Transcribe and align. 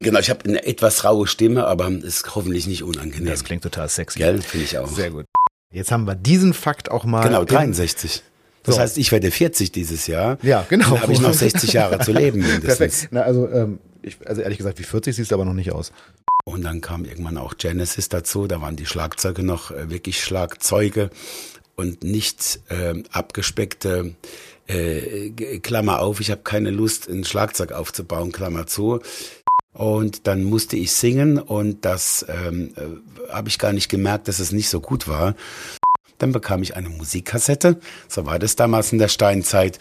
Genau, 0.00 0.18
ich 0.18 0.28
habe 0.30 0.44
eine 0.44 0.64
etwas 0.66 1.04
raue 1.04 1.26
Stimme, 1.26 1.66
aber 1.66 1.88
ist 1.90 2.34
hoffentlich 2.34 2.66
nicht 2.66 2.82
unangenehm. 2.82 3.26
Das 3.26 3.44
klingt 3.44 3.62
total 3.62 3.88
sexy. 3.88 4.18
Gell, 4.18 4.42
finde 4.42 4.64
ich 4.66 4.78
auch. 4.78 4.88
Sehr 4.88 5.10
gut. 5.10 5.24
Jetzt 5.72 5.90
haben 5.90 6.04
wir 6.06 6.14
diesen 6.14 6.52
Fakt 6.54 6.90
auch 6.90 7.04
mal. 7.04 7.22
Genau, 7.22 7.44
63. 7.44 8.22
Das 8.62 8.74
So. 8.74 8.80
heißt, 8.80 8.98
ich 8.98 9.10
werde 9.12 9.30
40 9.30 9.72
dieses 9.72 10.06
Jahr. 10.06 10.38
Ja, 10.42 10.66
genau. 10.68 10.90
Dann 10.90 11.02
habe 11.02 11.12
ich 11.12 11.20
noch 11.20 11.32
60 11.32 11.72
Jahre 11.72 11.98
zu 12.00 12.12
leben 12.12 12.38
mindestens. 12.46 12.66
Perfekt. 12.76 13.08
Na, 13.12 13.22
also, 13.22 13.48
ähm, 13.48 13.78
ich, 14.02 14.16
also 14.26 14.42
ehrlich 14.42 14.58
gesagt, 14.58 14.78
wie 14.78 14.84
40 14.84 15.16
siehst 15.16 15.30
du 15.30 15.34
aber 15.34 15.44
noch 15.44 15.54
nicht 15.54 15.72
aus. 15.72 15.92
Und 16.44 16.62
dann 16.62 16.80
kam 16.80 17.04
irgendwann 17.04 17.38
auch 17.38 17.56
Genesis 17.56 18.08
dazu. 18.08 18.46
Da 18.46 18.60
waren 18.60 18.76
die 18.76 18.86
Schlagzeuge 18.86 19.42
noch 19.42 19.70
äh, 19.70 19.90
wirklich 19.90 20.22
Schlagzeuge 20.22 21.10
und 21.74 22.04
nicht 22.04 22.60
ähm, 22.70 23.04
abgespeckte 23.12 24.14
äh, 24.66 25.30
Klammer 25.60 26.00
auf. 26.00 26.20
Ich 26.20 26.30
habe 26.30 26.42
keine 26.42 26.70
Lust, 26.70 27.08
ein 27.08 27.24
Schlagzeug 27.24 27.72
aufzubauen, 27.72 28.30
Klammer 28.32 28.66
zu. 28.66 29.00
Und 29.76 30.26
dann 30.26 30.42
musste 30.44 30.76
ich 30.76 30.92
singen 30.92 31.38
und 31.38 31.84
das 31.84 32.24
ähm, 32.30 32.72
äh, 32.76 33.32
habe 33.32 33.50
ich 33.50 33.58
gar 33.58 33.74
nicht 33.74 33.90
gemerkt, 33.90 34.26
dass 34.26 34.38
es 34.38 34.50
nicht 34.50 34.70
so 34.70 34.80
gut 34.80 35.06
war. 35.06 35.34
Dann 36.16 36.32
bekam 36.32 36.62
ich 36.62 36.76
eine 36.76 36.88
Musikkassette. 36.88 37.78
So 38.08 38.24
war 38.24 38.38
das 38.38 38.56
damals 38.56 38.92
in 38.92 38.98
der 38.98 39.08
Steinzeit. 39.08 39.78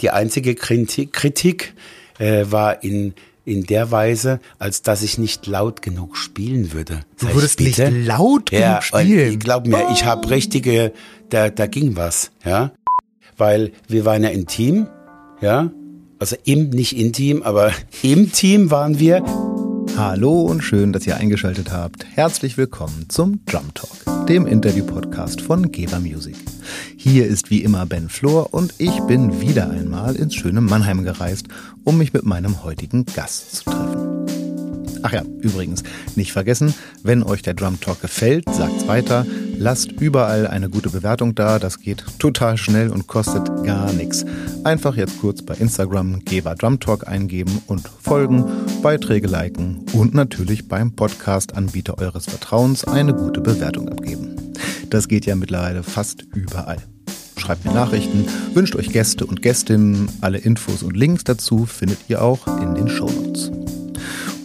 Die 0.00 0.10
einzige 0.10 0.54
Kritik, 0.54 1.12
Kritik 1.12 1.74
äh, 2.20 2.44
war 2.48 2.84
in, 2.84 3.14
in 3.44 3.64
der 3.64 3.90
Weise, 3.90 4.38
als 4.60 4.82
dass 4.82 5.02
ich 5.02 5.18
nicht 5.18 5.48
laut 5.48 5.82
genug 5.82 6.16
spielen 6.16 6.72
würde. 6.72 7.00
Du 7.18 7.26
Sag 7.26 7.30
ich, 7.30 7.34
würdest 7.34 7.60
nicht 7.60 7.76
bitte? 7.78 7.90
laut 7.90 8.52
ja, 8.52 8.78
genug 8.78 8.82
spielen. 8.84 9.32
und 9.32 9.38
Glaub 9.42 9.66
mir, 9.66 9.88
ich 9.92 10.04
habe 10.04 10.30
richtige, 10.30 10.92
da, 11.30 11.50
da 11.50 11.66
ging 11.66 11.96
was, 11.96 12.30
ja. 12.44 12.70
Weil 13.36 13.72
wir 13.88 14.04
waren 14.04 14.22
ja 14.22 14.30
intim, 14.30 14.86
ja. 15.40 15.72
Also 16.18 16.36
im, 16.44 16.70
nicht 16.70 16.96
intim, 16.96 17.42
aber 17.42 17.72
im 18.02 18.32
Team 18.32 18.70
waren 18.70 18.98
wir. 18.98 19.22
Hallo 19.96 20.42
und 20.42 20.62
schön, 20.62 20.92
dass 20.92 21.06
ihr 21.06 21.16
eingeschaltet 21.16 21.72
habt. 21.72 22.04
Herzlich 22.04 22.56
willkommen 22.56 23.06
zum 23.08 23.40
Drum 23.46 23.74
Talk, 23.74 24.26
dem 24.26 24.46
Interview-Podcast 24.46 25.40
von 25.40 25.72
Geber 25.72 25.98
Music. 25.98 26.36
Hier 26.96 27.26
ist 27.26 27.50
wie 27.50 27.62
immer 27.62 27.86
Ben 27.86 28.08
Flor 28.08 28.52
und 28.52 28.74
ich 28.78 29.00
bin 29.02 29.40
wieder 29.40 29.70
einmal 29.70 30.14
ins 30.14 30.34
schöne 30.34 30.60
Mannheim 30.60 31.02
gereist, 31.02 31.46
um 31.84 31.98
mich 31.98 32.12
mit 32.12 32.24
meinem 32.24 32.62
heutigen 32.62 33.06
Gast 33.06 33.56
zu 33.56 33.64
treffen. 33.64 34.37
Ach 35.02 35.12
ja, 35.12 35.22
übrigens, 35.40 35.82
nicht 36.16 36.32
vergessen, 36.32 36.74
wenn 37.02 37.22
euch 37.22 37.42
der 37.42 37.54
Drum 37.54 37.80
Talk 37.80 38.00
gefällt, 38.02 38.44
sagt's 38.52 38.86
weiter. 38.86 39.24
Lasst 39.58 39.92
überall 39.92 40.46
eine 40.46 40.68
gute 40.68 40.90
Bewertung 40.90 41.34
da. 41.34 41.58
Das 41.58 41.80
geht 41.80 42.04
total 42.18 42.56
schnell 42.56 42.90
und 42.90 43.06
kostet 43.06 43.46
gar 43.64 43.92
nichts. 43.92 44.24
Einfach 44.64 44.96
jetzt 44.96 45.20
kurz 45.20 45.42
bei 45.42 45.54
Instagram 45.54 46.24
Geber 46.24 46.54
Drum 46.54 46.78
Talk 46.80 47.08
eingeben 47.08 47.62
und 47.66 47.88
folgen, 47.88 48.44
Beiträge 48.82 49.26
liken 49.26 49.84
und 49.92 50.14
natürlich 50.14 50.68
beim 50.68 50.92
Podcast-Anbieter 50.92 51.98
eures 51.98 52.26
Vertrauens 52.26 52.84
eine 52.84 53.14
gute 53.14 53.40
Bewertung 53.40 53.88
abgeben. 53.88 54.36
Das 54.90 55.08
geht 55.08 55.26
ja 55.26 55.34
mittlerweile 55.34 55.82
fast 55.82 56.22
überall. 56.34 56.78
Schreibt 57.36 57.64
mir 57.64 57.72
Nachrichten, 57.72 58.26
wünscht 58.54 58.74
euch 58.74 58.90
Gäste 58.90 59.24
und 59.24 59.42
Gästinnen. 59.42 60.08
Alle 60.20 60.38
Infos 60.38 60.82
und 60.82 60.96
Links 60.96 61.24
dazu 61.24 61.66
findet 61.66 61.98
ihr 62.08 62.22
auch 62.22 62.46
in 62.60 62.74
den 62.74 62.88
Shownotes. 62.88 63.57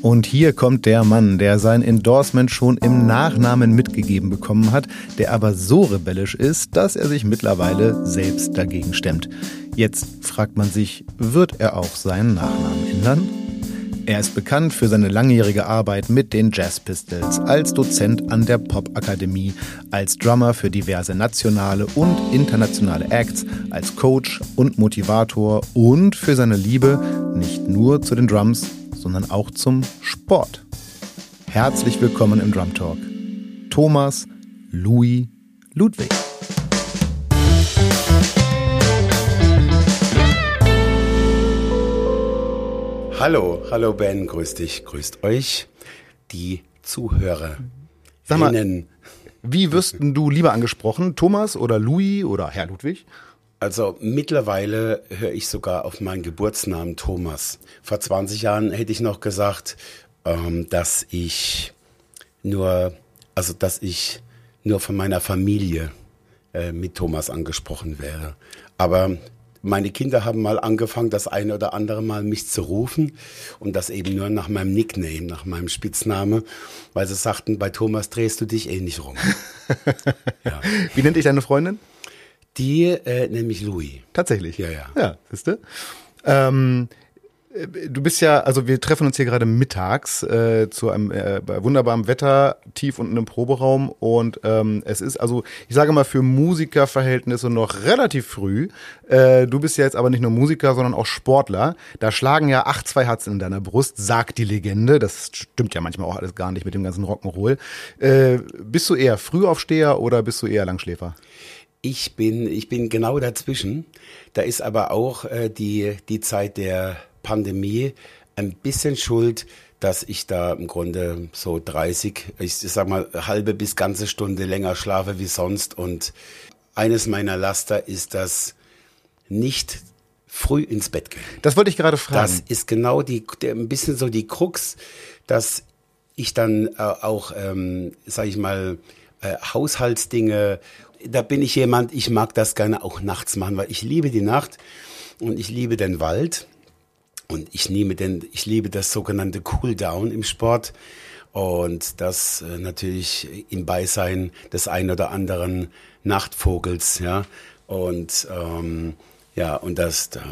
Und 0.03 0.25
hier 0.25 0.51
kommt 0.51 0.85
der 0.85 1.05
Mann, 1.05 1.37
der 1.37 1.59
sein 1.59 1.81
Endorsement 1.81 2.51
schon 2.51 2.75
im 2.75 3.07
Nachnamen 3.07 3.71
mitgegeben 3.71 4.29
bekommen 4.29 4.73
hat, 4.73 4.85
der 5.17 5.31
aber 5.31 5.53
so 5.53 5.83
rebellisch 5.83 6.35
ist, 6.35 6.75
dass 6.75 6.97
er 6.97 7.07
sich 7.07 7.23
mittlerweile 7.23 8.05
selbst 8.05 8.57
dagegen 8.57 8.93
stemmt. 8.93 9.29
Jetzt 9.77 10.05
fragt 10.19 10.57
man 10.57 10.69
sich, 10.69 11.05
wird 11.17 11.61
er 11.61 11.77
auch 11.77 11.95
seinen 11.95 12.33
Nachnamen 12.33 12.85
ändern? 12.91 13.29
Er 14.05 14.19
ist 14.19 14.35
bekannt 14.35 14.73
für 14.73 14.89
seine 14.89 15.07
langjährige 15.07 15.67
Arbeit 15.67 16.09
mit 16.09 16.33
den 16.33 16.51
Jazz 16.51 16.81
Pistols, 16.81 17.39
als 17.39 17.73
Dozent 17.73 18.29
an 18.29 18.45
der 18.45 18.57
Popakademie, 18.57 19.53
als 19.89 20.17
Drummer 20.17 20.53
für 20.53 20.69
diverse 20.69 21.15
nationale 21.15 21.85
und 21.95 22.17
internationale 22.33 23.05
Acts, 23.09 23.45
als 23.69 23.95
Coach 23.95 24.41
und 24.57 24.77
Motivator 24.77 25.61
und 25.73 26.17
für 26.17 26.35
seine 26.35 26.57
Liebe 26.57 26.99
nicht 27.37 27.69
nur 27.69 28.01
zu 28.01 28.15
den 28.15 28.27
Drums, 28.27 28.69
sondern 29.03 29.29
auch 29.29 29.51
zum 29.51 29.83
Sport. 30.01 30.65
Herzlich 31.47 31.99
willkommen 31.99 32.39
im 32.39 32.53
Drum 32.53 32.73
Talk. 32.73 32.97
Thomas 33.69 34.25
Louis 34.71 35.27
Ludwig. 35.73 36.09
Hallo, 43.19 43.61
hallo 43.69 43.93
Ben, 43.93 44.25
grüß 44.25 44.55
dich, 44.55 44.85
grüßt 44.85 45.23
euch, 45.23 45.67
die 46.31 46.63
Zuhörer. 46.81 47.57
Sag 48.23 48.39
mal, 48.39 48.85
Wie 49.41 49.71
wirst 49.73 49.97
du 49.99 50.29
lieber 50.29 50.53
angesprochen? 50.53 51.17
Thomas 51.17 51.57
oder 51.57 51.77
Louis 51.77 52.23
oder 52.23 52.49
Herr 52.49 52.67
Ludwig? 52.67 53.05
Also 53.63 53.95
mittlerweile 54.01 55.03
höre 55.07 55.31
ich 55.31 55.47
sogar 55.47 55.85
auf 55.85 56.01
meinen 56.01 56.21
Geburtsnamen 56.21 56.97
Thomas. 56.97 57.59
Vor 57.81 57.97
20 57.97 58.41
Jahren 58.41 58.73
hätte 58.73 58.91
ich 58.91 58.99
noch 58.99 59.21
gesagt, 59.21 59.77
ähm, 60.25 60.67
dass 60.67 61.07
ich 61.11 61.71
nur, 62.43 62.93
also 63.35 63.53
dass 63.53 63.81
ich 63.81 64.21
nur 64.65 64.81
von 64.81 64.97
meiner 64.97 65.21
Familie 65.21 65.93
äh, 66.53 66.73
mit 66.73 66.95
Thomas 66.95 67.29
angesprochen 67.29 67.99
wäre. 67.99 68.35
Aber 68.77 69.15
meine 69.61 69.91
Kinder 69.91 70.25
haben 70.25 70.41
mal 70.41 70.59
angefangen, 70.59 71.09
das 71.09 71.29
eine 71.29 71.55
oder 71.55 71.73
andere 71.73 72.03
Mal 72.03 72.21
mich 72.21 72.49
zu 72.49 72.63
rufen 72.63 73.13
und 73.61 73.77
das 73.77 73.89
eben 73.89 74.13
nur 74.13 74.29
nach 74.29 74.49
meinem 74.49 74.73
Nickname, 74.73 75.21
nach 75.21 75.45
meinem 75.45 75.69
Spitzname, 75.69 76.43
weil 76.91 77.07
sie 77.07 77.15
sagten, 77.15 77.59
bei 77.59 77.69
Thomas 77.69 78.09
drehst 78.09 78.41
du 78.41 78.45
dich 78.45 78.69
eh 78.69 78.81
nicht 78.81 79.05
rum. 79.05 79.15
ja. 80.43 80.59
Wie 80.95 81.01
nennt 81.01 81.15
dich 81.15 81.23
deine 81.23 81.41
Freundin? 81.41 81.79
Die 82.57 82.85
äh, 82.85 83.27
nämlich 83.27 83.61
Louis. 83.61 83.93
Tatsächlich. 84.13 84.57
Ja, 84.57 84.69
ja. 84.69 84.85
Ja, 84.95 85.17
siehst 85.31 85.47
du? 85.47 85.59
Ähm, 86.25 86.87
äh, 87.53 87.67
du 87.89 88.01
bist 88.01 88.21
ja, 88.21 88.41
also 88.41 88.67
wir 88.67 88.79
treffen 88.81 89.07
uns 89.07 89.17
hier 89.17 89.25
gerade 89.25 89.45
mittags 89.45 90.23
äh, 90.23 90.69
zu 90.69 90.89
einem 90.89 91.11
äh, 91.11 91.41
bei 91.45 91.63
wunderbarem 91.63 92.07
Wetter, 92.07 92.57
tief 92.73 92.99
unten 92.99 93.17
im 93.17 93.25
Proberaum 93.25 93.89
und 93.89 94.39
ähm, 94.43 94.83
es 94.85 95.01
ist 95.01 95.17
also, 95.17 95.43
ich 95.67 95.75
sage 95.75 95.91
mal 95.91 96.03
für 96.03 96.21
Musikerverhältnisse 96.21 97.49
noch 97.49 97.83
relativ 97.83 98.27
früh. 98.27 98.69
Äh, 99.07 99.47
du 99.47 99.59
bist 99.59 99.77
ja 99.77 99.85
jetzt 99.85 99.95
aber 99.95 100.09
nicht 100.09 100.21
nur 100.21 100.31
Musiker, 100.31 100.75
sondern 100.75 100.93
auch 100.93 101.05
Sportler. 101.05 101.75
Da 101.99 102.11
schlagen 102.11 102.49
ja 102.49 102.65
acht 102.65 102.87
zwei 102.87 103.05
Herzen 103.05 103.33
in 103.33 103.39
deiner 103.39 103.61
Brust, 103.61 103.97
sagt 103.97 104.37
die 104.37 104.45
Legende. 104.45 104.99
Das 104.99 105.31
stimmt 105.33 105.73
ja 105.73 105.81
manchmal 105.81 106.07
auch 106.07 106.17
alles 106.17 106.35
gar 106.35 106.51
nicht 106.51 106.65
mit 106.65 106.73
dem 106.73 106.83
ganzen 106.83 107.05
Rock'n'Roll. 107.05 107.57
Äh, 107.99 108.39
bist 108.63 108.89
du 108.89 108.95
eher 108.95 109.17
Frühaufsteher 109.17 109.99
oder 109.99 110.23
bist 110.23 110.41
du 110.41 110.47
eher 110.47 110.65
Langschläfer? 110.65 111.15
Ich 111.85 112.15
bin, 112.15 112.47
ich 112.47 112.69
bin 112.69 112.87
genau 112.87 113.19
dazwischen. 113.19 113.85
Da 114.31 114.41
ist 114.41 114.61
aber 114.61 114.91
auch 114.91 115.25
äh, 115.25 115.49
die, 115.49 115.97
die 116.07 116.21
Zeit 116.21 116.55
der 116.55 116.95
Pandemie 117.23 117.93
ein 118.37 118.53
bisschen 118.53 118.95
schuld, 118.95 119.45
dass 119.81 120.01
ich 120.01 120.25
da 120.25 120.53
im 120.53 120.67
Grunde 120.67 121.27
so 121.33 121.59
30, 121.59 122.35
ich 122.39 122.55
sag 122.55 122.87
mal, 122.87 123.09
halbe 123.13 123.53
bis 123.53 123.75
ganze 123.75 124.07
Stunde 124.07 124.45
länger 124.45 124.77
schlafe 124.77 125.19
wie 125.19 125.27
sonst. 125.27 125.77
Und 125.77 126.13
eines 126.73 127.05
meiner 127.05 127.35
Laster 127.35 127.85
ist 127.85 128.13
das 128.13 128.55
nicht 129.27 129.81
früh 130.25 130.63
ins 130.63 130.87
Bett 130.87 131.09
gehen. 131.11 131.21
Das 131.41 131.57
wollte 131.57 131.69
ich 131.69 131.75
gerade 131.75 131.97
fragen. 131.97 132.21
Das 132.21 132.39
ist 132.47 132.65
genau 132.65 133.01
die, 133.01 133.25
der, 133.41 133.55
ein 133.55 133.67
bisschen 133.67 133.97
so 133.97 134.07
die 134.07 134.25
Krux, 134.25 134.77
dass 135.27 135.63
ich 136.15 136.33
dann 136.33 136.67
äh, 136.67 136.71
auch, 136.77 137.33
ähm, 137.35 137.91
sag 138.05 138.27
ich 138.27 138.37
mal, 138.37 138.77
äh, 139.19 139.35
Haushaltsdinge, 139.53 140.61
da 141.07 141.21
bin 141.21 141.41
ich 141.41 141.55
jemand, 141.55 141.93
ich 141.93 142.09
mag 142.09 142.33
das 142.33 142.55
gerne 142.55 142.83
auch 142.83 143.01
nachts 143.01 143.35
machen, 143.35 143.57
weil 143.57 143.71
ich 143.71 143.81
liebe 143.81 144.09
die 144.09 144.21
Nacht 144.21 144.57
und 145.19 145.39
ich 145.39 145.49
liebe 145.49 145.77
den 145.77 145.99
Wald 145.99 146.47
und 147.27 147.49
ich 147.51 147.69
liebe, 147.69 147.95
den, 147.95 148.25
ich 148.31 148.45
liebe 148.45 148.69
das 148.69 148.91
sogenannte 148.91 149.41
Cooldown 149.41 150.11
im 150.11 150.23
Sport 150.23 150.73
und 151.31 151.99
das 152.01 152.41
äh, 152.41 152.57
natürlich 152.57 153.45
im 153.49 153.65
Beisein 153.65 154.31
des 154.51 154.67
ein 154.67 154.91
oder 154.91 155.11
anderen 155.11 155.69
Nachtvogels, 156.03 156.99
ja 156.99 157.25
und 157.67 158.27
ähm, 158.31 158.93
ja 159.35 159.55
und 159.55 159.79
das 159.79 160.09
da, 160.09 160.23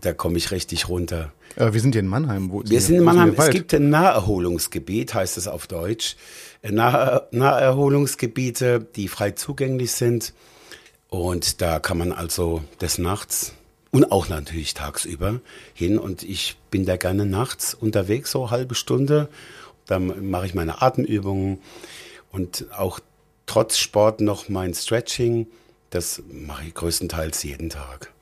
da 0.00 0.12
komme 0.12 0.38
ich 0.38 0.50
richtig 0.50 0.88
runter. 0.88 1.32
Äh, 1.56 1.72
wir 1.72 1.80
sind 1.80 1.92
hier 1.92 2.00
in 2.00 2.08
Mannheim. 2.08 2.50
Wo, 2.50 2.62
Wir 2.64 2.80
sind 2.80 2.96
in 2.96 3.04
Mannheim. 3.04 3.34
Es 3.36 3.50
gibt 3.50 3.72
ein 3.74 3.90
Naherholungsgebiet, 3.90 5.14
heißt 5.14 5.38
es 5.38 5.46
auf 5.46 5.66
Deutsch. 5.66 6.16
Nah 6.70 7.22
Naherholungsgebiete, 7.30 8.80
die 8.80 9.08
frei 9.08 9.32
zugänglich 9.32 9.92
sind. 9.92 10.32
Und 11.08 11.60
da 11.60 11.78
kann 11.78 11.98
man 11.98 12.12
also 12.12 12.62
des 12.80 12.98
Nachts 12.98 13.54
und 13.90 14.10
auch 14.10 14.28
natürlich 14.28 14.74
tagsüber 14.74 15.40
hin. 15.74 15.98
Und 15.98 16.22
ich 16.22 16.56
bin 16.70 16.84
da 16.84 16.96
gerne 16.96 17.26
nachts 17.26 17.74
unterwegs, 17.74 18.30
so 18.30 18.50
halbe 18.50 18.74
Stunde. 18.74 19.28
Dann 19.86 20.30
mache 20.30 20.46
ich 20.46 20.54
meine 20.54 20.82
Atemübungen 20.82 21.58
und 22.32 22.66
auch 22.76 22.98
trotz 23.46 23.78
Sport 23.78 24.20
noch 24.20 24.48
mein 24.48 24.74
Stretching. 24.74 25.46
Das 25.90 26.22
mache 26.28 26.64
ich 26.66 26.74
größtenteils 26.74 27.42
jeden 27.44 27.70
Tag. 27.70 28.12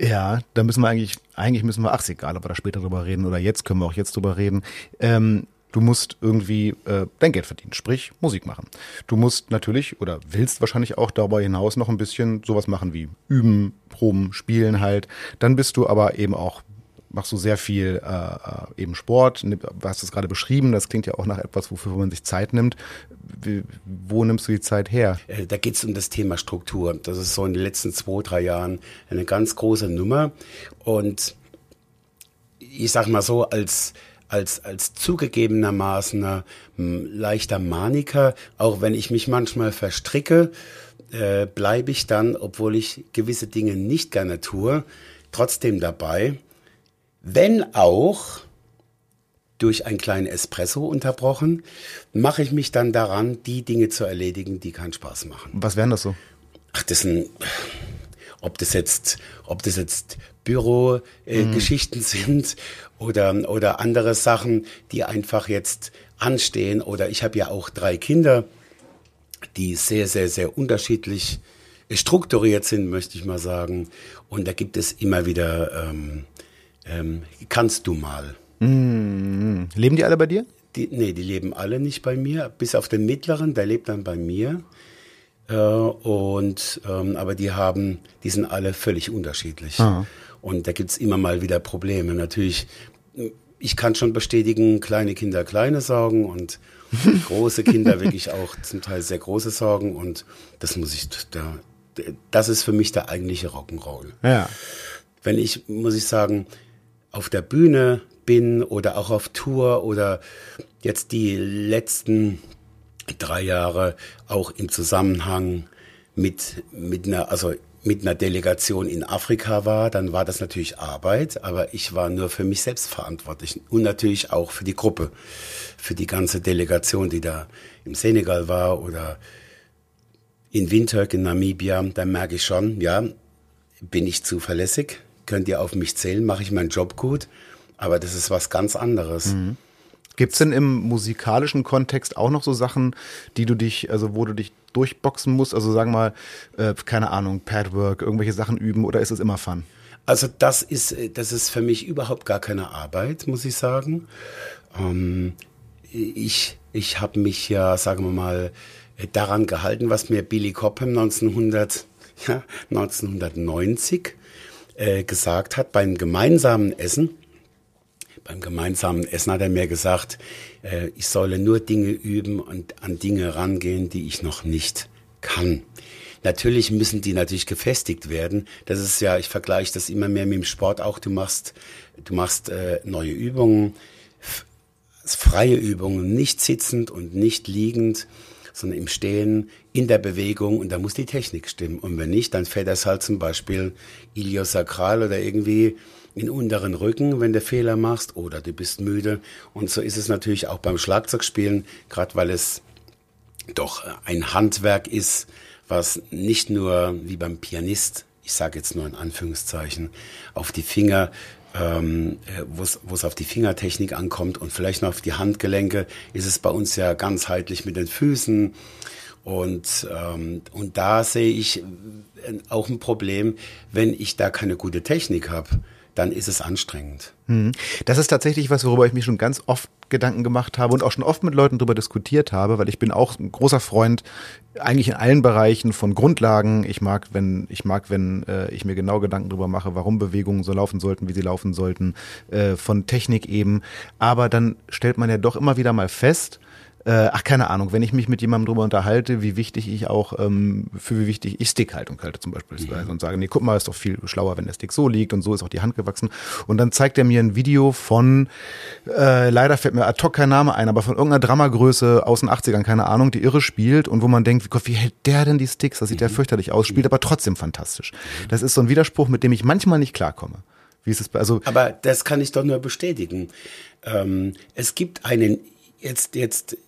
Ja, 0.00 0.40
da 0.54 0.64
müssen 0.64 0.80
wir 0.80 0.88
eigentlich, 0.88 1.16
eigentlich 1.34 1.62
müssen 1.62 1.82
wir, 1.82 1.92
ach, 1.92 2.00
ist 2.00 2.08
egal, 2.08 2.36
ob 2.36 2.44
wir 2.44 2.48
da 2.48 2.54
später 2.54 2.80
drüber 2.80 3.04
reden 3.04 3.26
oder 3.26 3.38
jetzt 3.38 3.64
können 3.64 3.80
wir 3.80 3.86
auch 3.86 3.92
jetzt 3.92 4.16
drüber 4.16 4.36
reden. 4.36 4.62
Ähm, 4.98 5.46
du 5.74 5.80
musst 5.80 6.16
irgendwie 6.20 6.70
äh, 6.84 7.06
dein 7.18 7.32
Geld 7.32 7.46
verdienen, 7.46 7.72
sprich 7.72 8.12
Musik 8.20 8.46
machen. 8.46 8.68
Du 9.08 9.16
musst 9.16 9.50
natürlich 9.50 10.00
oder 10.00 10.20
willst 10.28 10.60
wahrscheinlich 10.60 10.96
auch 10.98 11.10
darüber 11.10 11.40
hinaus 11.40 11.76
noch 11.76 11.88
ein 11.88 11.96
bisschen 11.96 12.42
sowas 12.46 12.68
machen 12.68 12.92
wie 12.92 13.08
üben, 13.28 13.74
proben, 13.88 14.32
spielen 14.32 14.80
halt. 14.80 15.08
Dann 15.40 15.56
bist 15.56 15.76
du 15.76 15.88
aber 15.88 16.16
eben 16.18 16.34
auch 16.34 16.62
machst 17.10 17.30
du 17.30 17.36
sehr 17.36 17.56
viel 17.56 18.00
äh, 18.04 18.08
äh 18.08 18.82
eben 18.82 18.96
Sport, 18.96 19.44
du 19.44 19.56
hast 19.84 20.02
es 20.02 20.10
gerade 20.10 20.26
beschrieben, 20.26 20.72
das 20.72 20.88
klingt 20.88 21.06
ja 21.06 21.14
auch 21.14 21.26
nach 21.26 21.38
etwas, 21.38 21.70
wofür 21.70 21.92
man 21.92 22.10
sich 22.10 22.24
Zeit 22.24 22.52
nimmt. 22.52 22.76
Wie, 23.40 23.62
wo 23.84 24.24
nimmst 24.24 24.48
du 24.48 24.52
die 24.52 24.60
Zeit 24.60 24.90
her? 24.90 25.18
Äh, 25.28 25.46
da 25.46 25.56
geht 25.56 25.76
es 25.76 25.84
um 25.84 25.94
das 25.94 26.08
Thema 26.08 26.38
Struktur. 26.38 26.94
Das 26.94 27.16
ist 27.18 27.34
so 27.34 27.46
in 27.46 27.52
den 27.52 27.62
letzten 27.62 27.92
zwei, 27.92 28.22
drei 28.22 28.40
Jahren 28.40 28.80
eine 29.10 29.24
ganz 29.24 29.54
große 29.54 29.88
Nummer. 29.88 30.32
Und 30.80 31.36
ich 32.58 32.90
sag 32.90 33.06
mal 33.06 33.22
so, 33.22 33.48
als 33.48 33.94
als, 34.34 34.64
als 34.64 34.94
zugegebenermaßen 34.94 36.42
leichter 36.76 37.58
Maniker, 37.58 38.34
auch 38.58 38.80
wenn 38.80 38.94
ich 38.94 39.10
mich 39.10 39.28
manchmal 39.28 39.72
verstricke, 39.72 40.52
äh, 41.12 41.46
bleibe 41.46 41.90
ich 41.90 42.06
dann, 42.06 42.36
obwohl 42.36 42.74
ich 42.74 43.04
gewisse 43.12 43.46
Dinge 43.46 43.76
nicht 43.76 44.10
gerne 44.10 44.40
tue, 44.40 44.84
trotzdem 45.32 45.80
dabei 45.80 46.38
wenn 47.24 47.74
auch 47.74 48.40
durch 49.58 49.86
einen 49.86 49.98
kleinen 49.98 50.26
Espresso 50.26 50.86
unterbrochen, 50.86 51.62
mache 52.12 52.42
ich 52.42 52.52
mich 52.52 52.70
dann 52.70 52.92
daran, 52.92 53.42
die 53.44 53.64
Dinge 53.64 53.88
zu 53.88 54.04
erledigen, 54.04 54.60
die 54.60 54.72
keinen 54.72 54.92
Spaß 54.92 55.24
machen. 55.26 55.50
Was 55.54 55.76
wären 55.76 55.90
das 55.90 56.02
so? 56.02 56.14
Ach, 56.72 56.82
das 56.82 57.00
sind, 57.00 57.30
ob 58.40 58.58
das 58.58 58.74
jetzt, 58.74 59.16
ob 59.46 59.62
das 59.62 59.76
jetzt 59.76 60.18
Bürogeschichten 60.44 62.00
äh, 62.00 62.04
mhm. 62.04 62.06
sind 62.06 62.56
oder, 62.98 63.48
oder 63.48 63.80
andere 63.80 64.14
Sachen, 64.14 64.66
die 64.92 65.04
einfach 65.04 65.48
jetzt 65.48 65.92
anstehen. 66.18 66.80
Oder 66.82 67.08
ich 67.08 67.22
habe 67.22 67.38
ja 67.38 67.48
auch 67.48 67.70
drei 67.70 67.96
Kinder, 67.96 68.44
die 69.56 69.74
sehr, 69.74 70.06
sehr, 70.06 70.28
sehr 70.28 70.56
unterschiedlich 70.56 71.40
strukturiert 71.90 72.64
sind, 72.64 72.88
möchte 72.88 73.18
ich 73.18 73.24
mal 73.24 73.38
sagen. 73.38 73.88
Und 74.28 74.48
da 74.48 74.52
gibt 74.52 74.76
es 74.76 74.92
immer 74.92 75.26
wieder 75.26 75.88
ähm, 75.88 76.24
ähm, 76.86 77.22
kannst 77.48 77.86
du 77.86 77.94
mal. 77.94 78.34
Mm, 78.60 79.64
leben 79.74 79.96
die 79.96 80.04
alle 80.04 80.16
bei 80.16 80.26
dir? 80.26 80.44
Die, 80.76 80.88
nee, 80.90 81.12
die 81.12 81.22
leben 81.22 81.54
alle 81.54 81.78
nicht 81.78 82.02
bei 82.02 82.16
mir, 82.16 82.48
bis 82.48 82.74
auf 82.74 82.88
den 82.88 83.06
mittleren, 83.06 83.54
der 83.54 83.66
lebt 83.66 83.88
dann 83.88 84.04
bei 84.04 84.16
mir. 84.16 84.62
Äh, 85.48 85.54
und 85.54 86.80
ähm, 86.88 87.16
aber 87.16 87.34
die 87.34 87.52
haben, 87.52 87.98
die 88.22 88.30
sind 88.30 88.46
alle 88.46 88.72
völlig 88.72 89.10
unterschiedlich. 89.10 89.78
Aha. 89.80 90.06
Und 90.44 90.66
da 90.66 90.72
gibt's 90.72 90.98
immer 90.98 91.16
mal 91.16 91.40
wieder 91.40 91.58
Probleme. 91.58 92.12
Natürlich, 92.12 92.66
ich 93.58 93.76
kann 93.76 93.94
schon 93.94 94.12
bestätigen, 94.12 94.78
kleine 94.80 95.14
Kinder 95.14 95.42
kleine 95.42 95.80
Sorgen 95.80 96.26
und 96.26 96.60
große 97.28 97.64
Kinder 97.64 97.98
wirklich 98.02 98.30
auch 98.30 98.54
zum 98.60 98.82
Teil 98.82 99.00
sehr 99.00 99.16
große 99.16 99.48
Sorgen. 99.48 99.96
Und 99.96 100.26
das 100.58 100.76
muss 100.76 100.92
ich, 100.92 101.08
da, 101.30 101.58
das 102.30 102.50
ist 102.50 102.62
für 102.62 102.72
mich 102.72 102.92
der 102.92 103.08
eigentliche 103.08 103.48
Rock'n'Roll. 103.48 104.12
Ja. 104.22 104.50
Wenn 105.22 105.38
ich, 105.38 105.66
muss 105.66 105.94
ich 105.94 106.04
sagen, 106.04 106.46
auf 107.10 107.30
der 107.30 107.40
Bühne 107.40 108.02
bin 108.26 108.62
oder 108.62 108.98
auch 108.98 109.08
auf 109.08 109.30
Tour 109.30 109.82
oder 109.82 110.20
jetzt 110.82 111.12
die 111.12 111.36
letzten 111.36 112.38
drei 113.18 113.40
Jahre 113.40 113.96
auch 114.28 114.50
im 114.50 114.68
Zusammenhang 114.68 115.68
mit, 116.14 116.62
mit 116.70 117.06
einer, 117.06 117.30
also 117.30 117.54
mit 117.84 118.02
einer 118.02 118.14
Delegation 118.14 118.88
in 118.88 119.04
Afrika 119.04 119.64
war, 119.64 119.90
dann 119.90 120.12
war 120.12 120.24
das 120.24 120.40
natürlich 120.40 120.78
Arbeit, 120.78 121.44
aber 121.44 121.74
ich 121.74 121.94
war 121.94 122.08
nur 122.08 122.30
für 122.30 122.44
mich 122.44 122.62
selbst 122.62 122.88
verantwortlich 122.88 123.60
und 123.68 123.82
natürlich 123.82 124.32
auch 124.32 124.50
für 124.50 124.64
die 124.64 124.74
Gruppe, 124.74 125.10
für 125.76 125.94
die 125.94 126.06
ganze 126.06 126.40
Delegation, 126.40 127.10
die 127.10 127.20
da 127.20 127.46
im 127.84 127.94
Senegal 127.94 128.48
war 128.48 128.82
oder 128.82 129.18
in 130.50 130.70
Windhoek 130.70 131.12
in 131.14 131.22
Namibia, 131.22 131.82
da 131.82 132.04
merke 132.04 132.36
ich 132.36 132.44
schon, 132.44 132.80
ja, 132.80 133.04
bin 133.80 134.06
ich 134.06 134.24
zuverlässig, 134.24 135.00
könnt 135.26 135.48
ihr 135.48 135.60
auf 135.60 135.74
mich 135.74 135.96
zählen, 135.96 136.24
mache 136.24 136.42
ich 136.42 136.52
meinen 136.52 136.68
Job 136.70 136.96
gut. 136.96 137.28
Aber 137.76 137.98
das 137.98 138.14
ist 138.14 138.30
was 138.30 138.50
ganz 138.50 138.76
anderes. 138.76 139.34
Mhm. 139.34 139.56
Gibt 140.16 140.32
es 140.32 140.38
denn 140.38 140.52
im 140.52 140.74
musikalischen 140.74 141.64
Kontext 141.64 142.16
auch 142.16 142.30
noch 142.30 142.42
so 142.42 142.52
Sachen, 142.52 142.94
die 143.36 143.46
du 143.46 143.54
dich, 143.54 143.90
also 143.90 144.14
wo 144.14 144.24
du 144.24 144.32
dich 144.32 144.52
durchboxen 144.72 145.32
musst? 145.32 145.54
Also 145.54 145.72
sagen 145.72 145.90
mal, 145.90 146.14
äh, 146.56 146.74
keine 146.84 147.10
Ahnung, 147.10 147.40
Padwork, 147.40 148.02
irgendwelche 148.02 148.32
Sachen 148.32 148.56
üben 148.56 148.84
oder 148.84 149.00
ist 149.00 149.10
es 149.10 149.20
immer 149.20 149.38
Fun? 149.38 149.64
Also 150.06 150.28
das 150.38 150.62
ist, 150.62 150.94
das 151.14 151.32
ist 151.32 151.48
für 151.48 151.62
mich 151.62 151.86
überhaupt 151.86 152.26
gar 152.26 152.38
keine 152.38 152.70
Arbeit, 152.70 153.26
muss 153.26 153.44
ich 153.44 153.56
sagen. 153.56 154.06
Ähm, 154.78 155.32
ich 155.90 156.58
ich 156.74 157.00
habe 157.00 157.20
mich 157.20 157.48
ja, 157.48 157.76
sagen 157.78 158.04
wir 158.04 158.10
mal, 158.10 158.50
daran 159.12 159.46
gehalten, 159.46 159.90
was 159.90 160.10
mir 160.10 160.22
Billy 160.22 160.52
Cobham 160.52 160.88
1900, 160.88 161.86
ja, 162.26 162.42
1990 162.70 164.16
äh, 164.74 165.04
gesagt 165.04 165.56
hat 165.56 165.70
beim 165.70 165.96
gemeinsamen 165.96 166.76
Essen. 166.76 167.10
Beim 168.24 168.40
gemeinsamen 168.40 169.04
Essen 169.06 169.32
hat 169.32 169.42
er 169.42 169.50
mir 169.50 169.66
gesagt, 169.66 170.18
äh, 170.62 170.88
ich 170.96 171.06
solle 171.06 171.38
nur 171.38 171.60
Dinge 171.60 171.90
üben 171.90 172.40
und 172.40 172.82
an 172.82 172.98
Dinge 172.98 173.34
rangehen, 173.34 173.90
die 173.90 174.06
ich 174.06 174.22
noch 174.22 174.44
nicht 174.44 174.88
kann. 175.20 175.62
Natürlich 176.22 176.70
müssen 176.70 177.02
die 177.02 177.12
natürlich 177.12 177.44
gefestigt 177.44 178.08
werden. 178.08 178.48
Das 178.64 178.80
ist 178.80 179.00
ja, 179.00 179.18
ich 179.18 179.28
vergleiche 179.28 179.74
das 179.74 179.90
immer 179.90 180.08
mehr 180.08 180.24
mit 180.24 180.36
dem 180.36 180.44
Sport 180.44 180.80
auch. 180.80 180.98
Du 180.98 181.10
machst, 181.10 181.52
du 182.02 182.14
machst 182.14 182.48
äh, 182.48 182.80
neue 182.84 183.12
Übungen, 183.12 183.74
freie 185.04 185.56
Übungen, 185.56 186.14
nicht 186.14 186.40
sitzend 186.40 186.90
und 186.90 187.14
nicht 187.14 187.46
liegend 187.46 188.06
sondern 188.54 188.78
im 188.78 188.86
Stehen, 188.86 189.50
in 189.72 189.88
der 189.88 189.98
Bewegung 189.98 190.58
und 190.58 190.70
da 190.70 190.78
muss 190.78 190.94
die 190.94 191.06
Technik 191.06 191.48
stimmen. 191.48 191.80
Und 191.80 191.98
wenn 191.98 192.10
nicht, 192.10 192.32
dann 192.34 192.46
fällt 192.46 192.68
das 192.68 192.86
halt 192.86 193.02
zum 193.02 193.18
Beispiel 193.18 193.72
iliosakral 194.14 195.02
oder 195.02 195.18
irgendwie 195.18 195.76
in 196.14 196.30
unteren 196.30 196.74
Rücken, 196.74 197.20
wenn 197.20 197.32
du 197.32 197.40
Fehler 197.40 197.76
machst 197.76 198.16
oder 198.16 198.40
du 198.40 198.52
bist 198.52 198.80
müde. 198.80 199.20
Und 199.52 199.70
so 199.70 199.80
ist 199.80 199.96
es 199.96 200.08
natürlich 200.08 200.48
auch 200.48 200.58
beim 200.58 200.78
Schlagzeugspielen, 200.78 201.64
gerade 201.88 202.14
weil 202.14 202.30
es 202.30 202.62
doch 203.54 203.84
ein 204.04 204.32
Handwerk 204.32 204.86
ist, 204.86 205.26
was 205.68 206.02
nicht 206.10 206.50
nur 206.50 206.94
wie 207.02 207.16
beim 207.16 207.38
Pianist, 207.38 208.04
ich 208.22 208.32
sage 208.32 208.58
jetzt 208.58 208.74
nur 208.74 208.86
in 208.86 208.94
Anführungszeichen, 208.94 209.90
auf 210.34 210.52
die 210.52 210.62
Finger 210.62 211.10
ähm, 211.54 212.18
äh, 212.26 212.42
wo 212.48 212.62
es 212.94 213.04
auf 213.04 213.14
die 213.14 213.24
Fingertechnik 213.24 213.92
ankommt 213.92 214.38
und 214.38 214.52
vielleicht 214.52 214.82
noch 214.82 214.88
auf 214.88 215.00
die 215.00 215.12
Handgelenke, 215.12 215.86
ist 216.12 216.26
es 216.26 216.40
bei 216.40 216.50
uns 216.50 216.74
ja 216.74 216.94
ganzheitlich 216.94 217.64
mit 217.64 217.76
den 217.76 217.86
Füßen. 217.86 218.54
Und, 219.22 219.86
ähm, 219.90 220.42
und 220.50 220.76
da 220.76 221.04
sehe 221.04 221.32
ich 221.32 221.58
äh, 221.58 221.62
auch 222.48 222.68
ein 222.68 222.80
Problem, 222.80 223.36
wenn 223.70 223.94
ich 223.94 224.16
da 224.16 224.30
keine 224.30 224.56
gute 224.56 224.82
Technik 224.82 225.30
habe 225.30 225.60
dann 225.94 226.12
ist 226.12 226.28
es 226.28 226.40
anstrengend. 226.40 227.14
Hm. 227.26 227.52
Das 227.84 227.98
ist 227.98 228.08
tatsächlich 228.08 228.50
was, 228.50 228.64
worüber 228.64 228.86
ich 228.86 228.92
mich 228.92 229.04
schon 229.04 229.18
ganz 229.18 229.42
oft 229.46 229.68
Gedanken 229.88 230.24
gemacht 230.24 230.58
habe 230.58 230.72
und 230.72 230.82
auch 230.82 230.92
schon 230.92 231.04
oft 231.04 231.22
mit 231.22 231.34
Leuten 231.34 231.58
darüber 231.58 231.74
diskutiert 231.74 232.32
habe, 232.32 232.58
weil 232.58 232.68
ich 232.68 232.78
bin 232.78 232.90
auch 232.90 233.18
ein 233.18 233.30
großer 233.30 233.60
Freund 233.60 234.02
eigentlich 234.58 234.88
in 234.88 234.94
allen 234.94 235.22
Bereichen 235.22 235.72
von 235.72 235.94
Grundlagen. 235.94 236.64
Ich 236.64 236.80
mag, 236.80 237.08
wenn 237.12 237.46
ich 237.48 237.64
mag, 237.64 237.90
wenn 237.90 238.24
äh, 238.24 238.50
ich 238.50 238.64
mir 238.64 238.74
genau 238.74 239.00
Gedanken 239.00 239.28
darüber 239.28 239.48
mache, 239.48 239.74
warum 239.74 239.98
Bewegungen 239.98 240.42
so 240.42 240.52
laufen 240.52 240.80
sollten, 240.80 241.08
wie 241.08 241.12
sie 241.12 241.20
laufen 241.20 241.54
sollten, 241.54 241.94
äh, 242.30 242.56
von 242.56 242.86
Technik 242.86 243.28
eben. 243.28 243.62
Aber 243.98 244.28
dann 244.28 244.56
stellt 244.68 244.98
man 244.98 245.10
ja 245.10 245.18
doch 245.18 245.36
immer 245.36 245.56
wieder 245.56 245.72
mal 245.72 245.88
fest, 245.88 246.40
äh, 246.84 247.08
ach, 247.12 247.24
keine 247.24 247.48
Ahnung, 247.48 247.72
wenn 247.72 247.82
ich 247.82 247.92
mich 247.92 248.08
mit 248.08 248.20
jemandem 248.20 248.46
drüber 248.46 248.62
unterhalte, 248.62 249.22
wie 249.22 249.36
wichtig 249.36 249.68
ich 249.68 249.88
auch, 249.88 250.18
ähm, 250.18 250.66
für 250.76 251.00
wie 251.00 251.06
wichtig 251.06 251.40
ich 251.40 251.48
Stickhaltung 251.48 252.00
halte 252.02 252.20
zum 252.20 252.32
Beispiel 252.32 252.58
ja. 252.68 252.82
und 252.88 253.00
sage, 253.00 253.16
nee, 253.16 253.26
guck 253.26 253.42
mal, 253.42 253.56
ist 253.56 253.68
doch 253.68 253.74
viel 253.74 253.98
schlauer, 254.04 254.36
wenn 254.36 254.44
der 254.44 254.52
Stick 254.52 254.72
so 254.72 254.88
liegt 254.88 255.12
und 255.12 255.22
so 255.22 255.32
ist 255.32 255.42
auch 255.42 255.48
die 255.48 255.62
Hand 255.62 255.76
gewachsen. 255.76 256.10
Und 256.46 256.58
dann 256.58 256.72
zeigt 256.72 256.98
er 256.98 257.04
mir 257.04 257.20
ein 257.20 257.36
Video 257.36 257.72
von, 257.72 258.28
äh, 258.86 259.30
leider 259.30 259.56
fällt 259.56 259.74
mir 259.74 259.86
ad 259.86 260.02
hoc 260.02 260.12
kein 260.12 260.28
Name 260.28 260.54
ein, 260.54 260.68
aber 260.68 260.82
von 260.82 260.94
irgendeiner 260.94 261.20
Dramagröße 261.20 262.06
aus 262.06 262.20
den 262.20 262.28
80ern, 262.28 262.62
keine 262.62 262.86
Ahnung, 262.86 263.10
die 263.10 263.22
irre 263.22 263.40
spielt 263.40 263.88
und 263.88 264.02
wo 264.02 264.08
man 264.08 264.24
denkt, 264.24 264.44
wie, 264.44 264.48
Gott, 264.48 264.66
wie 264.66 264.74
hält 264.74 264.94
der 265.06 265.24
denn 265.24 265.38
die 265.38 265.46
Sticks? 265.46 265.78
Das 265.78 265.88
sieht 265.88 266.00
mhm. 266.00 266.08
ja 266.08 266.08
fürchterlich 266.10 266.52
aus, 266.52 266.66
spielt 266.66 266.84
aber 266.86 267.00
trotzdem 267.00 267.36
fantastisch. 267.36 267.92
Mhm. 267.92 268.28
Das 268.28 268.42
ist 268.42 268.54
so 268.54 268.60
ein 268.60 268.68
Widerspruch, 268.68 269.08
mit 269.08 269.22
dem 269.22 269.32
ich 269.32 269.42
manchmal 269.42 269.78
nicht 269.78 269.94
klarkomme. 269.94 270.36
Wie 270.84 270.90
ist 270.90 271.00
es 271.00 271.08
bei, 271.08 271.18
also 271.18 271.40
Aber 271.46 271.70
das 271.70 272.04
kann 272.04 272.20
ich 272.20 272.32
doch 272.32 272.44
nur 272.44 272.58
bestätigen. 272.58 273.28
Ähm, 273.84 274.34
es 274.54 274.74
gibt 274.74 275.06
einen, 275.06 275.40
jetzt, 275.80 276.14
jetzt 276.14 276.58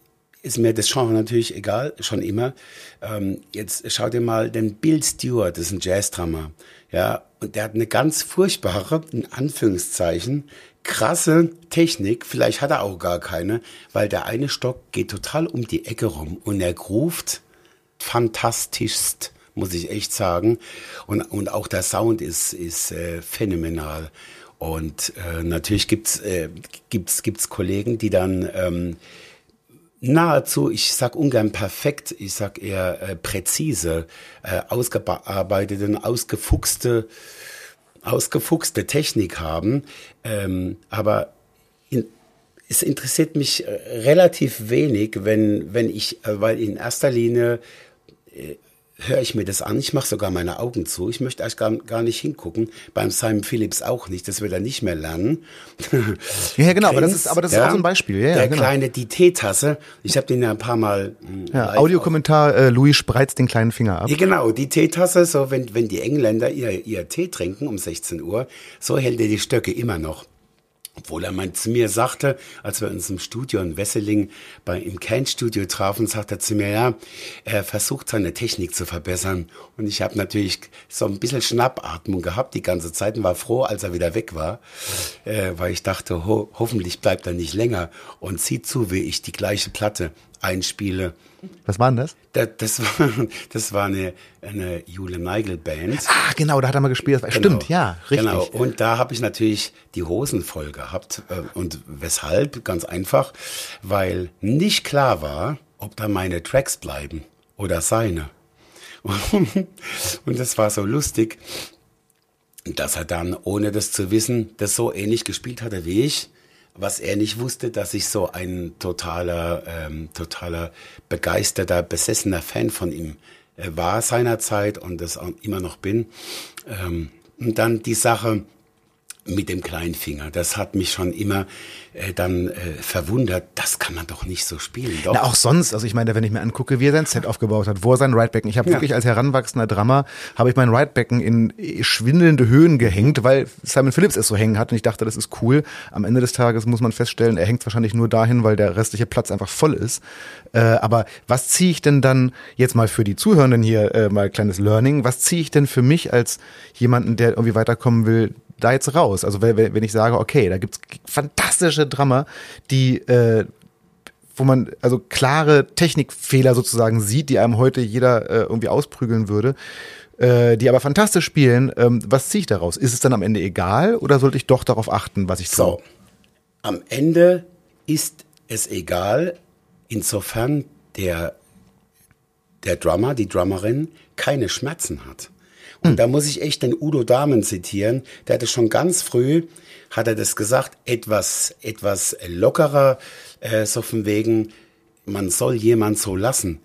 ist 0.47 0.59
mir 0.59 0.73
das 0.73 0.91
Genre 0.91 1.12
natürlich 1.12 1.55
egal, 1.55 1.93
schon 2.00 2.23
immer. 2.23 2.55
Ähm, 3.03 3.41
jetzt 3.53 3.91
schau 3.91 4.09
dir 4.09 4.21
mal 4.21 4.50
den 4.50 4.76
Bill 4.76 5.03
Stewart, 5.03 5.57
das 5.57 5.67
ist 5.67 5.73
ein 5.73 5.81
Jazzdrummer. 5.81 6.53
Ja, 6.93 7.25
und 7.41 7.57
der 7.57 7.65
hat 7.65 7.75
eine 7.75 7.87
ganz 7.87 8.23
furchtbare, 8.23 9.03
in 9.11 9.31
Anführungszeichen, 9.33 10.45
krasse 10.85 11.50
Technik. 11.69 12.25
Vielleicht 12.25 12.61
hat 12.61 12.71
er 12.71 12.83
auch 12.83 12.99
gar 12.99 13.19
keine, 13.19 13.61
weil 13.93 14.09
der 14.09 14.26
eine 14.26 14.49
Stock 14.49 14.93
geht 14.93 15.11
total 15.11 15.49
um 15.49 15.67
die 15.67 15.85
Ecke 15.87 16.07
rum 16.07 16.38
und 16.45 16.61
er 16.61 16.76
ruft 16.79 17.43
fantastischst 17.99 19.33
muss 19.59 19.73
ich 19.73 19.91
echt 19.91 20.12
sagen. 20.12 20.59
Und, 21.07 21.23
und 21.23 21.50
auch 21.50 21.67
der 21.67 21.83
Sound 21.83 22.21
ist, 22.21 22.53
ist 22.53 22.93
äh, 22.93 23.23
phänomenal. 23.23 24.11
Und 24.59 25.15
äh, 25.17 25.43
natürlich 25.43 25.88
gibt's 25.88 26.21
äh, 26.21 26.50
gibt's, 26.91 27.23
gibt's 27.23 27.49
Kollegen, 27.49 27.99
die 27.99 28.11
dann 28.11 28.49
ähm, 28.55 28.97
nahezu, 30.00 30.71
ich 30.71 30.93
sag 30.93 31.17
ungern 31.17 31.53
perfekt, 31.53 32.15
ich 32.19 32.35
sag 32.35 32.62
eher 32.62 33.00
äh, 33.03 33.17
präzise, 33.17 34.07
äh, 34.43 34.62
ausgearbeitete, 34.69 36.05
ausgefuchste, 36.05 37.09
ausgefuchste 38.03 38.87
Technik 38.87 39.41
haben. 39.41 39.85
Ähm, 40.25 40.76
aber 40.91 41.33
in, 41.91 42.07
es 42.69 42.83
interessiert 42.83 43.37
mich 43.37 43.67
äh, 43.67 43.71
relativ 43.71 44.69
wenig, 44.69 45.25
wenn, 45.25 45.73
wenn 45.73 45.88
ich, 45.88 46.25
äh, 46.25 46.41
weil 46.41 46.61
in 46.61 46.76
erster 46.76 47.11
Linie 47.11 47.61
äh, 48.35 48.57
höre 48.99 49.21
ich 49.21 49.35
mir 49.35 49.45
das 49.45 49.62
an. 49.62 49.79
Ich 49.79 49.93
mache 49.93 50.07
sogar 50.07 50.31
meine 50.31 50.59
Augen 50.59 50.87
zu. 50.87 51.11
Ich 51.11 51.21
möchte 51.21 51.43
eigentlich 51.43 51.57
gar, 51.57 51.71
gar 51.76 52.03
nicht 52.03 52.19
hingucken. 52.19 52.71
Beim 52.95 53.11
Simon 53.11 53.45
Phillips 53.45 53.83
auch 53.83 54.09
nicht. 54.09 54.26
Das 54.26 54.41
wird 54.41 54.53
er 54.53 54.61
nicht 54.61 54.83
mehr 54.83 54.95
lernen. 54.95 55.45
Ja, 56.57 56.73
genau. 56.73 56.88
aber 56.88 57.00
das 57.00 57.12
ist, 57.12 57.26
aber 57.26 57.43
das 57.43 57.53
ist 57.53 57.59
auch 57.59 57.71
so 57.71 57.76
ein 57.76 57.83
Beispiel. 57.83 58.19
Ja, 58.19 58.29
der 58.29 58.37
ja, 58.37 58.47
genau. 58.47 58.62
kleine, 58.62 58.88
die 58.88 59.07
Teetasse. 59.07 59.79
Ich 60.03 60.17
habe 60.17 60.26
den 60.26 60.43
ja 60.43 60.50
ein 60.50 60.59
paar 60.59 60.76
Mal. 60.76 61.17
Hm, 61.21 61.47
ja, 61.53 61.75
Audiokommentar, 61.75 62.55
äh, 62.55 62.69
Louis 62.71 62.97
spreizt 62.97 63.38
den 63.38 63.47
kleinen 63.47 63.73
Finger 63.73 64.00
ab. 64.03 64.09
Ja, 64.09 64.17
genau, 64.17 64.50
die 64.53 64.69
Teetasse, 64.69 65.26
so 65.26 65.50
wenn, 65.50 65.75
wenn 65.75 65.88
die 65.88 66.00
Engländer 66.00 66.50
ihr, 66.50 66.87
ihr 66.87 67.09
Tee 67.09 67.29
trinken 67.29 67.67
um 67.67 67.79
16 67.79 68.23
Uhr, 68.23 68.47
so 68.81 68.97
hält 68.97 69.21
er 69.21 69.29
die 69.29 69.38
Stöcke 69.38 69.73
immer 69.73 69.99
noch. 69.99 70.25
Obwohl 70.99 71.25
er 71.25 71.33
mal 71.33 71.53
zu 71.53 71.71
mir 71.71 71.88
sagte, 71.88 72.38
als 72.62 72.81
wir 72.81 72.88
uns 72.88 73.11
im 73.11 73.19
Studio 73.19 73.61
in 73.61 73.76
Wesseling 73.76 74.31
bei, 74.65 74.81
im 74.81 74.99
Kernstudio 74.99 75.67
trafen, 75.67 76.07
sagte 76.07 76.37
er 76.37 76.38
zu 76.38 76.55
mir, 76.55 76.69
ja, 76.69 76.95
er 77.45 77.65
versucht 77.65 78.09
seine 78.09 78.33
Technik 78.33 78.75
zu 78.75 78.87
verbessern. 78.87 79.50
Und 79.76 79.87
ich 79.87 80.00
habe 80.00 80.17
natürlich 80.17 80.61
so 80.88 81.05
ein 81.05 81.19
bisschen 81.19 81.43
Schnappatmung 81.43 82.23
gehabt 82.23 82.55
die 82.55 82.62
ganze 82.62 82.93
Zeit 82.93 83.19
und 83.19 83.25
war 83.25 83.35
froh, 83.35 83.62
als 83.62 83.83
er 83.83 83.93
wieder 83.93 84.15
weg 84.15 84.35
war, 84.35 84.61
äh, 85.25 85.53
weil 85.57 85.73
ich 85.73 85.83
dachte, 85.83 86.26
ho 86.26 86.50
hoffentlich 86.55 87.00
bleibt 87.00 87.26
er 87.26 87.35
nicht 87.35 87.53
länger 87.53 87.91
und 88.19 88.41
sieht 88.41 88.67
zu, 88.67 88.91
wie 88.91 89.03
ich 89.03 89.23
die 89.23 89.33
gleiche 89.33 89.71
Platte 89.71 90.12
einspiele. 90.41 91.15
Was 91.65 91.79
war 91.79 91.91
denn 91.91 91.97
das? 91.97 92.17
Das, 92.33 92.49
das 92.59 92.81
war, 92.81 93.11
das 93.53 93.73
war 93.73 93.87
eine, 93.87 94.12
eine 94.43 94.83
Jule 94.88 95.19
Neigel 95.19 95.57
Band. 95.57 96.00
Ah, 96.09 96.33
genau, 96.37 96.61
da 96.61 96.69
hat 96.69 96.75
er 96.75 96.81
mal 96.81 96.88
gespielt. 96.88 97.23
Genau, 97.23 97.35
Stimmt, 97.35 97.69
ja, 97.69 97.99
richtig. 98.11 98.29
Genau, 98.29 98.45
und 98.45 98.81
da 98.81 98.99
habe 98.99 99.15
ich 99.15 99.21
natürlich 99.21 99.73
die 99.95 100.03
Hosen 100.03 100.43
voll 100.43 100.73
gehabt. 100.73 101.23
Äh, 101.29 101.43
und 101.55 101.81
weshalb? 101.87 102.65
Ganz 102.65 102.85
einfach, 102.85 103.33
weil 103.83 104.31
nicht 104.41 104.85
klar 104.85 105.23
war, 105.23 105.59
ob 105.79 105.97
da 105.97 106.09
meine 106.09 106.43
Tracks 106.43 106.76
bleiben 106.76 107.25
oder 107.57 107.81
seine. 107.81 108.31
Und 110.25 110.38
das 110.38 110.59
war 110.59 110.69
so 110.71 110.85
lustig, 110.85 111.38
dass 112.65 112.97
er 112.97 113.05
dann, 113.05 113.37
ohne 113.45 113.71
das 113.71 113.93
zu 113.93 114.11
wissen, 114.11 114.50
das 114.57 114.75
so 114.75 114.93
ähnlich 114.93 115.25
gespielt 115.25 115.62
hatte 115.62 115.85
wie 115.85 116.03
ich 116.03 116.31
was 116.78 117.00
er 117.00 117.16
nicht 117.16 117.38
wusste, 117.38 117.71
dass 117.71 117.95
ich 117.95 118.09
so 118.09 118.30
ein 118.33 118.75
totaler, 118.78 119.62
ähm, 119.66 120.09
totaler 120.12 120.73
begeisterter, 121.09 121.83
besessener 121.83 122.42
Fan 122.42 122.71
von 122.71 122.92
ihm 122.92 123.16
äh, 123.56 123.71
war 123.75 124.02
seinerzeit 124.02 124.78
und 124.78 125.00
das 125.00 125.16
auch 125.18 125.30
immer 125.42 125.61
noch 125.61 125.76
bin. 125.76 126.06
Ähm, 126.66 127.11
und 127.38 127.59
dann 127.59 127.83
die 127.83 127.95
Sache 127.95 128.45
mit 129.26 129.49
dem 129.49 129.62
Kleinfinger. 129.62 130.30
Das 130.30 130.56
hat 130.56 130.75
mich 130.75 130.92
schon 130.92 131.12
immer 131.12 131.47
äh, 131.92 132.12
dann 132.12 132.49
äh, 132.49 132.54
verwundert. 132.80 133.45
Das 133.54 133.78
kann 133.78 133.95
man 133.95 134.06
doch 134.06 134.26
nicht 134.26 134.45
so 134.45 134.59
spielen. 134.59 134.99
Doch. 135.04 135.14
Na, 135.14 135.23
auch 135.23 135.35
sonst. 135.35 135.75
Also 135.75 135.87
ich 135.87 135.95
meine, 135.95 136.14
wenn 136.14 136.25
ich 136.25 136.30
mir 136.30 136.40
angucke, 136.40 136.80
wie 136.80 136.88
er 136.88 136.92
sein 136.92 137.06
Set 137.06 137.26
aufgebaut 137.26 137.66
hat, 137.68 137.83
wo 137.83 137.92
er 137.92 137.97
sein 137.97 138.14
Ridebecken. 138.14 138.49
Ich 138.49 138.59
habe 138.59 138.68
ja. 138.68 138.76
wirklich 138.76 138.95
als 138.95 139.04
heranwachsender 139.04 139.66
Drummer, 139.66 140.04
habe 140.37 140.50
ich 140.50 140.56
mein 140.56 140.68
Ridebecken 140.68 141.21
in 141.21 141.52
schwindelnde 141.80 142.49
Höhen 142.49 142.78
gehängt, 142.78 143.25
weil 143.25 143.47
Simon 143.62 143.92
Phillips 143.92 144.16
es 144.16 144.28
so 144.28 144.37
hängen 144.37 144.59
hat 144.59 144.73
und 144.73 144.76
ich 144.76 144.83
dachte, 144.83 145.04
das 145.04 145.16
ist 145.16 145.30
cool. 145.40 145.62
Am 145.90 146.04
Ende 146.04 146.21
des 146.21 146.33
Tages 146.33 146.66
muss 146.66 146.80
man 146.80 146.92
feststellen, 146.92 147.37
er 147.37 147.47
hängt 147.47 147.64
wahrscheinlich 147.64 147.95
nur 147.95 148.09
dahin, 148.09 148.45
weil 148.45 148.56
der 148.56 148.76
restliche 148.76 149.06
Platz 149.06 149.30
einfach 149.30 149.49
voll 149.49 149.75
ist. 149.75 150.02
Äh, 150.52 150.61
aber 150.61 151.06
was 151.26 151.49
ziehe 151.49 151.71
ich 151.71 151.83
denn 151.83 152.00
dann 152.00 152.33
jetzt 152.56 152.75
mal 152.75 152.88
für 152.88 153.04
die 153.04 153.16
Zuhörenden 153.16 153.62
hier 153.62 153.95
äh, 153.95 154.09
mal 154.09 154.30
kleines 154.30 154.59
Learning? 154.59 155.04
Was 155.04 155.21
ziehe 155.21 155.40
ich 155.40 155.50
denn 155.50 155.66
für 155.66 155.83
mich 155.83 156.12
als 156.12 156.38
jemanden, 156.75 157.16
der 157.16 157.30
irgendwie 157.30 157.54
weiterkommen 157.54 158.06
will, 158.06 158.35
da 158.61 158.73
jetzt 158.73 158.95
raus? 158.95 159.25
Also 159.25 159.43
wenn, 159.43 159.57
wenn 159.57 159.83
ich 159.83 159.93
sage, 159.93 160.19
okay, 160.19 160.49
da 160.49 160.59
gibt's 160.59 160.81
fantastische 161.07 161.87
Drummer, 161.87 162.27
die 162.71 162.99
äh, 163.09 163.47
wo 164.37 164.45
man 164.45 164.71
also 164.83 164.99
klare 164.99 165.67
Technikfehler 165.75 166.55
sozusagen 166.55 167.01
sieht, 167.01 167.31
die 167.31 167.39
einem 167.39 167.57
heute 167.57 167.81
jeder 167.81 168.31
äh, 168.31 168.43
irgendwie 168.43 168.69
ausprügeln 168.69 169.29
würde, 169.29 169.55
äh, 170.19 170.57
die 170.57 170.69
aber 170.69 170.81
fantastisch 170.81 171.25
spielen. 171.25 171.73
Ähm, 171.77 172.01
was 172.07 172.29
ziehe 172.29 172.41
ich 172.41 172.47
daraus? 172.47 172.77
Ist 172.77 172.93
es 172.93 173.01
dann 173.01 173.15
am 173.15 173.23
Ende 173.23 173.41
egal 173.41 173.97
oder 173.97 174.19
sollte 174.19 174.37
ich 174.37 174.47
doch 174.47 174.63
darauf 174.63 174.93
achten, 174.93 175.29
was 175.29 175.41
ich 175.41 175.49
tue? 175.49 175.57
So, 175.57 175.83
am 176.63 176.83
Ende 176.89 177.47
ist 177.87 178.25
es 178.49 178.67
egal, 178.67 179.39
insofern 179.89 180.65
der, 180.97 181.35
der 182.65 182.77
Drummer, 182.77 183.15
die 183.15 183.29
Drummerin 183.29 183.89
keine 184.17 184.49
Schmerzen 184.49 185.07
hat. 185.07 185.31
Und 185.87 185.93
hm. 185.93 185.97
da 185.97 186.07
muss 186.07 186.26
ich 186.26 186.43
echt 186.43 186.62
den 186.62 186.75
Udo 186.75 187.05
Dahmen 187.05 187.43
zitieren. 187.43 188.02
Der 188.26 188.35
hatte 188.35 188.47
schon 188.47 188.69
ganz 188.69 189.02
früh, 189.02 189.45
hat 189.90 190.09
er 190.09 190.14
das 190.14 190.37
gesagt, 190.37 190.76
etwas, 190.85 191.55
etwas 191.62 192.16
lockerer, 192.28 192.99
äh, 193.40 193.66
so 193.66 193.83
von 193.83 194.05
wegen, 194.05 194.52
man 195.05 195.31
soll 195.31 195.55
jemand 195.55 195.99
so 195.99 196.16
lassen. 196.16 196.61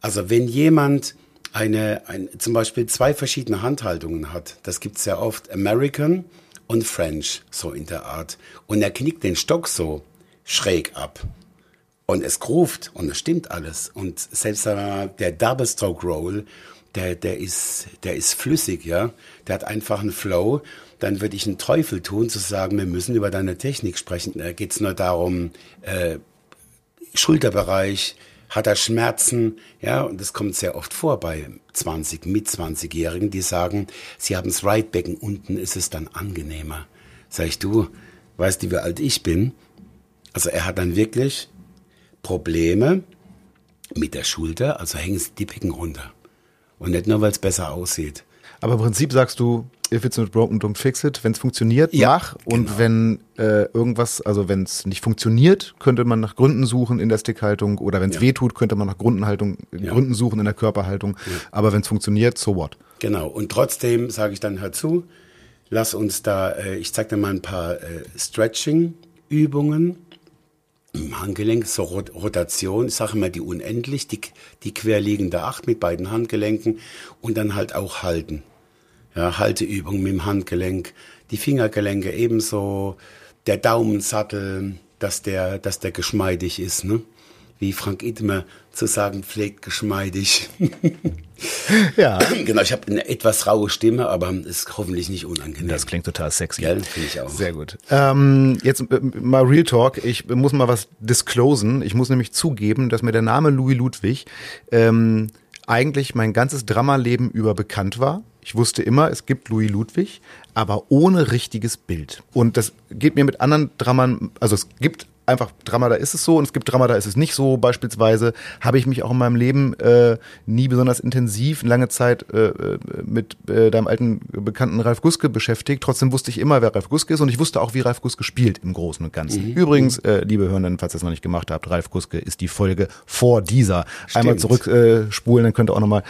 Also 0.00 0.28
wenn 0.28 0.48
jemand 0.48 1.14
eine, 1.52 2.02
ein, 2.08 2.28
zum 2.38 2.52
Beispiel 2.52 2.86
zwei 2.86 3.14
verschiedene 3.14 3.62
Handhaltungen 3.62 4.32
hat, 4.32 4.56
das 4.64 4.80
gibt's 4.80 5.04
ja 5.04 5.18
oft, 5.18 5.50
American 5.52 6.24
und 6.66 6.84
French, 6.84 7.42
so 7.50 7.70
in 7.70 7.86
der 7.86 8.06
Art. 8.06 8.36
Und 8.66 8.82
er 8.82 8.90
knickt 8.90 9.22
den 9.22 9.36
Stock 9.36 9.68
so 9.68 10.02
schräg 10.44 10.92
ab. 10.94 11.20
Und 12.06 12.22
es 12.22 12.38
groovt 12.38 12.90
und 12.92 13.10
es 13.10 13.18
stimmt 13.18 13.50
alles. 13.50 13.88
Und 13.88 14.18
selbst 14.18 14.66
der 14.66 15.32
Double 15.32 15.66
Stroke 15.66 16.06
Roll 16.06 16.44
der, 16.94 17.14
der 17.14 17.38
ist, 17.38 17.88
der 18.04 18.14
ist 18.14 18.34
flüssig, 18.34 18.84
ja. 18.84 19.12
Der 19.46 19.56
hat 19.56 19.64
einfach 19.64 20.00
einen 20.00 20.12
Flow. 20.12 20.62
Dann 20.98 21.20
würde 21.20 21.36
ich 21.36 21.46
einen 21.46 21.58
Teufel 21.58 22.00
tun, 22.00 22.28
zu 22.28 22.38
sagen, 22.38 22.78
wir 22.78 22.86
müssen 22.86 23.14
über 23.14 23.30
deine 23.30 23.58
Technik 23.58 23.98
sprechen. 23.98 24.34
Da 24.36 24.52
geht's 24.52 24.80
nur 24.80 24.94
darum, 24.94 25.50
äh, 25.82 26.18
Schulterbereich, 27.14 28.16
hat 28.48 28.66
er 28.66 28.76
Schmerzen, 28.76 29.58
ja, 29.80 30.02
und 30.02 30.20
das 30.20 30.32
kommt 30.32 30.54
sehr 30.54 30.76
oft 30.76 30.94
vor 30.94 31.18
bei 31.18 31.50
20, 31.72 32.26
mit 32.26 32.48
20-Jährigen, 32.48 33.30
die 33.30 33.42
sagen, 33.42 33.88
sie 34.18 34.36
haben 34.36 34.48
das 34.48 34.64
Right-Becken, 34.64 35.16
unten 35.16 35.56
ist 35.56 35.76
es 35.76 35.90
dann 35.90 36.08
angenehmer. 36.08 36.86
Sag 37.28 37.48
ich, 37.48 37.58
du, 37.58 37.88
weißt 38.36 38.62
du, 38.62 38.70
wie 38.70 38.76
alt 38.76 39.00
ich 39.00 39.22
bin? 39.22 39.52
Also 40.32 40.50
er 40.50 40.66
hat 40.66 40.78
dann 40.78 40.94
wirklich 40.94 41.48
Probleme 42.22 43.02
mit 43.96 44.14
der 44.14 44.24
Schulter, 44.24 44.78
also 44.78 44.98
hängen 44.98 45.20
die 45.38 45.46
Becken 45.46 45.70
runter. 45.70 46.13
Und 46.78 46.90
nicht 46.90 47.06
nur, 47.06 47.20
weil 47.20 47.30
es 47.30 47.38
besser 47.38 47.72
aussieht. 47.72 48.24
Aber 48.60 48.74
im 48.74 48.80
Prinzip 48.80 49.12
sagst 49.12 49.40
du, 49.40 49.66
if 49.92 50.04
it's 50.04 50.16
not 50.16 50.30
broken, 50.30 50.58
don't 50.58 50.76
fix 50.76 51.04
it. 51.04 51.22
Wenn 51.22 51.32
es 51.32 51.38
funktioniert, 51.38 51.92
ja, 51.92 52.08
mach. 52.08 52.36
Und 52.44 52.66
genau. 52.66 52.78
wenn 52.78 53.20
äh, 53.36 53.64
irgendwas, 53.72 54.20
also 54.20 54.48
wenn 54.48 54.62
es 54.62 54.86
nicht 54.86 55.02
funktioniert, 55.02 55.74
könnte 55.78 56.04
man 56.04 56.20
nach 56.20 56.34
Gründen 56.34 56.64
suchen 56.64 56.98
in 56.98 57.08
der 57.08 57.18
Stickhaltung. 57.18 57.78
Oder 57.78 58.00
wenn 58.00 58.10
es 58.10 58.16
ja. 58.16 58.22
weh 58.22 58.32
tut, 58.32 58.54
könnte 58.54 58.74
man 58.76 58.86
nach 58.86 58.98
Grundenhaltung, 58.98 59.58
ja. 59.72 59.92
Gründen 59.92 60.14
suchen 60.14 60.38
in 60.38 60.44
der 60.44 60.54
Körperhaltung. 60.54 61.16
Ja. 61.26 61.32
Aber 61.50 61.72
wenn 61.72 61.82
es 61.82 61.88
funktioniert, 61.88 62.38
so 62.38 62.56
what? 62.56 62.76
Genau. 63.00 63.28
Und 63.28 63.52
trotzdem 63.52 64.10
sage 64.10 64.32
ich 64.32 64.40
dann, 64.40 64.60
hör 64.60 64.72
zu, 64.72 65.04
lass 65.68 65.94
uns 65.94 66.22
da, 66.22 66.52
äh, 66.52 66.76
ich 66.76 66.92
zeig 66.92 67.08
dir 67.08 67.16
mal 67.16 67.30
ein 67.30 67.42
paar 67.42 67.74
äh, 67.74 68.04
Stretching-Übungen 68.16 69.96
Handgelenk, 70.94 71.66
so 71.66 71.84
Rotation, 71.84 72.88
ich 72.88 72.94
sage 72.94 73.16
mal 73.16 73.30
die 73.30 73.40
unendlich, 73.40 74.06
die, 74.06 74.20
die 74.62 74.74
querliegende 74.74 75.42
Acht 75.42 75.66
mit 75.66 75.80
beiden 75.80 76.10
Handgelenken 76.10 76.78
und 77.20 77.36
dann 77.36 77.54
halt 77.54 77.74
auch 77.74 78.02
halten. 78.02 78.42
Ja, 79.14 79.38
Halteübung 79.38 80.02
mit 80.02 80.12
dem 80.12 80.24
Handgelenk, 80.24 80.92
die 81.30 81.36
Fingergelenke 81.36 82.12
ebenso, 82.12 82.96
der 83.46 83.56
Daumensattel, 83.56 84.76
dass 84.98 85.22
der, 85.22 85.58
dass 85.58 85.80
der 85.80 85.92
geschmeidig 85.92 86.60
ist, 86.60 86.84
ne? 86.84 87.02
Wie 87.58 87.72
Frank 87.72 88.02
Idmer 88.02 88.44
zu 88.72 88.86
sagen 88.86 89.22
pflegt, 89.22 89.62
geschmeidig. 89.62 90.48
ja. 91.96 92.18
Genau, 92.44 92.62
ich 92.62 92.72
habe 92.72 92.86
eine 92.88 93.08
etwas 93.08 93.46
raue 93.46 93.70
Stimme, 93.70 94.08
aber 94.08 94.32
ist 94.32 94.76
hoffentlich 94.76 95.08
nicht 95.08 95.26
unangenehm. 95.26 95.68
Das 95.68 95.86
klingt 95.86 96.04
total 96.04 96.30
sexy. 96.30 96.62
Gell, 96.62 96.82
finde 96.82 97.08
ich 97.08 97.20
auch. 97.20 97.28
Sehr 97.28 97.52
gut. 97.52 97.78
Ähm, 97.90 98.58
jetzt 98.62 98.80
äh, 98.80 99.00
mal 99.20 99.44
Real 99.44 99.64
Talk. 99.64 100.04
Ich 100.04 100.28
muss 100.28 100.52
mal 100.52 100.68
was 100.68 100.88
disclosen. 100.98 101.82
Ich 101.82 101.94
muss 101.94 102.08
nämlich 102.08 102.32
zugeben, 102.32 102.88
dass 102.88 103.02
mir 103.02 103.12
der 103.12 103.22
Name 103.22 103.50
Louis 103.50 103.76
Ludwig 103.76 104.26
ähm, 104.72 105.28
eigentlich 105.66 106.14
mein 106.14 106.32
ganzes 106.32 106.66
Dramaleben 106.66 107.30
über 107.30 107.54
bekannt 107.54 107.98
war. 107.98 108.22
Ich 108.40 108.54
wusste 108.54 108.82
immer, 108.82 109.10
es 109.10 109.24
gibt 109.24 109.48
Louis 109.48 109.70
Ludwig, 109.70 110.20
aber 110.52 110.90
ohne 110.90 111.32
richtiges 111.32 111.76
Bild. 111.78 112.22
Und 112.34 112.56
das 112.56 112.72
geht 112.90 113.14
mir 113.14 113.24
mit 113.24 113.40
anderen 113.40 113.70
Drammern, 113.78 114.30
also 114.38 114.54
es 114.54 114.68
gibt 114.80 115.06
einfach 115.26 115.50
Drama, 115.64 115.88
da 115.88 115.94
ist 115.94 116.14
es 116.14 116.24
so 116.24 116.36
und 116.36 116.44
es 116.44 116.52
gibt 116.52 116.70
Drama, 116.70 116.86
da 116.86 116.96
ist 116.96 117.06
es 117.06 117.16
nicht 117.16 117.34
so. 117.34 117.56
Beispielsweise 117.56 118.32
habe 118.60 118.78
ich 118.78 118.86
mich 118.86 119.02
auch 119.02 119.10
in 119.10 119.18
meinem 119.18 119.36
Leben 119.36 119.74
äh, 119.74 120.18
nie 120.46 120.68
besonders 120.68 121.00
intensiv 121.00 121.62
lange 121.62 121.88
Zeit 121.88 122.26
äh, 122.32 122.48
äh, 122.48 122.78
mit 123.04 123.36
äh, 123.48 123.70
deinem 123.70 123.86
alten 123.86 124.20
Bekannten 124.32 124.80
Ralf 124.80 125.00
Guske 125.00 125.28
beschäftigt. 125.28 125.82
Trotzdem 125.82 126.12
wusste 126.12 126.30
ich 126.30 126.38
immer, 126.38 126.62
wer 126.62 126.74
Ralf 126.74 126.88
Guske 126.88 127.14
ist 127.14 127.20
und 127.20 127.28
ich 127.28 127.38
wusste 127.38 127.60
auch, 127.60 127.74
wie 127.74 127.80
Ralf 127.80 128.00
Guske 128.00 128.24
spielt 128.24 128.58
im 128.58 128.72
Großen 128.72 129.04
und 129.04 129.12
Ganzen. 129.12 129.50
Mhm. 129.50 129.54
Übrigens, 129.54 129.98
äh, 129.98 130.24
liebe 130.24 130.48
Hörenden, 130.48 130.78
falls 130.78 130.94
ihr 130.94 130.96
es 130.96 131.02
noch 131.02 131.10
nicht 131.10 131.22
gemacht 131.22 131.50
habt, 131.50 131.70
Ralf 131.70 131.90
Guske 131.90 132.18
ist 132.18 132.40
die 132.40 132.48
Folge 132.48 132.88
vor 133.06 133.42
dieser. 133.42 133.84
Stimmt. 134.06 134.16
Einmal 134.16 134.36
zurückspulen, 134.36 135.44
äh, 135.44 135.46
dann 135.46 135.54
könnt 135.54 135.70
ihr 135.70 135.74
auch 135.74 135.80
nochmal 135.80 136.02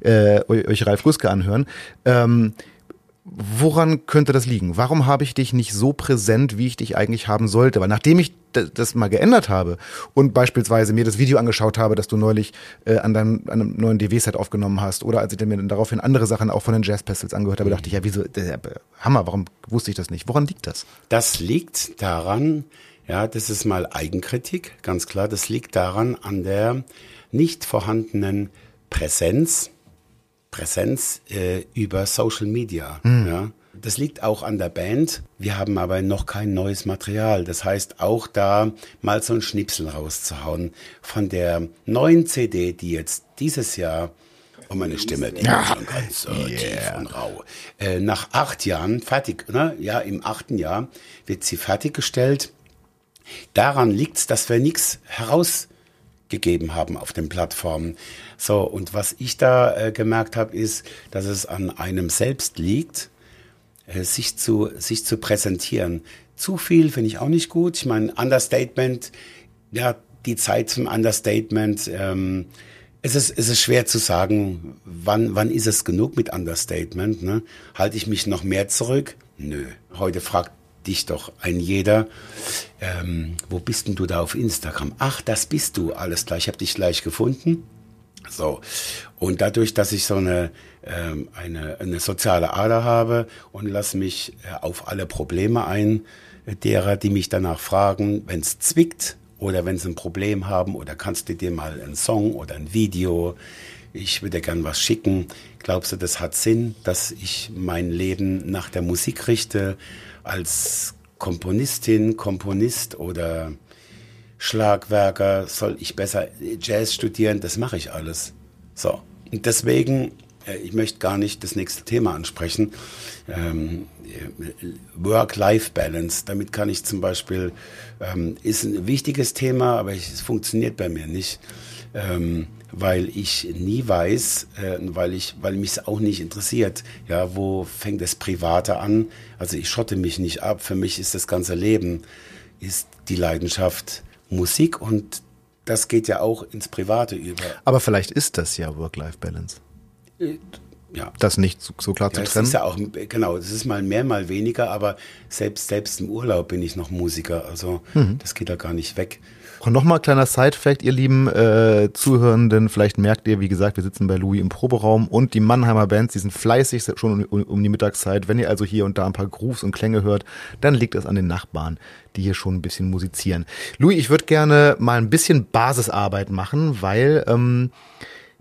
äh, 0.00 0.40
euch 0.48 0.86
Ralf 0.86 1.02
Guske 1.02 1.30
anhören. 1.30 1.66
Ähm, 2.04 2.54
Woran 3.24 4.06
könnte 4.06 4.32
das 4.32 4.46
liegen? 4.46 4.76
Warum 4.76 5.06
habe 5.06 5.22
ich 5.22 5.32
dich 5.32 5.52
nicht 5.52 5.72
so 5.72 5.92
präsent, 5.92 6.58
wie 6.58 6.66
ich 6.66 6.76
dich 6.76 6.96
eigentlich 6.96 7.28
haben 7.28 7.46
sollte? 7.46 7.80
Weil 7.80 7.86
nachdem 7.86 8.18
ich 8.18 8.34
das 8.52 8.96
mal 8.96 9.08
geändert 9.08 9.48
habe 9.48 9.78
und 10.12 10.34
beispielsweise 10.34 10.92
mir 10.92 11.04
das 11.04 11.18
Video 11.18 11.38
angeschaut 11.38 11.78
habe, 11.78 11.94
das 11.94 12.08
du 12.08 12.16
neulich 12.16 12.52
äh, 12.84 12.98
an, 12.98 13.14
deinem, 13.14 13.44
an 13.46 13.60
einem 13.60 13.76
neuen 13.76 13.98
DW-Set 13.98 14.36
aufgenommen 14.36 14.80
hast, 14.80 15.04
oder 15.04 15.20
als 15.20 15.32
ich 15.32 15.40
mir 15.46 15.56
dann 15.56 15.68
daraufhin 15.68 16.00
andere 16.00 16.26
Sachen 16.26 16.50
auch 16.50 16.62
von 16.62 16.74
den 16.74 16.82
Jazz 16.82 17.04
Pestles 17.04 17.32
angehört 17.32 17.60
habe, 17.60 17.70
dachte 17.70 17.86
ich, 17.86 17.92
ja, 17.92 18.02
wieso, 18.02 18.24
äh, 18.24 18.58
Hammer, 18.98 19.24
warum 19.26 19.44
wusste 19.68 19.92
ich 19.92 19.96
das 19.96 20.10
nicht? 20.10 20.28
Woran 20.28 20.46
liegt 20.46 20.66
das? 20.66 20.84
Das 21.08 21.38
liegt 21.38 22.02
daran, 22.02 22.64
ja, 23.06 23.28
das 23.28 23.50
ist 23.50 23.64
mal 23.64 23.86
Eigenkritik, 23.86 24.82
ganz 24.82 25.06
klar, 25.06 25.28
das 25.28 25.48
liegt 25.48 25.76
daran 25.76 26.16
an 26.16 26.42
der 26.42 26.82
nicht 27.30 27.64
vorhandenen 27.64 28.50
Präsenz 28.90 29.70
Präsenz 30.52 31.22
äh, 31.30 31.64
über 31.74 32.06
Social 32.06 32.46
Media. 32.46 33.00
Mhm. 33.02 33.26
Ja. 33.26 33.50
Das 33.74 33.96
liegt 33.98 34.22
auch 34.22 34.44
an 34.44 34.58
der 34.58 34.68
Band. 34.68 35.22
Wir 35.38 35.58
haben 35.58 35.76
aber 35.78 36.02
noch 36.02 36.26
kein 36.26 36.54
neues 36.54 36.84
Material. 36.84 37.42
Das 37.42 37.64
heißt, 37.64 38.00
auch 38.00 38.28
da 38.28 38.70
mal 39.00 39.22
so 39.22 39.34
ein 39.34 39.42
Schnipsel 39.42 39.88
rauszuhauen 39.88 40.72
von 41.00 41.28
der 41.28 41.68
neuen 41.86 42.26
CD, 42.26 42.74
die 42.74 42.92
jetzt 42.92 43.24
dieses 43.40 43.76
Jahr 43.76 44.12
und 44.68 44.78
meine 44.78 44.98
Stimme, 44.98 45.32
die 45.32 45.44
ja. 45.44 45.64
schon 45.64 45.86
ganz 45.86 46.26
äh, 46.26 46.30
yeah. 46.30 46.58
tief 46.58 46.92
und 46.96 47.14
rau. 47.14 47.44
Äh, 47.80 48.00
nach 48.00 48.28
acht 48.32 48.64
Jahren 48.66 49.00
fertig, 49.00 49.48
ne? 49.48 49.74
ja, 49.80 49.98
im 49.98 50.24
achten 50.24 50.58
Jahr 50.58 50.88
wird 51.26 51.42
sie 51.42 51.56
fertiggestellt. 51.56 52.52
Daran 53.54 53.90
liegt 53.90 54.18
es, 54.18 54.26
dass 54.26 54.48
wir 54.48 54.58
nichts 54.58 54.98
heraus 55.04 55.68
gegeben 56.28 56.74
haben 56.74 56.96
auf 56.96 57.12
den 57.12 57.28
Plattformen. 57.28 57.96
So, 58.44 58.62
und 58.62 58.92
was 58.92 59.14
ich 59.20 59.36
da 59.36 59.72
äh, 59.76 59.92
gemerkt 59.92 60.34
habe, 60.34 60.56
ist, 60.56 60.84
dass 61.12 61.26
es 61.26 61.46
an 61.46 61.70
einem 61.70 62.10
selbst 62.10 62.58
liegt, 62.58 63.08
äh, 63.86 64.02
sich, 64.02 64.36
zu, 64.36 64.68
sich 64.76 65.06
zu 65.06 65.18
präsentieren. 65.18 66.02
Zu 66.34 66.56
viel 66.56 66.90
finde 66.90 67.06
ich 67.06 67.18
auch 67.18 67.28
nicht 67.28 67.50
gut. 67.50 67.76
Ich 67.76 67.86
meine, 67.86 68.12
Understatement, 68.14 69.12
ja, 69.70 69.94
die 70.26 70.34
Zeit 70.34 70.70
zum 70.70 70.88
Understatement, 70.88 71.88
ähm, 71.94 72.46
es 73.00 73.14
ist, 73.14 73.30
es 73.30 73.48
ist 73.48 73.60
schwer 73.60 73.86
zu 73.86 73.98
sagen, 73.98 74.74
wann, 74.84 75.36
wann 75.36 75.48
ist 75.48 75.68
es 75.68 75.84
genug 75.84 76.16
mit 76.16 76.32
Understatement. 76.32 77.22
Ne? 77.22 77.44
Halte 77.76 77.96
ich 77.96 78.08
mich 78.08 78.26
noch 78.26 78.42
mehr 78.42 78.66
zurück? 78.66 79.14
Nö. 79.38 79.66
Heute 79.94 80.20
fragt 80.20 80.50
dich 80.88 81.06
doch 81.06 81.30
ein 81.40 81.60
jeder, 81.60 82.08
ähm, 82.80 83.36
wo 83.48 83.60
bist 83.60 83.86
denn 83.86 83.94
du 83.94 84.06
da 84.06 84.20
auf 84.20 84.34
Instagram? 84.34 84.96
Ach, 84.98 85.20
das 85.20 85.46
bist 85.46 85.76
du, 85.76 85.92
alles 85.92 86.26
klar, 86.26 86.38
ich 86.38 86.48
habe 86.48 86.58
dich 86.58 86.74
gleich 86.74 87.04
gefunden. 87.04 87.62
So, 88.32 88.60
und 89.18 89.40
dadurch, 89.40 89.74
dass 89.74 89.92
ich 89.92 90.04
so 90.04 90.16
eine, 90.16 90.50
ähm, 90.84 91.28
eine, 91.34 91.78
eine 91.80 92.00
soziale 92.00 92.54
Ader 92.54 92.84
habe 92.84 93.26
und 93.52 93.66
lasse 93.66 93.96
mich 93.96 94.32
äh, 94.44 94.62
auf 94.62 94.88
alle 94.88 95.06
Probleme 95.06 95.66
ein, 95.66 96.02
äh, 96.46 96.56
derer, 96.56 96.96
die 96.96 97.10
mich 97.10 97.28
danach 97.28 97.60
fragen, 97.60 98.22
wenn 98.26 98.40
es 98.40 98.58
zwickt 98.58 99.16
oder 99.38 99.64
wenn 99.64 99.78
sie 99.78 99.90
ein 99.90 99.94
Problem 99.94 100.48
haben 100.48 100.74
oder 100.74 100.94
kannst 100.94 101.28
du 101.28 101.34
dir 101.34 101.50
mal 101.50 101.80
einen 101.80 101.96
Song 101.96 102.34
oder 102.34 102.54
ein 102.54 102.72
Video, 102.72 103.36
ich 103.92 104.22
würde 104.22 104.40
gern 104.40 104.64
was 104.64 104.80
schicken. 104.80 105.26
Glaubst 105.58 105.92
du, 105.92 105.96
das 105.96 106.18
hat 106.18 106.34
Sinn, 106.34 106.74
dass 106.82 107.10
ich 107.10 107.50
mein 107.54 107.90
Leben 107.90 108.50
nach 108.50 108.70
der 108.70 108.80
Musik 108.82 109.28
richte? 109.28 109.76
als 110.24 110.94
Komponistin, 111.18 112.16
Komponist 112.16 112.98
oder 112.98 113.52
Schlagwerker 114.42 115.46
soll 115.46 115.76
ich 115.78 115.94
besser 115.94 116.26
Jazz 116.60 116.92
studieren, 116.92 117.38
das 117.38 117.58
mache 117.58 117.76
ich 117.76 117.92
alles. 117.92 118.32
So. 118.74 119.00
Und 119.30 119.46
deswegen, 119.46 120.10
äh, 120.48 120.56
ich 120.56 120.72
möchte 120.72 120.98
gar 120.98 121.16
nicht 121.16 121.44
das 121.44 121.54
nächste 121.54 121.84
Thema 121.84 122.16
ansprechen. 122.16 122.72
Ähm, 123.28 123.86
Work-Life-Balance, 124.96 126.24
damit 126.26 126.50
kann 126.50 126.68
ich 126.68 126.84
zum 126.84 127.00
Beispiel, 127.00 127.52
ähm, 128.00 128.36
ist 128.42 128.64
ein 128.64 128.88
wichtiges 128.88 129.32
Thema, 129.32 129.78
aber 129.78 129.92
es 129.92 130.20
funktioniert 130.20 130.76
bei 130.76 130.88
mir 130.88 131.06
nicht. 131.06 131.38
Ähm, 131.94 132.48
weil 132.72 133.16
ich 133.16 133.46
nie 133.54 133.86
weiß, 133.86 134.48
äh, 134.56 134.78
weil 134.80 135.12
ich, 135.12 135.36
weil 135.40 135.52
mich 135.52 135.70
es 135.72 135.86
auch 135.86 136.00
nicht 136.00 136.20
interessiert, 136.20 136.82
ja, 137.06 137.36
wo 137.36 137.62
fängt 137.62 138.00
das 138.00 138.16
Private 138.16 138.78
an? 138.78 139.06
Also 139.38 139.56
ich 139.56 139.68
schotte 139.68 139.94
mich 139.94 140.18
nicht 140.18 140.42
ab. 140.42 140.62
Für 140.62 140.74
mich 140.74 140.98
ist 140.98 141.14
das 141.14 141.28
ganze 141.28 141.54
Leben 141.54 142.02
ist 142.58 142.88
die 143.08 143.16
Leidenschaft 143.16 144.02
Musik 144.32 144.80
und 144.80 145.22
das 145.64 145.88
geht 145.88 146.08
ja 146.08 146.20
auch 146.20 146.42
ins 146.42 146.68
Private 146.68 147.14
über. 147.14 147.44
Aber 147.64 147.80
vielleicht 147.80 148.10
ist 148.10 148.38
das 148.38 148.56
ja 148.56 148.76
Work-Life-Balance. 148.76 149.58
Äh, 150.18 150.38
ja. 150.94 151.12
Das 151.18 151.38
nicht 151.38 151.62
so, 151.62 151.72
so 151.78 151.94
klar 151.94 152.10
ja, 152.10 152.24
zu 152.24 152.30
trennen. 152.30 152.44
Das 152.44 152.48
ist 152.48 152.52
ja 152.52 152.64
auch, 152.64 152.76
genau, 153.08 153.36
das 153.36 153.50
ist 153.50 153.64
mal 153.64 153.82
mehr, 153.82 154.04
mal 154.04 154.28
weniger, 154.28 154.70
aber 154.70 154.96
selbst, 155.28 155.68
selbst 155.68 156.00
im 156.00 156.10
Urlaub 156.10 156.48
bin 156.48 156.62
ich 156.62 156.76
noch 156.76 156.90
Musiker. 156.90 157.46
Also 157.46 157.82
mhm. 157.94 158.18
das 158.18 158.34
geht 158.34 158.48
da 158.48 158.56
gar 158.56 158.74
nicht 158.74 158.96
weg. 158.96 159.20
Und 159.64 159.72
nochmal 159.72 160.00
kleiner 160.00 160.26
Side-Fact, 160.26 160.82
ihr 160.82 160.90
lieben 160.90 161.28
äh, 161.28 161.90
Zuhörenden, 161.92 162.68
vielleicht 162.68 162.98
merkt 162.98 163.28
ihr, 163.28 163.38
wie 163.38 163.46
gesagt, 163.46 163.76
wir 163.76 163.84
sitzen 163.84 164.08
bei 164.08 164.16
Louis 164.16 164.40
im 164.40 164.48
Proberaum 164.48 165.06
und 165.06 165.34
die 165.34 165.40
Mannheimer 165.40 165.86
Bands, 165.86 166.14
die 166.14 166.18
sind 166.18 166.32
fleißig 166.32 166.82
schon 166.96 167.24
um, 167.26 167.42
um 167.44 167.62
die 167.62 167.68
Mittagszeit. 167.68 168.26
Wenn 168.26 168.40
ihr 168.40 168.48
also 168.48 168.64
hier 168.64 168.84
und 168.84 168.98
da 168.98 169.06
ein 169.06 169.12
paar 169.12 169.28
Grooves 169.28 169.62
und 169.62 169.70
Klänge 169.70 170.02
hört, 170.02 170.24
dann 170.60 170.74
liegt 170.74 170.96
es 170.96 171.06
an 171.06 171.14
den 171.14 171.28
Nachbarn, 171.28 171.78
die 172.16 172.22
hier 172.22 172.34
schon 172.34 172.56
ein 172.56 172.62
bisschen 172.62 172.90
musizieren. 172.90 173.46
Louis, 173.78 173.98
ich 173.98 174.10
würde 174.10 174.24
gerne 174.24 174.74
mal 174.80 174.98
ein 174.98 175.10
bisschen 175.10 175.46
Basisarbeit 175.46 176.30
machen, 176.30 176.78
weil 176.80 177.24
ähm, 177.28 177.70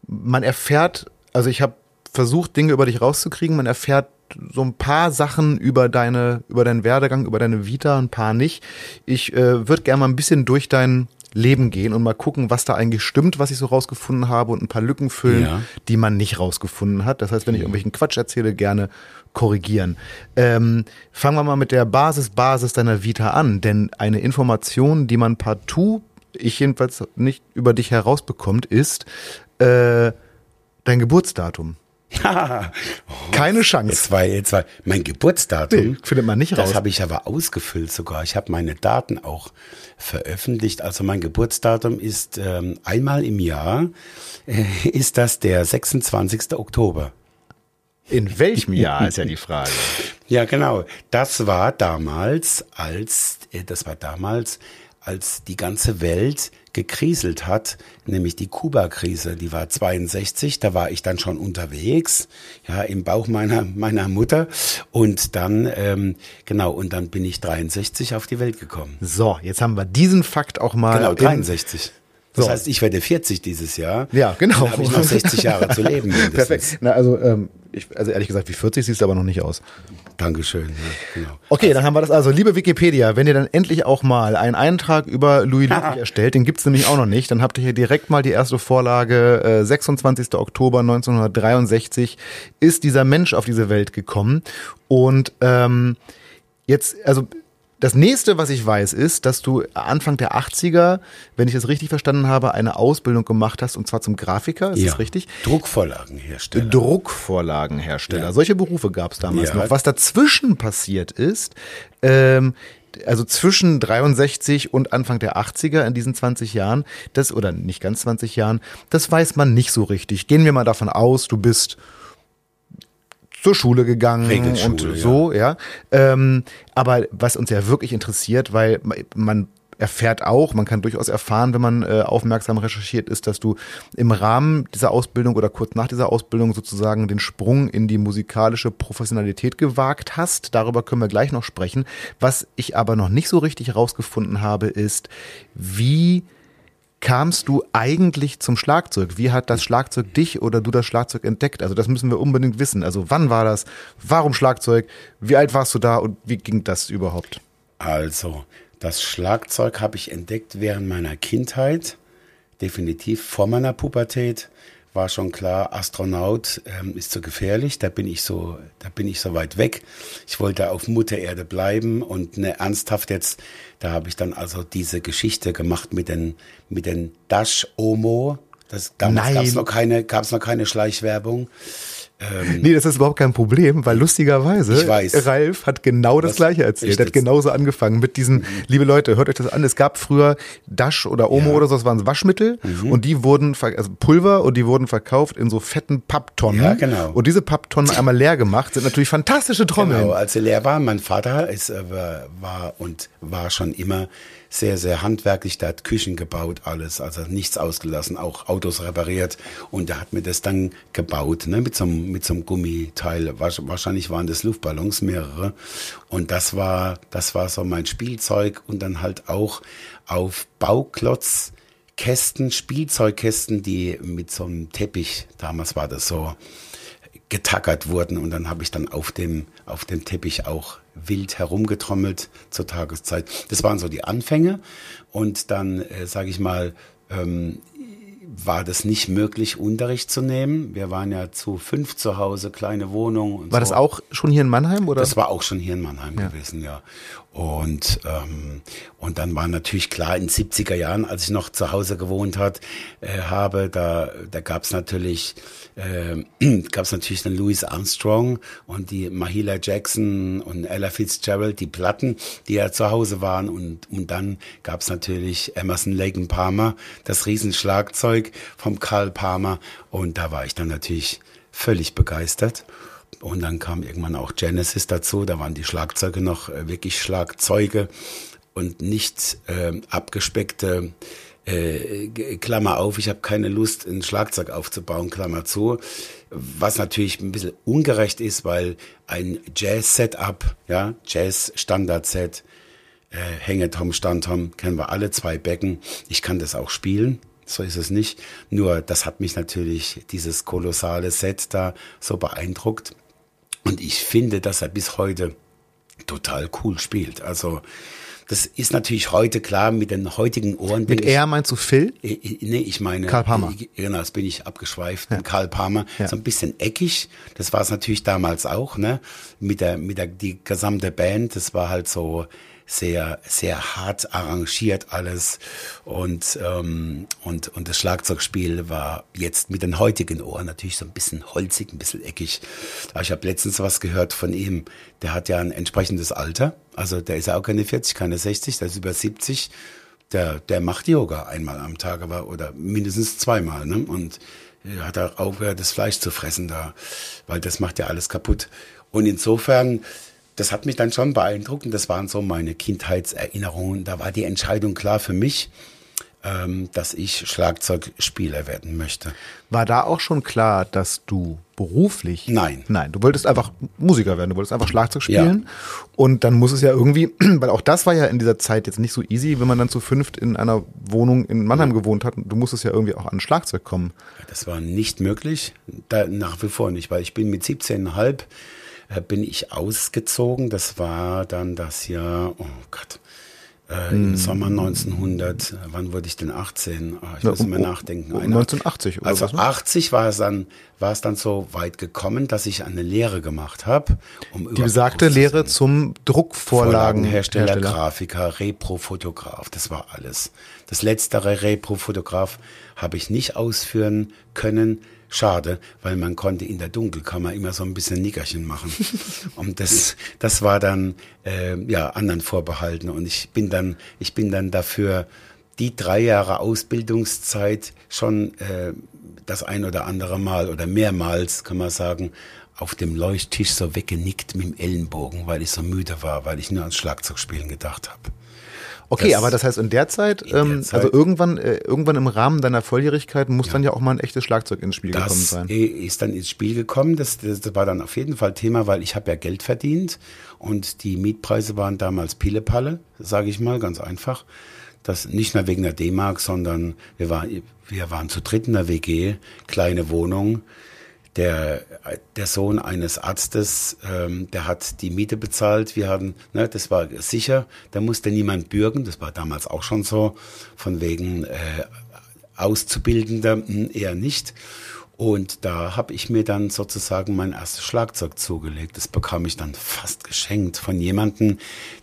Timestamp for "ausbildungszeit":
416.40-417.74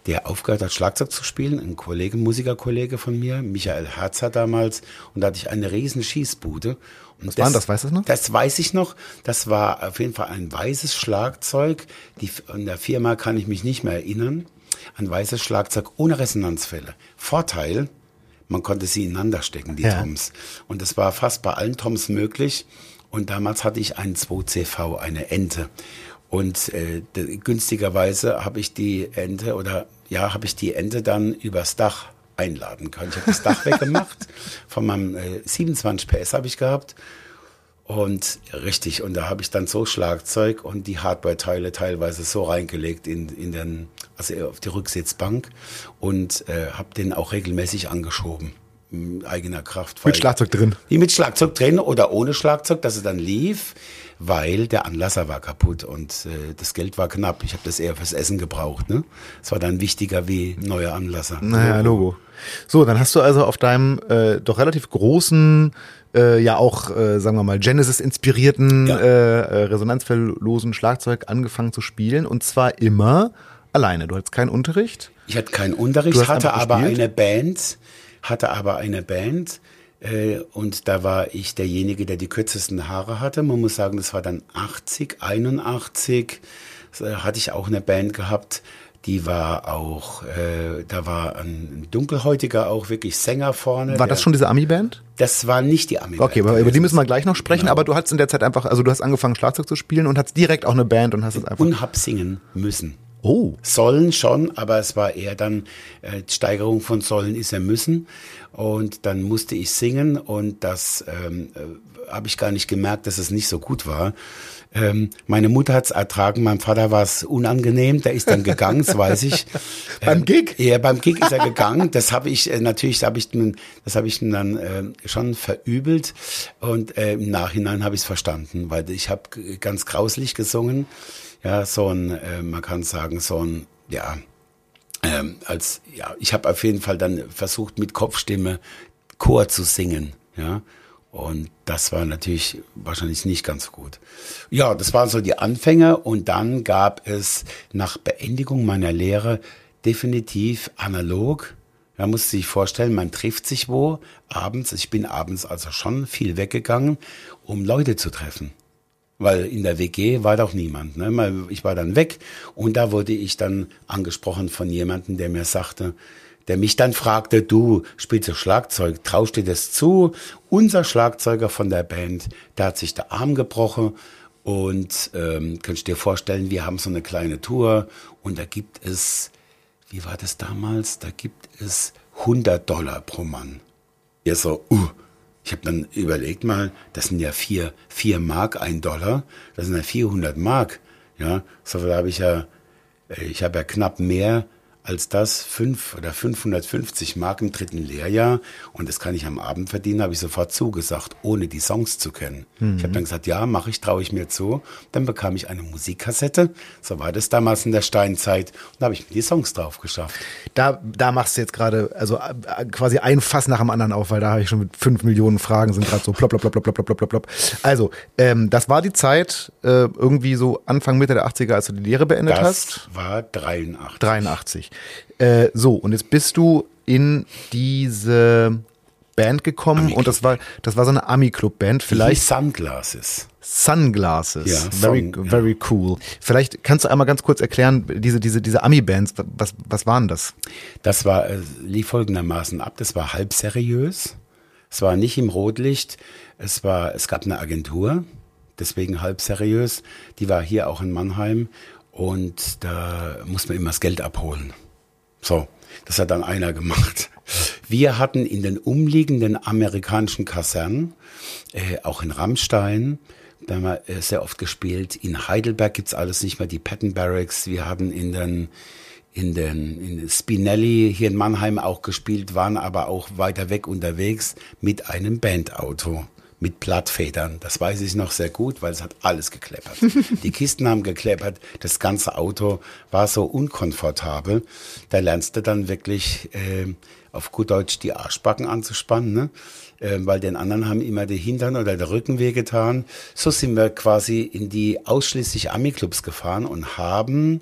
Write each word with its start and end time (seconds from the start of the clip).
der 0.07 0.29
aufgehört 0.29 0.63
hat, 0.63 0.73
Schlagzeug 0.73 1.11
zu 1.11 1.25
spielen. 1.25 1.59
Ein 1.59 1.75
Kollege, 1.75 2.17
Musikerkollege 2.17 2.97
von 2.97 3.19
mir, 3.19 3.43
Michael 3.43 3.87
Herzer 3.87 4.31
damals. 4.31 4.83
Und 5.15 5.23
da 5.23 5.27
hatte 5.27 5.39
ich 5.39 5.51
eine 5.51 5.73
riesen 5.73 6.05
Schießbude. 6.05 6.77
Was 7.21 7.35
das, 7.35 7.45
war 7.45 7.53
das, 7.53 7.69
weißt 7.69 7.85
du 7.85 7.89
noch? 7.89 8.05
Das 8.05 8.33
weiß 8.33 8.59
ich 8.61 8.75
noch. 8.75 8.95
Das 9.25 9.49
war 9.49 9.87
auf 9.87 9.99
jeden 9.99 10.15
Fall 10.15 10.29
ein 10.29 10.53
weißes 10.53 10.95
Schlagzeug. 10.95 11.87
Die, 12.21 12.31
in 12.55 12.67
der 12.67 12.79
Firma 12.79 13.17
kann 13.17 13.37
ich 13.37 13.47
mich 13.47 13.65
nicht 13.65 13.83
mehr 13.83 13.95
erinnern. 13.95 14.47
Ein 14.97 15.11
weißes 15.11 15.43
Schlagzeug 15.43 15.91
ohne 15.97 16.19
Resonanzfälle. 16.19 16.95
Vorteil, 17.17 17.89
man 18.47 18.63
konnte 18.63 18.87
sie 18.87 19.05
ineinander 19.05 19.43
stecken, 19.43 19.77
die 19.77 19.83
ja. 19.83 20.01
Toms. 20.01 20.33
Und 20.69 20.81
das 20.81 20.97
war 20.97 21.13
fast 21.13 21.43
bei 21.43 21.53
allen 21.55 21.77
Toms 21.77 22.09
möglich. 22.09 22.67
Und 23.11 23.31
damals 23.31 23.65
hatte 23.65 23.81
ich 23.81 23.99
einen 23.99 24.15
2CV, 24.15 24.97
eine 24.97 25.31
Ente. 25.31 25.69
Und 26.31 26.73
äh, 26.75 27.03
günstigerweise 27.43 28.45
habe 28.45 28.61
ich 28.61 28.75
die 28.75 29.09
Ente 29.15 29.55
oder 29.55 29.87
ja, 30.09 30.35
habe 30.35 30.47
ich 30.47 30.55
die 30.55 30.75
Ente 30.75 31.03
dann 31.03 31.33
übers 31.33 31.77
Dach 31.77 32.07
einladen 32.39 32.91
können. 32.91 33.11
Ich 33.11 33.17
habe 33.17 33.27
das 33.27 33.43
Dach 33.43 33.67
weggemacht. 33.67 34.29
Von 34.67 34.87
meinem 34.87 35.17
äh, 35.17 35.41
27 35.45 36.09
PS 36.09 36.33
habe 36.33 36.47
ich 36.47 36.57
gehabt. 36.57 36.95
Und 37.85 38.39
richtig, 38.53 39.03
und 39.03 39.15
da 39.15 39.31
habe 39.31 39.41
ich 39.41 39.51
dann 39.51 39.67
so 39.67 39.87
Schlagzeug 39.87 40.63
und 40.63 40.87
die 40.87 40.99
Hardware-Teile 40.99 41.73
teilweise 41.73 42.23
so 42.23 42.43
reingelegt 42.43 43.07
in, 43.07 43.31
in 43.31 43.53
den, 43.53 43.89
also 44.19 44.49
auf 44.49 44.61
die 44.61 44.69
Rücksitzbank 44.69 45.49
und 45.99 46.47
äh, 46.49 46.71
habe 46.73 46.93
den 46.95 47.15
auch 47.15 47.33
regelmäßig 47.33 47.89
angeschoben 47.89 48.53
eigener 49.27 49.63
Kraft. 49.63 50.05
Mit 50.05 50.17
Schlagzeug 50.17 50.51
drin? 50.51 50.75
Wie 50.89 50.99
mit 50.99 51.13
Schlagzeug 51.13 51.55
drin 51.55 51.79
oder 51.79 52.11
ohne 52.11 52.33
Schlagzeug, 52.33 52.81
dass 52.83 52.97
es 52.97 53.03
dann 53.03 53.19
lief, 53.19 53.75
weil 54.19 54.67
der 54.67 54.87
Anlasser 54.87 55.29
war 55.29 55.41
kaputt 55.41 55.85
und 55.85 56.27
äh, 56.27 56.55
das 56.57 56.75
Geld 56.75 56.97
war 56.97 57.09
knapp. 57.09 57.45
Ich 57.45 57.53
habe 57.53 57.63
das 57.65 57.81
eher 57.81 57.97
fürs 57.97 58.13
Essen 58.13 58.39
gebraucht. 58.39 58.89
Ne? 58.89 59.05
Das 59.41 59.53
war 59.53 59.59
dann 59.59 59.81
wichtiger 59.81 60.27
wie 60.27 60.57
neuer 60.61 60.95
Anlasser. 60.95 61.39
Naja, 61.43 61.81
Logo. 61.81 62.17
So, 62.67 62.85
dann 62.85 62.99
hast 62.99 63.15
du 63.15 63.21
also 63.21 63.45
auf 63.45 63.59
deinem 63.59 64.01
äh, 64.09 64.41
doch 64.41 64.59
relativ 64.59 64.89
großen, 64.91 65.73
äh, 66.15 66.41
ja 66.41 66.57
auch, 66.57 66.97
äh, 66.97 67.19
sagen 67.21 67.37
wir 67.37 67.43
mal, 67.43 67.59
Genesis-inspirierten, 67.59 68.87
ja. 68.87 68.99
äh, 68.99 69.41
äh 69.41 69.65
resonanzfelllosen 69.65 70.73
Schlagzeug 70.73 71.25
angefangen 71.27 71.73
zu 71.73 71.81
spielen 71.81 72.27
und 72.27 72.43
zwar 72.43 72.79
immer 72.81 73.33
alleine. 73.73 74.07
Du 74.07 74.17
hattest 74.17 74.33
keinen 74.33 74.49
Unterricht? 74.49 75.11
Ich 75.27 75.37
hatte 75.37 75.53
keinen 75.53 75.75
Unterricht, 75.75 76.27
hatte 76.27 76.55
aber 76.55 76.77
eine 76.77 77.09
Band, 77.09 77.77
hatte 78.23 78.51
aber 78.51 78.77
eine 78.77 79.03
Band 79.03 79.61
äh, 80.01 80.39
und 80.53 80.89
da 80.89 81.03
war 81.03 81.35
ich 81.35 81.55
derjenige, 81.55 82.07
der 82.07 82.17
die 82.17 82.29
kürzesten 82.29 82.89
Haare 82.89 83.21
hatte. 83.21 83.43
Man 83.43 83.61
muss 83.61 83.75
sagen, 83.75 83.97
das 83.97 84.15
war 84.15 84.23
dann 84.23 84.43
80, 84.55 85.17
81. 85.21 86.41
Da 86.99 87.25
hatte 87.25 87.39
ich 87.39 87.53
auch 87.53 87.67
eine 87.69 87.81
Band 87.81 88.13
gehabt. 88.13 88.63
Die 89.07 89.27
war 89.27 89.73
auch, 89.73 90.25
äh, 90.25 90.85
da 90.87 91.07
war 91.07 91.37
ein 91.37 91.87
dunkelhäutiger 91.91 92.69
auch 92.69 92.91
wirklich 92.91 93.17
Sänger 93.17 93.53
vorne. 93.53 93.99
War 93.99 94.09
das 94.09 94.21
schon 94.21 94.33
diese 94.33 94.49
Ami-Band? 94.49 95.03
Das 95.17 95.47
war 95.47 95.63
nicht 95.63 95.91
die 95.91 96.01
Ami-Band. 96.01 96.31
Okay, 96.31 96.41
aber 96.41 96.59
über 96.59 96.73
die 96.73 96.81
müssen 96.81 96.97
wir 96.97 97.05
gleich 97.05 97.25
noch 97.25 97.37
sprechen, 97.37 97.63
genau. 97.63 97.73
aber 97.73 97.85
du 97.85 97.95
hast 97.95 98.11
in 98.11 98.19
der 98.19 98.29
Zeit 98.29 98.43
einfach, 98.43 98.67
also 98.67 98.83
du 98.83 98.91
hast 98.91 99.01
angefangen 99.01 99.37
Schlagzeug 99.37 99.69
zu 99.69 99.77
spielen 99.77 100.07
und 100.07 100.19
hast 100.19 100.37
direkt 100.37 100.67
auch 100.67 100.73
eine 100.73 100.85
Band 100.85 101.15
und 101.15 101.25
hast 101.25 101.37
es 101.37 101.45
einfach. 101.45 101.65
Und 101.65 101.81
hab 101.81 101.97
singen 101.97 102.41
müssen. 102.55 102.97
Oh. 103.23 103.55
Sollen 103.63 104.13
schon, 104.13 104.57
aber 104.57 104.79
es 104.79 104.97
war 104.97 105.15
eher 105.15 105.35
dann, 105.35 105.65
äh, 106.03 106.23
Steigerung 106.29 106.81
von 106.81 107.01
sollen 107.01 107.35
ist 107.35 107.53
er 107.53 107.61
müssen. 107.61 108.07
Und 108.53 109.07
dann 109.07 109.23
musste 109.23 109.55
ich 109.55 109.71
singen 109.71 110.17
und 110.17 110.65
das 110.65 111.05
ähm, 111.07 111.51
äh, 111.55 112.11
habe 112.13 112.27
ich 112.27 112.37
gar 112.37 112.51
nicht 112.51 112.69
gemerkt, 112.69 113.07
dass 113.07 113.19
es 113.19 113.31
nicht 113.31 113.49
so 113.49 113.59
gut 113.59 113.87
war. 113.87 114.15
Ähm, 114.75 115.11
meine 115.27 115.49
Mutter 115.49 115.75
hat 115.75 115.87
es 115.87 115.91
ertragen, 115.91 116.43
meinem 116.43 116.61
Vater 116.61 116.91
war 116.91 117.03
es 117.03 117.25
unangenehm, 117.25 118.03
der 118.03 118.13
ist 118.13 118.29
dann 118.29 118.43
gegangen, 118.43 118.85
das 118.85 118.97
weiß 118.99 119.23
ich. 119.23 119.47
beim 120.05 120.25
Gig? 120.25 120.55
Ja, 120.59 120.79
beim 120.79 121.01
Gig 121.01 121.21
ist 121.21 121.33
er 121.33 121.45
gegangen. 121.45 121.91
Das 121.91 122.13
habe 122.13 122.29
ich 122.29 122.51
äh, 122.53 122.61
natürlich, 122.61 123.03
hab 123.03 123.17
ich, 123.17 123.31
das 123.85 123.97
habe 123.97 124.07
ich 124.07 124.21
dann 124.21 124.57
äh, 124.57 124.83
schon 125.07 125.35
verübelt 125.35 126.15
und 126.61 126.97
äh, 126.99 127.15
im 127.15 127.31
Nachhinein 127.31 127.83
habe 127.83 127.95
ich 127.95 128.03
es 128.03 128.07
verstanden, 128.07 128.71
weil 128.71 128.89
ich 128.91 129.09
habe 129.09 129.23
ganz 129.61 129.87
grauslich 129.87 130.35
gesungen 130.35 130.87
ja, 131.43 131.65
so 131.65 131.89
ein, 131.89 132.11
äh, 132.11 132.43
man 132.43 132.63
kann 132.63 132.83
sagen, 132.83 133.21
so 133.21 133.45
ein, 133.45 133.67
ja, 133.89 134.19
ähm, 135.03 135.37
als, 135.45 135.81
ja, 135.95 136.15
ich 136.19 136.33
habe 136.33 136.49
auf 136.49 136.65
jeden 136.65 136.81
Fall 136.81 136.99
dann 136.99 137.31
versucht, 137.31 137.79
mit 137.79 137.93
Kopfstimme 137.93 138.59
Chor 139.19 139.49
zu 139.49 139.63
singen, 139.65 140.13
ja. 140.37 140.63
Und 141.11 141.51
das 141.65 141.91
war 141.91 142.05
natürlich 142.05 142.61
wahrscheinlich 142.75 143.25
nicht 143.25 143.43
ganz 143.43 143.73
gut. 143.73 143.99
Ja, 144.51 144.75
das 144.75 144.93
waren 144.93 145.09
so 145.09 145.21
die 145.23 145.39
Anfänge 145.39 145.97
und 145.97 146.29
dann 146.29 146.65
gab 146.65 147.09
es 147.09 147.45
nach 147.73 147.97
Beendigung 147.97 148.67
meiner 148.67 148.93
Lehre 148.93 149.41
definitiv 149.87 150.71
analog. 150.77 151.55
Man 151.97 152.11
muss 152.11 152.31
sich 152.31 152.47
vorstellen, 152.47 152.95
man 152.95 153.11
trifft 153.11 153.47
sich 153.47 153.69
wo 153.69 154.01
abends. 154.29 154.73
Ich 154.73 154.91
bin 154.91 155.07
abends 155.07 155.47
also 155.47 155.71
schon 155.71 156.07
viel 156.07 156.37
weggegangen, 156.37 156.99
um 157.43 157.65
Leute 157.65 157.97
zu 157.97 158.11
treffen 158.11 158.53
weil 159.19 159.47
in 159.47 159.65
der 159.65 159.79
WG 159.79 160.23
war 160.23 160.37
doch 160.37 160.55
niemand. 160.55 160.97
Ne? 160.97 161.47
Ich 161.51 161.65
war 161.65 161.75
dann 161.75 161.97
weg 161.97 162.19
und 162.55 162.77
da 162.77 162.93
wurde 162.93 163.13
ich 163.13 163.37
dann 163.37 163.67
angesprochen 163.87 164.49
von 164.49 164.71
jemandem, 164.71 165.17
der 165.17 165.29
mir 165.29 165.45
sagte, 165.45 165.95
der 166.47 166.57
mich 166.57 166.77
dann 166.77 166.95
fragte, 166.95 167.43
du 167.43 167.83
spielst 167.97 168.29
du 168.29 168.35
Schlagzeug, 168.35 169.05
traust 169.05 169.37
dir 169.37 169.45
das 169.45 169.71
zu? 169.73 170.13
Unser 170.49 170.83
Schlagzeuger 170.83 171.49
von 171.49 171.69
der 171.69 171.83
Band, 171.83 172.29
der 172.57 172.67
hat 172.67 172.79
sich 172.79 172.95
der 172.95 173.13
Arm 173.13 173.35
gebrochen 173.35 173.95
und 174.45 175.11
ähm, 175.15 175.59
kannst 175.61 175.89
dir 175.89 175.97
vorstellen, 175.97 176.51
wir 176.51 176.65
haben 176.65 176.79
so 176.79 176.89
eine 176.89 177.03
kleine 177.03 177.41
Tour 177.41 177.89
und 178.23 178.39
da 178.39 178.47
gibt 178.47 178.85
es, 178.87 179.31
wie 179.91 180.05
war 180.05 180.17
das 180.17 180.39
damals? 180.39 181.01
Da 181.01 181.09
gibt 181.15 181.49
es 181.61 181.93
100 182.21 182.69
Dollar 182.69 183.03
pro 183.03 183.25
Mann. 183.25 183.61
Ja 184.25 184.35
so, 184.35 184.65
uh, 184.71 184.89
ich 185.49 185.53
habe 185.53 185.63
dann 185.63 185.87
überlegt 185.95 186.45
mal, 186.45 186.73
das 186.93 187.07
sind 187.07 187.21
ja 187.21 187.33
vier, 187.33 187.73
vier 187.89 188.21
Mark, 188.21 188.61
ein 188.61 188.83
Dollar, 188.83 189.25
das 189.57 189.65
sind 189.65 189.77
ja 189.77 189.83
400 189.83 190.37
Mark. 190.37 190.79
Ja, 191.17 191.43
so 191.65 191.85
da 191.87 191.97
habe 191.97 192.11
ich 192.11 192.19
ja, 192.19 192.47
äh, 193.09 193.25
ich 193.25 193.43
habe 193.43 193.57
ja 193.57 193.65
knapp 193.65 193.99
mehr 193.99 194.45
als 194.89 195.09
das 195.09 195.43
fünf 195.43 195.95
oder 195.97 196.13
550 196.13 197.17
Mark 197.17 197.43
im 197.43 197.53
dritten 197.53 197.79
Lehrjahr 197.79 198.41
und 198.73 198.89
das 198.89 199.01
kann 199.01 199.15
ich 199.15 199.27
am 199.27 199.39
Abend 199.39 199.69
verdienen, 199.69 200.03
habe 200.03 200.15
ich 200.15 200.19
sofort 200.19 200.53
zugesagt, 200.53 201.17
ohne 201.23 201.47
die 201.47 201.61
Songs 201.61 201.99
zu 201.99 202.11
kennen. 202.11 202.47
Mhm. 202.59 202.79
Ich 202.79 202.85
habe 202.85 202.95
dann 202.95 203.05
gesagt, 203.05 203.27
ja, 203.27 203.45
mache 203.47 203.71
ich, 203.71 203.81
traue 203.81 204.01
ich 204.01 204.13
mir 204.13 204.29
zu. 204.29 204.63
Dann 204.93 205.05
bekam 205.05 205.37
ich 205.37 205.51
eine 205.51 205.63
Musikkassette, 205.63 206.51
so 206.81 206.99
war 206.99 207.13
das 207.13 207.29
damals 207.29 207.67
in 207.67 207.73
der 207.73 207.83
Steinzeit, 207.83 208.51
und 208.51 208.81
da 208.81 208.87
habe 208.87 208.95
ich 208.95 209.09
mir 209.09 209.15
die 209.15 209.23
Songs 209.23 209.53
drauf 209.53 209.79
geschafft. 209.81 210.15
Da, 210.55 210.81
da 210.83 211.13
machst 211.13 211.37
du 211.37 211.43
jetzt 211.43 211.53
gerade, 211.53 211.91
also 211.95 212.17
äh, 212.17 212.65
quasi 212.71 212.99
ein 212.99 213.21
Fass 213.21 213.49
nach 213.49 213.59
dem 213.59 213.71
anderen 213.71 213.93
auf, 213.93 214.11
weil 214.11 214.21
da 214.21 214.31
habe 214.31 214.43
ich 214.43 214.49
schon 214.49 214.61
mit 214.61 214.77
fünf 214.77 215.03
Millionen 215.03 215.39
Fragen 215.39 215.73
sind 215.73 215.87
gerade 215.87 216.03
so 216.03 216.13
plopp, 216.13 216.31
plopp, 216.31 216.41
plopp, 216.41 216.63
plopp, 216.63 216.75
plopp, 216.75 216.97
plopp, 216.97 217.11
plopp. 217.11 217.27
Also, 217.63 217.91
ähm, 218.17 218.49
das 218.49 218.69
war 218.69 218.81
die 218.81 218.93
Zeit, 218.93 219.53
äh, 219.63 219.69
irgendwie 219.69 220.35
so 220.35 220.63
Anfang, 220.67 220.97
Mitte 220.99 221.15
der 221.15 221.27
80er, 221.27 221.53
als 221.53 221.67
du 221.67 221.75
die 221.75 221.83
Lehre 221.83 222.07
beendet 222.07 222.37
das 222.39 222.47
hast? 222.47 222.77
Das 222.89 222.97
war 222.97 223.23
83. 223.23 223.99
83. 223.99 224.71
Äh, 225.19 225.49
so, 225.55 225.75
und 225.75 225.93
jetzt 225.93 226.11
bist 226.11 226.37
du 226.37 226.67
in 226.87 227.27
diese 227.53 228.61
Band 229.19 229.43
gekommen 229.43 229.93
und 229.93 230.07
das 230.07 230.23
war 230.23 230.39
das 230.63 230.77
war 230.77 230.85
so 230.85 230.91
eine 230.91 231.09
Ami 231.09 231.33
Club 231.33 231.59
Band 231.59 231.83
vielleicht 231.83 232.23
Sunglasses. 232.23 233.27
Sunglasses. 233.41 234.49
Ja, 234.49 234.71
very 234.71 235.11
Song, 235.13 235.25
very 235.25 235.57
ja. 235.59 235.67
cool. 235.71 235.99
Vielleicht 236.21 236.63
kannst 236.63 236.85
du 236.85 236.89
einmal 236.89 237.07
ganz 237.07 237.25
kurz 237.25 237.41
erklären 237.41 237.85
diese 237.89 238.21
diese 238.21 238.41
diese 238.41 238.63
Ami 238.63 238.81
Bands 238.81 239.15
was 239.37 239.55
was 239.69 239.87
waren 239.87 240.07
das? 240.07 240.35
Das 240.83 241.05
war 241.05 241.29
äh, 241.29 241.41
lief 241.65 241.89
folgendermaßen 241.89 242.61
ab. 242.61 242.75
Das 242.77 242.95
war 242.95 243.13
halb 243.13 243.33
seriös. 243.33 244.15
Es 244.71 244.83
war 244.83 244.97
nicht 244.97 245.19
im 245.19 245.31
Rotlicht. 245.31 245.97
Es 246.39 246.63
war 246.63 246.95
es 246.95 247.09
gab 247.09 247.25
eine 247.25 247.41
Agentur 247.41 248.05
deswegen 248.61 249.03
halb 249.03 249.21
seriös. 249.21 249.83
Die 250.21 250.29
war 250.29 250.43
hier 250.43 250.69
auch 250.69 250.81
in 250.81 250.93
Mannheim. 250.93 251.49
Und 251.91 252.63
da 252.63 253.17
muss 253.27 253.49
man 253.49 253.57
immer 253.57 253.71
das 253.71 253.81
Geld 253.81 254.01
abholen 254.01 254.53
so, 255.21 255.49
das 255.85 255.99
hat 255.99 256.11
dann 256.11 256.25
einer 256.25 256.53
gemacht. 256.53 257.11
Wir 257.69 257.99
hatten 257.99 258.25
in 258.25 258.43
den 258.43 258.57
umliegenden 258.59 259.37
amerikanischen 259.43 260.25
Kasernen, 260.25 260.95
äh, 261.53 261.79
auch 261.83 262.03
in 262.03 262.11
Rammstein, 262.11 262.99
da 263.47 263.57
haben 263.57 263.63
wir 263.63 263.83
äh, 263.89 264.01
sehr 264.01 264.23
oft 264.23 264.39
gespielt. 264.39 264.97
In 264.97 265.29
Heidelberg 265.29 265.75
gibt's 265.75 265.95
alles 265.95 266.23
nicht 266.23 266.39
mehr, 266.39 266.49
die 266.49 266.59
Patton 266.59 266.95
Barracks. 266.95 267.47
Wir 267.47 267.67
haben 267.67 267.93
in 267.93 268.13
den 268.13 268.49
in 269.13 269.35
den 269.35 269.81
in 269.81 270.09
Spinelli 270.09 270.95
hier 270.97 271.09
in 271.09 271.17
Mannheim 271.17 271.59
auch 271.59 271.83
gespielt, 271.83 272.35
waren 272.35 272.57
aber 272.57 272.89
auch 272.89 273.09
weiter 273.17 273.49
weg 273.51 273.67
unterwegs 273.67 274.35
mit 274.61 274.91
einem 274.91 275.19
Bandauto 275.19 276.07
mit 276.41 276.61
Plattfedern. 276.61 277.39
Das 277.41 277.61
weiß 277.61 277.81
ich 277.81 277.95
noch 277.95 278.13
sehr 278.13 278.31
gut, 278.31 278.63
weil 278.63 278.73
es 278.73 278.83
hat 278.83 278.95
alles 279.03 279.31
gekleppert. 279.31 279.77
Die 280.23 280.31
Kisten 280.31 280.69
haben 280.69 280.83
gekleppert, 280.83 281.41
das 281.61 281.79
ganze 281.79 282.17
Auto 282.17 282.61
war 282.91 283.09
so 283.09 283.25
unkomfortabel. 283.25 284.43
Da 284.91 285.01
lernst 285.01 285.37
du 285.37 285.43
dann 285.43 285.69
wirklich 285.69 286.29
äh, 286.35 286.75
auf 287.13 287.33
gut 287.33 287.51
Deutsch 287.51 287.79
die 287.81 287.93
Arschbacken 287.93 288.47
anzuspannen, 288.47 289.13
ne? 289.13 289.31
äh, 289.81 289.99
weil 290.01 290.21
den 290.21 290.37
anderen 290.37 290.69
haben 290.69 290.81
immer 290.81 291.07
die 291.07 291.17
Hintern 291.17 291.57
oder 291.57 291.77
der 291.77 291.91
Rücken 291.91 292.19
wehgetan. 292.19 292.85
So 293.15 293.31
sind 293.31 293.57
wir 293.57 293.71
quasi 293.71 294.21
in 294.21 294.49
die 294.49 294.87
ausschließlich 294.87 295.51
Ami-Clubs 295.51 296.03
gefahren 296.03 296.47
und 296.47 296.79
haben 296.79 297.41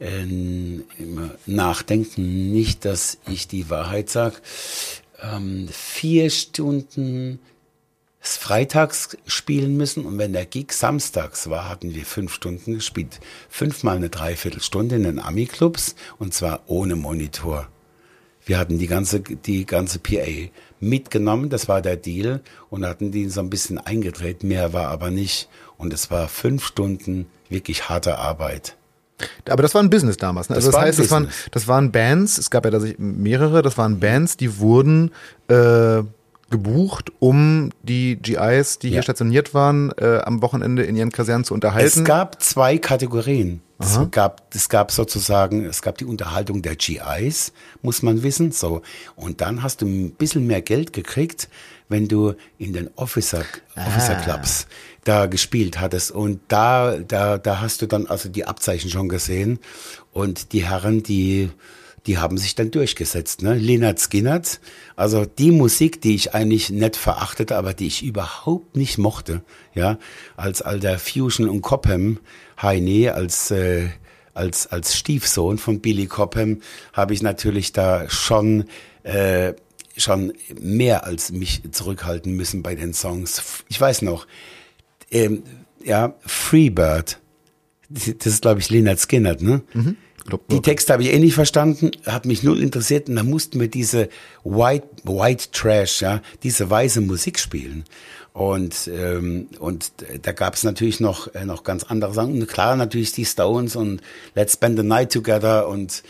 äh, 0.00 0.22
immer 0.22 1.30
nachdenken, 1.46 2.50
nicht, 2.50 2.84
dass 2.84 3.18
ich 3.28 3.46
die 3.46 3.70
Wahrheit 3.70 4.10
sag, 4.10 4.42
ähm, 5.22 5.68
vier 5.70 6.30
Stunden 6.30 7.38
freitags 8.34 9.16
spielen 9.26 9.76
müssen 9.76 10.04
und 10.04 10.18
wenn 10.18 10.32
der 10.32 10.46
Gig 10.46 10.72
samstags 10.72 11.48
war, 11.48 11.68
hatten 11.68 11.94
wir 11.94 12.04
fünf 12.04 12.34
Stunden 12.34 12.74
gespielt. 12.74 13.20
Fünfmal 13.48 13.96
eine 13.96 14.08
Dreiviertelstunde 14.08 14.96
in 14.96 15.04
den 15.04 15.20
Ami-Clubs 15.20 15.94
und 16.18 16.34
zwar 16.34 16.62
ohne 16.66 16.96
Monitor. 16.96 17.68
Wir 18.44 18.58
hatten 18.58 18.78
die 18.78 18.86
ganze, 18.86 19.20
die 19.20 19.66
ganze 19.66 19.98
PA 19.98 20.50
mitgenommen, 20.80 21.50
das 21.50 21.68
war 21.68 21.82
der 21.82 21.96
Deal 21.96 22.40
und 22.70 22.84
hatten 22.84 23.12
die 23.12 23.28
so 23.28 23.40
ein 23.40 23.50
bisschen 23.50 23.78
eingedreht, 23.78 24.42
mehr 24.42 24.72
war 24.72 24.88
aber 24.88 25.10
nicht 25.10 25.48
und 25.76 25.92
es 25.92 26.10
war 26.10 26.28
fünf 26.28 26.64
Stunden 26.64 27.26
wirklich 27.48 27.88
harte 27.88 28.18
Arbeit. 28.18 28.76
Aber 29.48 29.62
das 29.62 29.74
war 29.74 29.82
ein 29.82 29.90
Business 29.90 30.16
damals. 30.16 30.50
Ne? 30.50 30.56
Also 30.56 30.68
das, 30.68 30.74
das 30.74 30.84
heißt, 30.84 30.98
das 30.98 31.10
waren, 31.10 31.28
das 31.50 31.68
waren 31.68 31.92
Bands, 31.92 32.38
es 32.38 32.50
gab 32.50 32.64
ja 32.64 32.70
da 32.70 32.80
mehrere, 32.98 33.62
das 33.62 33.78
waren 33.78 33.98
Bands, 33.98 34.36
die 34.36 34.58
wurden 34.58 35.10
äh, 35.48 36.02
gebucht, 36.50 37.10
um 37.18 37.70
die 37.82 38.16
GIs, 38.16 38.78
die 38.78 38.88
ja. 38.88 38.94
hier 38.94 39.02
stationiert 39.02 39.54
waren, 39.54 39.92
äh, 39.98 40.20
am 40.24 40.42
Wochenende 40.42 40.84
in 40.84 40.96
ihren 40.96 41.10
Kasernen 41.10 41.44
zu 41.44 41.54
unterhalten? 41.54 41.86
Es 41.86 42.04
gab 42.04 42.42
zwei 42.42 42.78
Kategorien. 42.78 43.62
Es 43.78 43.98
gab, 44.10 44.54
es 44.54 44.70
gab 44.70 44.90
sozusagen, 44.90 45.66
es 45.66 45.82
gab 45.82 45.98
die 45.98 46.06
Unterhaltung 46.06 46.62
der 46.62 46.76
GIs, 46.76 47.52
muss 47.82 48.02
man 48.02 48.22
wissen, 48.22 48.50
so. 48.50 48.80
Und 49.16 49.42
dann 49.42 49.62
hast 49.62 49.82
du 49.82 49.86
ein 49.86 50.12
bisschen 50.12 50.46
mehr 50.46 50.62
Geld 50.62 50.94
gekriegt, 50.94 51.50
wenn 51.90 52.08
du 52.08 52.32
in 52.56 52.72
den 52.72 52.88
Officer, 52.96 53.44
ah. 53.74 53.86
Officer 53.86 54.14
Clubs 54.14 54.66
da 55.04 55.26
gespielt 55.26 55.78
hattest. 55.78 56.10
Und 56.10 56.40
da, 56.48 56.96
da, 56.96 57.36
da 57.36 57.60
hast 57.60 57.82
du 57.82 57.86
dann 57.86 58.06
also 58.06 58.30
die 58.30 58.46
Abzeichen 58.46 58.90
schon 58.90 59.10
gesehen. 59.10 59.58
Und 60.10 60.52
die 60.52 60.66
Herren, 60.66 61.02
die, 61.02 61.50
die 62.06 62.18
haben 62.18 62.38
sich 62.38 62.54
dann 62.54 62.70
durchgesetzt. 62.70 63.42
Ne? 63.42 63.54
Leonard 63.54 63.98
Skinnert, 63.98 64.60
also 64.94 65.24
die 65.24 65.50
Musik, 65.50 66.00
die 66.00 66.14
ich 66.14 66.34
eigentlich 66.34 66.70
nicht 66.70 66.96
verachtete, 66.96 67.56
aber 67.56 67.74
die 67.74 67.88
ich 67.88 68.04
überhaupt 68.04 68.76
nicht 68.76 68.98
mochte, 68.98 69.42
ja, 69.74 69.98
als 70.36 70.62
alter 70.62 70.98
Fusion 70.98 71.48
und 71.48 71.62
Cobham 71.62 72.18
Heine, 72.60 73.14
als 73.14 73.50
äh, 73.50 73.88
als 74.34 74.66
als 74.66 74.96
Stiefsohn 74.96 75.58
von 75.58 75.80
Billy 75.80 76.06
Cobham, 76.06 76.60
habe 76.92 77.14
ich 77.14 77.22
natürlich 77.22 77.72
da 77.72 78.08
schon 78.08 78.64
äh, 79.02 79.54
schon 79.96 80.32
mehr 80.60 81.04
als 81.04 81.32
mich 81.32 81.62
zurückhalten 81.70 82.32
müssen 82.34 82.62
bei 82.62 82.74
den 82.74 82.92
Songs. 82.92 83.62
Ich 83.68 83.80
weiß 83.80 84.02
noch, 84.02 84.26
ähm, 85.10 85.42
ja, 85.82 86.14
Freebird, 86.20 87.18
das 87.88 88.26
ist 88.26 88.42
glaube 88.42 88.60
ich 88.60 88.70
Leonard 88.70 89.00
Skinnert, 89.00 89.42
ne? 89.42 89.62
Mhm. 89.72 89.96
Die 90.50 90.62
Texte 90.62 90.92
habe 90.92 91.02
ich 91.02 91.12
eh 91.12 91.18
nicht 91.18 91.34
verstanden, 91.34 91.90
hat 92.04 92.26
mich 92.26 92.42
null 92.42 92.60
interessiert 92.60 93.08
und 93.08 93.16
dann 93.16 93.28
mussten 93.28 93.60
wir 93.60 93.68
diese 93.68 94.08
White, 94.44 94.88
White 95.04 95.48
Trash, 95.52 96.02
ja, 96.02 96.20
diese 96.42 96.68
weiße 96.68 97.00
Musik 97.00 97.38
spielen. 97.38 97.84
Und, 98.32 98.90
ähm, 98.92 99.48
und 99.60 99.92
da 100.22 100.32
gab 100.32 100.54
es 100.54 100.62
natürlich 100.62 101.00
noch, 101.00 101.34
äh, 101.34 101.46
noch 101.46 101.64
ganz 101.64 101.84
andere 101.84 102.12
Sachen. 102.12 102.34
Und 102.34 102.46
klar, 102.46 102.76
natürlich 102.76 103.12
die 103.12 103.24
Stones 103.24 103.76
und 103.76 104.02
Let's 104.34 104.54
Spend 104.54 104.78
the 104.78 104.84
Night 104.84 105.12
Together 105.12 105.68
und 105.68 106.02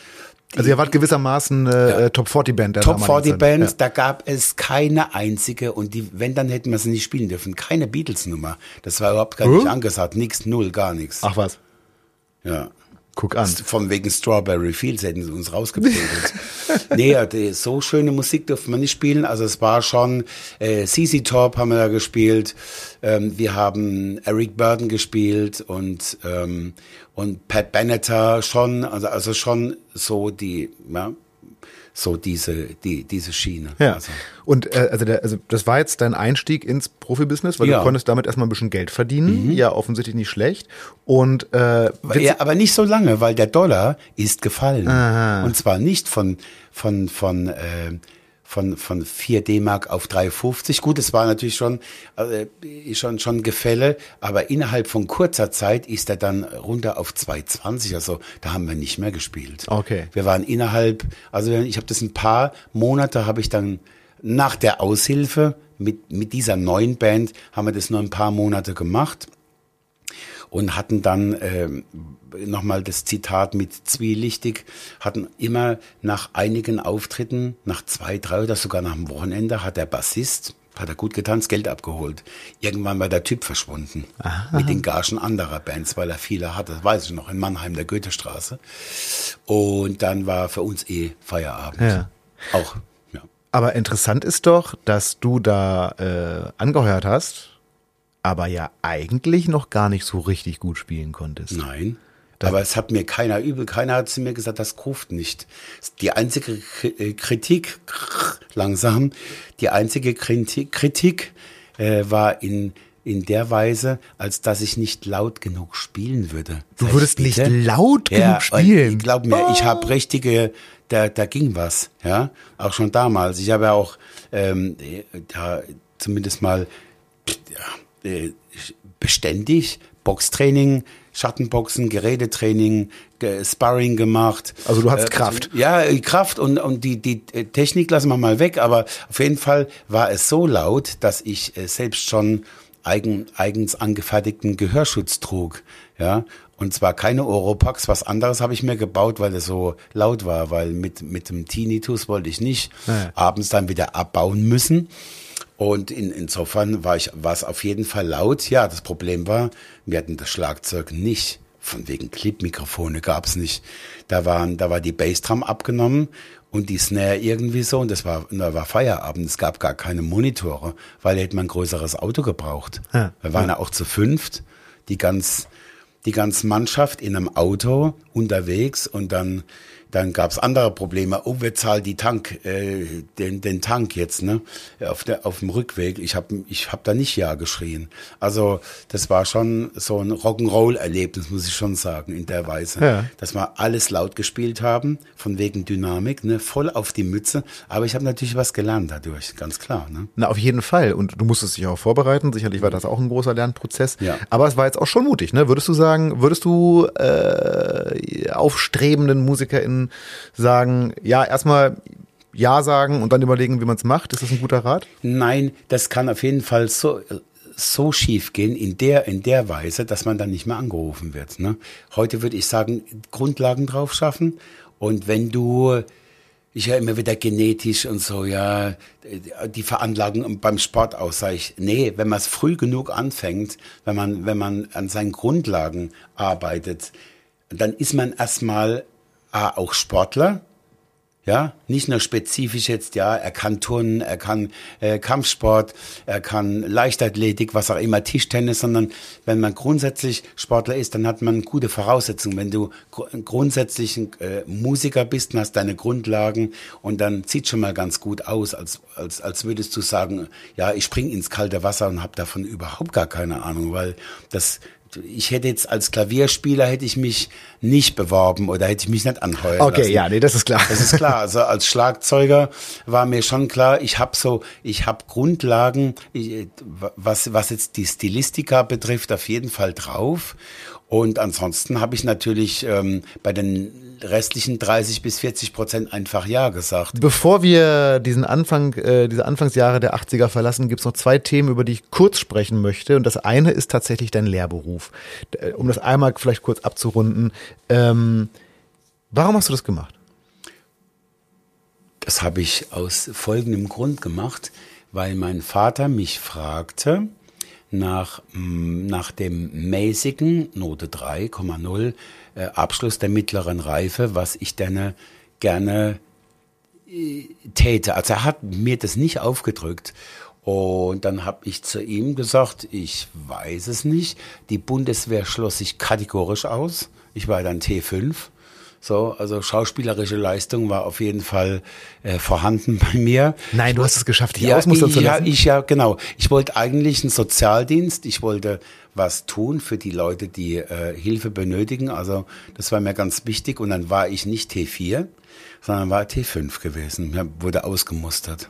also 0.57 0.71
ihr 0.71 0.79
wart 0.79 0.93
gewissermaßen 0.93 1.67
äh, 1.67 1.71
ja. 1.71 1.99
Äh, 2.01 2.11
Top 2.11 2.29
40 2.29 2.57
Band. 2.57 2.77
Der 2.77 2.83
Top 2.83 3.05
40 3.05 3.37
Band, 3.37 3.65
ja. 3.65 3.71
da 3.77 3.89
gab 3.89 4.23
es 4.27 4.57
keine 4.57 5.15
einzige 5.15 5.73
und 5.73 5.93
die, 5.93 6.09
wenn 6.13 6.35
dann 6.35 6.49
hätten 6.49 6.71
wir 6.71 6.79
sie 6.79 6.91
nicht 6.91 7.05
spielen 7.05 7.29
dürfen, 7.29 7.57
keine 7.57 7.87
Beatles 7.87 8.27
Nummer. 8.27 8.57
Das 8.83 9.01
war 9.01 9.11
überhaupt 9.11 9.37
gar 9.37 9.49
nicht 9.49 9.67
angesagt, 9.67 10.17
nix, 10.17 10.47
null, 10.47 10.71
gar 10.71 10.95
nichts. 10.95 11.21
Ach 11.23 11.37
was. 11.37 11.59
Ja. 12.45 12.71
Guck 13.17 13.35
an. 13.35 13.47
Von 13.47 13.89
wegen 13.89 14.11
Strawberry 14.11 14.75
Fields 14.75 15.03
hätten 15.03 15.25
sie 15.25 15.33
uns 15.33 15.51
rausgeprügelt. 15.51 16.35
nee, 16.97 17.53
so 17.53 17.81
schöne 17.81 18.13
Musik 18.13 18.47
durfte 18.47 18.71
man 18.71 18.81
nicht 18.81 18.91
spielen. 18.91 19.25
Also 19.25 19.43
es 19.45 19.63
war 19.63 19.81
schon, 19.81 20.25
äh, 20.59 20.85
CC 20.85 21.23
Top 21.23 21.57
haben 21.57 21.71
wir 21.71 21.79
da 21.79 21.89
gespielt. 21.89 22.55
Ähm, 23.03 23.39
wir 23.39 23.55
haben 23.55 24.19
Eric 24.19 24.59
Burden 24.59 24.91
gespielt 24.91 25.63
und, 25.63 26.19
ähm, 26.25 26.75
und 27.15 27.49
Pat 27.49 27.73
Benatar 27.73 28.43
schon, 28.43 28.85
also, 28.85 29.09
also 29.09 29.33
schon 29.33 29.77
so 29.95 30.29
die, 30.29 30.69
ja, 30.93 31.15
so 31.99 32.19
diese, 32.19 32.67
die, 32.85 33.05
diese 33.05 33.33
Schiene. 33.33 33.71
Ja. 33.79 33.95
Also. 33.95 34.13
Und 34.45 34.75
äh, 34.75 34.91
also, 34.93 35.07
der, 35.07 35.23
also 35.23 35.39
das 35.49 35.67
war 35.67 35.79
jetzt 35.79 36.03
dein 36.03 36.13
Einstieg 36.13 36.63
ins 36.63 36.91
Profibusiness, 36.91 37.59
weil 37.59 37.69
ja. 37.69 37.79
du 37.79 37.85
konntest 37.85 38.07
damit 38.07 38.27
erstmal 38.27 38.45
ein 38.47 38.51
bisschen 38.51 38.69
Geld 38.69 38.91
verdienen. 38.91 39.47
Mhm. 39.47 39.53
Ja, 39.53 39.73
offensichtlich 39.73 40.15
nicht 40.15 40.29
schlecht. 40.29 40.69
Und 41.07 41.53
äh, 41.55 41.91
ja, 42.21 42.37
aber 42.39 42.55
nicht 42.55 42.75
so 42.75 42.85
lange, 42.85 43.23
weil 43.23 43.35
der 43.35 43.47
Dollar 43.47 43.97
ist 44.15 44.43
gefallen. 44.43 44.89
Aha. 44.89 45.45
Und 45.45 45.57
zwar 45.57 45.79
nicht 45.79 46.07
von 46.07 46.37
von 46.71 47.09
von 47.09 47.49
äh, 47.49 47.99
von, 48.47 48.77
von 48.77 49.05
4 49.05 49.43
D-Mark 49.43 49.91
auf 49.91 50.07
3,50. 50.07 50.81
Gut, 50.81 50.99
es 50.99 51.13
war 51.13 51.27
natürlich 51.27 51.57
schon, 51.57 51.81
äh, 52.17 52.47
schon, 52.95 53.19
schon 53.19 53.43
Gefälle, 53.43 53.97
aber 54.21 54.51
innerhalb 54.51 54.87
von 54.87 55.07
kurzer 55.07 55.51
Zeit 55.51 55.87
ist 55.87 56.09
er 56.09 56.17
dann 56.17 56.45
runter 56.45 56.99
auf 56.99 57.13
2,20. 57.13 57.95
Also 57.95 58.21
da 58.41 58.53
haben 58.53 58.69
wir 58.69 58.77
nicht 58.77 58.99
mehr 58.99 59.11
gespielt. 59.11 59.65
Okay. 59.67 60.07
Wir 60.13 60.25
waren 60.25 60.45
innerhalb, 60.45 61.05
also 61.33 61.53
ich 61.53 61.77
habe 61.77 61.87
das 61.87 62.01
ein 62.01 62.15
paar 62.15 62.53
Monate, 62.73 63.27
habe 63.27 63.41
ich 63.41 63.49
dann 63.49 63.81
nach 64.23 64.57
der 64.57 64.81
Aushilfe 64.81 65.57
mit, 65.79 66.11
mit 66.13 66.33
dieser 66.33 66.57
neuen 66.57 66.97
Band, 66.97 67.33
haben 67.53 67.67
wir 67.67 67.73
das 67.73 67.91
nur 67.91 68.01
ein 68.01 68.11
paar 68.11 68.31
Monate 68.31 68.75
gemacht 68.75 69.27
und 70.57 70.75
hatten 70.75 71.03
dann 71.03 71.35
äh, 71.35 71.69
nochmal 72.47 72.83
das 72.83 73.05
Zitat 73.05 73.53
mit 73.53 73.75
zwielichtig, 73.75 74.65
hatten 75.01 75.29
immer 75.37 75.77
nach 76.01 76.31
einigen 76.33 76.81
Auftritten, 76.81 77.57
nach 77.67 77.85
zwei, 77.85 78.17
drei 78.17 78.43
oder 78.43 78.57
sogar 78.57 78.81
nach 78.81 78.95
dem 78.95 79.11
Wochenende, 79.11 79.63
hat 79.63 79.77
der 79.77 79.85
Bassist, 79.85 80.55
hat 80.75 80.89
er 80.89 80.95
gut 80.95 81.13
getanzt, 81.13 81.51
Geld 81.51 81.69
abgeholt. 81.69 82.25
Irgendwann 82.61 82.99
war 82.99 83.11
der 83.11 83.23
Typ 83.23 83.45
verschwunden. 83.45 84.05
Aha. 84.17 84.57
Mit 84.57 84.71
den 84.71 84.81
Gagen 84.81 85.19
anderer 85.19 85.61
Bands, 85.61 85.99
weil 85.99 86.09
er 86.09 86.17
viele 86.17 86.57
hatte. 86.57 86.73
Das 86.73 86.85
weiß 86.85 87.05
ich 87.05 87.11
noch, 87.11 87.29
in 87.29 87.39
Mannheim, 87.39 87.75
der 87.75 87.85
Goethestraße. 87.85 88.59
Und 89.45 90.01
dann 90.01 90.25
war 90.25 90.49
für 90.49 90.63
uns 90.63 90.89
eh 90.89 91.13
Feierabend. 91.21 91.83
Ja. 91.83 92.09
Auch, 92.55 92.77
ja. 93.13 93.21
Aber 93.53 93.75
interessant 93.75 94.25
ist 94.25 94.47
doch, 94.47 94.75
dass 94.87 95.21
du 95.21 95.39
da 95.39 95.91
äh, 95.99 96.53
angehört 96.57 97.05
hast, 97.05 97.56
aber 98.27 98.47
ja 98.47 98.71
eigentlich 98.83 99.49
noch 99.49 99.71
gar 99.71 99.89
nicht 99.89 100.05
so 100.05 100.19
richtig 100.19 100.61
gut 100.61 100.79
spielen 100.79 101.13
konntest. 101.13 101.53
Nein. 101.53 101.97
Das 102.39 102.49
aber 102.49 102.61
es 102.61 102.77
hat 102.77 102.91
mir 102.91 103.05
keiner 103.05 103.41
übel, 103.41 103.65
keiner 103.65 103.95
hat 103.95 104.09
zu 104.11 104.21
mir 104.21 104.35
gesagt, 104.35 104.59
das 104.59 104.77
ruft 104.85 105.11
nicht. 105.11 105.47
Die 106.03 106.13
einzige 106.13 106.61
äh, 106.83 107.15
Kritik, 107.15 107.79
langsam, 108.55 109.11
die 109.61 109.71
einzige 109.71 110.13
Kritik, 110.13 111.33
äh, 111.79 112.05
war 112.09 112.43
in 112.43 112.75
in 113.05 113.25
der 113.25 113.51
Weise, 113.51 114.01
als 114.19 114.41
dass 114.41 114.61
ich 114.61 114.77
nicht 114.77 115.07
laut 115.07 115.41
genug 115.41 115.77
spielen 115.77 116.33
würde. 116.33 116.65
Du 116.77 116.93
würdest 116.93 117.21
nicht 117.21 117.39
laut 117.39 118.11
ja, 118.11 118.19
genug 118.19 118.43
spielen? 118.43 118.99
Glaub 118.99 119.25
mir, 119.27 119.47
oh. 119.47 119.53
ich 119.53 119.63
habe 119.63 119.89
richtige, 119.89 120.53
da, 120.89 121.09
da 121.09 121.25
ging 121.27 121.55
was, 121.55 121.91
ja, 122.03 122.31
auch 122.59 122.73
schon 122.73 122.91
damals. 122.91 123.39
Ich 123.39 123.53
habe 123.53 123.67
ja 123.67 123.73
auch 123.73 123.97
ähm, 124.33 124.77
da 125.29 125.63
zumindest 125.99 126.43
mal 126.43 126.67
äh, 128.07 128.33
beständig 129.01 129.79
Boxtraining 130.05 130.85
Schattenboxen, 131.17 131.89
Gerätetraining, 131.89 132.91
Sparring 133.43 133.97
gemacht. 133.97 134.55
Also 134.67 134.83
du 134.83 134.91
hast 134.91 135.07
äh, 135.07 135.09
Kraft. 135.09 135.51
Ja, 135.55 135.83
Kraft 136.01 136.39
und, 136.39 136.59
und 136.59 136.85
die, 136.85 137.01
die 137.01 137.21
Technik 137.25 137.91
lassen 137.91 138.09
wir 138.09 138.19
mal 138.19 138.39
weg, 138.39 138.59
aber 138.59 138.85
auf 139.09 139.19
jeden 139.19 139.39
Fall 139.39 139.69
war 139.89 140.11
es 140.11 140.29
so 140.29 140.47
laut, 140.47 140.99
dass 141.01 141.23
ich 141.23 141.57
äh, 141.57 141.69
selbst 141.69 142.03
schon 142.07 142.45
eigen, 142.83 143.27
eigens 143.35 143.75
angefertigten 143.75 144.59
Gehörschutz 144.59 145.19
trug. 145.21 145.63
Ja, 145.99 146.27
und 146.59 146.75
zwar 146.75 146.93
keine 146.93 147.25
Oropax, 147.25 147.89
was 147.89 148.03
anderes 148.03 148.43
habe 148.43 148.53
ich 148.53 148.63
mir 148.63 148.77
gebaut, 148.77 149.19
weil 149.19 149.35
es 149.35 149.47
so 149.47 149.77
laut 149.95 150.27
war, 150.27 150.51
weil 150.51 150.73
mit, 150.73 151.01
mit 151.01 151.31
dem 151.31 151.47
Tinnitus 151.47 152.09
wollte 152.09 152.29
ich 152.29 152.43
nicht 152.43 152.71
ja. 152.87 153.11
abends 153.15 153.49
dann 153.49 153.71
wieder 153.71 153.97
abbauen 153.97 154.47
müssen. 154.47 154.89
Und 155.57 155.91
in, 155.91 156.11
insofern 156.11 156.85
war 156.85 156.97
ich, 156.97 157.11
war 157.15 157.33
es 157.33 157.45
auf 157.45 157.65
jeden 157.65 157.85
Fall 157.85 158.07
laut. 158.07 158.51
Ja, 158.51 158.69
das 158.69 158.83
Problem 158.83 159.27
war, 159.27 159.51
wir 159.87 159.99
hatten 159.99 160.17
das 160.17 160.29
Schlagzeug 160.29 160.93
nicht. 160.93 161.41
Von 161.59 161.89
wegen 161.89 162.11
Clip-Mikrofone 162.11 163.01
gab 163.01 163.27
es 163.27 163.35
nicht. 163.35 163.65
Da 164.07 164.25
waren, 164.25 164.57
da 164.57 164.71
war 164.71 164.81
die 164.81 164.93
Bassdrum 164.93 165.43
abgenommen 165.43 166.09
und 166.51 166.69
die 166.69 166.79
Snare 166.79 167.17
irgendwie 167.17 167.63
so 167.63 167.81
und 167.81 167.91
das 167.91 168.05
war, 168.05 168.27
da 168.31 168.55
war 168.55 168.67
Feierabend. 168.67 169.27
Es 169.27 169.39
gab 169.39 169.59
gar 169.59 169.75
keine 169.75 170.03
Monitore, 170.03 170.75
weil 171.03 171.19
hätte 171.19 171.35
man 171.35 171.47
ein 171.47 171.49
größeres 171.49 171.97
Auto 171.97 172.23
gebraucht. 172.23 172.83
Ja. 172.93 173.13
Wir 173.21 173.33
waren 173.33 173.49
ja 173.49 173.59
auch 173.59 173.71
zu 173.71 173.85
fünft, 173.85 174.45
die 174.89 174.97
ganz, 174.97 175.49
die 176.05 176.13
ganze 176.13 176.47
Mannschaft 176.47 177.01
in 177.01 177.17
einem 177.17 177.35
Auto 177.37 177.95
unterwegs 178.13 178.87
und 178.87 179.11
dann 179.11 179.43
dann 179.97 180.13
gab 180.13 180.31
es 180.31 180.39
andere 180.39 180.71
Probleme. 180.71 181.23
Oh, 181.25 181.37
wer 181.39 181.55
zahlt 181.55 181.87
die 181.87 181.97
Tank, 181.97 182.45
äh, 182.45 182.85
den, 183.19 183.41
den 183.41 183.63
Tank 183.63 183.97
jetzt, 183.97 184.23
ne? 184.23 184.43
Auf, 184.87 185.05
der, 185.05 185.25
auf 185.25 185.39
dem 185.39 185.49
Rückweg. 185.49 185.99
Ich 185.99 186.15
habe 186.15 186.45
ich 186.49 186.71
hab 186.71 186.85
da 186.85 186.93
nicht 186.93 187.17
Ja 187.17 187.35
geschrien. 187.35 187.89
Also 188.21 188.61
das 188.89 189.09
war 189.09 189.25
schon 189.25 189.71
so 189.75 189.99
ein 189.99 190.13
Rock'n'Roll-Erlebnis, 190.13 191.31
muss 191.31 191.47
ich 191.47 191.55
schon 191.55 191.77
sagen, 191.77 192.15
in 192.15 192.27
der 192.27 192.47
Weise. 192.47 192.85
Ja. 192.85 193.05
Dass 193.17 193.35
wir 193.35 193.59
alles 193.59 193.89
laut 193.89 194.17
gespielt 194.17 194.61
haben, 194.61 194.99
von 195.17 195.39
wegen 195.39 195.65
Dynamik, 195.65 196.25
ne? 196.25 196.41
Voll 196.41 196.69
auf 196.69 196.93
die 196.93 197.05
Mütze. 197.05 197.43
Aber 197.69 197.87
ich 197.87 197.95
habe 197.95 198.05
natürlich 198.05 198.37
was 198.37 198.53
gelernt 198.53 198.91
dadurch, 198.91 199.35
ganz 199.35 199.59
klar. 199.59 199.87
Ne? 199.91 200.09
Na, 200.15 200.29
auf 200.29 200.37
jeden 200.37 200.61
Fall. 200.61 200.93
Und 200.93 201.15
du 201.19 201.25
musstest 201.25 201.57
dich 201.57 201.67
auch 201.67 201.79
vorbereiten. 201.79 202.35
Sicherlich 202.35 202.61
war 202.61 202.71
das 202.71 202.85
auch 202.85 202.99
ein 202.99 203.09
großer 203.09 203.33
Lernprozess. 203.33 203.97
Ja. 204.01 204.19
Aber 204.29 204.47
es 204.47 204.59
war 204.59 204.67
jetzt 204.67 204.77
auch 204.77 204.87
schon 204.87 205.05
mutig, 205.05 205.33
ne? 205.33 205.49
Würdest 205.49 205.69
du 205.69 205.73
sagen, 205.73 206.21
würdest 206.21 206.45
du 206.45 206.87
äh, 206.99 208.31
aufstrebenden 208.31 209.25
MusikerInnen 209.25 209.86
sagen, 210.35 210.95
ja, 211.03 211.25
erstmal 211.25 211.77
ja 212.33 212.63
sagen 212.63 213.03
und 213.03 213.13
dann 213.13 213.23
überlegen, 213.23 213.61
wie 213.61 213.65
man 213.65 213.77
es 213.77 213.85
macht? 213.85 214.13
Ist 214.13 214.23
das 214.23 214.31
ein 214.31 214.41
guter 214.41 214.65
Rat? 214.65 214.87
Nein, 215.03 215.53
das 215.69 215.89
kann 215.89 216.09
auf 216.09 216.23
jeden 216.23 216.43
Fall 216.43 216.69
so, 216.69 217.01
so 217.57 217.91
schief 217.91 218.33
gehen 218.33 218.55
in 218.55 218.77
der, 218.77 219.09
in 219.09 219.23
der 219.23 219.49
Weise, 219.49 219.87
dass 219.87 220.05
man 220.05 220.19
dann 220.19 220.31
nicht 220.31 220.47
mehr 220.47 220.57
angerufen 220.57 221.15
wird. 221.15 221.39
Ne? 221.39 221.57
Heute 221.97 222.23
würde 222.23 222.37
ich 222.37 222.47
sagen, 222.47 222.85
Grundlagen 223.11 223.67
drauf 223.67 223.95
schaffen. 223.95 224.39
Und 224.79 225.09
wenn 225.09 225.31
du, 225.31 225.83
ich 226.53 226.69
höre 226.69 226.77
immer 226.77 226.99
wieder 226.99 227.17
genetisch 227.17 227.87
und 227.87 228.01
so, 228.01 228.27
ja, 228.27 228.75
die 229.47 229.63
Veranlagung 229.63 230.39
beim 230.41 230.59
Sport 230.59 230.95
aus, 230.95 231.21
sage 231.21 231.37
ich, 231.37 231.55
nee, 231.57 231.95
wenn 231.97 232.09
man 232.09 232.19
es 232.19 232.27
früh 232.27 232.57
genug 232.57 232.91
anfängt, 232.91 233.57
wenn 233.87 233.97
man, 233.97 234.27
wenn 234.27 234.37
man 234.37 234.69
an 234.75 234.91
seinen 234.91 235.13
Grundlagen 235.13 235.93
arbeitet, 236.15 236.93
dann 237.49 237.73
ist 237.73 237.95
man 237.95 238.13
erstmal 238.13 238.85
auch 239.45 239.75
Sportler, 239.75 240.41
ja, 241.27 241.55
nicht 241.67 241.89
nur 241.89 241.99
spezifisch 241.99 242.69
jetzt, 242.69 242.95
ja, 242.95 243.17
er 243.17 243.33
kann 243.33 243.61
Turnen, 243.61 244.01
er 244.01 244.17
kann 244.17 244.53
äh, 244.79 245.01
Kampfsport, 245.01 245.75
er 246.07 246.21
kann 246.21 246.63
Leichtathletik, 246.63 247.53
was 247.53 247.69
auch 247.69 247.81
immer, 247.81 248.05
Tischtennis, 248.05 248.61
sondern 248.61 248.93
wenn 249.25 249.41
man 249.41 249.57
grundsätzlich 249.57 250.23
Sportler 250.37 250.77
ist, 250.77 250.95
dann 250.95 251.05
hat 251.05 251.23
man 251.23 251.43
gute 251.43 251.69
Voraussetzungen. 251.69 252.37
Wenn 252.37 252.53
du 252.53 252.71
gr 252.93 253.09
grundsätzlich 253.25 253.97
ein 253.97 254.13
äh, 254.21 254.43
Musiker 254.47 255.05
bist 255.05 255.35
und 255.35 255.41
hast 255.41 255.57
deine 255.57 255.75
Grundlagen 255.75 256.53
und 256.81 257.01
dann 257.01 257.25
sieht 257.25 257.49
schon 257.49 257.59
mal 257.59 257.75
ganz 257.75 257.99
gut 257.99 258.29
aus, 258.29 258.55
als, 258.55 258.81
als, 258.95 259.21
als 259.21 259.45
würdest 259.45 259.77
du 259.77 259.81
sagen, 259.81 260.29
ja, 260.57 260.73
ich 260.75 260.85
spring 260.85 261.11
ins 261.11 261.29
kalte 261.29 261.65
Wasser 261.65 261.89
und 261.89 262.05
habe 262.05 262.15
davon 262.15 262.45
überhaupt 262.45 262.93
gar 262.93 263.09
keine 263.09 263.43
Ahnung, 263.43 263.73
weil 263.73 263.97
das 264.31 264.61
ich 265.05 265.31
hätte 265.31 265.49
jetzt 265.49 265.69
als 265.69 265.91
Klavierspieler 265.91 266.67
hätte 266.67 266.85
ich 266.85 266.97
mich 266.97 267.29
nicht 267.61 267.97
beworben 267.97 268.49
oder 268.49 268.67
hätte 268.67 268.85
ich 268.85 268.89
mich 268.89 269.05
nicht 269.05 269.23
anheuern 269.23 269.61
Okay, 269.61 269.81
lassen. 269.83 269.93
ja, 269.93 270.09
nee, 270.09 270.21
das 270.21 270.35
ist 270.35 270.45
klar. 270.47 270.61
Das 270.69 270.81
ist 270.81 270.97
klar. 270.97 271.17
Also 271.17 271.41
als 271.43 271.67
Schlagzeuger 271.67 272.51
war 272.87 273.07
mir 273.07 273.23
schon 273.23 273.49
klar, 273.49 273.81
ich 273.81 273.99
habe 273.99 274.17
so, 274.17 274.43
ich 274.63 274.87
habe 274.87 275.05
Grundlagen, 275.09 275.95
was 276.97 277.33
was 277.33 277.51
jetzt 277.51 277.77
die 277.77 277.87
Stilistika 277.87 278.63
betrifft, 278.63 279.13
auf 279.13 279.29
jeden 279.29 279.51
Fall 279.51 279.73
drauf. 279.73 280.37
Und 280.89 281.19
ansonsten 281.19 281.81
habe 281.81 281.95
ich 281.97 282.05
natürlich 282.05 282.65
ähm, 282.65 283.03
bei 283.23 283.33
den 283.33 283.73
restlichen 284.03 284.59
30 284.59 285.03
bis 285.03 285.19
40 285.21 285.53
Prozent 285.53 285.93
einfach 285.93 286.27
Ja 286.27 286.49
gesagt. 286.51 287.01
Bevor 287.01 287.43
wir 287.43 288.01
diesen 288.01 288.25
Anfang, 288.25 288.75
äh, 288.75 289.09
diese 289.09 289.25
Anfangsjahre 289.25 289.81
der 289.81 289.95
80er 289.95 290.29
verlassen, 290.29 290.69
gibt 290.69 290.81
es 290.81 290.85
noch 290.85 290.93
zwei 290.93 291.19
Themen, 291.19 291.49
über 291.49 291.65
die 291.65 291.73
ich 291.73 291.91
kurz 291.91 292.19
sprechen 292.19 292.61
möchte. 292.61 292.97
Und 292.97 293.05
das 293.05 293.17
eine 293.17 293.51
ist 293.51 293.71
tatsächlich 293.71 294.11
dein 294.11 294.27
Lehrberuf. 294.27 294.93
Äh, 295.33 295.53
um 295.53 295.69
das 295.69 295.79
einmal 295.79 296.15
vielleicht 296.17 296.43
kurz 296.43 296.61
abzurunden. 296.61 297.33
Ähm, 297.69 298.29
warum 299.11 299.37
hast 299.37 299.49
du 299.49 299.53
das 299.53 299.65
gemacht? 299.65 299.95
Das 302.01 302.23
habe 302.23 302.41
ich 302.41 302.67
aus 302.71 303.11
folgendem 303.13 303.69
Grund 303.69 304.01
gemacht, 304.01 304.53
weil 304.93 305.17
mein 305.17 305.43
Vater 305.43 305.89
mich 305.89 306.21
fragte, 306.21 307.09
nach, 307.71 308.23
mm, 308.33 308.87
nach 308.87 309.11
dem 309.11 309.69
mäßigen 309.71 310.51
Note 310.55 310.87
3,0 310.87 311.89
äh, 311.89 311.93
Abschluss 312.45 312.99
der 312.99 313.09
mittleren 313.09 313.61
Reife, 313.61 314.15
was 314.15 314.37
ich 314.37 314.55
dann 314.57 314.95
gerne 315.41 315.99
äh, 316.89 317.25
täte. 317.55 317.95
Also 317.95 318.15
er 318.15 318.25
hat 318.25 318.43
mir 318.43 318.77
das 318.77 318.97
nicht 318.97 319.21
aufgedrückt. 319.21 319.95
Und 320.43 321.05
dann 321.05 321.25
habe 321.25 321.39
ich 321.43 321.65
zu 321.65 321.83
ihm 321.83 322.15
gesagt, 322.15 322.69
ich 322.71 323.09
weiß 323.15 323.67
es 323.67 323.85
nicht. 323.85 324.17
Die 324.49 324.59
Bundeswehr 324.59 325.25
schloss 325.25 325.59
sich 325.59 325.79
kategorisch 325.79 326.45
aus. 326.45 326.89
Ich 327.15 327.27
war 327.27 327.43
dann 327.43 327.59
T5. 327.59 328.15
So, 328.81 329.17
also 329.19 329.43
schauspielerische 329.43 330.15
Leistung 330.15 330.69
war 330.69 330.87
auf 330.87 331.01
jeden 331.01 331.21
Fall 331.21 331.63
äh, 332.05 332.21
vorhanden 332.21 332.79
bei 332.93 332.97
mir. 332.97 333.35
Nein, 333.51 333.75
du 333.75 333.83
hast 333.83 333.97
es 333.97 334.05
geschafft, 334.05 334.37
dich 334.37 334.45
ja, 334.45 334.57
ausmustern 334.57 334.91
zu 334.93 335.01
lassen. 335.01 335.27
Ja, 335.27 335.33
ich 335.33 335.45
ja, 335.45 335.63
genau. 335.63 335.97
Ich 336.17 336.31
wollte 336.31 336.55
eigentlich 336.55 337.03
einen 337.03 337.11
Sozialdienst. 337.11 338.07
Ich 338.07 338.23
wollte 338.23 338.61
was 338.97 339.27
tun 339.27 339.61
für 339.61 339.79
die 339.79 339.91
Leute, 339.91 340.29
die 340.29 340.57
äh, 340.57 340.99
Hilfe 340.99 341.31
benötigen. 341.31 341.91
Also 341.91 342.27
das 342.55 342.73
war 342.73 342.81
mir 342.81 342.95
ganz 342.95 343.23
wichtig. 343.27 343.61
Und 343.61 343.71
dann 343.71 343.91
war 343.91 344.09
ich 344.09 344.27
nicht 344.27 344.51
T4, 344.51 345.07
sondern 345.61 345.91
war 345.91 346.03
T5 346.03 346.61
gewesen. 346.61 347.13
Ja, 347.15 347.27
wurde 347.39 347.65
ausgemustert. 347.65 348.49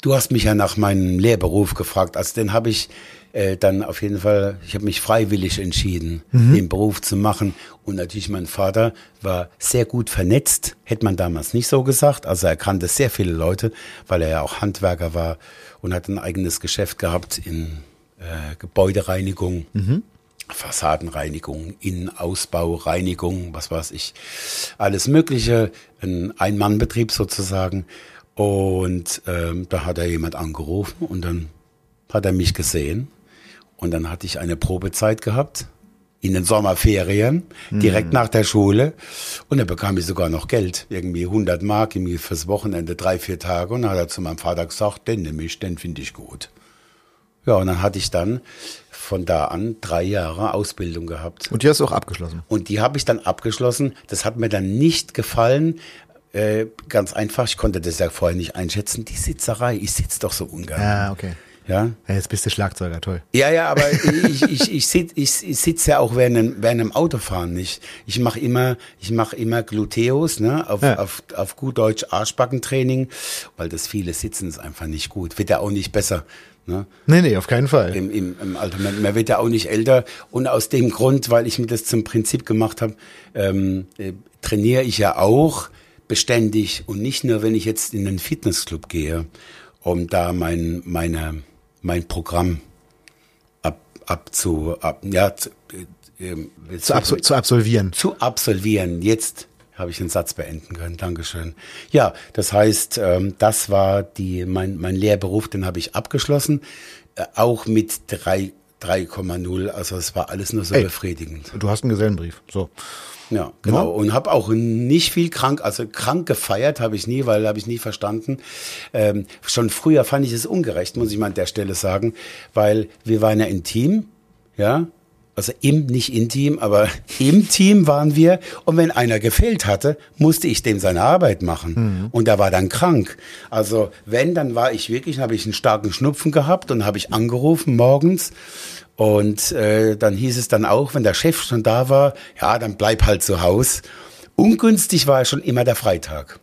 Du 0.00 0.14
hast 0.14 0.30
mich 0.30 0.44
ja 0.44 0.54
nach 0.54 0.76
meinem 0.76 1.18
Lehrberuf 1.18 1.74
gefragt. 1.74 2.16
Also 2.16 2.34
den 2.34 2.52
habe 2.52 2.70
ich 2.70 2.88
äh, 3.32 3.56
dann 3.56 3.82
auf 3.82 4.00
jeden 4.00 4.18
Fall, 4.18 4.58
ich 4.64 4.74
habe 4.74 4.84
mich 4.84 5.00
freiwillig 5.00 5.58
entschieden, 5.58 6.22
mhm. 6.30 6.54
den 6.54 6.68
Beruf 6.68 7.02
zu 7.02 7.16
machen. 7.16 7.54
Und 7.84 7.96
natürlich 7.96 8.28
mein 8.28 8.46
Vater 8.46 8.94
war 9.22 9.50
sehr 9.58 9.84
gut 9.84 10.08
vernetzt, 10.08 10.76
hätte 10.84 11.04
man 11.04 11.16
damals 11.16 11.52
nicht 11.52 11.66
so 11.66 11.82
gesagt. 11.82 12.26
Also 12.26 12.46
er 12.46 12.56
kannte 12.56 12.86
sehr 12.88 13.10
viele 13.10 13.32
Leute, 13.32 13.72
weil 14.06 14.22
er 14.22 14.28
ja 14.28 14.42
auch 14.42 14.60
Handwerker 14.60 15.14
war 15.14 15.36
und 15.80 15.92
hat 15.92 16.08
ein 16.08 16.18
eigenes 16.18 16.60
Geschäft 16.60 16.98
gehabt 16.98 17.38
in 17.44 17.78
äh, 18.18 18.56
Gebäudereinigung. 18.58 19.66
Mhm. 19.72 20.02
Fassadenreinigung, 20.50 21.74
Innenausbau, 21.80 22.74
Reinigung, 22.74 23.52
was 23.52 23.70
weiß 23.70 23.90
ich, 23.90 24.14
alles 24.78 25.06
Mögliche, 25.06 25.70
ein 26.00 26.32
Ein-Mann-Betrieb 26.38 27.12
sozusagen. 27.12 27.84
Und 28.34 29.20
ähm, 29.26 29.66
da 29.68 29.84
hat 29.84 29.98
er 29.98 30.06
jemand 30.06 30.36
angerufen 30.36 31.04
und 31.04 31.22
dann 31.22 31.50
hat 32.10 32.24
er 32.24 32.32
mich 32.32 32.54
gesehen. 32.54 33.08
Und 33.76 33.92
dann 33.92 34.10
hatte 34.10 34.26
ich 34.26 34.38
eine 34.38 34.56
Probezeit 34.56 35.22
gehabt 35.22 35.66
in 36.20 36.34
den 36.34 36.44
Sommerferien, 36.44 37.44
direkt 37.70 38.12
nach 38.12 38.28
der 38.28 38.42
Schule. 38.42 38.94
Und 39.48 39.58
da 39.58 39.64
bekam 39.64 39.96
ich 39.98 40.06
sogar 40.06 40.28
noch 40.28 40.48
Geld, 40.48 40.86
irgendwie 40.88 41.26
100 41.26 41.62
Mark 41.62 41.94
irgendwie 41.94 42.18
fürs 42.18 42.48
Wochenende, 42.48 42.96
drei, 42.96 43.18
vier 43.20 43.38
Tage. 43.38 43.74
Und 43.74 43.82
dann 43.82 43.92
hat 43.92 43.98
er 43.98 44.08
zu 44.08 44.20
meinem 44.20 44.38
Vater 44.38 44.66
gesagt, 44.66 45.06
den 45.06 45.22
nehme 45.22 45.44
ich, 45.44 45.60
den 45.60 45.78
finde 45.78 46.02
ich 46.02 46.12
gut. 46.12 46.50
Ja, 47.48 47.56
und 47.56 47.66
dann 47.66 47.82
hatte 47.82 47.98
ich 47.98 48.10
dann 48.10 48.40
von 48.90 49.24
da 49.24 49.46
an 49.46 49.76
drei 49.80 50.02
Jahre 50.02 50.52
Ausbildung 50.54 51.06
gehabt. 51.06 51.50
Und 51.50 51.62
die 51.62 51.68
hast 51.68 51.80
du 51.80 51.84
auch 51.84 51.92
abgeschlossen. 51.92 52.42
Und 52.48 52.68
die 52.68 52.80
habe 52.80 52.98
ich 52.98 53.04
dann 53.04 53.20
abgeschlossen. 53.20 53.94
Das 54.06 54.24
hat 54.24 54.36
mir 54.36 54.48
dann 54.50 54.76
nicht 54.78 55.14
gefallen. 55.14 55.80
Äh, 56.34 56.66
ganz 56.90 57.14
einfach, 57.14 57.46
ich 57.48 57.56
konnte 57.56 57.80
das 57.80 57.98
ja 57.98 58.10
vorher 58.10 58.36
nicht 58.36 58.54
einschätzen. 58.54 59.04
Die 59.06 59.16
Sitzerei, 59.16 59.76
ich 59.76 59.92
sitze 59.92 60.20
doch 60.20 60.32
so 60.32 60.44
ungern. 60.44 60.80
Ja, 60.80 61.10
okay. 61.12 61.32
Ja, 61.66 61.90
Ja, 62.06 62.14
jetzt 62.14 62.28
bist 62.30 62.44
du 62.46 62.50
Schlagzeuger, 62.50 62.98
toll. 63.00 63.22
ja, 63.34 63.50
ja 63.50 63.68
aber 63.70 63.90
ich, 64.28 64.42
ich, 64.42 64.72
ich, 64.72 64.86
sitz, 64.86 65.12
ich, 65.14 65.42
ich 65.48 65.58
sitze 65.58 65.90
ja 65.92 65.98
auch 65.98 66.16
während 66.16 66.36
dem, 66.36 66.56
während 66.62 66.80
dem 66.80 66.92
Autofahren 66.92 67.52
nicht. 67.52 67.82
Ich 68.06 68.18
mache 68.20 68.40
immer, 68.40 68.76
ich 69.00 69.10
mache 69.10 69.36
immer 69.36 69.62
Gluteus, 69.62 70.40
ne, 70.40 70.68
auf, 70.68 70.82
Ja. 70.82 70.98
auf, 70.98 71.22
auf 71.34 71.56
gut 71.56 71.76
Deutsch 71.78 72.04
Arschbackentraining, 72.10 73.08
weil 73.58 73.68
das 73.68 73.86
viele 73.86 74.12
Sitzen 74.14 74.48
ist 74.48 74.58
einfach 74.58 74.86
nicht 74.86 75.08
gut. 75.10 75.38
Wird 75.38 75.50
ja 75.50 75.58
auch 75.60 75.70
nicht 75.70 75.92
besser. 75.92 76.24
Ne? 76.68 76.86
Nee, 77.06 77.22
nee, 77.22 77.36
auf 77.36 77.46
keinen 77.46 77.66
Fall. 77.66 77.96
Im, 77.96 78.10
im, 78.10 78.36
im 78.42 78.56
Alter. 78.58 78.78
Man, 78.78 79.00
man 79.00 79.14
wird 79.14 79.30
ja 79.30 79.38
auch 79.38 79.48
nicht 79.48 79.70
älter. 79.70 80.04
Und 80.30 80.46
aus 80.46 80.68
dem 80.68 80.90
Grund, 80.90 81.30
weil 81.30 81.46
ich 81.46 81.58
mir 81.58 81.66
das 81.66 81.86
zum 81.86 82.04
Prinzip 82.04 82.44
gemacht 82.44 82.82
habe, 82.82 82.94
ähm, 83.34 83.86
äh, 83.96 84.12
trainiere 84.42 84.82
ich 84.82 84.98
ja 84.98 85.16
auch 85.16 85.70
beständig 86.08 86.84
und 86.86 87.00
nicht 87.00 87.24
nur, 87.24 87.42
wenn 87.42 87.54
ich 87.54 87.64
jetzt 87.64 87.94
in 87.94 88.04
den 88.04 88.18
Fitnessclub 88.18 88.90
gehe, 88.90 89.24
um 89.80 90.08
da 90.08 90.34
mein, 90.34 90.82
meine, 90.84 91.42
mein 91.80 92.06
Programm 92.06 92.60
ab, 93.62 93.80
abzu, 94.04 94.76
ab, 94.80 95.02
ja, 95.10 95.34
zu, 95.34 95.48
äh, 96.20 96.22
ähm, 96.22 96.50
Zu, 96.80 96.94
abso 96.94 97.16
zu 97.16 97.34
absolvieren. 97.34 97.94
zu 97.94 98.14
absolvieren. 98.18 99.00
Jetzt 99.00 99.48
habe 99.78 99.90
ich 99.90 99.98
den 99.98 100.08
Satz 100.08 100.34
beenden 100.34 100.76
können. 100.76 100.96
Dankeschön. 100.96 101.54
Ja, 101.90 102.12
das 102.32 102.52
heißt, 102.52 102.98
ähm, 102.98 103.34
das 103.38 103.70
war 103.70 104.02
die, 104.02 104.44
mein, 104.44 104.76
mein 104.76 104.96
Lehrberuf, 104.96 105.48
den 105.48 105.64
habe 105.64 105.78
ich 105.78 105.94
abgeschlossen, 105.94 106.62
äh, 107.14 107.24
auch 107.34 107.66
mit 107.66 108.00
drei 108.08 108.52
3,0. 108.82 109.68
Also 109.68 109.96
es 109.96 110.14
war 110.14 110.30
alles 110.30 110.52
nur 110.52 110.64
so 110.64 110.74
Ey. 110.74 110.84
befriedigend. 110.84 111.52
Du 111.58 111.68
hast 111.68 111.82
einen 111.82 111.90
Gesellenbrief. 111.90 112.42
So. 112.50 112.70
Ja, 113.30 113.52
genau. 113.62 113.90
Und 113.90 114.12
habe 114.12 114.32
auch 114.32 114.48
nicht 114.48 115.12
viel 115.12 115.28
krank, 115.28 115.60
also 115.62 115.86
krank 115.86 116.26
gefeiert 116.26 116.80
habe 116.80 116.96
ich 116.96 117.06
nie, 117.06 117.26
weil 117.26 117.46
habe 117.46 117.58
ich 117.58 117.66
nie 117.66 117.78
verstanden. 117.78 118.38
Ähm, 118.94 119.26
schon 119.42 119.68
früher 119.68 120.04
fand 120.04 120.24
ich 120.24 120.32
es 120.32 120.46
ungerecht, 120.46 120.96
muss 120.96 121.12
ich 121.12 121.18
mal 121.18 121.26
an 121.26 121.34
der 121.34 121.46
Stelle 121.46 121.74
sagen, 121.74 122.14
weil 122.54 122.88
wir 123.04 123.20
waren 123.20 123.38
ja 123.40 123.46
intim, 123.46 124.06
ja. 124.56 124.86
Also 125.38 125.52
im, 125.60 125.86
nicht 125.86 126.12
intim, 126.12 126.58
aber 126.58 126.88
im 127.20 127.48
Team 127.48 127.86
waren 127.86 128.16
wir. 128.16 128.40
Und 128.64 128.76
wenn 128.76 128.90
einer 128.90 129.20
gefehlt 129.20 129.66
hatte, 129.66 129.96
musste 130.16 130.48
ich 130.48 130.64
dem 130.64 130.80
seine 130.80 131.02
Arbeit 131.02 131.42
machen. 131.42 132.08
Und 132.10 132.26
er 132.26 132.40
war 132.40 132.50
dann 132.50 132.68
krank. 132.68 133.16
Also 133.48 133.92
wenn, 134.04 134.34
dann 134.34 134.56
war 134.56 134.72
ich 134.72 134.90
wirklich, 134.90 135.20
habe 135.20 135.36
ich 135.36 135.44
einen 135.44 135.52
starken 135.52 135.92
Schnupfen 135.92 136.32
gehabt 136.32 136.72
und 136.72 136.84
habe 136.84 136.98
ich 136.98 137.12
angerufen 137.12 137.76
morgens. 137.76 138.32
Und 138.96 139.52
äh, 139.52 139.96
dann 139.96 140.16
hieß 140.16 140.38
es 140.38 140.48
dann 140.48 140.64
auch, 140.64 140.96
wenn 140.96 141.04
der 141.04 141.14
Chef 141.14 141.40
schon 141.40 141.62
da 141.62 141.88
war, 141.88 142.14
ja, 142.40 142.58
dann 142.58 142.76
bleib 142.76 143.06
halt 143.06 143.22
zu 143.22 143.40
Haus. 143.40 143.82
Ungünstig 144.34 145.06
war 145.06 145.24
schon 145.24 145.40
immer 145.40 145.62
der 145.62 145.76
Freitag. 145.76 146.40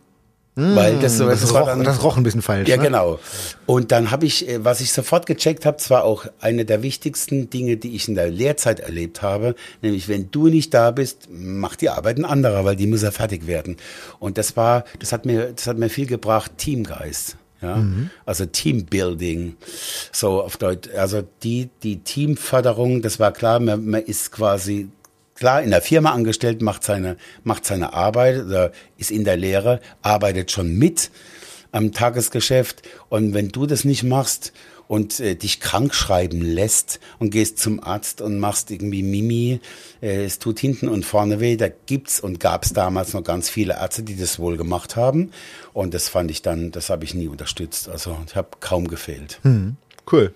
Weil 0.57 0.99
das, 0.99 1.17
so, 1.17 1.27
Das, 1.27 1.41
das, 1.41 1.53
roch, 1.53 1.65
dann, 1.65 1.83
das 1.83 2.01
roch 2.01 2.15
ein 2.15 2.23
bisschen 2.23 2.41
falsch. 2.41 2.69
ja, 2.69 2.77
ne? 2.77 2.83
genau. 2.83 3.19
Und 3.65 3.91
dann 3.91 4.09
habe 4.11 4.25
ich, 4.25 4.47
äh, 4.47 4.63
was 4.63 4.79
ich 4.79 4.93
sofort 4.93 5.25
gecheckt 5.25 5.65
habe, 5.65 5.77
zwar 5.77 6.05
auch 6.05 6.25
eine 6.39 6.63
der 6.63 6.81
wichtigsten 6.81 7.49
Dinge, 7.49 7.75
die 7.75 7.95
ich 7.95 8.07
in 8.07 8.15
der 8.15 8.29
Lehrzeit 8.29 8.79
erlebt 8.79 9.21
habe, 9.21 9.55
nämlich 9.81 10.07
wenn 10.07 10.31
du 10.31 10.47
nicht 10.47 10.73
da 10.73 10.91
bist, 10.91 11.27
macht 11.29 11.81
die 11.81 11.89
Arbeit 11.89 12.17
ein 12.17 12.25
anderer, 12.25 12.63
weil 12.63 12.77
die 12.77 12.87
muss 12.87 13.01
ja 13.01 13.11
fertig 13.11 13.47
werden. 13.47 13.75
Und 14.19 14.37
das 14.37 14.55
war, 14.55 14.85
das 14.99 15.11
hat 15.11 15.25
mir, 15.25 15.51
das 15.53 15.67
hat 15.67 15.77
mir 15.77 15.89
viel 15.89 16.05
gebracht, 16.07 16.53
Teamgeist. 16.57 17.35
Ja, 17.61 17.83
also 18.25 18.45
Teambuilding, 18.45 19.55
so 20.11 20.43
auf 20.43 20.57
Deutsch, 20.57 20.89
also 20.95 21.23
die, 21.41 21.69
die 21.83 21.99
Teamförderung, 21.99 23.01
das 23.01 23.17
war 23.17 23.31
klar, 23.31 23.59
man, 23.59 23.85
man 23.85 24.03
ist 24.03 24.31
quasi 24.31 24.89
klar 25.35 25.61
in 25.61 25.69
der 25.69 25.81
Firma 25.81 26.11
angestellt, 26.11 26.61
macht 26.61 26.83
seine, 26.83 27.17
macht 27.43 27.65
seine 27.65 27.93
Arbeit, 27.93 28.45
oder 28.45 28.71
ist 28.97 29.11
in 29.11 29.25
der 29.25 29.37
Lehre, 29.37 29.81
arbeitet 30.01 30.51
schon 30.51 30.75
mit 30.77 31.11
am 31.71 31.91
Tagesgeschäft. 31.91 32.81
Und 33.09 33.33
wenn 33.33 33.49
du 33.49 33.65
das 33.65 33.83
nicht 33.83 34.03
machst 34.03 34.53
und 34.87 35.19
äh, 35.19 35.35
dich 35.35 35.59
krank 35.59 35.93
schreiben 35.93 36.41
lässt 36.41 36.99
und 37.19 37.31
gehst 37.31 37.59
zum 37.59 37.83
Arzt 37.83 38.21
und 38.21 38.39
machst 38.39 38.71
irgendwie 38.71 39.03
Mimi, 39.03 39.59
äh, 40.01 40.23
es 40.23 40.39
tut 40.39 40.59
hinten 40.59 40.87
und 40.87 41.05
vorne 41.05 41.39
weh, 41.39 41.57
da 41.57 41.67
gibt's 41.67 42.19
und 42.19 42.39
gab's 42.39 42.71
damals 42.71 43.13
noch 43.13 43.23
ganz 43.23 43.49
viele 43.49 43.73
Ärzte, 43.73 44.03
die 44.03 44.15
das 44.15 44.39
wohl 44.39 44.57
gemacht 44.57 44.95
haben. 44.95 45.31
Und 45.73 45.93
das 45.93 46.07
fand 46.07 46.31
ich 46.31 46.41
dann, 46.41 46.71
das 46.71 46.89
habe 46.89 47.03
ich 47.03 47.13
nie 47.13 47.27
unterstützt. 47.27 47.89
Also 47.89 48.17
ich 48.25 48.35
habe 48.35 48.49
kaum 48.61 48.87
gefehlt. 48.87 49.39
Cool. 50.11 50.33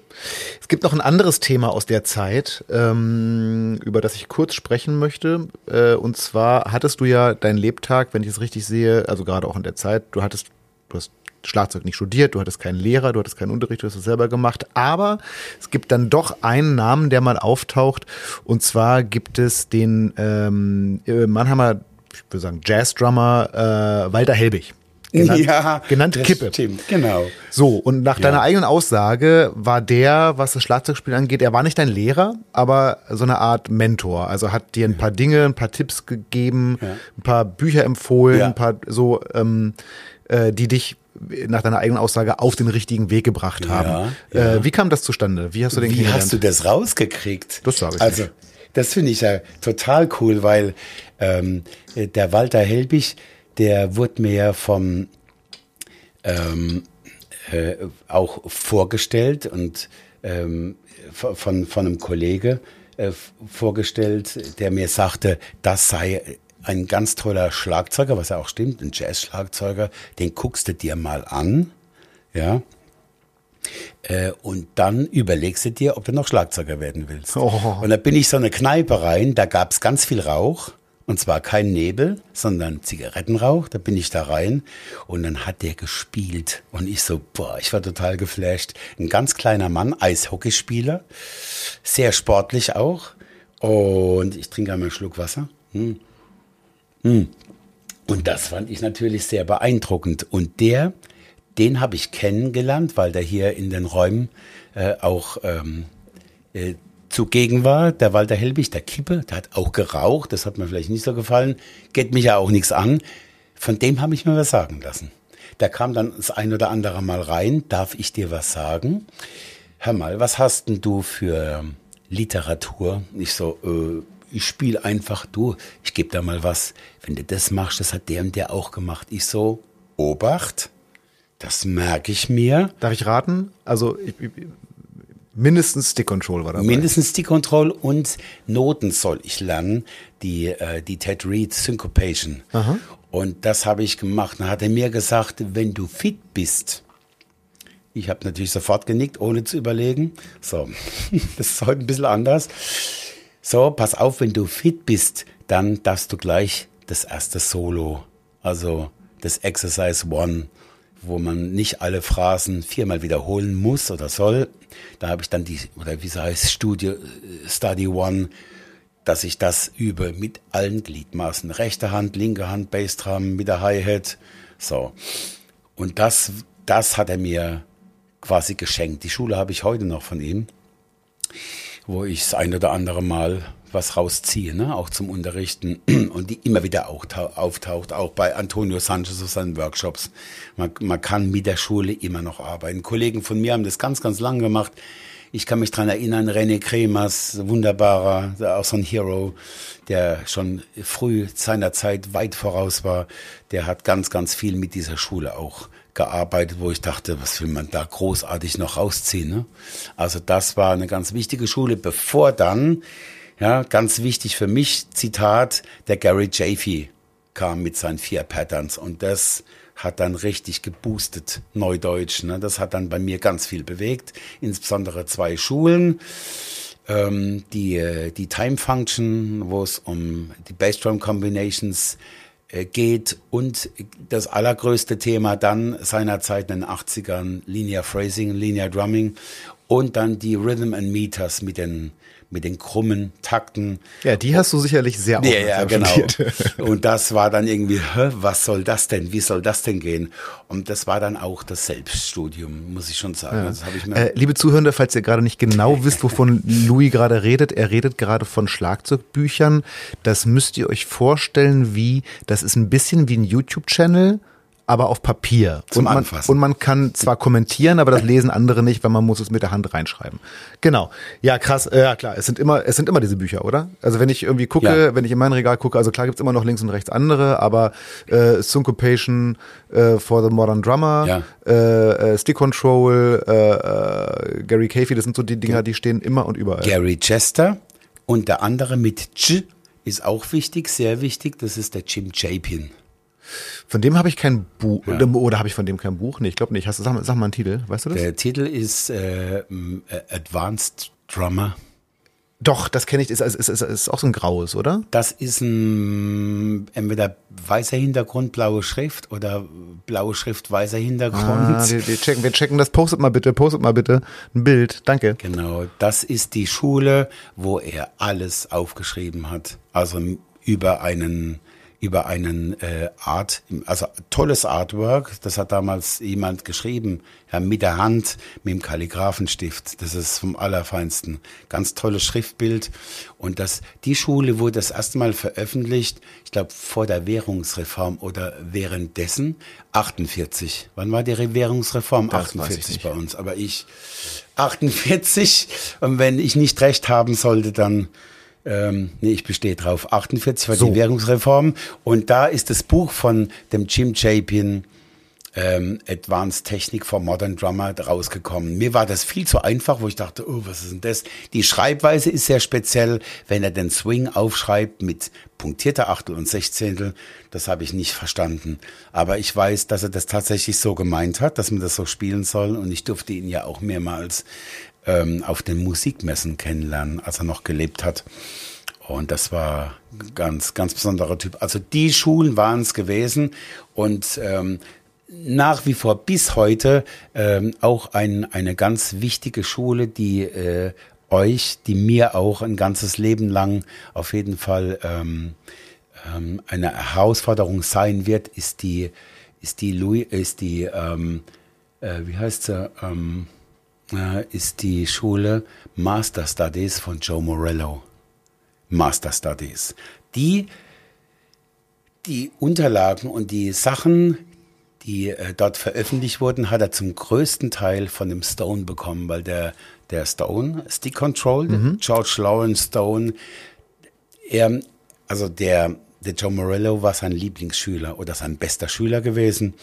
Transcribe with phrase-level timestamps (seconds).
[0.59, 4.97] Es gibt noch ein anderes Thema aus der Zeit, ähm, über das ich kurz sprechen
[4.97, 5.47] möchte.
[5.67, 9.47] Äh, und zwar hattest du ja deinen Lebtag, wenn ich es richtig sehe, also gerade
[9.47, 10.47] auch in der Zeit, du hattest,
[10.89, 11.11] du hast
[11.45, 14.27] Schlagzeug nicht studiert, du hattest keinen Lehrer, du hattest keinen Unterricht, du hast es selber
[14.27, 14.65] gemacht.
[14.73, 15.19] Aber
[15.59, 18.05] es gibt dann doch einen Namen, der mal auftaucht.
[18.43, 24.73] Und zwar gibt es den ähm, äh, Mannheimer, ich würde sagen, Jazzdrummer äh, Walter Helbig.
[25.11, 26.49] Genannt, ja, genannt Kippe.
[26.53, 27.25] Stimmt, genau.
[27.49, 28.23] So, und nach Ja.
[28.23, 32.99] deiner eigenen Aussage war der, was das Schlagzeugspiel angeht, er war nicht dein Lehrer, aber
[33.09, 34.27] so eine Art Mentor.
[34.29, 36.95] Also hat dir ein paar Dinge, ein paar Tipps gegeben, Ja.
[37.17, 38.45] ein paar Bücher empfohlen, Ja.
[38.45, 39.73] ein paar so, ähm,
[40.27, 40.95] äh, die dich
[41.47, 44.13] nach deiner eigenen Aussage auf den richtigen Weg gebracht haben.
[44.29, 45.53] Äh, wie kam das zustande?
[45.53, 47.65] Wie hast du den Wie hast du das rausgekriegt?
[47.65, 48.33] Das sag ich Also, nicht.
[48.73, 50.75] das finde ich ja total cool, weil
[51.19, 51.63] ähm,
[51.95, 53.15] der Walter Helbig,
[53.59, 55.07] der wurde mir ja vom
[56.23, 56.83] ähm,
[57.51, 57.75] äh,
[58.07, 59.89] auch vorgestellt und
[60.23, 60.75] ähm,
[61.11, 62.59] von, von einem Kollege
[62.97, 63.11] äh,
[63.47, 68.91] vorgestellt, der mir sagte, das sei ein ganz toller Schlagzeuger, was ja auch stimmt, ein
[68.93, 69.89] Jazz-Schlagzeuger,
[70.19, 71.71] den guckst du dir mal an,
[72.33, 72.61] ja.
[74.03, 77.35] Äh, und dann überlegst du dir, ob du noch Schlagzeuger werden willst.
[77.37, 77.77] Oh.
[77.81, 80.71] Und da bin ich so eine Kneipe rein, da gab's ganz viel Rauch.
[81.09, 83.67] Und zwar kein Nebel, sondern Zigarettenrauch.
[83.67, 84.61] Da bin ich da rein
[85.07, 86.61] und dann hat der gespielt.
[86.71, 88.75] Und ich so, boah, ich war total geflasht.
[88.99, 91.03] Ein ganz kleiner Mann, Eishockeyspieler,
[91.81, 93.13] sehr sportlich auch.
[93.59, 95.49] Und ich trinke einmal einen Schluck Wasser.
[95.71, 95.99] Hm.
[97.01, 97.29] Hm.
[98.05, 100.27] Und das fand ich natürlich sehr beeindruckend.
[100.29, 100.93] Und der,
[101.57, 104.29] den habe ich kennengelernt, weil der hier in den Räumen
[104.75, 105.85] äh, auch ähm,
[106.53, 106.75] äh,
[107.09, 107.91] zugegen war.
[107.91, 110.33] Der Walter Helbig, der Kippe, der hat auch geraucht.
[110.33, 111.55] Das hat mir vielleicht nicht so gefallen.
[111.93, 112.99] Geht mich ja auch nichts an.
[113.55, 115.11] Von dem habe ich mir was sagen lassen.
[115.59, 117.65] Der kam dann das ein oder andere Mal rein.
[117.67, 119.05] Darf ich dir was sagen?
[119.77, 121.63] Hör mal, was hast denn du für
[122.09, 123.03] Literatur?
[123.17, 125.55] Ich so, äh, ich spiele einfach du.
[125.83, 126.73] Ich gebe da mal was.
[127.01, 129.07] Wenn du das machst, das hat der und der auch gemacht.
[129.09, 129.63] Ich so,
[129.97, 130.69] Obacht.
[131.39, 132.71] Das merke ich mir.
[132.79, 133.51] Darf ich raten?
[133.65, 134.13] Also ich,
[135.39, 136.65] mindestens Stick Control war dabei.
[136.65, 138.17] Mindestens Stick Control und
[138.47, 139.85] Noten soll ich lernen,
[140.21, 142.43] die, äh, die Ted Reed Syncopation.
[142.51, 142.77] Aha.
[143.11, 144.39] Und das habe ich gemacht.
[144.39, 146.83] Dann hat er mir gesagt, wenn du fit bist,
[147.93, 150.13] ich habe natürlich sofort genickt, ohne zu überlegen.
[150.41, 150.69] So,
[151.37, 152.49] das ist heute ein bisschen anders.
[153.41, 158.03] So, pass auf, wenn du fit bist, dann darfst du gleich das erste Solo,
[158.41, 160.47] also das Exercise One,
[161.01, 164.49] wo man nicht alle Phrasen viermal wiederholen muss oder soll.
[164.99, 166.95] Da habe ich dann die, oder wie es heißt, Studio,
[167.47, 168.29] Study One,
[169.05, 171.51] dass ich das übe mit allen Gliedmaßen.
[171.51, 174.17] Rechte Hand, linke Hand, Bassdrum, mit der Hi-Hat.
[174.57, 174.93] So.
[175.75, 176.31] Und das,
[176.65, 177.63] das hat er mir
[178.21, 179.03] quasi geschenkt.
[179.03, 180.47] Die Schule habe ich heute noch von ihm,
[181.87, 183.43] wo ich das ein oder andere Mal
[183.73, 184.75] was rausziehe, ne?
[184.75, 187.05] auch zum Unterrichten und die immer wieder auch
[187.35, 190.11] auftaucht, auch bei Antonio Sanchez auf seinen Workshops.
[190.57, 192.83] Man, man kann mit der Schule immer noch arbeiten.
[192.83, 194.71] Kollegen von mir haben das ganz, ganz lang gemacht.
[195.31, 199.35] Ich kann mich dran erinnern, René Kremers, wunderbarer, auch so ein Hero,
[199.87, 203.07] der schon früh seiner Zeit weit voraus war.
[203.51, 207.49] Der hat ganz, ganz viel mit dieser Schule auch gearbeitet, wo ich dachte, was will
[207.49, 209.29] man da großartig noch rausziehen.
[209.29, 209.45] Ne?
[209.97, 212.83] Also das war eine ganz wichtige Schule, bevor dann,
[213.39, 216.89] ja, ganz wichtig für mich, Zitat, der Gary Jaffe
[217.33, 219.43] kam mit seinen vier Patterns und das
[219.75, 222.23] hat dann richtig geboostet, Neudeutsch.
[222.23, 222.37] Ne?
[222.39, 226.01] Das hat dann bei mir ganz viel bewegt, insbesondere zwei Schulen.
[226.87, 231.97] Ähm, die, äh, die Time Function, wo es um die Bassdrum Combinations
[232.49, 233.69] äh, geht und
[234.09, 239.15] das allergrößte Thema dann seinerzeit in den 80ern, Linear Phrasing, Linear Drumming
[239.67, 241.91] und dann die Rhythm and Meters mit den
[242.31, 243.79] mit den krummen Takten.
[244.03, 245.89] Ja, die hast du sicherlich sehr ja, ja, genau.
[246.57, 249.11] Und das war dann irgendwie, hä, was soll das denn?
[249.11, 250.13] Wie soll das denn gehen?
[250.47, 253.37] Und das war dann auch das Selbststudium, muss ich schon sagen.
[253.37, 253.45] Ja.
[253.47, 257.51] Also ich äh, liebe Zuhörende, falls ihr gerade nicht genau wisst, wovon Louis gerade redet,
[257.51, 259.63] er redet gerade von Schlagzeugbüchern.
[260.03, 264.19] Das müsst ihr euch vorstellen, wie, das ist ein bisschen wie ein YouTube-Channel
[264.69, 265.63] aber auf Papier.
[265.71, 266.31] Zum und man, Anfassen.
[266.31, 269.41] Und man kann zwar kommentieren, aber das lesen andere nicht, weil man muss es mit
[269.41, 270.19] der Hand reinschreiben.
[270.61, 270.91] Genau.
[271.21, 271.65] Ja, krass.
[271.65, 272.15] Äh, ja, klar.
[272.15, 273.69] Es sind immer, es sind immer diese Bücher, oder?
[273.81, 274.95] Also wenn ich irgendwie gucke, ja.
[274.95, 277.41] wenn ich in mein Regal gucke, also klar gibt's immer noch links und rechts andere,
[277.41, 277.71] aber
[278.05, 279.39] äh, Syncopation
[279.71, 281.23] äh, for the Modern Drummer, ja.
[281.47, 285.99] äh, äh, Stick Control, äh, äh, Gary Cafey, das sind so die Dinger, die stehen
[285.99, 286.63] immer und überall.
[286.63, 287.57] Gary Chester
[288.05, 289.45] und der andere mit Ch
[289.83, 291.39] ist auch wichtig, sehr wichtig.
[291.39, 292.69] Das ist der Jim Chapin.
[293.67, 294.85] Von dem habe ich kein Buch.
[294.87, 294.99] Ja.
[295.05, 296.19] Oder habe ich von dem kein Buch?
[296.19, 296.67] Nee, ich glaube nicht.
[296.67, 297.99] Hast du, sag, sag mal einen Titel, weißt du das?
[297.99, 299.43] Der Titel ist äh,
[300.09, 301.55] Advanced Drummer.
[302.41, 303.09] Doch, das kenne ich.
[303.09, 304.81] Ist, ist, ist, ist auch so ein graues, oder?
[304.91, 309.45] Das ist ein entweder weißer Hintergrund, blaue Schrift oder
[309.85, 311.25] blaue Schrift, weißer Hintergrund.
[311.25, 312.69] Ah, wir, wir, checken, wir checken das.
[312.69, 314.01] Postet mal bitte, postet mal bitte
[314.33, 314.83] ein Bild.
[314.85, 315.15] Danke.
[315.15, 319.57] Genau, das ist die Schule, wo er alles aufgeschrieben hat.
[319.73, 319.99] Also
[320.45, 321.41] über einen
[321.79, 327.01] über einen äh, Art, also tolles Artwork, das hat damals jemand geschrieben,
[327.31, 329.81] ja, mit der Hand, mit dem Kalligraphenstift.
[329.81, 331.19] Das ist vom Allerfeinsten.
[331.47, 332.71] Ganz tolles Schriftbild.
[333.17, 338.33] Und das, die Schule wurde das erste Mal veröffentlicht, ich glaube, vor der Währungsreform oder
[338.41, 339.35] währenddessen,
[339.71, 340.69] 48.
[340.75, 342.09] Wann war die Währungsreform?
[342.09, 343.15] Das 48 bei uns.
[343.15, 343.65] Aber ich
[344.35, 345.47] 48.
[345.79, 347.87] Und wenn ich nicht recht haben sollte, dann
[348.49, 349.93] ähm, nee, ich bestehe drauf.
[349.93, 350.65] 48 war so.
[350.65, 351.53] die Währungsreform.
[351.83, 354.63] Und da ist das Buch von dem Jim Chapin,
[355.35, 358.57] ähm, Advanced Technik for Modern Drummer rausgekommen.
[358.57, 361.03] Mir war das viel zu einfach, wo ich dachte, oh, was ist denn das?
[361.33, 366.95] Die Schreibweise ist sehr speziell, wenn er den Swing aufschreibt mit punktierter Achtel und Sechzehntel.
[367.29, 368.57] Das habe ich nicht verstanden.
[368.91, 372.23] Aber ich weiß, dass er das tatsächlich so gemeint hat, dass man das so spielen
[372.23, 372.57] soll.
[372.57, 374.25] Und ich durfte ihn ja auch mehrmals
[374.89, 378.03] ähm, auf den Musikmessen kennenlernen, als er noch gelebt hat.
[378.87, 379.75] Und das war
[380.15, 381.37] ganz, ganz besonderer Typ.
[381.41, 383.31] Also die Schulen waren es gewesen
[383.75, 384.59] und ähm,
[385.07, 386.83] nach wie vor bis heute
[387.13, 390.73] ähm, auch ein, eine ganz wichtige Schule, die äh,
[391.09, 395.33] euch, die mir auch ein ganzes Leben lang auf jeden Fall ähm,
[396.15, 398.91] ähm, eine Herausforderung sein wird, ist die,
[399.41, 401.23] ist die Louis, ist die, ähm,
[401.81, 403.38] äh, wie heißt sie, ähm, äh,
[404.31, 405.43] ist die Schule
[405.75, 407.81] Master Studies von Joe Morello.
[408.69, 409.75] Master Studies.
[410.15, 410.45] Die,
[412.05, 414.17] die Unterlagen und die Sachen,
[414.83, 419.23] die äh, dort veröffentlicht wurden, hat er zum größten Teil von dem Stone bekommen, weil
[419.23, 419.53] der,
[419.89, 421.77] der Stone, Stick Control, mhm.
[421.79, 423.13] George Lawrence Stone,
[424.29, 424.59] er,
[425.07, 429.55] also der, der Joe Morello war sein Lieblingsschüler oder sein bester Schüler gewesen.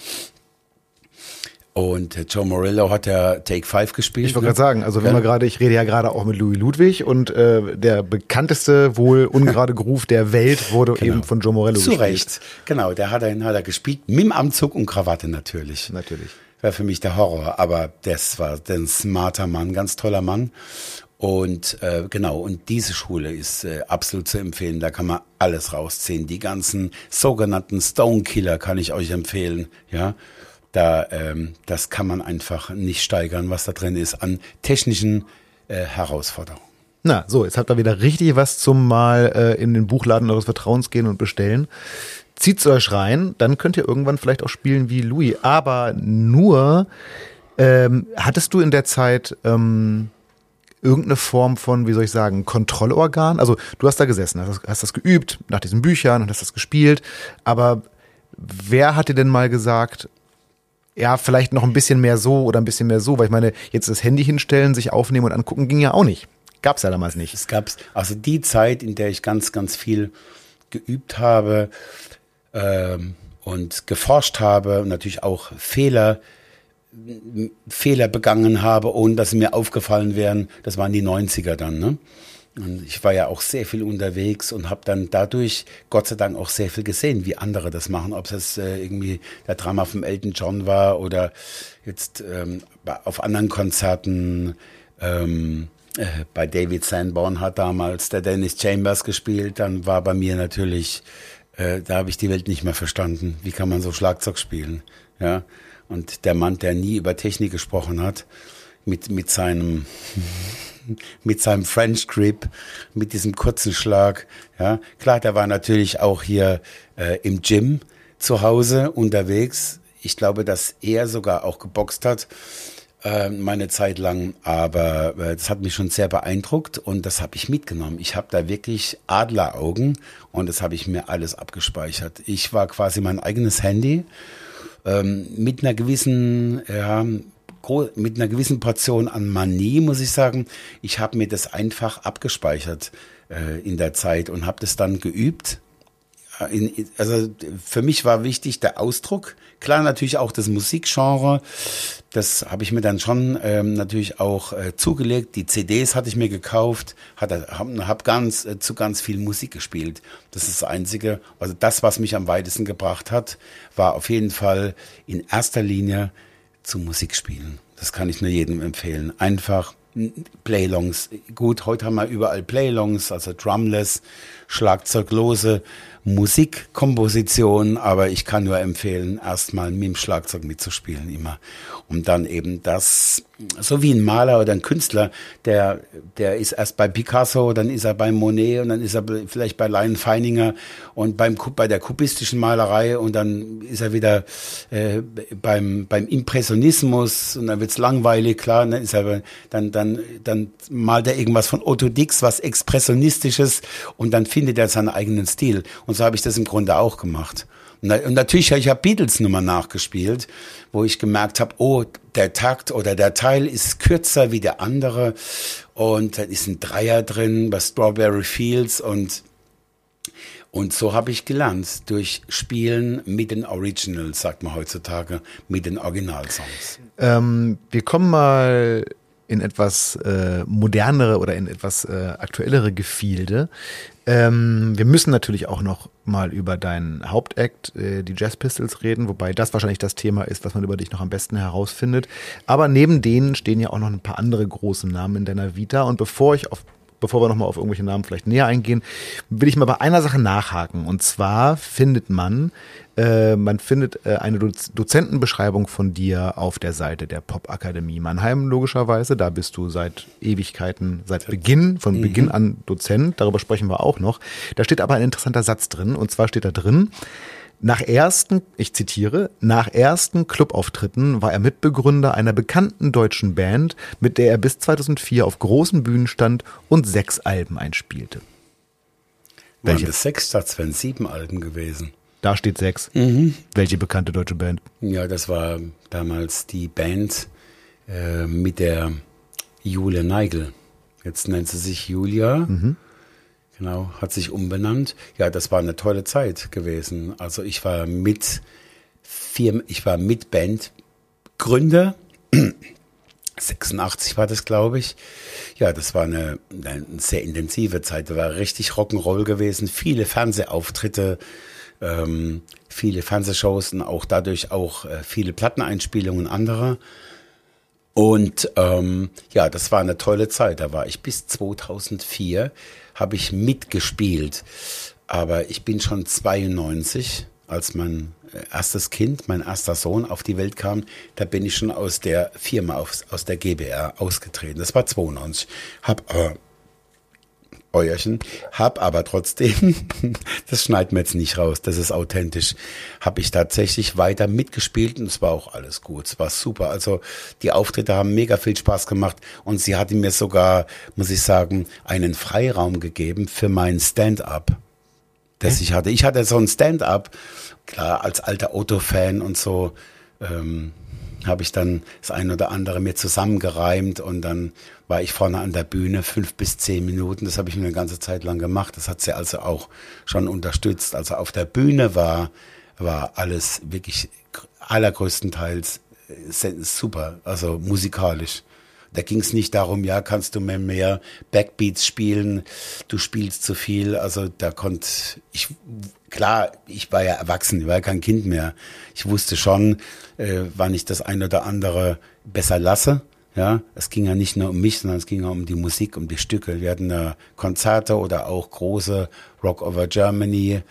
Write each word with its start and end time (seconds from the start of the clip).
Und 1.76 2.16
Joe 2.32 2.46
Morello 2.46 2.88
hat 2.88 3.04
ja 3.04 3.34
Take 3.40 3.66
Five 3.66 3.92
gespielt. 3.92 4.28
Ich 4.28 4.34
wollte 4.34 4.46
ne? 4.46 4.54
gerade 4.54 4.56
sagen, 4.56 4.82
also 4.82 5.02
wenn 5.02 5.10
ja. 5.10 5.18
wir 5.18 5.20
gerade, 5.20 5.44
ich 5.44 5.60
rede 5.60 5.74
ja 5.74 5.84
gerade 5.84 6.10
auch 6.10 6.24
mit 6.24 6.38
Louis 6.38 6.56
Ludwig 6.56 7.04
und 7.04 7.28
äh, 7.28 7.76
der 7.76 8.02
bekannteste 8.02 8.96
wohl 8.96 9.26
ungerade 9.30 9.74
Groove 9.74 10.06
der 10.06 10.32
Welt 10.32 10.72
wurde 10.72 10.94
genau. 10.94 11.16
eben 11.16 11.22
von 11.22 11.40
Joe 11.40 11.52
Morello 11.52 11.78
Zu 11.78 11.90
gespielt. 11.90 12.30
Zu 12.30 12.38
Recht, 12.38 12.40
genau, 12.64 12.94
der 12.94 13.10
hat 13.10 13.22
er, 13.22 13.38
hat 13.44 13.54
er 13.54 13.60
gespielt, 13.60 14.00
mit 14.06 14.20
dem 14.20 14.32
Anzug 14.32 14.74
und 14.74 14.86
Krawatte 14.86 15.28
natürlich. 15.28 15.90
Natürlich. 15.90 16.30
War 16.62 16.72
für 16.72 16.82
mich 16.82 17.00
der 17.00 17.14
Horror, 17.14 17.58
aber 17.58 17.92
das 18.04 18.38
war 18.38 18.58
ein 18.70 18.86
smarter 18.86 19.46
Mann, 19.46 19.74
ganz 19.74 19.96
toller 19.96 20.22
Mann. 20.22 20.52
Und 21.18 21.82
äh, 21.82 22.04
genau, 22.08 22.38
und 22.38 22.70
diese 22.70 22.94
Schule 22.94 23.34
ist 23.34 23.64
äh, 23.64 23.82
absolut 23.86 24.28
zu 24.28 24.38
empfehlen. 24.38 24.80
Da 24.80 24.90
kann 24.90 25.06
man 25.06 25.20
alles 25.38 25.74
rausziehen. 25.74 26.26
Die 26.26 26.38
ganzen 26.38 26.90
sogenannten 27.10 27.82
Stone 27.82 28.22
Killer 28.22 28.56
kann 28.56 28.78
ich 28.78 28.94
euch 28.94 29.10
empfehlen. 29.10 29.68
Ja, 29.90 30.14
da 30.76 31.06
ähm, 31.10 31.54
das 31.66 31.90
kann 31.90 32.06
man 32.06 32.20
einfach 32.20 32.70
nicht 32.70 33.02
steigern, 33.02 33.50
was 33.50 33.64
da 33.64 33.72
drin 33.72 33.96
ist 33.96 34.22
an 34.22 34.40
technischen 34.62 35.24
äh, 35.68 35.76
Herausforderungen. 35.76 36.62
Na, 37.02 37.24
so, 37.28 37.44
jetzt 37.44 37.56
habt 37.56 37.70
ihr 37.70 37.76
wieder 37.76 38.00
richtig 38.00 38.36
was 38.36 38.58
zum 38.58 38.86
mal 38.86 39.32
äh, 39.34 39.62
in 39.62 39.74
den 39.74 39.86
Buchladen 39.86 40.30
eures 40.30 40.44
Vertrauens 40.44 40.90
gehen 40.90 41.06
und 41.06 41.18
bestellen. 41.18 41.68
Zieht's 42.34 42.66
euch 42.66 42.92
rein, 42.92 43.34
dann 43.38 43.56
könnt 43.56 43.76
ihr 43.76 43.88
irgendwann 43.88 44.18
vielleicht 44.18 44.42
auch 44.42 44.48
spielen 44.48 44.90
wie 44.90 45.00
Louis. 45.00 45.36
Aber 45.42 45.94
nur, 45.94 46.86
ähm, 47.56 48.06
hattest 48.16 48.52
du 48.52 48.60
in 48.60 48.70
der 48.70 48.84
Zeit 48.84 49.36
ähm, 49.44 50.10
irgendeine 50.82 51.16
Form 51.16 51.56
von, 51.56 51.86
wie 51.86 51.92
soll 51.94 52.04
ich 52.04 52.10
sagen, 52.10 52.44
Kontrollorgan? 52.44 53.40
Also 53.40 53.56
du 53.78 53.86
hast 53.86 53.98
da 53.98 54.04
gesessen, 54.04 54.40
hast, 54.40 54.60
hast 54.66 54.82
das 54.82 54.92
geübt 54.92 55.38
nach 55.48 55.60
diesen 55.60 55.80
Büchern 55.80 56.22
und 56.22 56.28
hast 56.28 56.42
das 56.42 56.52
gespielt, 56.52 57.00
aber 57.44 57.82
wer 58.36 58.96
hat 58.96 59.08
dir 59.08 59.14
denn 59.14 59.28
mal 59.28 59.48
gesagt, 59.48 60.08
ja, 60.96 61.18
vielleicht 61.18 61.52
noch 61.52 61.62
ein 61.62 61.74
bisschen 61.74 62.00
mehr 62.00 62.16
so 62.16 62.42
oder 62.44 62.60
ein 62.60 62.64
bisschen 62.64 62.86
mehr 62.86 63.00
so, 63.00 63.18
weil 63.18 63.26
ich 63.26 63.30
meine, 63.30 63.52
jetzt 63.70 63.88
das 63.88 64.02
Handy 64.02 64.24
hinstellen, 64.24 64.74
sich 64.74 64.92
aufnehmen 64.92 65.26
und 65.26 65.32
angucken 65.32 65.68
ging 65.68 65.80
ja 65.80 65.92
auch 65.92 66.04
nicht. 66.04 66.26
Gab's 66.62 66.82
ja 66.82 66.90
damals 66.90 67.16
nicht. 67.16 67.34
Es 67.34 67.46
gab's, 67.46 67.76
also 67.94 68.14
die 68.14 68.40
Zeit, 68.40 68.82
in 68.82 68.94
der 68.94 69.10
ich 69.10 69.22
ganz, 69.22 69.52
ganz 69.52 69.76
viel 69.76 70.10
geübt 70.70 71.18
habe 71.18 71.68
ähm, 72.54 73.14
und 73.42 73.86
geforscht 73.86 74.40
habe 74.40 74.80
und 74.80 74.88
natürlich 74.88 75.22
auch 75.22 75.52
Fehler 75.56 76.20
Fehler 77.68 78.08
begangen 78.08 78.62
habe, 78.62 78.94
ohne 78.94 79.16
dass 79.16 79.30
sie 79.30 79.36
mir 79.36 79.52
aufgefallen 79.52 80.16
wären. 80.16 80.48
Das 80.62 80.78
waren 80.78 80.92
die 80.92 81.02
90er 81.02 81.54
dann. 81.54 81.78
Ne? 81.78 81.98
Und 82.58 82.84
ich 82.86 83.04
war 83.04 83.12
ja 83.12 83.26
auch 83.26 83.42
sehr 83.42 83.66
viel 83.66 83.82
unterwegs 83.82 84.50
und 84.50 84.70
habe 84.70 84.80
dann 84.84 85.10
dadurch 85.10 85.66
Gott 85.90 86.06
sei 86.06 86.16
Dank 86.16 86.36
auch 86.36 86.48
sehr 86.48 86.70
viel 86.70 86.84
gesehen, 86.84 87.26
wie 87.26 87.36
andere 87.36 87.70
das 87.70 87.88
machen. 87.88 88.14
Ob 88.14 88.30
es 88.30 88.56
äh, 88.56 88.82
irgendwie 88.82 89.20
der 89.46 89.56
Drama 89.56 89.84
vom 89.84 90.02
Elton 90.02 90.32
John 90.32 90.66
war 90.66 90.98
oder 90.98 91.32
jetzt 91.84 92.22
ähm, 92.22 92.62
auf 93.04 93.22
anderen 93.22 93.48
Konzerten. 93.48 94.56
Ähm, 95.00 95.68
äh, 95.98 96.24
bei 96.34 96.46
David 96.46 96.84
Sanborn 96.84 97.40
hat 97.40 97.58
damals 97.58 98.08
der 98.08 98.20
Dennis 98.20 98.60
Chambers 98.60 99.04
gespielt. 99.04 99.58
Dann 99.58 99.86
war 99.86 100.02
bei 100.02 100.14
mir 100.14 100.36
natürlich, 100.36 101.02
äh, 101.56 101.80
da 101.80 101.96
habe 101.96 102.10
ich 102.10 102.16
die 102.16 102.30
Welt 102.30 102.48
nicht 102.48 102.64
mehr 102.64 102.74
verstanden. 102.74 103.36
Wie 103.42 103.52
kann 103.52 103.68
man 103.68 103.82
so 103.82 103.92
Schlagzeug 103.92 104.38
spielen? 104.38 104.82
Ja. 105.20 105.44
Und 105.88 106.24
der 106.24 106.34
Mann, 106.34 106.58
der 106.58 106.74
nie 106.74 106.96
über 106.96 107.16
Technik 107.16 107.52
gesprochen 107.52 108.02
hat, 108.02 108.26
mit, 108.84 109.10
mit 109.10 109.30
seinem, 109.30 109.86
mit 111.24 111.40
seinem 111.42 111.64
French 111.64 112.06
Grip, 112.06 112.48
mit 112.94 113.12
diesem 113.12 113.34
kurzen 113.34 113.72
Schlag, 113.72 114.26
ja. 114.58 114.80
Klar, 114.98 115.20
der 115.20 115.34
war 115.34 115.46
natürlich 115.46 116.00
auch 116.00 116.22
hier 116.22 116.60
äh, 116.96 117.18
im 117.22 117.42
Gym 117.42 117.80
zu 118.18 118.42
Hause 118.42 118.90
unterwegs. 118.92 119.80
Ich 120.02 120.16
glaube, 120.16 120.44
dass 120.44 120.74
er 120.80 121.08
sogar 121.08 121.44
auch 121.44 121.58
geboxt 121.58 122.04
hat 122.04 122.28
äh, 123.06 123.30
meine 123.30 123.68
Zeit 123.68 123.98
lang, 123.98 124.34
aber 124.42 125.16
äh, 125.18 125.36
das 125.36 125.48
hat 125.48 125.60
mich 125.60 125.74
schon 125.74 125.90
sehr 125.90 126.08
beeindruckt 126.08 126.78
und 126.78 127.06
das 127.06 127.20
habe 127.20 127.36
ich 127.36 127.48
mitgenommen. 127.48 127.98
Ich 128.00 128.16
habe 128.16 128.26
da 128.30 128.48
wirklich 128.48 128.98
Adleraugen 129.06 129.98
und 130.32 130.48
das 130.48 130.60
habe 130.60 130.74
ich 130.74 130.88
mir 130.88 131.08
alles 131.08 131.34
abgespeichert. 131.34 132.20
Ich 132.26 132.52
war 132.52 132.66
quasi 132.66 133.00
mein 133.00 133.20
eigenes 133.20 133.62
Handy 133.62 134.04
ähm, 134.84 135.28
mit 135.36 135.62
einer 135.62 135.74
gewissen, 135.74 136.62
ja, 136.68 137.04
mit 137.94 138.16
einer 138.16 138.28
gewissen 138.28 138.60
Portion 138.60 139.08
an 139.08 139.28
Manie, 139.28 139.80
muss 139.80 140.00
ich 140.00 140.10
sagen. 140.10 140.46
Ich 140.82 140.98
habe 140.98 141.18
mir 141.18 141.28
das 141.28 141.52
einfach 141.52 141.98
abgespeichert 141.98 142.92
äh, 143.30 143.60
in 143.60 143.76
der 143.76 143.92
Zeit 143.92 144.30
und 144.30 144.46
habe 144.46 144.60
das 144.60 144.76
dann 144.76 145.00
geübt. 145.00 145.60
In, 146.50 146.86
also 146.98 147.30
für 147.64 147.80
mich 147.80 148.04
war 148.04 148.22
wichtig 148.22 148.60
der 148.60 148.78
Ausdruck, 148.78 149.36
klar 149.58 149.82
natürlich 149.82 150.18
auch 150.18 150.32
das 150.32 150.48
Musikgenre, 150.48 151.40
das 152.12 152.46
habe 152.48 152.62
ich 152.62 152.72
mir 152.72 152.82
dann 152.82 152.98
schon 152.98 153.38
ähm, 153.42 153.74
natürlich 153.74 154.20
auch 154.20 154.52
äh, 154.52 154.76
zugelegt. 154.76 155.34
Die 155.34 155.46
CDs 155.46 155.94
hatte 155.94 156.08
ich 156.08 156.16
mir 156.16 156.28
gekauft, 156.28 156.94
habe 157.16 157.46
hab 157.50 158.04
ganz 158.04 158.44
äh, 158.44 158.58
zu 158.58 158.74
ganz 158.74 159.00
viel 159.00 159.18
Musik 159.18 159.50
gespielt. 159.50 160.02
Das 160.30 160.44
ist 160.44 160.62
das 160.62 160.68
Einzige. 160.68 161.20
Also 161.40 161.54
das, 161.58 161.82
was 161.82 161.98
mich 161.98 162.16
am 162.16 162.26
weitesten 162.26 162.64
gebracht 162.64 163.10
hat, 163.10 163.38
war 163.74 163.94
auf 163.94 164.10
jeden 164.10 164.30
Fall 164.30 164.74
in 165.06 165.26
erster 165.30 165.62
Linie 165.62 166.10
zu 166.66 166.78
Musik 166.78 167.14
spielen. 167.14 167.58
Das 167.76 167.92
kann 167.92 168.08
ich 168.08 168.20
nur 168.20 168.30
jedem 168.30 168.60
empfehlen. 168.60 169.12
Einfach 169.18 169.74
Playlongs. 170.44 171.08
Gut, 171.34 171.64
heute 171.64 171.86
haben 171.86 171.94
wir 171.94 172.06
überall 172.06 172.42
Playlongs, 172.42 173.12
also 173.12 173.32
drumless, 173.32 174.02
schlagzeuglose 174.48 175.62
Musikkomposition, 176.06 177.76
aber 177.76 178.08
ich 178.10 178.24
kann 178.24 178.44
nur 178.44 178.60
empfehlen, 178.60 179.20
erstmal 179.22 179.72
mit 179.72 179.82
dem 179.82 179.96
Schlagzeug 179.96 180.44
mitzuspielen 180.44 181.12
immer. 181.12 181.40
Und 181.88 182.06
dann 182.06 182.26
eben 182.26 182.62
das, 182.62 183.24
so 183.60 183.82
wie 183.82 183.92
ein 183.92 184.02
Maler 184.02 184.40
oder 184.40 184.52
ein 184.52 184.62
Künstler, 184.62 185.10
der, 185.44 185.80
der 186.16 186.36
ist 186.36 186.52
erst 186.52 186.76
bei 186.76 186.86
Picasso, 186.86 187.52
dann 187.52 187.70
ist 187.70 187.84
er 187.84 187.94
bei 187.94 188.12
Monet 188.12 188.60
und 188.60 188.68
dann 188.68 188.82
ist 188.82 188.94
er 188.94 189.04
vielleicht 189.26 189.56
bei 189.56 189.66
Lion 189.66 189.96
Feininger 189.96 190.54
und 190.94 191.16
beim, 191.16 191.36
bei 191.56 191.66
der 191.66 191.80
kubistischen 191.80 192.38
Malerei 192.38 192.98
und 192.98 193.14
dann 193.14 193.62
ist 193.62 193.80
er 193.80 193.92
wieder 193.92 194.24
äh, 194.70 195.02
beim, 195.42 195.86
beim 195.88 196.06
Impressionismus 196.06 197.36
und 197.36 197.48
dann 197.48 197.58
wird's 197.58 197.78
langweilig, 197.78 198.38
klar, 198.38 198.64
dann 198.64 198.82
ist 198.82 198.94
er, 198.94 199.22
dann, 199.50 199.72
dann, 199.72 199.98
dann 200.22 200.52
malt 200.70 201.08
er 201.08 201.18
irgendwas 201.18 201.48
von 201.48 201.62
Otto 201.64 201.88
Dix, 201.88 202.22
was 202.22 202.38
Expressionistisches 202.38 203.62
und 203.96 204.12
dann 204.12 204.26
findet 204.26 204.58
er 204.58 204.68
seinen 204.68 204.88
eigenen 204.88 205.26
Stil. 205.26 205.64
Und 205.86 205.95
so 205.96 206.04
habe 206.04 206.16
ich 206.16 206.22
das 206.22 206.38
im 206.38 206.44
Grunde 206.44 206.76
auch 206.76 206.96
gemacht. 206.96 207.46
Und 207.82 208.14
natürlich, 208.14 208.50
ich 208.52 208.68
habe 208.68 208.80
Beatles 208.80 209.20
Nummer 209.20 209.40
nachgespielt, 209.40 210.28
wo 210.72 210.84
ich 210.84 210.98
gemerkt 210.98 211.40
habe, 211.40 211.54
oh, 211.58 211.84
der 212.14 212.32
Takt 212.32 212.72
oder 212.72 212.94
der 212.94 213.14
Teil 213.14 213.46
ist 213.46 213.78
kürzer 213.80 214.32
wie 214.32 214.40
der 214.40 214.60
andere 214.60 215.14
und 215.74 216.18
da 216.18 216.22
ist 216.22 216.46
ein 216.46 216.58
Dreier 216.58 217.02
drin 217.02 217.50
bei 217.50 217.60
Strawberry 217.60 218.24
Fields 218.24 218.80
und 218.80 219.22
und 220.52 220.72
so 220.72 220.94
habe 220.94 221.10
ich 221.10 221.26
gelernt 221.26 221.90
durch 221.90 222.22
Spielen 222.30 223.02
mit 223.04 223.30
den 223.30 223.44
Originals, 223.44 224.22
sagt 224.22 224.42
man 224.42 224.54
heutzutage, 224.54 225.20
mit 225.48 225.66
den 225.66 225.76
Originalsongs. 225.76 226.78
Ähm, 226.96 227.58
wir 227.70 227.82
kommen 227.82 228.08
mal 228.08 228.86
in 229.28 229.40
etwas 229.40 229.96
äh, 229.96 230.44
modernere 230.46 231.18
oder 231.18 231.34
in 231.34 231.46
etwas 231.46 231.84
äh, 231.84 232.14
aktuellere 232.18 232.72
Gefilde. 232.72 233.48
Ähm, 234.06 234.74
wir 234.76 234.84
müssen 234.84 235.10
natürlich 235.10 235.48
auch 235.48 235.62
noch 235.62 235.90
mal 236.04 236.32
über 236.32 236.56
deinen 236.56 237.10
Hauptakt, 237.10 237.74
äh, 237.74 238.04
die 238.04 238.14
Jazz 238.16 238.36
Pistols, 238.36 238.82
reden, 238.82 239.08
wobei 239.08 239.32
das 239.32 239.52
wahrscheinlich 239.52 239.78
das 239.78 239.96
Thema 239.96 240.22
ist, 240.22 240.44
was 240.44 240.54
man 240.54 240.62
über 240.62 240.76
dich 240.76 240.92
noch 240.92 241.00
am 241.00 241.10
besten 241.10 241.36
herausfindet. 241.36 242.06
Aber 242.46 242.68
neben 242.68 243.02
denen 243.02 243.34
stehen 243.34 243.58
ja 243.58 243.70
auch 243.70 243.78
noch 243.78 243.88
ein 243.88 244.00
paar 244.00 244.18
andere 244.18 244.46
große 244.46 244.88
Namen 244.88 245.16
in 245.16 245.24
deiner 245.24 245.56
Vita. 245.56 245.82
Und 245.82 245.98
bevor 245.98 246.34
ich 246.34 246.52
auf 246.52 246.64
bevor 247.00 247.20
wir 247.20 247.28
nochmal 247.28 247.48
auf 247.48 247.56
irgendwelche 247.56 247.84
Namen 247.84 248.04
vielleicht 248.04 248.26
näher 248.26 248.46
eingehen, 248.46 248.82
will 249.28 249.48
ich 249.48 249.56
mal 249.56 249.66
bei 249.66 249.80
einer 249.80 250.00
Sache 250.02 250.18
nachhaken. 250.18 250.86
Und 250.86 251.02
zwar 251.02 251.56
findet 251.56 252.08
man, 252.08 252.52
äh, 252.96 253.36
man 253.36 253.58
findet 253.58 254.06
äh, 254.06 254.16
eine 254.16 254.38
Doz 254.38 254.72
Dozentenbeschreibung 254.74 255.66
von 255.66 255.92
dir 255.92 256.38
auf 256.38 256.58
der 256.58 256.72
Seite 256.72 257.06
der 257.06 257.20
Popakademie 257.20 258.00
Mannheim, 258.00 258.48
logischerweise. 258.48 259.16
Da 259.16 259.30
bist 259.30 259.56
du 259.56 259.68
seit 259.68 260.06
Ewigkeiten, 260.20 261.02
seit 261.04 261.26
Beginn, 261.26 261.78
von 261.78 261.98
mhm. 261.98 262.02
Beginn 262.02 262.30
an 262.30 262.56
Dozent. 262.64 263.20
Darüber 263.20 263.38
sprechen 263.38 263.68
wir 263.68 263.80
auch 263.80 264.00
noch. 264.00 264.18
Da 264.54 264.64
steht 264.64 264.80
aber 264.80 264.94
ein 264.94 265.02
interessanter 265.02 265.42
Satz 265.42 265.68
drin. 265.68 265.94
Und 265.94 266.10
zwar 266.10 266.28
steht 266.28 266.46
da 266.46 266.52
drin, 266.52 266.90
nach 267.60 267.80
ersten, 267.80 268.42
ich 268.56 268.74
zitiere, 268.74 269.30
nach 269.40 269.68
ersten 269.68 270.26
Clubauftritten 270.26 271.22
war 271.22 271.32
er 271.32 271.38
Mitbegründer 271.38 272.14
einer 272.14 272.34
bekannten 272.34 272.92
deutschen 272.92 273.34
Band, 273.34 273.76
mit 273.98 274.18
der 274.18 274.30
er 274.30 274.38
bis 274.38 274.58
2004 274.58 275.26
auf 275.26 275.38
großen 275.38 275.82
Bühnen 275.82 276.06
stand 276.06 276.44
und 276.68 276.86
sechs 276.86 277.18
Alben 277.20 277.58
einspielte. 277.58 278.20
Welche? 279.62 279.82
Waren 279.82 279.86
das 279.86 280.02
sechs, 280.02 280.30
das 280.30 280.58
wären 280.58 280.72
sieben 280.72 281.06
Alben 281.06 281.40
gewesen. 281.40 281.92
Da 282.26 282.36
steht 282.36 282.58
sechs. 282.58 282.90
Mhm. 282.92 283.34
Welche 283.54 283.78
bekannte 283.78 284.10
deutsche 284.10 284.34
Band? 284.34 284.60
Ja, 284.80 285.06
das 285.06 285.28
war 285.28 285.60
damals 285.90 286.44
die 286.46 286.66
Band 286.66 287.28
äh, 287.86 288.26
mit 288.26 288.58
der 288.58 288.90
Julia 289.62 290.02
Neigel. 290.02 290.52
Jetzt 291.04 291.28
nennt 291.28 291.46
sie 291.46 291.58
sich 291.58 291.88
Julia. 291.88 292.38
Mhm. 292.38 292.74
Genau, 293.56 293.92
hat 294.00 294.12
sich 294.12 294.32
umbenannt. 294.32 294.96
Ja, 295.18 295.30
das 295.30 295.52
war 295.52 295.60
eine 295.60 295.76
tolle 295.76 296.02
Zeit 296.02 296.50
gewesen. 296.50 297.14
Also 297.20 297.44
ich 297.44 297.64
war 297.64 297.86
mit 297.86 298.42
vier, 299.04 299.62
ich 299.68 299.86
war 299.86 299.96
mit 299.96 300.32
Band 300.32 300.72
Gründer. 301.38 301.94
86 303.38 304.16
war 304.16 304.26
das, 304.26 304.44
glaube 304.44 304.80
ich. 304.80 304.96
Ja, 305.58 305.72
das 305.72 305.94
war 305.94 306.02
eine, 306.02 306.40
eine 306.50 306.84
sehr 306.98 307.22
intensive 307.22 307.82
Zeit. 307.82 308.10
Da 308.10 308.16
war 308.16 308.34
richtig 308.34 308.70
Rock'n'Roll 308.70 309.22
gewesen, 309.22 309.68
viele 309.68 310.06
Fernsehauftritte, 310.06 311.18
ähm, 311.80 312.42
viele 312.68 313.02
Fernsehshows 313.02 313.72
und 313.72 313.82
auch 313.82 314.04
dadurch 314.04 314.50
auch 314.50 314.84
äh, 314.84 315.02
viele 315.02 315.32
Platteneinspielungen 315.32 316.26
anderer. 316.26 316.78
Und 317.94 318.50
ähm, 318.56 319.10
ja, 319.32 319.48
das 319.48 319.72
war 319.72 319.80
eine 319.80 319.96
tolle 319.96 320.28
Zeit. 320.28 320.60
Da 320.60 320.72
war 320.72 320.86
ich 320.86 321.00
bis 321.00 321.26
2004, 321.26 322.52
habe 322.94 323.16
ich 323.16 323.32
mitgespielt. 323.32 324.44
Aber 325.06 325.48
ich 325.48 325.64
bin 325.64 325.80
schon 325.80 326.04
92, 326.04 327.26
als 327.46 327.74
mein 327.74 328.12
äh, 328.34 328.42
erstes 328.52 328.90
Kind, 328.90 329.28
mein 329.28 329.40
erster 329.40 329.74
Sohn 329.74 330.04
auf 330.04 330.22
die 330.22 330.36
Welt 330.36 330.56
kam. 330.56 330.84
Da 331.14 331.24
bin 331.24 331.44
ich 331.44 331.56
schon 331.56 331.70
aus 331.70 332.00
der 332.00 332.32
Firma, 332.34 332.74
aus, 332.74 333.04
aus 333.10 333.24
der 333.24 333.38
GBR 333.38 333.94
ausgetreten. 333.96 334.58
Das 334.58 334.74
war 334.74 334.84
92. 334.84 335.48
Hab 335.82 336.02
aber 336.10 336.34
Bäuerchen. 337.76 338.20
Hab 338.52 338.80
aber 338.80 339.04
trotzdem, 339.04 339.74
das 340.50 340.64
schneiden 340.64 340.92
wir 340.92 341.00
jetzt 341.00 341.14
nicht 341.14 341.36
raus, 341.36 341.60
das 341.60 341.76
ist 341.76 341.92
authentisch, 341.92 342.54
habe 343.02 343.20
ich 343.20 343.30
tatsächlich 343.30 343.98
weiter 343.98 344.28
mitgespielt 344.28 344.98
und 344.98 345.04
es 345.04 345.20
war 345.20 345.32
auch 345.32 345.52
alles 345.52 345.82
gut. 345.82 346.06
Es 346.06 346.18
war 346.18 346.30
super. 346.30 346.70
Also 346.70 347.02
die 347.42 347.52
Auftritte 347.52 347.92
haben 347.94 348.14
mega 348.14 348.38
viel 348.38 348.56
Spaß 348.56 348.86
gemacht 348.86 349.18
und 349.44 349.60
sie 349.60 349.76
hatte 349.76 349.94
mir 349.94 350.10
sogar, 350.10 350.66
muss 350.94 351.10
ich 351.10 351.20
sagen, 351.20 351.66
einen 351.84 352.14
Freiraum 352.14 352.80
gegeben 352.80 353.28
für 353.28 353.50
mein 353.50 353.78
Stand-up, 353.78 354.52
das 355.38 355.60
ich 355.60 355.74
hatte. 355.74 355.90
Ich 355.90 356.02
hatte 356.04 356.24
so 356.24 356.38
ein 356.38 356.48
Stand-up, 356.48 357.10
klar, 357.66 358.04
als 358.04 358.20
alter 358.20 358.54
Otto-Fan 358.54 359.20
und 359.20 359.36
so. 359.36 359.72
Ähm, 360.22 360.72
habe 361.26 361.42
ich 361.42 361.52
dann 361.52 361.82
das 362.00 362.10
ein 362.10 362.30
oder 362.30 362.50
andere 362.50 362.80
mir 362.80 362.94
zusammengereimt 362.94 364.00
und 364.00 364.22
dann 364.22 364.52
war 364.88 365.02
ich 365.02 365.12
vorne 365.12 365.38
an 365.38 365.52
der 365.52 365.64
Bühne 365.64 366.02
fünf 366.02 366.34
bis 366.34 366.58
zehn 366.58 366.84
Minuten. 366.84 367.24
Das 367.24 367.38
habe 367.38 367.48
ich 367.48 367.56
mir 367.56 367.64
eine 367.64 367.72
ganze 367.72 367.98
Zeit 367.98 368.24
lang 368.24 368.38
gemacht. 368.38 368.76
Das 368.76 368.88
hat 368.88 369.00
sie 369.00 369.14
also 369.14 369.40
auch 369.40 369.68
schon 370.04 370.28
unterstützt. 370.28 370.94
Also 370.94 371.16
auf 371.16 371.32
der 371.32 371.44
Bühne 371.44 371.94
war, 371.94 372.30
war 372.78 373.12
alles 373.16 373.60
wirklich 373.64 374.08
allergrößtenteils 374.60 375.80
äh, 376.08 376.52
super, 376.60 377.20
also 377.24 377.58
musikalisch. 377.58 378.42
Da 378.92 379.02
ging 379.02 379.20
es 379.20 379.32
nicht 379.32 379.54
darum, 379.54 379.84
ja, 379.84 380.00
kannst 380.00 380.34
du 380.34 380.40
mehr, 380.40 380.58
mehr 380.58 381.00
Backbeats 381.30 381.84
spielen, 381.84 382.44
du 382.88 382.96
spielst 382.96 383.42
zu 383.42 383.54
viel. 383.54 383.96
Also 383.96 384.28
da 384.28 384.50
konnte 384.50 384.88
ich, 385.32 385.48
klar, 386.16 386.52
ich 386.66 386.90
war 386.90 387.04
ja 387.04 387.14
erwachsen, 387.14 387.60
ich 387.60 387.66
war 387.66 387.74
ja 387.74 387.80
kein 387.80 388.00
Kind 388.00 388.26
mehr. 388.26 388.54
Ich 388.94 389.06
wusste 389.06 389.36
schon, 389.36 389.76
äh, 390.16 390.42
wann 390.54 390.74
ich 390.74 390.84
das 390.84 391.02
ein 391.02 391.22
oder 391.22 391.44
andere 391.44 391.98
besser 392.24 392.58
lasse. 392.58 393.02
Ja, 393.36 393.60
es 393.74 393.90
ging 393.90 394.06
ja 394.06 394.14
nicht 394.14 394.36
nur 394.36 394.48
um 394.48 394.60
mich, 394.60 394.78
sondern 394.78 394.96
es 394.96 395.04
ging 395.04 395.22
ja 395.22 395.28
um 395.28 395.44
die 395.44 395.54
Musik, 395.54 395.98
um 395.98 396.08
die 396.08 396.16
Stücke. 396.16 396.62
Wir 396.62 396.70
hatten 396.70 396.90
äh, 396.90 397.12
Konzerte 397.36 397.98
oder 397.98 398.28
auch 398.28 398.50
große 398.50 399.10
Rock 399.44 399.60
over 399.60 399.86
Germany 399.88 400.62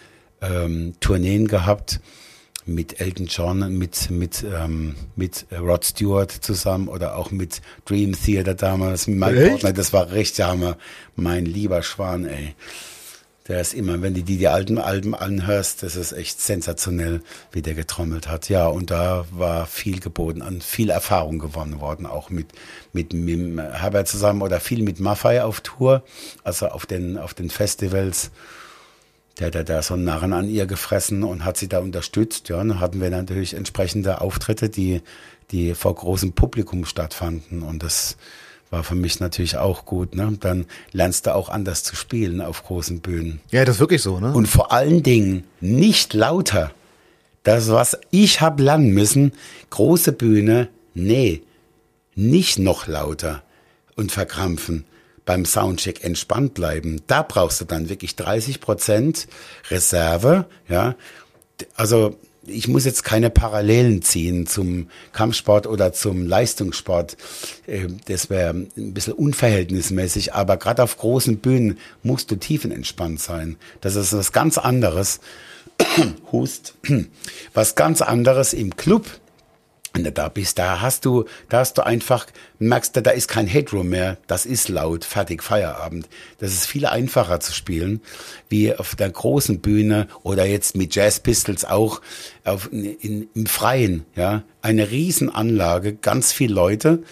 ähm, 0.41 0.93
Tourneen 0.99 1.47
gehabt 1.47 2.01
mit 2.65 2.99
Elton 2.99 3.27
John, 3.27 3.77
mit, 3.77 4.09
mit, 4.09 4.43
ähm, 4.43 4.95
mit 5.15 5.45
Rod 5.51 5.85
Stewart 5.85 6.31
zusammen 6.31 6.87
oder 6.87 7.15
auch 7.15 7.29
mit 7.29 7.61
Dream 7.85 8.13
Theater 8.13 8.55
damals, 8.55 9.05
mit 9.05 9.19
Mike 9.19 9.49
Portner, 9.49 9.73
das 9.73 9.93
war 9.93 10.11
richtig 10.11 10.45
Hammer. 10.45 10.77
Mein 11.15 11.45
lieber 11.45 11.83
Schwan, 11.83 12.25
ey. 12.25 12.55
Der 13.47 13.61
ist 13.61 13.75
immer, 13.75 14.01
wenn 14.01 14.15
du 14.15 14.23
die, 14.23 14.37
die 14.37 14.47
alten 14.47 14.79
Alben 14.79 15.13
anhörst, 15.13 15.83
das 15.83 15.95
ist 15.95 16.13
echt 16.13 16.41
sensationell, 16.41 17.21
wie 17.51 17.61
der 17.61 17.75
getrommelt 17.75 18.27
hat. 18.27 18.49
Ja, 18.49 18.67
und 18.67 18.89
da 18.89 19.25
war 19.29 19.67
viel 19.67 19.99
geboten 19.99 20.41
an, 20.41 20.61
viel 20.61 20.89
Erfahrung 20.89 21.37
gewonnen 21.37 21.79
worden, 21.79 22.07
auch 22.07 22.31
mit, 22.31 22.47
mit, 22.91 23.13
mit 23.13 23.59
Herbert 23.59 24.07
zusammen 24.07 24.41
oder 24.41 24.59
viel 24.59 24.81
mit 24.81 24.99
Maffei 24.99 25.43
auf 25.43 25.61
Tour, 25.61 26.03
also 26.43 26.69
auf 26.69 26.87
den, 26.87 27.19
auf 27.19 27.35
den 27.35 27.51
Festivals 27.51 28.31
der 29.39 29.51
hat 29.51 29.69
da 29.69 29.81
so 29.81 29.95
einen 29.95 30.05
Narren 30.05 30.33
an 30.33 30.47
ihr 30.47 30.65
gefressen 30.65 31.23
und 31.23 31.43
hat 31.43 31.57
sie 31.57 31.67
da 31.67 31.79
unterstützt. 31.79 32.47
Ja, 32.49 32.57
dann 32.57 32.79
hatten 32.79 33.01
wir 33.01 33.09
natürlich 33.09 33.53
entsprechende 33.53 34.21
Auftritte, 34.21 34.69
die, 34.69 35.01
die 35.51 35.75
vor 35.75 35.93
großem 35.93 36.33
Publikum 36.33 36.85
stattfanden. 36.85 37.61
Und 37.61 37.83
das 37.83 38.15
war 38.69 38.83
für 38.83 38.95
mich 38.95 39.19
natürlich 39.19 39.57
auch 39.57 39.85
gut. 39.85 40.15
Ne? 40.15 40.37
Dann 40.39 40.65
lernst 40.91 41.25
du 41.27 41.35
auch 41.35 41.49
anders 41.49 41.83
zu 41.83 41.95
spielen 41.95 42.41
auf 42.41 42.63
großen 42.63 42.99
Bühnen. 42.99 43.39
Ja, 43.51 43.65
das 43.65 43.75
ist 43.75 43.79
wirklich 43.79 44.01
so. 44.01 44.19
Ne? 44.19 44.33
Und 44.33 44.47
vor 44.47 44.71
allen 44.71 45.03
Dingen 45.03 45.45
nicht 45.61 46.13
lauter. 46.13 46.71
Das, 47.43 47.69
was 47.69 47.97
ich 48.09 48.41
hab 48.41 48.59
lernen 48.59 48.89
müssen, 48.89 49.31
große 49.69 50.11
Bühne, 50.13 50.67
nee, 50.95 51.43
nicht 52.15 52.57
noch 52.57 52.87
lauter 52.87 53.43
und 53.95 54.11
verkrampfen 54.11 54.85
beim 55.25 55.45
Soundcheck 55.45 56.03
entspannt 56.03 56.53
bleiben. 56.53 57.01
Da 57.07 57.23
brauchst 57.23 57.61
du 57.61 57.65
dann 57.65 57.89
wirklich 57.89 58.15
30 58.15 58.61
Prozent 58.61 59.27
Reserve, 59.69 60.45
ja. 60.69 60.95
Also, 61.75 62.17
ich 62.47 62.67
muss 62.67 62.85
jetzt 62.85 63.03
keine 63.03 63.29
Parallelen 63.29 64.01
ziehen 64.01 64.47
zum 64.47 64.89
Kampfsport 65.13 65.67
oder 65.67 65.93
zum 65.93 66.25
Leistungssport. 66.25 67.17
Äh, 67.67 67.87
das 68.07 68.29
wäre 68.29 68.53
ein 68.53 68.93
bisschen 68.93 69.13
unverhältnismäßig, 69.13 70.33
aber 70.33 70.57
gerade 70.57 70.83
auf 70.83 70.97
großen 70.97 71.37
Bühnen 71.37 71.77
musst 72.03 72.31
du 72.31 72.35
tiefenentspannt 72.35 73.19
sein. 73.19 73.57
Das 73.81 73.95
ist 73.95 74.13
was 74.13 74.31
ganz 74.31 74.57
anderes. 74.57 75.19
Hust. 76.31 76.75
Was 77.53 77.75
ganz 77.75 78.01
anderes 78.01 78.53
im 78.53 78.75
Club 78.77 79.05
wenn 79.95 80.03
du 80.03 80.11
da 80.11 80.27
bist, 80.27 80.59
da 80.59 80.81
hast 80.81 81.05
du, 81.05 81.23
da 81.47 81.59
hast 81.59 81.77
du 81.77 81.85
einfach, 81.85 82.27
merkst 82.59 82.97
du, 82.97 83.01
da 83.01 83.11
ist 83.11 83.29
kein 83.29 83.47
Headroom 83.47 83.89
mehr, 83.89 84.17
das 84.27 84.45
ist 84.45 84.67
laut, 84.67 85.05
fertig, 85.05 85.41
Feierabend. 85.41 86.09
Das 86.37 86.51
ist 86.51 86.65
viel 86.65 86.85
einfacher 86.85 87.39
zu 87.39 87.53
spielen, 87.53 88.01
wie 88.49 88.75
auf 88.75 88.95
der 88.95 89.09
großen 89.09 89.61
Bühne 89.61 90.07
oder 90.21 90.45
jetzt 90.45 90.75
mit 90.75 90.93
Jazz 90.93 91.21
Pistols 91.21 91.63
auch 91.63 92.01
auf, 92.43 92.69
in, 92.73 93.29
im 93.33 93.45
Freien, 93.45 94.05
ja. 94.15 94.43
Eine 94.61 94.91
Riesenanlage, 94.91 95.93
ganz 95.93 96.33
viele 96.33 96.53
Leute, 96.53 97.03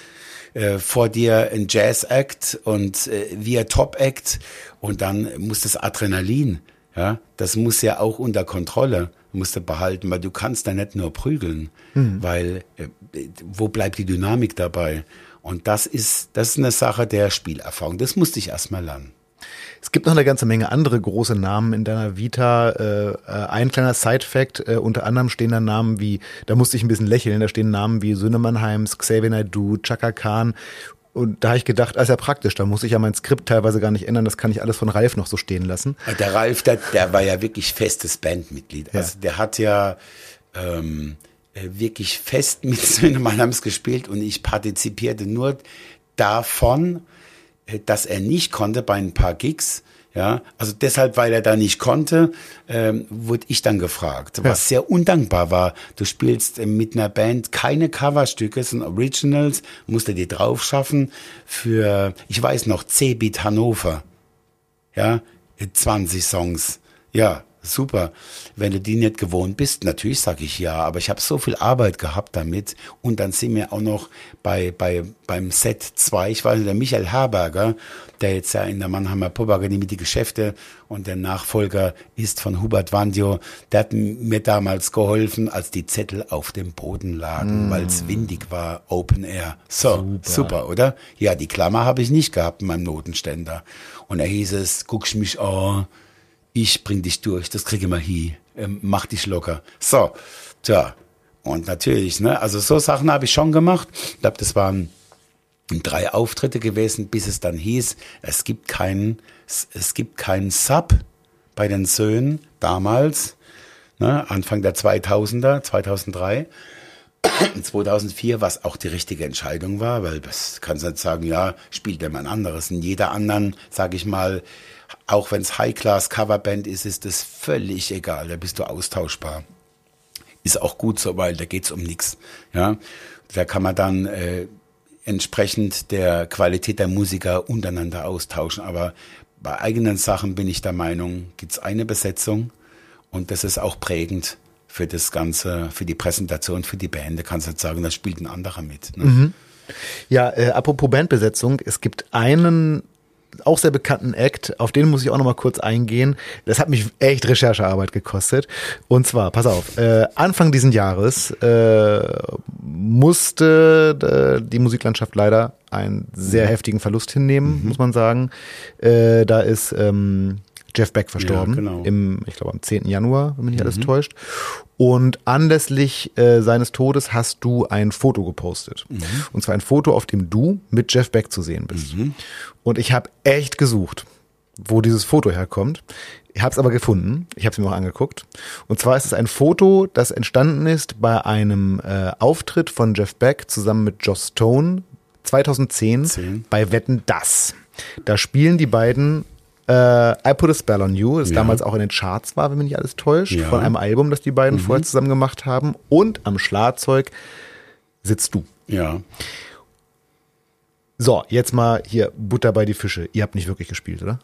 äh, 0.53 0.77
vor 0.79 1.07
dir 1.07 1.51
ein 1.53 1.67
Jazz-Act 1.69 2.59
und 2.63 3.07
äh, 3.07 3.27
wir 3.31 3.67
Top-Act 3.67 4.39
und 4.81 5.01
dann 5.01 5.29
muss 5.37 5.61
das 5.61 5.77
Adrenalin, 5.77 6.59
ja, 6.95 7.19
das 7.37 7.55
muss 7.55 7.81
ja 7.81 7.99
auch 7.99 8.19
unter 8.19 8.43
Kontrolle 8.43 9.11
musst 9.33 9.55
du 9.55 9.61
behalten, 9.61 10.09
weil 10.09 10.19
du 10.19 10.31
kannst 10.31 10.67
da 10.67 10.73
nicht 10.73 10.95
nur 10.95 11.11
prügeln, 11.11 11.69
mhm. 11.93 12.21
weil 12.21 12.63
äh, 12.77 12.87
wo 13.43 13.67
bleibt 13.67 13.97
die 13.97 14.05
Dynamik 14.05 14.55
dabei? 14.55 15.03
Und 15.41 15.67
das 15.67 15.85
ist, 15.85 16.29
das 16.33 16.49
ist 16.49 16.57
eine 16.57 16.71
Sache 16.71 17.05
der 17.05 17.29
Spielerfahrung. 17.29 17.97
Das 17.97 18.15
musste 18.15 18.39
ich 18.39 18.49
erstmal 18.49 18.83
lernen. 18.83 19.11
Es 19.81 19.91
gibt 19.91 20.05
noch 20.05 20.13
eine 20.13 20.23
ganze 20.23 20.45
Menge 20.45 20.71
andere 20.71 20.99
große 20.99 21.35
Namen 21.35 21.73
in 21.73 21.83
deiner 21.83 22.15
Vita. 22.15 22.69
Äh, 22.69 23.09
äh, 23.09 23.15
ein 23.27 23.69
kleiner 23.69 23.93
Side-Fact, 23.93 24.67
äh, 24.67 24.77
unter 24.77 25.05
anderem 25.05 25.27
stehen 25.27 25.51
da 25.51 25.59
Namen 25.59 25.99
wie, 25.99 26.21
da 26.45 26.55
musste 26.55 26.77
ich 26.77 26.83
ein 26.83 26.87
bisschen 26.87 27.07
lächeln, 27.07 27.41
da 27.41 27.49
stehen 27.49 27.69
Namen 27.69 28.01
wie 28.01 28.13
Söhne 28.13 28.39
Mannheims, 28.39 28.97
Xavier 28.97 29.29
Naidoo, 29.29 29.77
Chaka 29.77 30.13
Khan 30.13 30.53
und 31.13 31.43
da 31.43 31.49
habe 31.49 31.57
ich 31.57 31.65
gedacht, 31.65 31.95
das 31.95 32.03
ist 32.03 32.09
ja 32.09 32.15
praktisch, 32.15 32.55
da 32.55 32.65
muss 32.65 32.83
ich 32.83 32.91
ja 32.91 32.99
mein 32.99 33.13
Skript 33.13 33.47
teilweise 33.47 33.79
gar 33.79 33.91
nicht 33.91 34.07
ändern, 34.07 34.25
das 34.25 34.37
kann 34.37 34.49
ich 34.49 34.61
alles 34.61 34.77
von 34.77 34.89
Ralf 34.89 35.15
noch 35.15 35.27
so 35.27 35.37
stehen 35.37 35.63
lassen. 35.63 35.95
Der 36.17 36.33
Ralf, 36.33 36.63
der, 36.63 36.77
der 36.91 37.13
war 37.13 37.21
ja 37.21 37.41
wirklich 37.41 37.73
festes 37.73 38.17
Bandmitglied. 38.17 38.89
Ja. 38.93 38.99
Also 38.99 39.19
der 39.19 39.37
hat 39.37 39.59
ja 39.59 39.97
ähm, 40.55 41.15
äh, 41.53 41.69
wirklich 41.71 42.17
fest 42.17 42.65
mit 42.65 42.81
Söhnemannheims 42.85 43.61
gespielt 43.61 44.07
und 44.07 44.21
ich 44.21 44.41
partizipierte 44.41 45.27
nur 45.27 45.59
davon, 46.15 47.03
äh, 47.67 47.79
dass 47.85 48.07
er 48.07 48.19
nicht 48.19 48.51
konnte 48.51 48.81
bei 48.81 48.95
ein 48.95 49.13
paar 49.13 49.35
Gigs 49.35 49.83
ja, 50.15 50.43
also 50.59 50.73
deshalb, 50.73 51.17
weil 51.17 51.33
er 51.33 51.41
da 51.41 51.55
nicht 51.55 51.79
konnte, 51.79 52.31
ähm, 52.67 53.07
wurde 53.09 53.45
ich 53.49 53.63
dann 53.63 53.79
gefragt, 53.79 54.41
was 54.43 54.69
ja. 54.69 54.77
sehr 54.77 54.91
undankbar 54.91 55.49
war. 55.49 55.73
Du 55.95 56.05
spielst 56.05 56.59
äh, 56.59 56.67
mit 56.67 56.95
einer 56.95 57.09
Band 57.09 57.51
keine 57.51 57.89
Coverstücke, 57.89 58.63
sondern 58.63 58.89
Originals, 58.89 59.63
musst 59.87 60.07
du 60.07 60.13
dir 60.13 60.27
drauf 60.27 60.63
schaffen 60.63 61.11
für, 61.45 62.13
ich 62.27 62.41
weiß 62.41 62.67
noch, 62.67 62.83
C-Beat 62.83 63.43
Hannover. 63.43 64.03
Ja, 64.95 65.21
20 65.73 66.23
Songs. 66.23 66.79
Ja, 67.11 67.43
super. 67.63 68.11
Wenn 68.55 68.71
du 68.71 68.79
die 68.79 68.95
nicht 68.95 69.17
gewohnt 69.17 69.57
bist, 69.57 69.83
natürlich 69.83 70.19
sage 70.19 70.43
ich 70.43 70.59
ja, 70.59 70.75
aber 70.75 70.99
ich 70.99 71.09
habe 71.09 71.21
so 71.21 71.37
viel 71.37 71.55
Arbeit 71.55 71.97
gehabt 71.97 72.35
damit 72.35 72.75
und 73.01 73.19
dann 73.19 73.31
sind 73.31 73.55
wir 73.55 73.73
auch 73.73 73.81
noch 73.81 74.09
bei, 74.43 74.71
bei 74.71 75.03
beim 75.25 75.51
Set 75.51 75.83
2, 75.83 76.31
ich 76.31 76.45
weiß 76.45 76.57
nicht, 76.57 76.67
der 76.67 76.73
Michael 76.73 77.07
Herberger, 77.07 77.75
der 78.21 78.35
jetzt 78.35 78.53
ja 78.53 78.63
in 78.63 78.79
der 78.79 78.87
Mannheimer 78.87 79.29
Popakademie 79.29 79.85
die 79.85 79.97
Geschäfte 79.97 80.53
und 80.87 81.07
der 81.07 81.15
Nachfolger 81.15 81.93
ist 82.15 82.39
von 82.39 82.61
Hubert 82.61 82.93
Wandio, 82.93 83.39
der 83.71 83.81
hat 83.81 83.93
mir 83.93 84.41
damals 84.41 84.91
geholfen, 84.91 85.49
als 85.49 85.71
die 85.71 85.85
Zettel 85.85 86.25
auf 86.29 86.51
dem 86.51 86.73
Boden 86.73 87.13
lagen, 87.13 87.67
mm. 87.67 87.71
weil 87.71 87.85
es 87.85 88.07
windig 88.07 88.51
war, 88.51 88.83
Open 88.87 89.23
Air. 89.23 89.57
So, 89.67 89.95
super. 89.95 90.19
super, 90.23 90.69
oder? 90.69 90.95
Ja, 91.17 91.35
die 91.35 91.47
Klammer 91.47 91.85
habe 91.85 92.01
ich 92.01 92.11
nicht 92.11 92.33
gehabt 92.33 92.61
in 92.61 92.67
meinem 92.67 92.83
Notenständer. 92.83 93.63
Und 94.07 94.19
er 94.19 94.27
hieß 94.27 94.53
es, 94.53 94.85
guckst 94.85 95.15
mich 95.15 95.39
an, 95.39 95.87
ich 96.53 96.83
bring 96.83 97.01
dich 97.01 97.21
durch, 97.21 97.49
das 97.49 97.65
kriege 97.65 97.87
mal 97.87 97.99
hin, 97.99 98.35
ähm, 98.55 98.79
mach 98.81 99.05
dich 99.05 99.25
locker. 99.25 99.63
So, 99.79 100.13
tja, 100.61 100.95
Und 101.43 101.67
natürlich, 101.67 102.19
ne, 102.19 102.41
also 102.41 102.59
so 102.59 102.79
Sachen 102.79 103.11
habe 103.11 103.25
ich 103.25 103.33
schon 103.33 103.51
gemacht. 103.51 103.89
Ich 103.91 104.19
glaube, 104.21 104.37
das 104.37 104.55
waren 104.55 104.89
drei 105.67 106.13
Auftritte 106.13 106.59
gewesen, 106.59 107.07
bis 107.07 107.27
es 107.27 107.39
dann 107.39 107.57
hieß, 107.57 107.97
es 108.21 108.43
gibt 108.43 108.67
keinen, 108.67 109.19
es 109.73 109.93
gibt 109.93 110.17
keinen 110.17 110.51
Sub 110.51 110.93
bei 111.55 111.67
den 111.67 111.85
Söhnen 111.85 112.39
damals, 112.59 113.35
ne, 113.99 114.29
Anfang 114.29 114.61
der 114.61 114.75
2000er, 114.75 115.63
2003. 115.63 116.47
2004, 117.61 118.41
was 118.41 118.65
auch 118.65 118.75
die 118.75 118.89
richtige 118.89 119.23
Entscheidung 119.23 119.79
war, 119.79 120.03
weil 120.03 120.19
das 120.19 120.59
kannst 120.59 120.83
du 120.83 120.89
nicht 120.89 120.99
sagen, 120.99 121.23
ja, 121.23 121.55
spielt 121.71 122.03
ein 122.03 122.27
anderes. 122.27 122.69
In 122.69 122.81
jeder 122.81 123.11
anderen, 123.11 123.55
sage 123.69 123.95
ich 123.95 124.05
mal, 124.05 124.43
auch 125.07 125.31
wenn 125.31 125.41
es 125.41 125.57
High-Class-Coverband 125.57 126.67
ist, 126.67 126.85
ist 126.85 127.05
das 127.05 127.23
völlig 127.23 127.91
egal, 127.91 128.27
da 128.27 128.35
bist 128.35 128.59
du 128.59 128.63
austauschbar. 128.63 129.43
Ist 130.43 130.61
auch 130.61 130.77
gut 130.77 130.99
so, 130.99 131.15
weil 131.17 131.35
da 131.35 131.45
geht's 131.45 131.71
um 131.71 131.81
nichts. 131.81 132.17
Ja, 132.53 132.77
da 133.33 133.45
kann 133.45 133.63
man 133.63 133.75
dann 133.75 134.05
äh, 134.05 134.47
entsprechend 135.05 135.91
der 135.91 136.27
Qualität 136.27 136.79
der 136.79 136.87
Musiker 136.87 137.49
untereinander 137.49 138.05
austauschen. 138.05 138.63
Aber 138.63 138.93
bei 139.41 139.59
eigenen 139.59 139.97
Sachen 139.97 140.35
bin 140.35 140.47
ich 140.47 140.61
der 140.61 140.73
Meinung, 140.73 141.31
gibt's 141.37 141.59
eine 141.59 141.85
Besetzung 141.85 142.51
und 143.11 143.31
das 143.31 143.43
ist 143.43 143.57
auch 143.57 143.79
prägend 143.79 144.37
für 144.67 144.87
das 144.87 145.11
Ganze, 145.11 145.69
für 145.71 145.85
die 145.85 145.95
Präsentation, 145.95 146.63
für 146.63 146.77
die 146.77 146.87
Band. 146.87 147.19
Da 147.19 147.23
kannst 147.23 147.47
du 147.47 147.51
nicht 147.51 147.61
sagen, 147.61 147.83
das 147.83 147.93
spielt 147.93 148.19
ein 148.19 148.27
anderer 148.27 148.61
mit. 148.61 148.97
Ne? 148.97 149.05
Mhm. 149.05 149.33
Ja, 150.09 150.29
äh, 150.31 150.49
apropos 150.49 150.89
Bandbesetzung, 150.89 151.59
es 151.63 151.79
gibt 151.79 152.05
einen 152.11 152.83
auch 153.45 153.57
sehr 153.57 153.71
bekannten 153.71 154.13
Act, 154.13 154.59
auf 154.59 154.71
den 154.71 154.89
muss 154.89 155.03
ich 155.03 155.09
auch 155.09 155.17
noch 155.17 155.25
mal 155.25 155.33
kurz 155.33 155.59
eingehen. 155.59 156.15
Das 156.45 156.59
hat 156.59 156.69
mich 156.69 156.87
echt 156.99 157.27
Recherchearbeit 157.27 157.91
gekostet. 157.91 158.47
Und 158.87 159.07
zwar, 159.07 159.31
pass 159.31 159.45
auf, 159.45 159.77
äh, 159.77 160.05
Anfang 160.15 160.51
diesen 160.51 160.71
Jahres 160.71 161.31
äh, 161.41 162.01
musste 162.61 164.39
äh, 164.41 164.47
die 164.47 164.59
Musiklandschaft 164.59 165.15
leider 165.15 165.53
einen 165.71 166.07
sehr 166.13 166.45
mhm. 166.45 166.49
heftigen 166.49 166.79
Verlust 166.79 167.11
hinnehmen, 167.11 167.61
mhm. 167.61 167.67
muss 167.69 167.77
man 167.77 167.93
sagen. 167.93 168.29
Äh, 168.79 169.25
da 169.25 169.41
ist 169.41 169.73
ähm, 169.77 170.39
Jeff 170.75 170.91
Beck 170.91 171.09
verstorben. 171.09 171.53
Ja, 171.53 171.59
genau. 171.59 171.83
Im, 171.83 172.19
ich 172.25 172.35
glaube, 172.35 172.53
am 172.53 172.61
10. 172.61 172.87
Januar, 172.87 173.35
wenn 173.37 173.45
mich 173.45 173.53
nicht 173.53 173.61
mhm. 173.61 173.67
alles 173.67 173.79
täuscht. 173.79 174.13
Und 174.77 175.19
anlässlich 175.25 176.11
äh, 176.17 176.41
seines 176.41 176.71
Todes 176.71 177.13
hast 177.13 177.39
du 177.41 177.67
ein 177.67 177.91
Foto 177.91 178.23
gepostet. 178.23 178.85
Mhm. 178.89 179.03
Und 179.31 179.43
zwar 179.43 179.53
ein 179.53 179.61
Foto, 179.61 179.93
auf 179.93 180.05
dem 180.05 180.29
du 180.29 180.59
mit 180.69 180.93
Jeff 180.93 181.11
Beck 181.11 181.31
zu 181.31 181.41
sehen 181.41 181.65
bist. 181.67 181.95
Mhm. 181.95 182.15
Und 182.63 182.77
ich 182.77 182.91
habe 182.91 183.09
echt 183.23 183.57
gesucht, 183.57 184.05
wo 184.57 184.81
dieses 184.81 185.03
Foto 185.03 185.31
herkommt. 185.31 185.83
Ich 186.33 186.41
habe 186.41 186.51
es 186.51 186.59
aber 186.59 186.71
gefunden. 186.71 187.27
Ich 187.35 187.45
habe 187.45 187.53
es 187.53 187.59
mir 187.59 187.67
auch 187.67 187.73
angeguckt. 187.73 188.25
Und 188.67 188.79
zwar 188.79 188.97
ist 188.97 189.05
es 189.05 189.13
ein 189.13 189.27
Foto, 189.27 189.87
das 189.93 190.09
entstanden 190.09 190.65
ist 190.65 190.99
bei 190.99 191.23
einem 191.23 191.79
äh, 191.83 192.11
Auftritt 192.17 192.69
von 192.69 192.95
Jeff 192.95 193.15
Beck 193.15 193.49
zusammen 193.49 193.83
mit 193.83 193.97
Joss 194.01 194.29
Stone 194.29 194.81
2010 195.23 196.05
10. 196.05 196.45
bei 196.49 196.71
Wetten 196.71 197.03
Das. 197.05 197.53
Da 198.05 198.17
spielen 198.17 198.57
die 198.57 198.65
beiden 198.65 199.25
äh, 199.67 200.29
I 200.29 200.33
Put 200.33 200.49
a 200.49 200.53
Spell 200.53 200.81
on 200.81 200.95
You, 200.95 201.19
das 201.19 201.29
ja. 201.29 201.35
damals 201.35 201.61
auch 201.61 201.73
in 201.73 201.79
den 201.79 201.89
Charts 201.89 202.35
war, 202.35 202.51
wenn 202.51 202.57
mich 202.57 202.69
nicht 202.69 202.77
alles 202.77 202.95
täuscht, 202.95 203.33
ja. 203.33 203.47
von 203.47 203.61
einem 203.61 203.75
Album, 203.75 204.09
das 204.09 204.21
die 204.21 204.31
beiden 204.31 204.59
mhm. 204.59 204.63
vorher 204.63 204.83
zusammen 204.83 205.09
gemacht 205.09 205.45
haben. 205.45 205.75
Und 205.89 206.21
am 206.25 206.39
Schlagzeug 206.39 207.11
sitzt 208.03 208.35
du. 208.35 208.45
Ja. 208.67 209.01
So, 210.97 211.23
jetzt 211.29 211.53
mal 211.53 211.81
hier 211.85 212.11
Butter 212.15 212.51
bei 212.51 212.65
die 212.65 212.73
Fische. 212.73 213.09
Ihr 213.13 213.23
habt 213.23 213.35
nicht 213.35 213.47
wirklich 213.47 213.67
gespielt, 213.67 214.01
oder? 214.03 214.19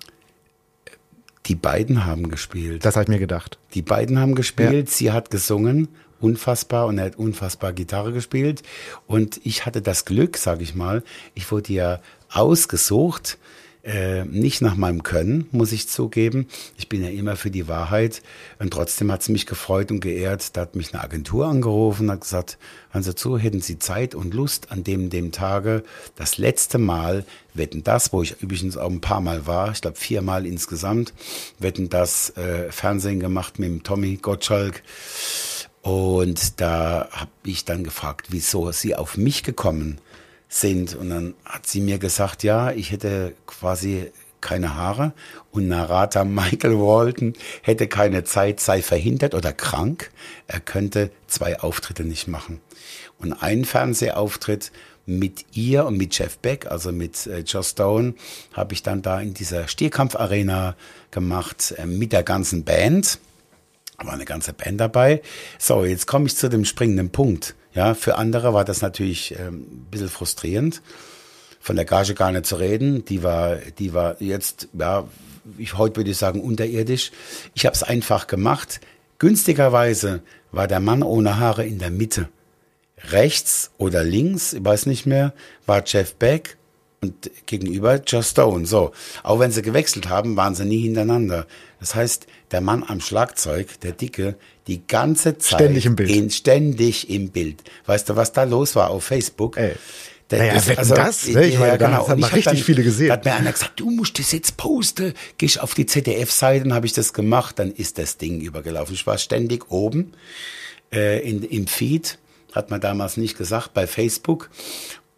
Die 1.45 1.55
beiden 1.55 2.05
haben 2.05 2.29
gespielt. 2.29 2.85
Das 2.85 2.95
habe 2.95 3.03
ich 3.03 3.09
mir 3.09 3.19
gedacht. 3.19 3.57
Die 3.73 3.81
beiden 3.81 4.19
haben 4.19 4.35
gespielt, 4.35 4.87
ja. 4.87 4.93
sie 4.93 5.11
hat 5.11 5.31
gesungen, 5.31 5.87
unfassbar, 6.19 6.85
und 6.85 6.99
er 6.99 7.05
hat 7.05 7.15
unfassbar 7.15 7.73
Gitarre 7.73 8.11
gespielt. 8.13 8.61
Und 9.07 9.39
ich 9.43 9.65
hatte 9.65 9.81
das 9.81 10.05
Glück, 10.05 10.37
sage 10.37 10.63
ich 10.63 10.75
mal, 10.75 11.03
ich 11.33 11.51
wurde 11.51 11.73
ja 11.73 11.99
ausgesucht 12.29 13.37
äh, 13.83 14.25
nicht 14.25 14.61
nach 14.61 14.75
meinem 14.75 15.03
Können, 15.03 15.47
muss 15.51 15.71
ich 15.71 15.87
zugeben. 15.87 16.47
Ich 16.77 16.89
bin 16.89 17.01
ja 17.01 17.09
immer 17.09 17.35
für 17.35 17.49
die 17.49 17.67
Wahrheit. 17.67 18.21
Und 18.59 18.71
trotzdem 18.71 19.11
hat 19.11 19.21
es 19.21 19.29
mich 19.29 19.45
gefreut 19.45 19.89
und 19.89 20.01
geehrt. 20.01 20.57
Da 20.57 20.61
hat 20.61 20.75
mich 20.75 20.93
eine 20.93 21.03
Agentur 21.03 21.47
angerufen 21.47 22.03
und 22.03 22.11
hat 22.11 22.21
gesagt, 22.21 22.57
hören 22.91 23.03
Sie 23.03 23.15
zu, 23.15 23.37
hätten 23.37 23.61
Sie 23.61 23.79
Zeit 23.79 24.15
und 24.15 24.33
Lust 24.33 24.71
an 24.71 24.83
dem, 24.83 25.09
dem 25.09 25.31
Tage, 25.31 25.83
das 26.15 26.37
letzte 26.37 26.77
Mal, 26.77 27.25
wetten 27.53 27.83
das, 27.83 28.11
wo 28.11 28.21
ich 28.21 28.41
übrigens 28.41 28.75
auch 28.75 28.89
ein 28.89 29.01
paar 29.01 29.21
Mal 29.21 29.47
war, 29.47 29.71
ich 29.71 29.81
glaube 29.81 29.97
viermal 29.97 30.45
insgesamt, 30.45 31.13
wetten 31.57 31.89
das 31.89 32.31
äh, 32.37 32.71
Fernsehen 32.71 33.19
gemacht 33.19 33.59
mit 33.59 33.69
dem 33.69 33.83
Tommy 33.83 34.17
Gottschalk. 34.17 34.83
Und 35.81 36.59
da 36.59 37.07
habe 37.11 37.31
ich 37.45 37.63
dann 37.63 37.85
gefragt, 37.85 38.27
wieso 38.29 38.71
Sie 38.73 38.95
auf 38.95 39.15
mich 39.15 39.43
gekommen 39.43 39.99
sind. 40.49 40.95
Und 40.95 41.09
dann 41.11 41.35
hat 41.45 41.67
sie 41.67 41.79
mir 41.79 41.99
gesagt, 41.99 42.43
ja, 42.43 42.71
ich 42.71 42.91
hätte 42.91 43.33
quasi 43.45 44.11
keine 44.41 44.75
Haare 44.75 45.13
und 45.51 45.67
Narata 45.67 46.23
Michael 46.25 46.77
Walton 46.79 47.33
hätte 47.61 47.87
keine 47.87 48.23
Zeit, 48.23 48.59
sei 48.59 48.81
verhindert 48.81 49.33
oder 49.33 49.53
krank. 49.53 50.11
Er 50.47 50.59
könnte 50.59 51.11
zwei 51.27 51.59
Auftritte 51.59 52.03
nicht 52.03 52.27
machen. 52.27 52.59
Und 53.19 53.33
einen 53.33 53.65
Fernsehauftritt 53.65 54.71
mit 55.05 55.45
ihr 55.53 55.85
und 55.85 55.97
mit 55.97 56.17
Jeff 56.17 56.37
Beck, 56.37 56.67
also 56.67 56.91
mit 56.91 57.25
äh, 57.27 57.39
Joss 57.39 57.71
Stone, 57.71 58.13
habe 58.53 58.73
ich 58.73 58.83
dann 58.83 59.01
da 59.01 59.19
in 59.19 59.33
dieser 59.33 59.67
Stierkampfarena 59.67 60.75
gemacht 61.11 61.73
äh, 61.77 61.85
mit 61.85 62.13
der 62.13 62.23
ganzen 62.23 62.63
Band. 62.63 63.19
War 63.97 64.13
eine 64.13 64.25
ganze 64.25 64.53
Band 64.53 64.79
dabei. 64.79 65.21
So, 65.57 65.83
jetzt 65.83 66.05
komme 66.05 66.27
ich 66.27 66.35
zu 66.35 66.47
dem 66.47 66.63
springenden 66.63 67.09
Punkt. 67.09 67.55
Ja, 67.79 67.93
für 67.93 68.17
andere 68.17 68.53
war 68.53 68.65
das 68.65 68.81
natürlich 68.81 69.39
ähm, 69.39 69.61
ein 69.61 69.87
bisschen 69.89 70.09
frustrierend. 70.09 70.81
Von 71.61 71.77
der 71.77 71.85
Gage 71.85 72.13
gar 72.13 72.29
nicht 72.29 72.45
zu 72.45 72.57
reden. 72.57 73.05
Die 73.05 73.23
war, 73.23 73.55
die 73.55 73.93
war 73.93 74.21
jetzt, 74.21 74.67
ja, 74.77 75.07
ich, 75.57 75.77
heute 75.77 75.95
würde 75.95 76.11
ich 76.11 76.17
sagen, 76.17 76.41
unterirdisch. 76.41 77.11
Ich 77.53 77.65
habe 77.65 77.73
es 77.73 77.83
einfach 77.83 78.27
gemacht. 78.27 78.81
Günstigerweise 79.17 80.21
war 80.51 80.67
der 80.67 80.81
Mann 80.81 81.03
ohne 81.03 81.39
Haare 81.39 81.65
in 81.65 81.79
der 81.79 81.89
Mitte. 81.89 82.27
Rechts 83.11 83.71
oder 83.77 84.03
links, 84.03 84.51
ich 84.51 84.65
weiß 84.65 84.85
nicht 84.85 85.05
mehr, 85.05 85.33
war 85.65 85.81
Jeff 85.85 86.15
Beck 86.15 86.57
und 86.99 87.31
gegenüber 87.45 88.01
Joe 88.05 88.23
Stone. 88.23 88.65
So, 88.65 88.91
auch 89.23 89.39
wenn 89.39 89.53
sie 89.53 89.61
gewechselt 89.61 90.09
haben, 90.09 90.35
waren 90.35 90.53
sie 90.53 90.65
nie 90.65 90.81
hintereinander. 90.81 91.47
Das 91.79 91.95
heißt, 91.95 92.27
der 92.51 92.61
Mann 92.61 92.83
am 92.83 92.99
Schlagzeug, 92.99 93.79
der 93.81 93.93
Dicke, 93.93 94.35
die 94.67 94.85
ganze 94.85 95.37
Zeit 95.37 95.59
ständig 95.61 95.85
im 95.85 95.95
Bild. 95.95 96.09
In, 96.09 96.29
ständig 96.29 97.09
im 97.09 97.29
Bild. 97.29 97.63
Weißt 97.85 98.09
du, 98.09 98.15
was 98.15 98.33
da 98.33 98.43
los 98.43 98.75
war 98.75 98.89
auf 98.89 99.05
Facebook? 99.05 99.57
Ey. 99.57 99.75
Der, 100.29 100.39
naja, 100.39 100.53
ist, 100.53 100.77
also, 100.77 100.93
das, 100.93 101.27
ne? 101.27 101.47
ich 101.47 101.57
meine, 101.57 101.71
ja, 101.71 101.77
genau. 101.77 102.07
man 102.07 102.23
richtig 102.23 102.43
dann, 102.43 102.57
viele 102.57 102.83
gesehen. 102.83 103.07
Da 103.07 103.13
hat 103.15 103.25
mir 103.25 103.33
einer 103.33 103.51
gesagt, 103.51 103.79
du 103.79 103.89
musst 103.89 104.19
das 104.19 104.31
jetzt 104.31 104.57
posten. 104.57 105.13
Geh 105.39 105.47
ich 105.47 105.59
auf 105.59 105.73
die 105.73 105.87
ZDF-Seite, 105.87 106.65
dann 106.65 106.73
habe 106.73 106.85
ich 106.85 106.93
das 106.93 107.13
gemacht, 107.13 107.57
dann 107.57 107.71
ist 107.71 107.97
das 107.97 108.17
Ding 108.17 108.39
übergelaufen. 108.39 108.93
Ich 108.93 109.07
war 109.07 109.17
ständig 109.17 109.71
oben 109.71 110.13
äh, 110.93 111.27
in, 111.27 111.41
im 111.41 111.65
Feed, 111.65 112.19
hat 112.53 112.69
man 112.69 112.79
damals 112.79 113.17
nicht 113.17 113.39
gesagt, 113.39 113.73
bei 113.73 113.87
Facebook. 113.87 114.51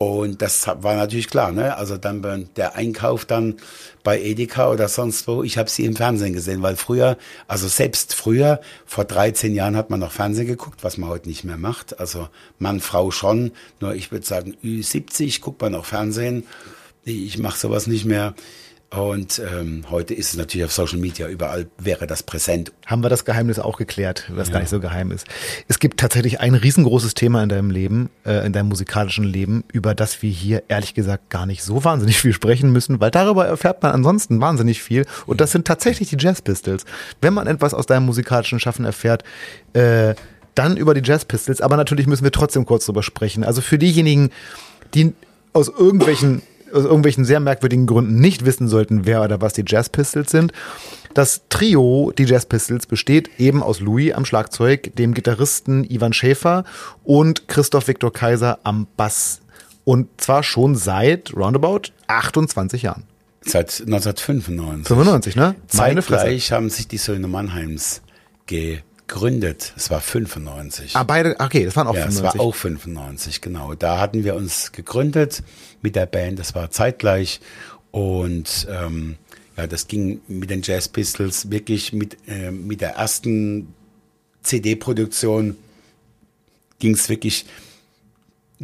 Und 0.01 0.41
das 0.41 0.65
war 0.65 0.95
natürlich 0.95 1.27
klar, 1.27 1.51
ne? 1.51 1.77
Also 1.77 1.95
dann 1.95 2.49
der 2.55 2.73
Einkauf 2.73 3.23
dann 3.25 3.57
bei 4.03 4.19
Edeka 4.19 4.71
oder 4.71 4.87
sonst 4.87 5.27
wo, 5.27 5.43
ich 5.43 5.59
habe 5.59 5.69
sie 5.69 5.85
im 5.85 5.95
Fernsehen 5.95 6.33
gesehen, 6.33 6.63
weil 6.63 6.75
früher, 6.75 7.19
also 7.47 7.67
selbst 7.67 8.15
früher, 8.15 8.61
vor 8.87 9.05
13 9.05 9.53
Jahren 9.53 9.77
hat 9.77 9.91
man 9.91 9.99
noch 9.99 10.11
Fernsehen 10.11 10.47
geguckt, 10.47 10.83
was 10.83 10.97
man 10.97 11.07
heute 11.07 11.29
nicht 11.29 11.43
mehr 11.43 11.57
macht. 11.57 11.99
Also 11.99 12.29
Mann, 12.57 12.79
Frau 12.79 13.11
schon, 13.11 13.51
nur 13.79 13.93
ich 13.93 14.11
würde 14.11 14.25
sagen, 14.25 14.57
Ü70 14.63 15.39
guckt 15.39 15.61
man 15.61 15.73
noch 15.73 15.85
Fernsehen. 15.85 16.47
Ich 17.05 17.37
mache 17.37 17.59
sowas 17.59 17.85
nicht 17.85 18.05
mehr. 18.05 18.33
Und 18.93 19.39
ähm, 19.39 19.85
heute 19.89 20.13
ist 20.13 20.31
es 20.31 20.37
natürlich 20.37 20.65
auf 20.65 20.73
Social 20.73 20.97
Media 20.99 21.29
überall, 21.29 21.67
wäre 21.77 22.07
das 22.07 22.23
präsent. 22.23 22.73
Haben 22.85 23.01
wir 23.01 23.09
das 23.09 23.23
Geheimnis 23.23 23.57
auch 23.57 23.77
geklärt, 23.77 24.29
was 24.35 24.49
ja. 24.49 24.55
gar 24.55 24.59
nicht 24.59 24.69
so 24.69 24.81
geheim 24.81 25.11
ist. 25.11 25.25
Es 25.69 25.79
gibt 25.79 25.97
tatsächlich 25.97 26.41
ein 26.41 26.55
riesengroßes 26.55 27.13
Thema 27.13 27.41
in 27.41 27.47
deinem 27.47 27.71
Leben, 27.71 28.09
äh, 28.25 28.45
in 28.45 28.51
deinem 28.51 28.67
musikalischen 28.67 29.23
Leben, 29.23 29.63
über 29.71 29.95
das 29.95 30.21
wir 30.21 30.29
hier 30.29 30.63
ehrlich 30.67 30.93
gesagt 30.93 31.29
gar 31.29 31.45
nicht 31.45 31.63
so 31.63 31.85
wahnsinnig 31.85 32.19
viel 32.19 32.33
sprechen 32.33 32.73
müssen, 32.73 32.99
weil 32.99 33.11
darüber 33.11 33.45
erfährt 33.45 33.81
man 33.81 33.93
ansonsten 33.93 34.41
wahnsinnig 34.41 34.83
viel. 34.83 35.05
Und 35.25 35.39
das 35.39 35.53
sind 35.53 35.65
tatsächlich 35.65 36.09
die 36.09 36.17
Jazz 36.19 36.41
Pistols. 36.41 36.83
Wenn 37.21 37.33
man 37.33 37.47
etwas 37.47 37.73
aus 37.73 37.85
deinem 37.85 38.05
musikalischen 38.07 38.59
Schaffen 38.59 38.83
erfährt, 38.83 39.23
äh, 39.71 40.15
dann 40.53 40.75
über 40.75 40.93
die 40.93 41.01
Jazz 41.01 41.23
Pistols. 41.23 41.61
Aber 41.61 41.77
natürlich 41.77 42.07
müssen 42.07 42.25
wir 42.25 42.31
trotzdem 42.33 42.65
kurz 42.65 42.87
drüber 42.87 43.03
sprechen. 43.03 43.45
Also 43.45 43.61
für 43.61 43.77
diejenigen, 43.77 44.31
die 44.93 45.13
aus 45.53 45.69
irgendwelchen 45.69 46.41
aus 46.73 46.85
irgendwelchen 46.85 47.25
sehr 47.25 47.39
merkwürdigen 47.39 47.87
Gründen 47.87 48.19
nicht 48.19 48.45
wissen 48.45 48.67
sollten, 48.67 49.05
wer 49.05 49.21
oder 49.23 49.41
was 49.41 49.53
die 49.53 49.63
Jazz 49.65 49.89
Pistols 49.89 50.31
sind. 50.31 50.51
Das 51.13 51.41
Trio, 51.49 52.11
die 52.17 52.23
Jazz 52.23 52.45
Pistols, 52.45 52.85
besteht 52.85 53.29
eben 53.39 53.61
aus 53.61 53.79
Louis 53.79 54.13
am 54.13 54.25
Schlagzeug, 54.25 54.95
dem 54.95 55.13
Gitarristen 55.13 55.83
Ivan 55.83 56.13
Schäfer 56.13 56.63
und 57.03 57.47
Christoph 57.47 57.87
Viktor 57.87 58.13
Kaiser 58.13 58.59
am 58.63 58.87
Bass. 58.95 59.41
Und 59.83 60.21
zwar 60.21 60.43
schon 60.43 60.75
seit 60.75 61.35
roundabout 61.35 61.89
28 62.07 62.83
Jahren. 62.83 63.03
Seit 63.41 63.81
1995. 63.81 64.87
95, 64.87 65.35
ne? 65.35 65.55
Meine 65.73 66.01
Zeitgleich 66.01 66.51
haben 66.51 66.69
sich 66.69 66.87
die 66.87 66.97
Söhne 66.97 67.27
Mannheims 67.27 68.01
ge 68.45 68.79
gegründet. 69.11 69.73
Es 69.75 69.89
war 69.89 69.99
95. 69.99 70.95
Ah, 70.95 71.03
beide, 71.03 71.35
okay, 71.39 71.65
das 71.65 71.75
waren 71.75 71.87
auch 71.87 71.95
ja, 71.95 72.03
95. 72.03 72.29
es 72.29 72.37
war 72.37 72.45
auch 72.45 72.55
95, 72.55 73.41
genau. 73.41 73.73
Da 73.75 73.99
hatten 73.99 74.23
wir 74.23 74.35
uns 74.35 74.71
gegründet 74.71 75.43
mit 75.81 75.95
der 75.95 76.05
Band. 76.05 76.39
Das 76.39 76.55
war 76.55 76.71
zeitgleich. 76.71 77.39
Und 77.91 78.67
ähm, 78.69 79.17
ja, 79.57 79.67
das 79.67 79.87
ging 79.87 80.21
mit 80.27 80.49
den 80.49 80.61
Jazz 80.61 80.87
Pistols 80.87 81.51
wirklich 81.51 81.93
mit, 81.93 82.17
äh, 82.27 82.51
mit 82.51 82.81
der 82.81 82.91
ersten 82.91 83.73
CD-Produktion 84.43 85.57
ging 86.79 86.93
es 86.95 87.09
wirklich 87.09 87.45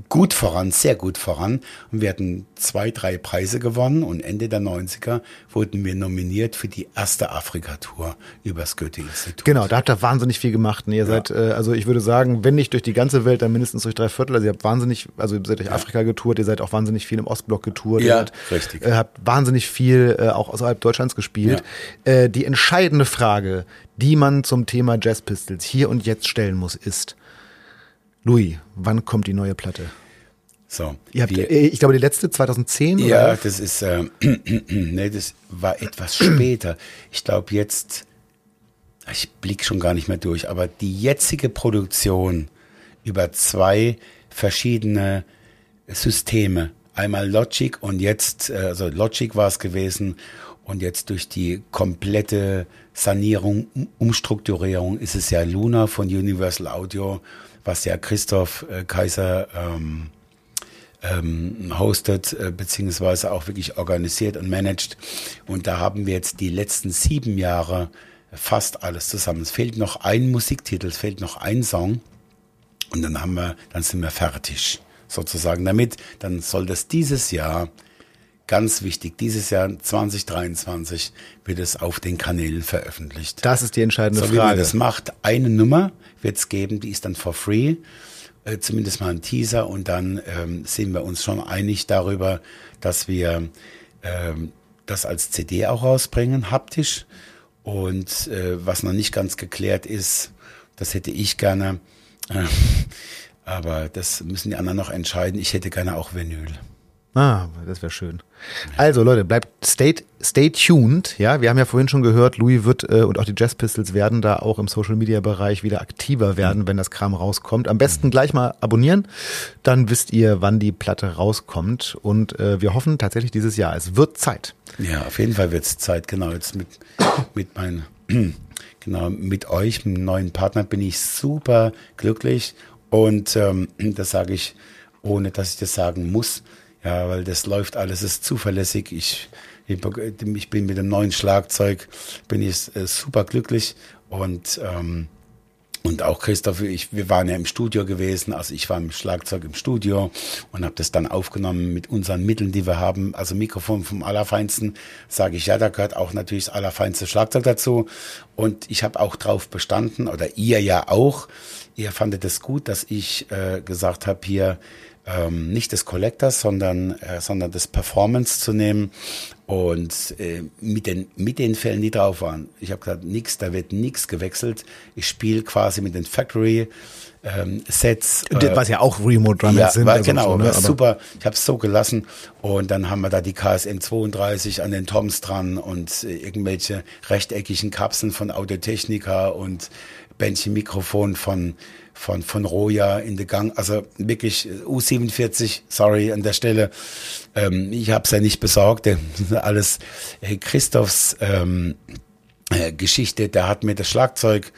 gut 0.10 0.34
voran, 0.34 0.72
sehr 0.72 0.96
gut 0.96 1.18
voran. 1.18 1.62
Und 1.92 2.02
wir 2.02 2.10
hatten 2.10 2.46
zwei, 2.56 2.92
drei 2.92 3.18
Preise 3.18 3.60
gewonnen 3.60 4.04
und 4.04 4.22
Ende 4.22 4.48
der 4.48 4.60
90er 4.60 5.22
wurden 5.52 5.84
wir 5.84 5.96
nominiert 5.96 6.56
für 6.56 6.68
die 6.68 6.88
erste 6.96 7.32
Afrika-Tour 7.32 8.16
übers 8.44 8.78
Goethe-Institut. 8.78 9.46
Genau, 9.46 9.68
da 9.68 9.78
habt 9.78 9.90
ihr 9.90 10.02
wahnsinnig 10.02 10.40
viel 10.40 10.52
gemacht. 10.52 10.88
Und 10.88 10.94
ihr 10.94 11.00
ja. 11.00 11.06
seid, 11.06 11.32
äh, 11.32 11.52
also 11.52 11.74
ich 11.74 11.88
würde 11.88 12.00
sagen, 12.00 12.44
wenn 12.44 12.56
nicht 12.56 12.74
durch 12.74 12.84
die 12.84 12.94
ganze 12.94 13.26
Welt, 13.26 13.42
dann 13.42 13.52
mindestens 13.52 13.84
durch 13.84 13.96
drei 13.96 14.10
Viertel. 14.10 14.36
Also 14.36 14.46
ihr 14.46 14.54
habt 14.54 14.64
wahnsinnig, 14.64 15.08
also 15.18 15.36
ihr 15.36 15.44
seid 15.46 15.60
durch 15.60 15.70
ja. 15.70 15.76
Afrika 15.76 16.04
getourt, 16.04 16.40
ihr 16.40 16.46
seid 16.46 16.62
auch 16.62 16.72
wahnsinnig 16.72 17.08
viel 17.08 17.20
im 17.20 17.28
Ostblock 17.28 17.64
getourt. 17.64 18.02
Ja, 18.02 18.20
ihr 18.20 18.26
seid, 18.26 18.34
richtig. 18.52 18.86
Äh, 18.86 18.94
habt 18.94 19.20
wahnsinnig 19.26 19.68
viel 19.68 20.16
äh, 20.20 20.30
auch 20.30 20.50
außerhalb 20.50 20.80
Deutschlands 20.80 21.16
gespielt. 21.16 21.64
Ja. 22.06 22.28
Die 22.28 22.46
entscheidende 22.46 23.06
Frage, 23.06 23.66
die 23.98 24.16
man 24.16 24.44
zum 24.44 24.66
Thema 24.66 24.98
Jazz 25.02 25.22
Pistols 25.22 25.64
hier 25.66 25.90
und 25.90 26.06
jetzt 26.06 26.28
stellen 26.28 26.56
muss, 26.56 26.76
ist, 26.76 27.17
Louis, 28.28 28.58
wann 28.76 29.06
kommt 29.06 29.28
die 29.28 29.34
neue 29.34 29.56
Platte? 29.56 29.84
So, 30.68 30.98
Ihr 31.14 31.24
habt, 31.24 31.34
wir, 31.34 31.50
ich 31.50 31.80
glaube, 31.80 31.94
die 31.94 32.00
letzte 32.02 32.30
2010 32.30 33.00
Ja, 33.00 33.06
oder? 33.24 33.40
das 33.42 33.62
ist, 33.62 33.82
äh, 33.82 34.04
nee, 34.68 35.10
das 35.10 35.34
war 35.50 35.82
etwas 35.82 36.16
später. 36.18 36.78
Ich 37.10 37.24
glaube 37.24 37.54
jetzt, 37.56 38.06
ich 39.10 39.32
blick 39.40 39.64
schon 39.64 39.80
gar 39.80 39.94
nicht 39.94 40.10
mehr 40.10 40.18
durch, 40.18 40.50
aber 40.50 40.68
die 40.68 40.94
jetzige 40.94 41.48
Produktion 41.48 42.50
über 43.06 43.32
zwei 43.32 43.96
verschiedene 44.30 45.24
Systeme, 45.88 46.72
einmal 46.96 47.30
Logic 47.30 47.82
und 47.82 48.02
jetzt, 48.02 48.50
äh, 48.50 48.58
also 48.58 48.90
Logic 48.90 49.38
war 49.38 49.48
es 49.48 49.58
gewesen 49.58 50.18
und 50.66 50.82
jetzt 50.82 51.10
durch 51.12 51.30
die 51.30 51.64
komplette 51.72 52.68
Sanierung, 52.94 53.68
Umstrukturierung 54.00 55.00
ist 55.00 55.16
es 55.16 55.30
ja 55.30 55.44
Luna 55.44 55.88
von 55.88 56.08
Universal 56.08 56.68
Audio 56.68 57.22
was 57.68 57.86
ja 57.86 57.98
Christoph 57.98 58.66
äh, 58.72 58.86
Kaiser 58.86 59.48
ähm, 59.54 60.10
ähm, 61.04 61.78
hostet, 61.78 62.34
äh, 62.34 62.52
beziehungsweise 62.52 63.32
auch 63.32 63.48
wirklich 63.48 63.78
organisiert 63.78 64.38
und 64.38 64.50
managt. 64.50 64.98
Und 65.46 65.68
da 65.68 65.78
haben 65.78 66.08
wir 66.08 66.14
jetzt 66.14 66.40
die 66.40 66.50
letzten 66.50 66.90
sieben 66.92 67.38
Jahre 67.38 67.90
fast 68.32 68.84
alles 68.84 69.10
zusammen. 69.10 69.42
Es 69.42 69.52
fehlt 69.52 69.78
noch 69.78 69.98
ein 69.98 70.32
Musiktitel, 70.32 70.88
es 70.88 70.98
fehlt 70.98 71.22
noch 71.22 71.38
ein 71.38 71.62
Song. 71.62 72.02
Und 72.90 73.02
dann 73.02 73.22
haben 73.22 73.34
wir, 73.34 73.56
dann 73.74 73.84
sind 73.84 74.02
wir 74.02 74.12
fertig, 74.12 74.80
sozusagen 75.08 75.66
damit. 75.66 75.98
Dann 76.20 76.40
soll 76.40 76.66
das 76.66 76.88
dieses 76.88 77.32
Jahr 77.32 77.70
ganz 78.48 78.82
wichtig, 78.82 79.18
dieses 79.18 79.50
Jahr 79.50 79.78
2023 79.78 81.12
wird 81.46 81.60
es 81.60 81.76
auf 81.76 82.00
den 82.00 82.18
Kanälen 82.18 82.64
veröffentlicht. 82.64 83.46
Das 83.46 83.62
ist 83.62 83.76
die 83.76 83.82
entscheidende 83.82 84.22
so, 84.22 84.28
Frage. 84.28 84.38
Wie 84.38 84.46
man 84.46 84.58
das 84.58 84.74
macht, 84.74 85.14
eine 85.22 85.50
Nummer 85.50 85.92
wird 86.22 86.38
es 86.38 86.50
geben, 86.50 86.80
die 86.80 86.90
ist 86.90 87.06
dann 87.06 87.16
for 87.16 87.34
free, 87.34 87.76
äh, 88.46 88.58
zumindest 88.60 89.02
mal 89.02 89.10
ein 89.10 89.22
Teaser 89.22 89.70
und 89.70 89.88
dann 89.90 90.22
ähm, 90.26 90.66
sind 90.66 90.94
wir 90.94 91.04
uns 91.04 91.24
schon 91.24 91.42
einig 91.42 91.88
darüber, 91.88 92.42
dass 92.80 93.08
wir 93.08 93.50
ähm, 94.02 94.54
das 94.86 95.06
als 95.06 95.30
CD 95.32 95.68
auch 95.68 95.84
rausbringen, 95.84 96.50
haptisch. 96.50 97.06
Und 97.64 98.28
äh, 98.28 98.66
was 98.66 98.82
noch 98.84 98.94
nicht 98.94 99.12
ganz 99.12 99.36
geklärt 99.36 99.86
ist, 99.86 100.32
das 100.78 100.94
hätte 100.94 101.12
ich 101.12 101.38
gerne, 101.38 101.82
äh, 102.30 102.46
aber 103.46 103.90
das 103.90 104.24
müssen 104.24 104.52
die 104.52 104.56
anderen 104.56 104.78
noch 104.78 104.90
entscheiden. 104.90 105.40
Ich 105.40 105.52
hätte 105.54 105.70
gerne 105.70 105.98
auch 105.98 106.14
Vinyl. 106.14 106.48
Ah, 107.14 107.48
das 107.66 107.82
wäre 107.82 107.90
schön. 107.90 108.22
Also 108.76 109.02
Leute, 109.02 109.26
bleibt 109.26 109.66
stay, 109.66 109.96
stay 110.22 110.52
tuned. 110.52 111.18
Ja, 111.18 111.42
wir 111.42 111.50
haben 111.50 111.58
ja 111.58 111.66
vorhin 111.66 111.88
schon 111.88 112.04
gehört, 112.04 112.38
Louis 112.38 112.64
wird 112.64 112.88
äh, 112.92 113.02
und 113.02 113.18
auch 113.18 113.26
die 113.26 113.34
Jazz 113.36 113.56
Pistols 113.56 113.96
werden 113.96 114.22
da 114.22 114.38
auch 114.38 114.60
im 114.60 114.68
Social 114.68 114.96
Media 114.96 115.20
Bereich 115.20 115.64
wieder 115.64 115.82
aktiver 115.82 116.38
werden, 116.38 116.68
wenn 116.68 116.78
das 116.78 116.92
Kram 116.92 117.16
rauskommt. 117.16 117.68
Am 117.68 117.80
besten 117.80 118.12
gleich 118.12 118.34
mal 118.34 118.54
abonnieren, 118.62 119.08
dann 119.64 119.90
wisst 119.90 120.14
ihr, 120.14 120.42
wann 120.42 120.60
die 120.60 120.72
Platte 120.72 121.16
rauskommt. 121.16 121.98
Und 122.00 122.40
äh, 122.40 122.62
wir 122.62 122.76
hoffen 122.76 123.00
tatsächlich 123.00 123.32
dieses 123.32 123.58
Jahr. 123.58 123.76
Es 123.76 123.96
wird 123.96 124.18
Zeit. 124.18 124.54
Ja, 124.78 125.02
auf 125.08 125.18
jeden 125.18 125.34
Fall 125.34 125.52
wird 125.52 125.64
es 125.64 125.78
Zeit. 125.78 126.08
Genau 126.08 126.32
jetzt 126.32 126.56
mit 126.56 126.68
mit 127.34 127.56
meinen 127.56 127.86
genau 128.80 129.10
mit 129.10 129.50
euch, 129.50 129.86
mit 129.86 129.98
neuen 129.98 130.32
Partner 130.32 130.64
bin 130.64 130.82
ich 130.82 131.00
super 131.00 131.72
glücklich 131.98 132.56
und 132.90 133.36
ähm, 133.36 133.70
das 133.78 134.12
sage 134.12 134.34
ich 134.34 134.56
ohne, 135.02 135.32
dass 135.32 135.54
ich 135.54 135.60
das 135.60 135.74
sagen 135.74 136.12
muss 136.12 136.44
ja, 136.84 137.08
weil 137.10 137.24
das 137.24 137.46
läuft 137.46 137.78
alles, 137.78 138.04
ist 138.04 138.24
zuverlässig. 138.24 138.92
Ich, 138.92 139.30
ich 139.68 140.50
bin 140.50 140.66
mit 140.66 140.78
dem 140.78 140.88
neuen 140.88 141.12
Schlagzeug, 141.12 141.88
bin 142.28 142.42
ich 142.42 142.76
äh, 142.76 142.88
super 142.88 143.24
glücklich 143.26 143.76
und 144.10 144.60
ähm, 144.64 145.08
und 145.88 146.02
auch 146.02 146.20
Christoph, 146.20 146.62
ich, 146.62 146.92
wir 146.92 147.08
waren 147.08 147.30
ja 147.30 147.36
im 147.38 147.46
Studio 147.46 147.86
gewesen, 147.86 148.34
also 148.34 148.54
ich 148.54 148.70
war 148.70 148.76
im 148.76 148.92
Schlagzeug 148.92 149.46
im 149.46 149.54
Studio 149.54 150.12
und 150.52 150.66
habe 150.66 150.76
das 150.76 150.92
dann 150.92 151.08
aufgenommen 151.08 151.74
mit 151.74 151.90
unseren 151.90 152.26
Mitteln, 152.26 152.52
die 152.52 152.68
wir 152.68 152.78
haben. 152.78 153.16
Also 153.16 153.36
Mikrofon 153.36 153.86
vom 153.86 154.04
Allerfeinsten, 154.04 154.74
sage 155.08 155.38
ich 155.38 155.46
ja, 155.46 155.58
da 155.58 155.70
gehört 155.70 155.96
auch 155.96 156.12
natürlich 156.12 156.46
das 156.46 156.56
allerfeinste 156.56 157.08
Schlagzeug 157.08 157.44
dazu. 157.44 157.86
Und 158.36 158.70
ich 158.70 158.84
habe 158.84 159.00
auch 159.00 159.16
drauf 159.16 159.48
bestanden, 159.48 160.10
oder 160.10 160.36
ihr 160.36 160.62
ja 160.62 160.90
auch, 160.90 161.30
ihr 161.78 161.94
fandet 161.94 162.26
es 162.26 162.42
gut, 162.42 162.68
dass 162.68 162.86
ich 162.90 163.32
äh, 163.32 163.62
gesagt 163.62 164.08
habe, 164.08 164.20
hier, 164.26 164.60
ähm, 165.08 165.52
nicht 165.54 165.72
des 165.72 165.86
Collectors, 165.86 166.42
sondern, 166.42 166.92
äh, 167.00 167.22
sondern 167.22 167.52
des 167.52 167.68
Performance 167.68 168.40
zu 168.42 168.52
nehmen 168.52 168.92
und 169.46 170.16
äh, 170.20 170.44
mit, 170.60 170.86
den, 170.86 171.08
mit 171.16 171.40
den 171.40 171.56
Fällen, 171.56 171.82
die 171.82 171.92
drauf 171.92 172.22
waren. 172.22 172.50
Ich 172.60 172.72
habe 172.72 172.80
gesagt, 172.82 173.06
nix, 173.06 173.38
da 173.38 173.54
wird 173.54 173.72
nichts 173.72 174.10
gewechselt. 174.10 174.66
Ich 174.96 175.08
spiele 175.08 175.44
quasi 175.44 175.82
mit 175.82 175.96
den 175.96 176.04
Factory 176.04 176.68
ähm, 177.24 177.64
Sets. 177.70 178.24
Äh, 178.30 178.56
Was 178.56 178.68
ja 178.68 178.82
auch 178.82 179.00
Remote 179.00 179.38
Drummers 179.38 179.56
ja, 179.56 179.72
sind. 179.72 179.86
War, 179.86 180.02
genau, 180.02 180.32
so, 180.32 180.38
ne? 180.38 180.54
super. 180.54 180.98
Ich 181.20 181.26
habe 181.26 181.36
es 181.36 181.46
so 181.46 181.58
gelassen 181.58 182.06
und 182.42 182.70
dann 182.70 182.90
haben 182.90 183.02
wir 183.02 183.10
da 183.10 183.22
die 183.22 183.34
KSN 183.34 183.80
32 183.80 184.62
an 184.62 184.72
den 184.72 184.86
Toms 184.86 185.22
dran 185.22 185.58
und 185.58 186.04
äh, 186.04 186.18
irgendwelche 186.18 186.84
rechteckigen 187.10 187.72
Kapseln 187.72 188.12
von 188.12 188.30
Audiotechnica 188.30 189.30
und 189.30 189.70
Bändchen 190.18 190.54
Mikrofon 190.54 191.16
von 191.16 191.56
von, 191.98 192.22
von 192.22 192.46
Roja 192.46 193.00
in 193.00 193.18
den 193.18 193.28
Gang. 193.28 193.58
Also 193.58 193.84
wirklich 193.98 194.48
U47, 194.66 195.62
sorry 195.68 196.12
an 196.12 196.22
der 196.22 196.34
Stelle. 196.34 196.70
Ähm, 197.36 197.74
ich 197.74 197.92
habe 197.92 198.04
es 198.06 198.12
ja 198.12 198.20
nicht 198.20 198.40
besorgt. 198.40 198.88
Alles 199.32 199.80
äh, 200.22 200.38
Christophs 200.38 201.18
ähm, 201.20 201.76
äh, 202.52 202.72
Geschichte, 202.72 203.30
der 203.30 203.48
hat 203.48 203.64
mir 203.64 203.76
das 203.76 203.90
Schlagzeug, 203.90 204.54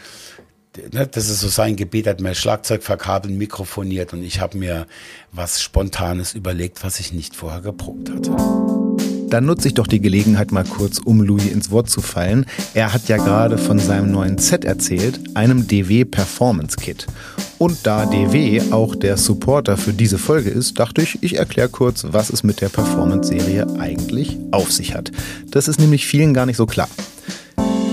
ne, 0.92 1.08
das 1.08 1.30
ist 1.30 1.40
so 1.40 1.48
sein 1.48 1.76
Gebiet, 1.76 2.08
hat 2.08 2.20
mir 2.20 2.36
Schlagzeug 2.36 2.84
verkabelt, 2.84 3.34
mikrofoniert 3.34 4.14
und 4.14 4.24
ich 4.24 4.40
habe 4.40 4.58
mir 4.58 4.86
was 5.32 5.62
Spontanes 5.62 6.34
überlegt, 6.34 6.84
was 6.84 7.00
ich 7.00 7.14
nicht 7.14 7.36
vorher 7.36 7.62
geprobt 7.62 8.10
hatte. 8.10 8.89
Dann 9.30 9.46
nutze 9.46 9.68
ich 9.68 9.76
doch 9.76 9.86
die 9.86 10.02
Gelegenheit 10.02 10.52
mal 10.52 10.64
kurz, 10.64 10.98
um 10.98 11.22
Louis 11.22 11.46
ins 11.46 11.70
Wort 11.70 11.90
zu 11.90 12.02
fallen. 12.02 12.46
Er 12.74 12.94
hat 12.94 13.08
ja 13.10 13.18
gerade 13.18 13.60
von 13.60 13.78
seinem 13.78 14.12
neuen 14.12 14.40
Set 14.40 14.66
erzählt, 14.66 15.20
einem 15.36 15.68
DW 15.68 16.06
Performance 16.06 16.78
Kit. 16.78 17.06
Und 17.60 17.78
da 17.84 18.08
DW 18.08 18.72
auch 18.72 18.96
der 18.96 19.18
Supporter 19.18 19.78
für 19.78 19.94
diese 19.94 20.18
Folge 20.18 20.50
ist, 20.50 20.80
dachte 20.80 21.02
ich, 21.04 21.22
ich 21.22 21.38
erkläre 21.38 21.70
kurz, 21.70 22.06
was 22.10 22.32
es 22.32 22.44
mit 22.44 22.62
der 22.62 22.70
Performance-Serie 22.70 23.68
eigentlich 23.80 24.38
auf 24.52 24.72
sich 24.72 24.96
hat. 24.96 25.12
Das 25.52 25.68
ist 25.68 25.80
nämlich 25.80 26.08
vielen 26.08 26.34
gar 26.34 26.48
nicht 26.48 26.58
so 26.58 26.66
klar. 26.66 26.90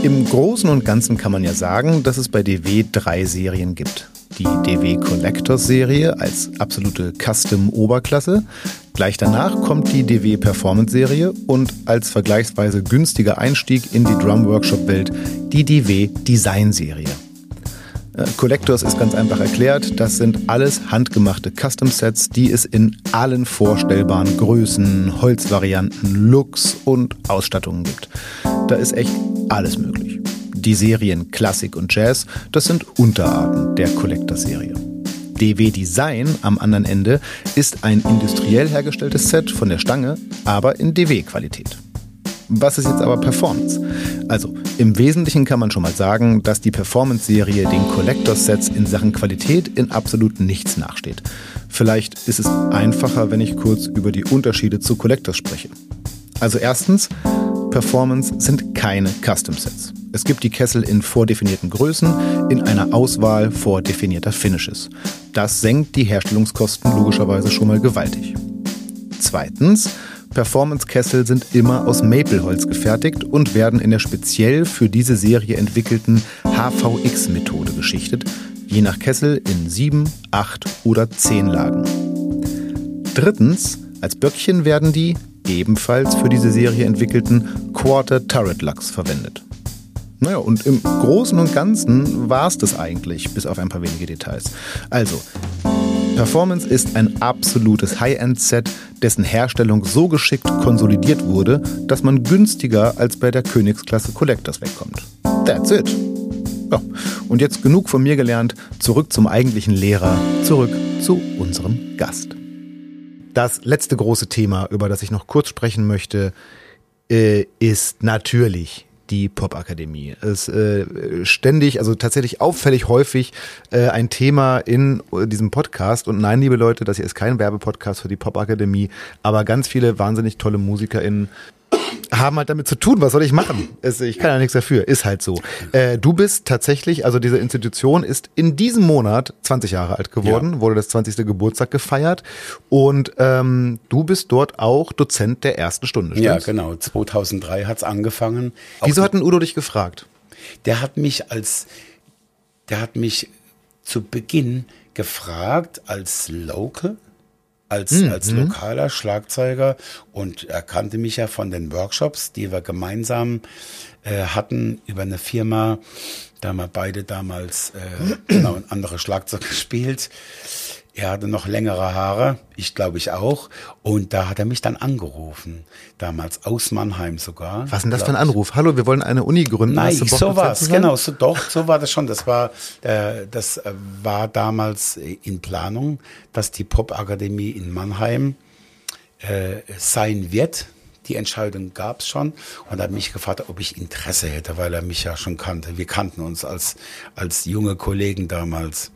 Im 0.03 0.25
Großen 0.25 0.71
und 0.71 0.85
Ganzen 0.85 1.19
kann 1.19 1.33
man 1.33 1.45
ja 1.45 1.53
sagen, 1.53 2.03
dass 2.03 2.17
es 2.17 2.29
bei 2.29 2.43
DW 2.43 2.85
drei 2.91 3.25
Serien 3.25 3.75
gibt 3.75 4.09
die 4.39 4.45
DW 4.45 4.97
Collectors 4.97 5.67
Serie 5.67 6.19
als 6.21 6.51
absolute 6.59 7.13
Custom-Oberklasse. 7.13 8.45
Gleich 8.97 9.19
danach 9.19 9.61
kommt 9.61 9.93
die 9.93 10.05
DW 10.05 10.39
Performance 10.39 10.91
Serie 10.91 11.35
und 11.47 11.71
als 11.85 12.09
vergleichsweise 12.09 12.83
günstiger 12.83 13.37
Einstieg 13.37 13.95
in 13.95 14.07
die 14.07 14.15
Drum 14.15 14.47
Workshop 14.47 14.89
Welt 14.89 15.13
die 15.53 15.65
DW 15.65 16.07
Design 16.07 16.73
Serie. 16.73 17.11
Äh, 18.17 18.25
Collectors 18.39 18.83
ist 18.83 18.99
ganz 18.99 19.15
einfach 19.15 19.39
erklärt, 19.39 20.01
das 20.01 20.17
sind 20.17 20.49
alles 20.49 20.81
handgemachte 20.91 21.53
Custom 21.53 21.89
Sets, 21.89 22.31
die 22.31 22.51
es 22.51 22.65
in 22.65 22.97
allen 23.13 23.45
vorstellbaren 23.45 24.35
Größen, 24.39 25.21
Holzvarianten, 25.21 26.31
Looks 26.31 26.79
und 26.87 27.17
Ausstattungen 27.29 27.85
gibt. 27.85 28.09
Da 28.69 28.77
ist 28.77 28.95
echt 28.95 29.13
alles 29.51 29.77
möglich. 29.77 30.21
Die 30.55 30.75
Serien 30.75 31.31
Klassik 31.31 31.77
und 31.77 31.95
Jazz, 31.95 32.25
das 32.51 32.65
sind 32.65 32.99
Unterarten 32.99 33.77
der 33.77 33.91
Collector-Serie. 33.91 34.86
DW 35.37 35.71
Design 35.71 36.29
am 36.43 36.59
anderen 36.59 36.85
Ende 36.85 37.21
ist 37.55 37.85
ein 37.85 38.03
industriell 38.09 38.69
hergestelltes 38.69 39.29
Set 39.29 39.51
von 39.51 39.69
der 39.69 39.79
Stange, 39.79 40.17
aber 40.45 40.81
in 40.81 40.95
DW-Qualität. 40.95 41.79
Was 42.49 42.79
ist 42.79 42.87
jetzt 42.87 43.03
aber 43.03 43.21
Performance? 43.21 43.81
Also, 44.29 44.55
im 44.79 44.97
Wesentlichen 44.99 45.45
kann 45.45 45.59
man 45.59 45.71
schon 45.71 45.83
mal 45.83 45.93
sagen, 45.93 46.43
dass 46.43 46.61
die 46.61 46.71
Performance-Serie 46.71 47.69
den 47.69 47.89
Collectors 47.89 48.47
Sets 48.47 48.69
in 48.69 48.87
Sachen 48.87 49.13
Qualität 49.13 49.69
in 49.77 49.91
absolut 49.91 50.39
nichts 50.39 50.77
nachsteht. 50.77 51.23
Vielleicht 51.69 52.29
ist 52.29 52.39
es 52.39 52.47
einfacher, 52.47 53.31
wenn 53.31 53.41
ich 53.41 53.57
kurz 53.57 53.87
über 53.87 54.13
die 54.13 54.25
Unterschiede 54.25 54.79
zu 54.79 54.97
Collectors 54.97 55.37
spreche. 55.37 55.69
Also 56.39 56.59
erstens, 56.59 57.09
Performance 57.71 58.35
sind 58.39 58.75
keine 58.75 59.11
Custom 59.23 59.57
Sets. 59.57 59.93
Es 60.13 60.25
gibt 60.25 60.45
die 60.45 60.51
Kessel 60.51 60.83
in 60.83 61.03
vordefinierten 61.03 61.69
Größen 61.69 62.49
in 62.49 62.63
einer 62.63 62.95
Auswahl 62.95 63.51
vordefinierter 63.51 64.33
Finishes. 64.33 64.89
Das 65.37 65.61
senkt 65.61 65.97
die 65.97 66.05
Herstellungskosten 66.05 66.97
logischerweise 66.97 67.51
schon 67.51 67.69
mal 67.69 67.79
gewaltig. 67.79 68.33
Zweitens, 69.21 69.91
Performance-Kessel 70.31 71.27
sind 71.27 71.55
immer 71.55 71.87
aus 71.87 72.03
Mapleholz 72.03 72.67
gefertigt 72.67 73.23
und 73.23 73.55
werden 73.55 73.79
in 73.79 73.91
der 73.91 73.99
speziell 73.99 74.65
für 74.65 74.89
diese 74.89 75.15
Serie 75.15 75.59
entwickelten 75.59 76.23
HVX-Methode 76.45 77.73
geschichtet, 77.73 78.25
je 78.67 78.81
nach 78.81 78.99
Kessel 78.99 79.43
in 79.47 79.69
7, 79.69 80.09
8 80.31 80.65
oder 80.85 81.11
10 81.11 81.49
Lagen. 81.49 81.85
Drittens, 83.13 83.81
als 84.01 84.17
Böckchen 84.17 84.65
werden 84.65 84.95
die 84.95 85.19
ebenfalls 85.47 86.15
für 86.15 86.31
diese 86.31 86.51
Serie 86.51 86.87
entwickelten 86.87 87.75
Quarter 87.75 88.27
Turret 88.27 88.63
Lux 88.63 88.89
verwendet. 88.89 89.46
Naja, 90.21 90.39
und 90.39 90.65
im 90.67 90.83
Großen 90.83 91.39
und 91.39 91.55
Ganzen 91.55 92.29
war 92.29 92.47
es 92.47 92.59
das 92.59 92.79
eigentlich, 92.79 93.35
bis 93.35 93.47
auf 93.47 93.59
ein 93.59 93.69
paar 93.69 93.83
wenige 93.83 94.07
Details. 94.07 94.45
Also, 94.89 95.21
Performance 96.17 96.67
ist 96.67 96.97
ein 96.97 97.21
absolutes 97.21 98.01
High-End-Set, 98.01 98.71
dessen 99.03 99.23
Herstellung 99.23 99.85
so 99.85 100.09
geschickt 100.09 100.47
konsolidiert 100.63 101.23
wurde, 101.27 101.63
dass 101.87 102.03
man 102.03 102.23
günstiger 102.23 102.95
als 102.97 103.19
bei 103.19 103.31
der 103.31 103.43
Königsklasse 103.43 104.13
Collectors 104.13 104.63
wegkommt. 104.63 105.03
That's 105.45 105.71
it. 105.71 105.95
Ja, 106.73 106.81
und 107.29 107.43
jetzt 107.43 107.63
genug 107.63 107.91
von 107.91 108.03
mir 108.03 108.17
gelernt, 108.17 108.55
zurück 108.79 109.13
zum 109.13 109.27
eigentlichen 109.27 109.75
Lehrer, 109.75 110.17
zurück 110.43 110.71
zu 111.03 111.21
unserem 111.39 111.97
Gast. 111.99 112.35
Das 113.35 113.65
letzte 113.65 113.97
große 113.97 114.29
Thema, 114.29 114.67
über 114.71 114.89
das 114.89 115.03
ich 115.03 115.11
noch 115.11 115.27
kurz 115.27 115.49
sprechen 115.49 115.87
möchte, 115.87 116.33
äh, 117.11 117.45
ist 117.59 118.03
natürlich 118.03 118.86
die 119.11 119.29
Popakademie. 119.29 120.17
Es 120.21 120.49
äh, 120.49 121.25
ständig, 121.25 121.79
also 121.79 121.95
tatsächlich 121.95 122.41
auffällig 122.41 122.89
häufig 122.89 123.33
äh, 123.71 123.89
ein 123.89 124.11
Thema 124.11 124.59
in 124.59 125.03
äh, 125.13 125.27
diesem 125.27 125.51
Podcast. 125.51 126.09
Und 126.09 126.19
nein, 126.19 126.41
liebe 126.41 126.57
Leute, 126.57 126.85
das 126.85 126.97
hier 126.97 127.07
ist 127.07 127.15
kein 127.15 127.39
Werbepodcast 127.39 128.01
für 128.01 128.09
die 128.09 128.17
Popakademie, 128.17 128.91
aber 129.23 129.45
ganz 129.45 129.69
viele 129.69 129.99
wahnsinnig 129.99 130.39
tolle 130.39 130.59
MusikerInnen 130.59 131.29
haben 132.13 132.37
halt 132.37 132.49
damit 132.49 132.69
zu 132.69 132.77
tun. 132.77 133.01
Was 133.01 133.13
soll 133.13 133.23
ich 133.23 133.33
machen? 133.33 133.69
Es, 133.83 134.01
ich 134.01 134.19
kann 134.19 134.31
ja 134.31 134.39
nichts 134.39 134.53
dafür. 134.53 134.87
Ist 134.89 135.05
halt 135.05 135.23
so. 135.23 135.41
Äh, 135.73 135.99
du 135.99 136.13
bist 136.13 136.47
tatsächlich, 136.47 137.05
also 137.05 137.19
diese 137.19 137.39
Institution 137.39 138.03
ist 138.03 138.31
in 138.35 138.57
diesem 138.57 138.85
Monat 138.85 139.35
20 139.43 139.71
Jahre 139.71 139.99
alt 139.99 140.13
geworden, 140.13 140.55
ja. 140.55 140.61
wurde 140.61 140.75
das 140.75 140.89
20. 140.89 141.17
Geburtstag 141.17 141.71
gefeiert 141.71 142.23
und 142.69 143.13
ähm, 143.19 143.79
du 143.89 144.05
bist 144.05 144.33
dort 144.33 144.59
auch 144.59 144.93
Dozent 144.93 145.45
der 145.45 145.59
ersten 145.59 145.87
Stunde. 145.87 146.17
Stimmt's? 146.17 146.47
Ja, 146.47 146.53
genau. 146.53 146.77
2003 146.77 147.65
hat's 147.65 147.83
angefangen. 147.83 148.53
Wieso 148.83 149.03
hat 149.03 149.15
denn 149.15 149.23
Udo 149.23 149.39
dich 149.39 149.55
gefragt? 149.55 150.07
Der 150.65 150.81
hat 150.81 150.97
mich 150.97 151.31
als, 151.31 151.67
der 152.69 152.81
hat 152.81 152.97
mich 152.97 153.29
zu 153.83 154.03
Beginn 154.03 154.65
gefragt 154.95 155.83
als 155.87 156.29
Local 156.29 156.97
als, 157.69 157.93
mhm. 157.93 158.11
als 158.11 158.31
hm. 158.31 158.49
lokaler 158.49 158.91
Schlagzeuger 158.91 159.77
und 160.13 160.45
er 160.45 160.63
kannte 160.63 160.99
mich 160.99 161.17
ja 161.17 161.27
von 161.27 161.51
den 161.51 161.73
Workshops, 161.73 162.33
die 162.33 162.53
wir 162.53 162.61
gemeinsam 162.61 163.41
äh, 164.05 164.23
hatten 164.23 164.81
über 164.87 165.03
eine 165.03 165.19
Firma. 165.19 165.79
Da 166.41 166.51
haben 166.51 166.57
wir 166.57 166.69
beide 166.69 167.05
damals 167.05 167.71
äh, 167.71 168.17
genau 168.29 168.55
ein 168.55 168.71
anderes 168.71 169.01
Schlagzeug 169.03 169.41
gespielt. 169.41 170.11
Er 170.99 171.11
hatte 171.11 171.29
noch 171.29 171.47
längere 171.47 171.93
Haare, 171.93 172.39
ich 172.57 172.75
glaube 172.75 172.97
ich 172.97 173.11
auch. 173.11 173.51
Und 173.83 174.15
da 174.15 174.31
hat 174.31 174.39
er 174.39 174.47
mich 174.47 174.63
dann 174.63 174.77
angerufen, 174.77 175.67
damals 175.99 176.47
aus 176.47 176.71
Mannheim 176.71 177.19
sogar. 177.19 177.71
Was 177.71 177.81
ist 177.81 177.83
denn 177.83 177.91
das 177.91 178.05
für 178.05 178.09
ein 178.09 178.17
Anruf? 178.17 178.55
Hallo, 178.55 178.79
wir 178.79 178.87
wollen 178.87 179.03
eine 179.03 179.23
Uni 179.23 179.45
gründen. 179.45 179.75
Nein, 179.75 179.95
so 179.95 180.35
war 180.35 180.53
es, 180.53 180.71
genau, 180.71 180.97
so 180.97 181.13
doch, 181.13 181.51
so 181.51 181.69
war 181.69 181.79
das 181.79 181.91
schon. 181.91 182.07
Das 182.07 182.27
war, 182.27 182.51
äh, 182.81 183.27
das 183.31 183.61
war 184.03 184.27
damals 184.27 184.97
in 184.97 185.41
Planung, 185.41 186.01
dass 186.33 186.51
die 186.51 186.65
Popakademie 186.65 187.51
in 187.51 187.71
Mannheim 187.75 188.35
äh, 189.19 189.57
sein 189.77 190.33
wird. 190.33 190.65
Die 191.09 191.17
Entscheidung 191.17 191.75
gab 191.75 192.01
es 192.01 192.09
schon 192.09 192.33
und 192.71 192.79
er 192.79 192.85
hat 192.85 192.91
mich 192.91 193.13
gefragt, 193.13 193.45
ob 193.49 193.61
ich 193.61 193.77
Interesse 193.77 194.29
hätte, 194.29 194.57
weil 194.57 194.73
er 194.73 194.81
mich 194.81 195.05
ja 195.05 195.15
schon 195.19 195.37
kannte. 195.37 195.77
Wir 195.77 195.87
kannten 195.87 196.23
uns 196.23 196.43
als, 196.43 196.77
als 197.15 197.45
junge 197.45 197.77
Kollegen 197.77 198.29
damals. 198.29 198.93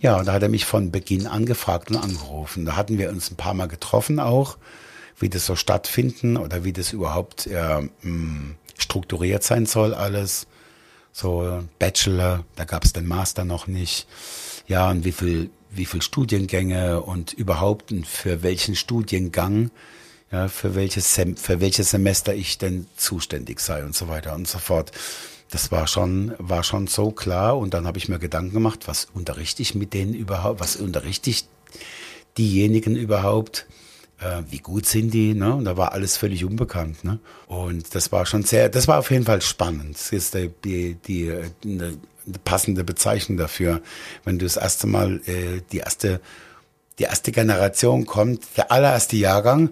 Ja, 0.00 0.16
und 0.18 0.26
da 0.26 0.32
hat 0.32 0.42
er 0.42 0.48
mich 0.48 0.64
von 0.64 0.90
Beginn 0.90 1.26
an 1.26 1.46
gefragt 1.46 1.90
und 1.90 1.96
angerufen. 1.96 2.64
Da 2.64 2.76
hatten 2.76 2.98
wir 2.98 3.10
uns 3.10 3.30
ein 3.30 3.36
paar 3.36 3.54
Mal 3.54 3.66
getroffen 3.66 4.20
auch, 4.20 4.56
wie 5.18 5.28
das 5.28 5.46
so 5.46 5.56
stattfinden 5.56 6.36
oder 6.36 6.64
wie 6.64 6.72
das 6.72 6.92
überhaupt 6.92 7.46
äh, 7.46 7.80
mh, 7.80 7.88
hm, 8.02 8.54
strukturiert 8.78 9.42
sein 9.42 9.66
soll 9.66 9.94
alles. 9.94 10.46
So 11.12 11.64
Bachelor, 11.78 12.44
da 12.56 12.64
gab 12.64 12.84
es 12.84 12.92
den 12.92 13.06
Master 13.06 13.44
noch 13.44 13.66
nicht. 13.66 14.06
Ja, 14.68 14.90
und 14.90 15.04
wie 15.04 15.12
viel, 15.12 15.50
wie 15.70 15.86
viel 15.86 16.02
Studiengänge 16.02 17.00
und 17.00 17.32
überhaupt 17.32 17.90
und 17.90 18.06
für 18.06 18.42
welchen 18.42 18.76
Studiengang, 18.76 19.70
ja, 20.30 20.48
für 20.48 20.74
welches, 20.74 21.14
Sem 21.14 21.36
für 21.36 21.60
welches 21.60 21.90
Semester 21.90 22.34
ich 22.34 22.58
denn 22.58 22.86
zuständig 22.96 23.60
sei 23.60 23.84
und 23.84 23.96
so 23.96 24.08
weiter 24.08 24.34
und 24.34 24.46
so 24.46 24.58
fort 24.58 24.92
das 25.50 25.72
war 25.72 25.86
schon, 25.86 26.34
war 26.38 26.62
schon 26.62 26.86
so 26.86 27.10
klar. 27.10 27.58
Und 27.58 27.74
dann 27.74 27.86
habe 27.86 27.98
ich 27.98 28.08
mir 28.08 28.18
Gedanken 28.18 28.52
gemacht, 28.52 28.86
was 28.86 29.06
unterrichte 29.14 29.62
ich 29.62 29.74
mit 29.74 29.94
denen 29.94 30.14
überhaupt, 30.14 30.60
was 30.60 30.76
unterrichte 30.76 31.30
ich 31.30 31.46
diejenigen 32.36 32.96
überhaupt, 32.96 33.66
äh, 34.20 34.42
wie 34.50 34.58
gut 34.58 34.86
sind 34.86 35.12
die, 35.12 35.34
ne? 35.34 35.54
Und 35.54 35.64
da 35.64 35.76
war 35.76 35.92
alles 35.92 36.16
völlig 36.16 36.44
unbekannt, 36.44 37.04
ne? 37.04 37.18
Und 37.46 37.94
das 37.94 38.12
war 38.12 38.26
schon 38.26 38.42
sehr, 38.42 38.68
das 38.68 38.88
war 38.88 38.98
auf 38.98 39.10
jeden 39.10 39.24
Fall 39.24 39.42
spannend. 39.42 39.94
Das 39.94 40.12
ist 40.12 40.34
die, 40.34 40.50
die, 40.64 40.94
die 40.94 41.32
eine 41.64 41.98
passende 42.44 42.84
Bezeichnung 42.84 43.38
dafür, 43.38 43.80
wenn 44.24 44.38
du 44.38 44.44
das 44.44 44.56
erste 44.56 44.86
Mal 44.86 45.20
äh, 45.26 45.62
die 45.72 45.78
erste, 45.78 46.20
die 46.98 47.04
erste 47.04 47.32
Generation 47.32 48.06
kommt, 48.06 48.44
der 48.56 48.70
allererste 48.70 49.16
Jahrgang 49.16 49.70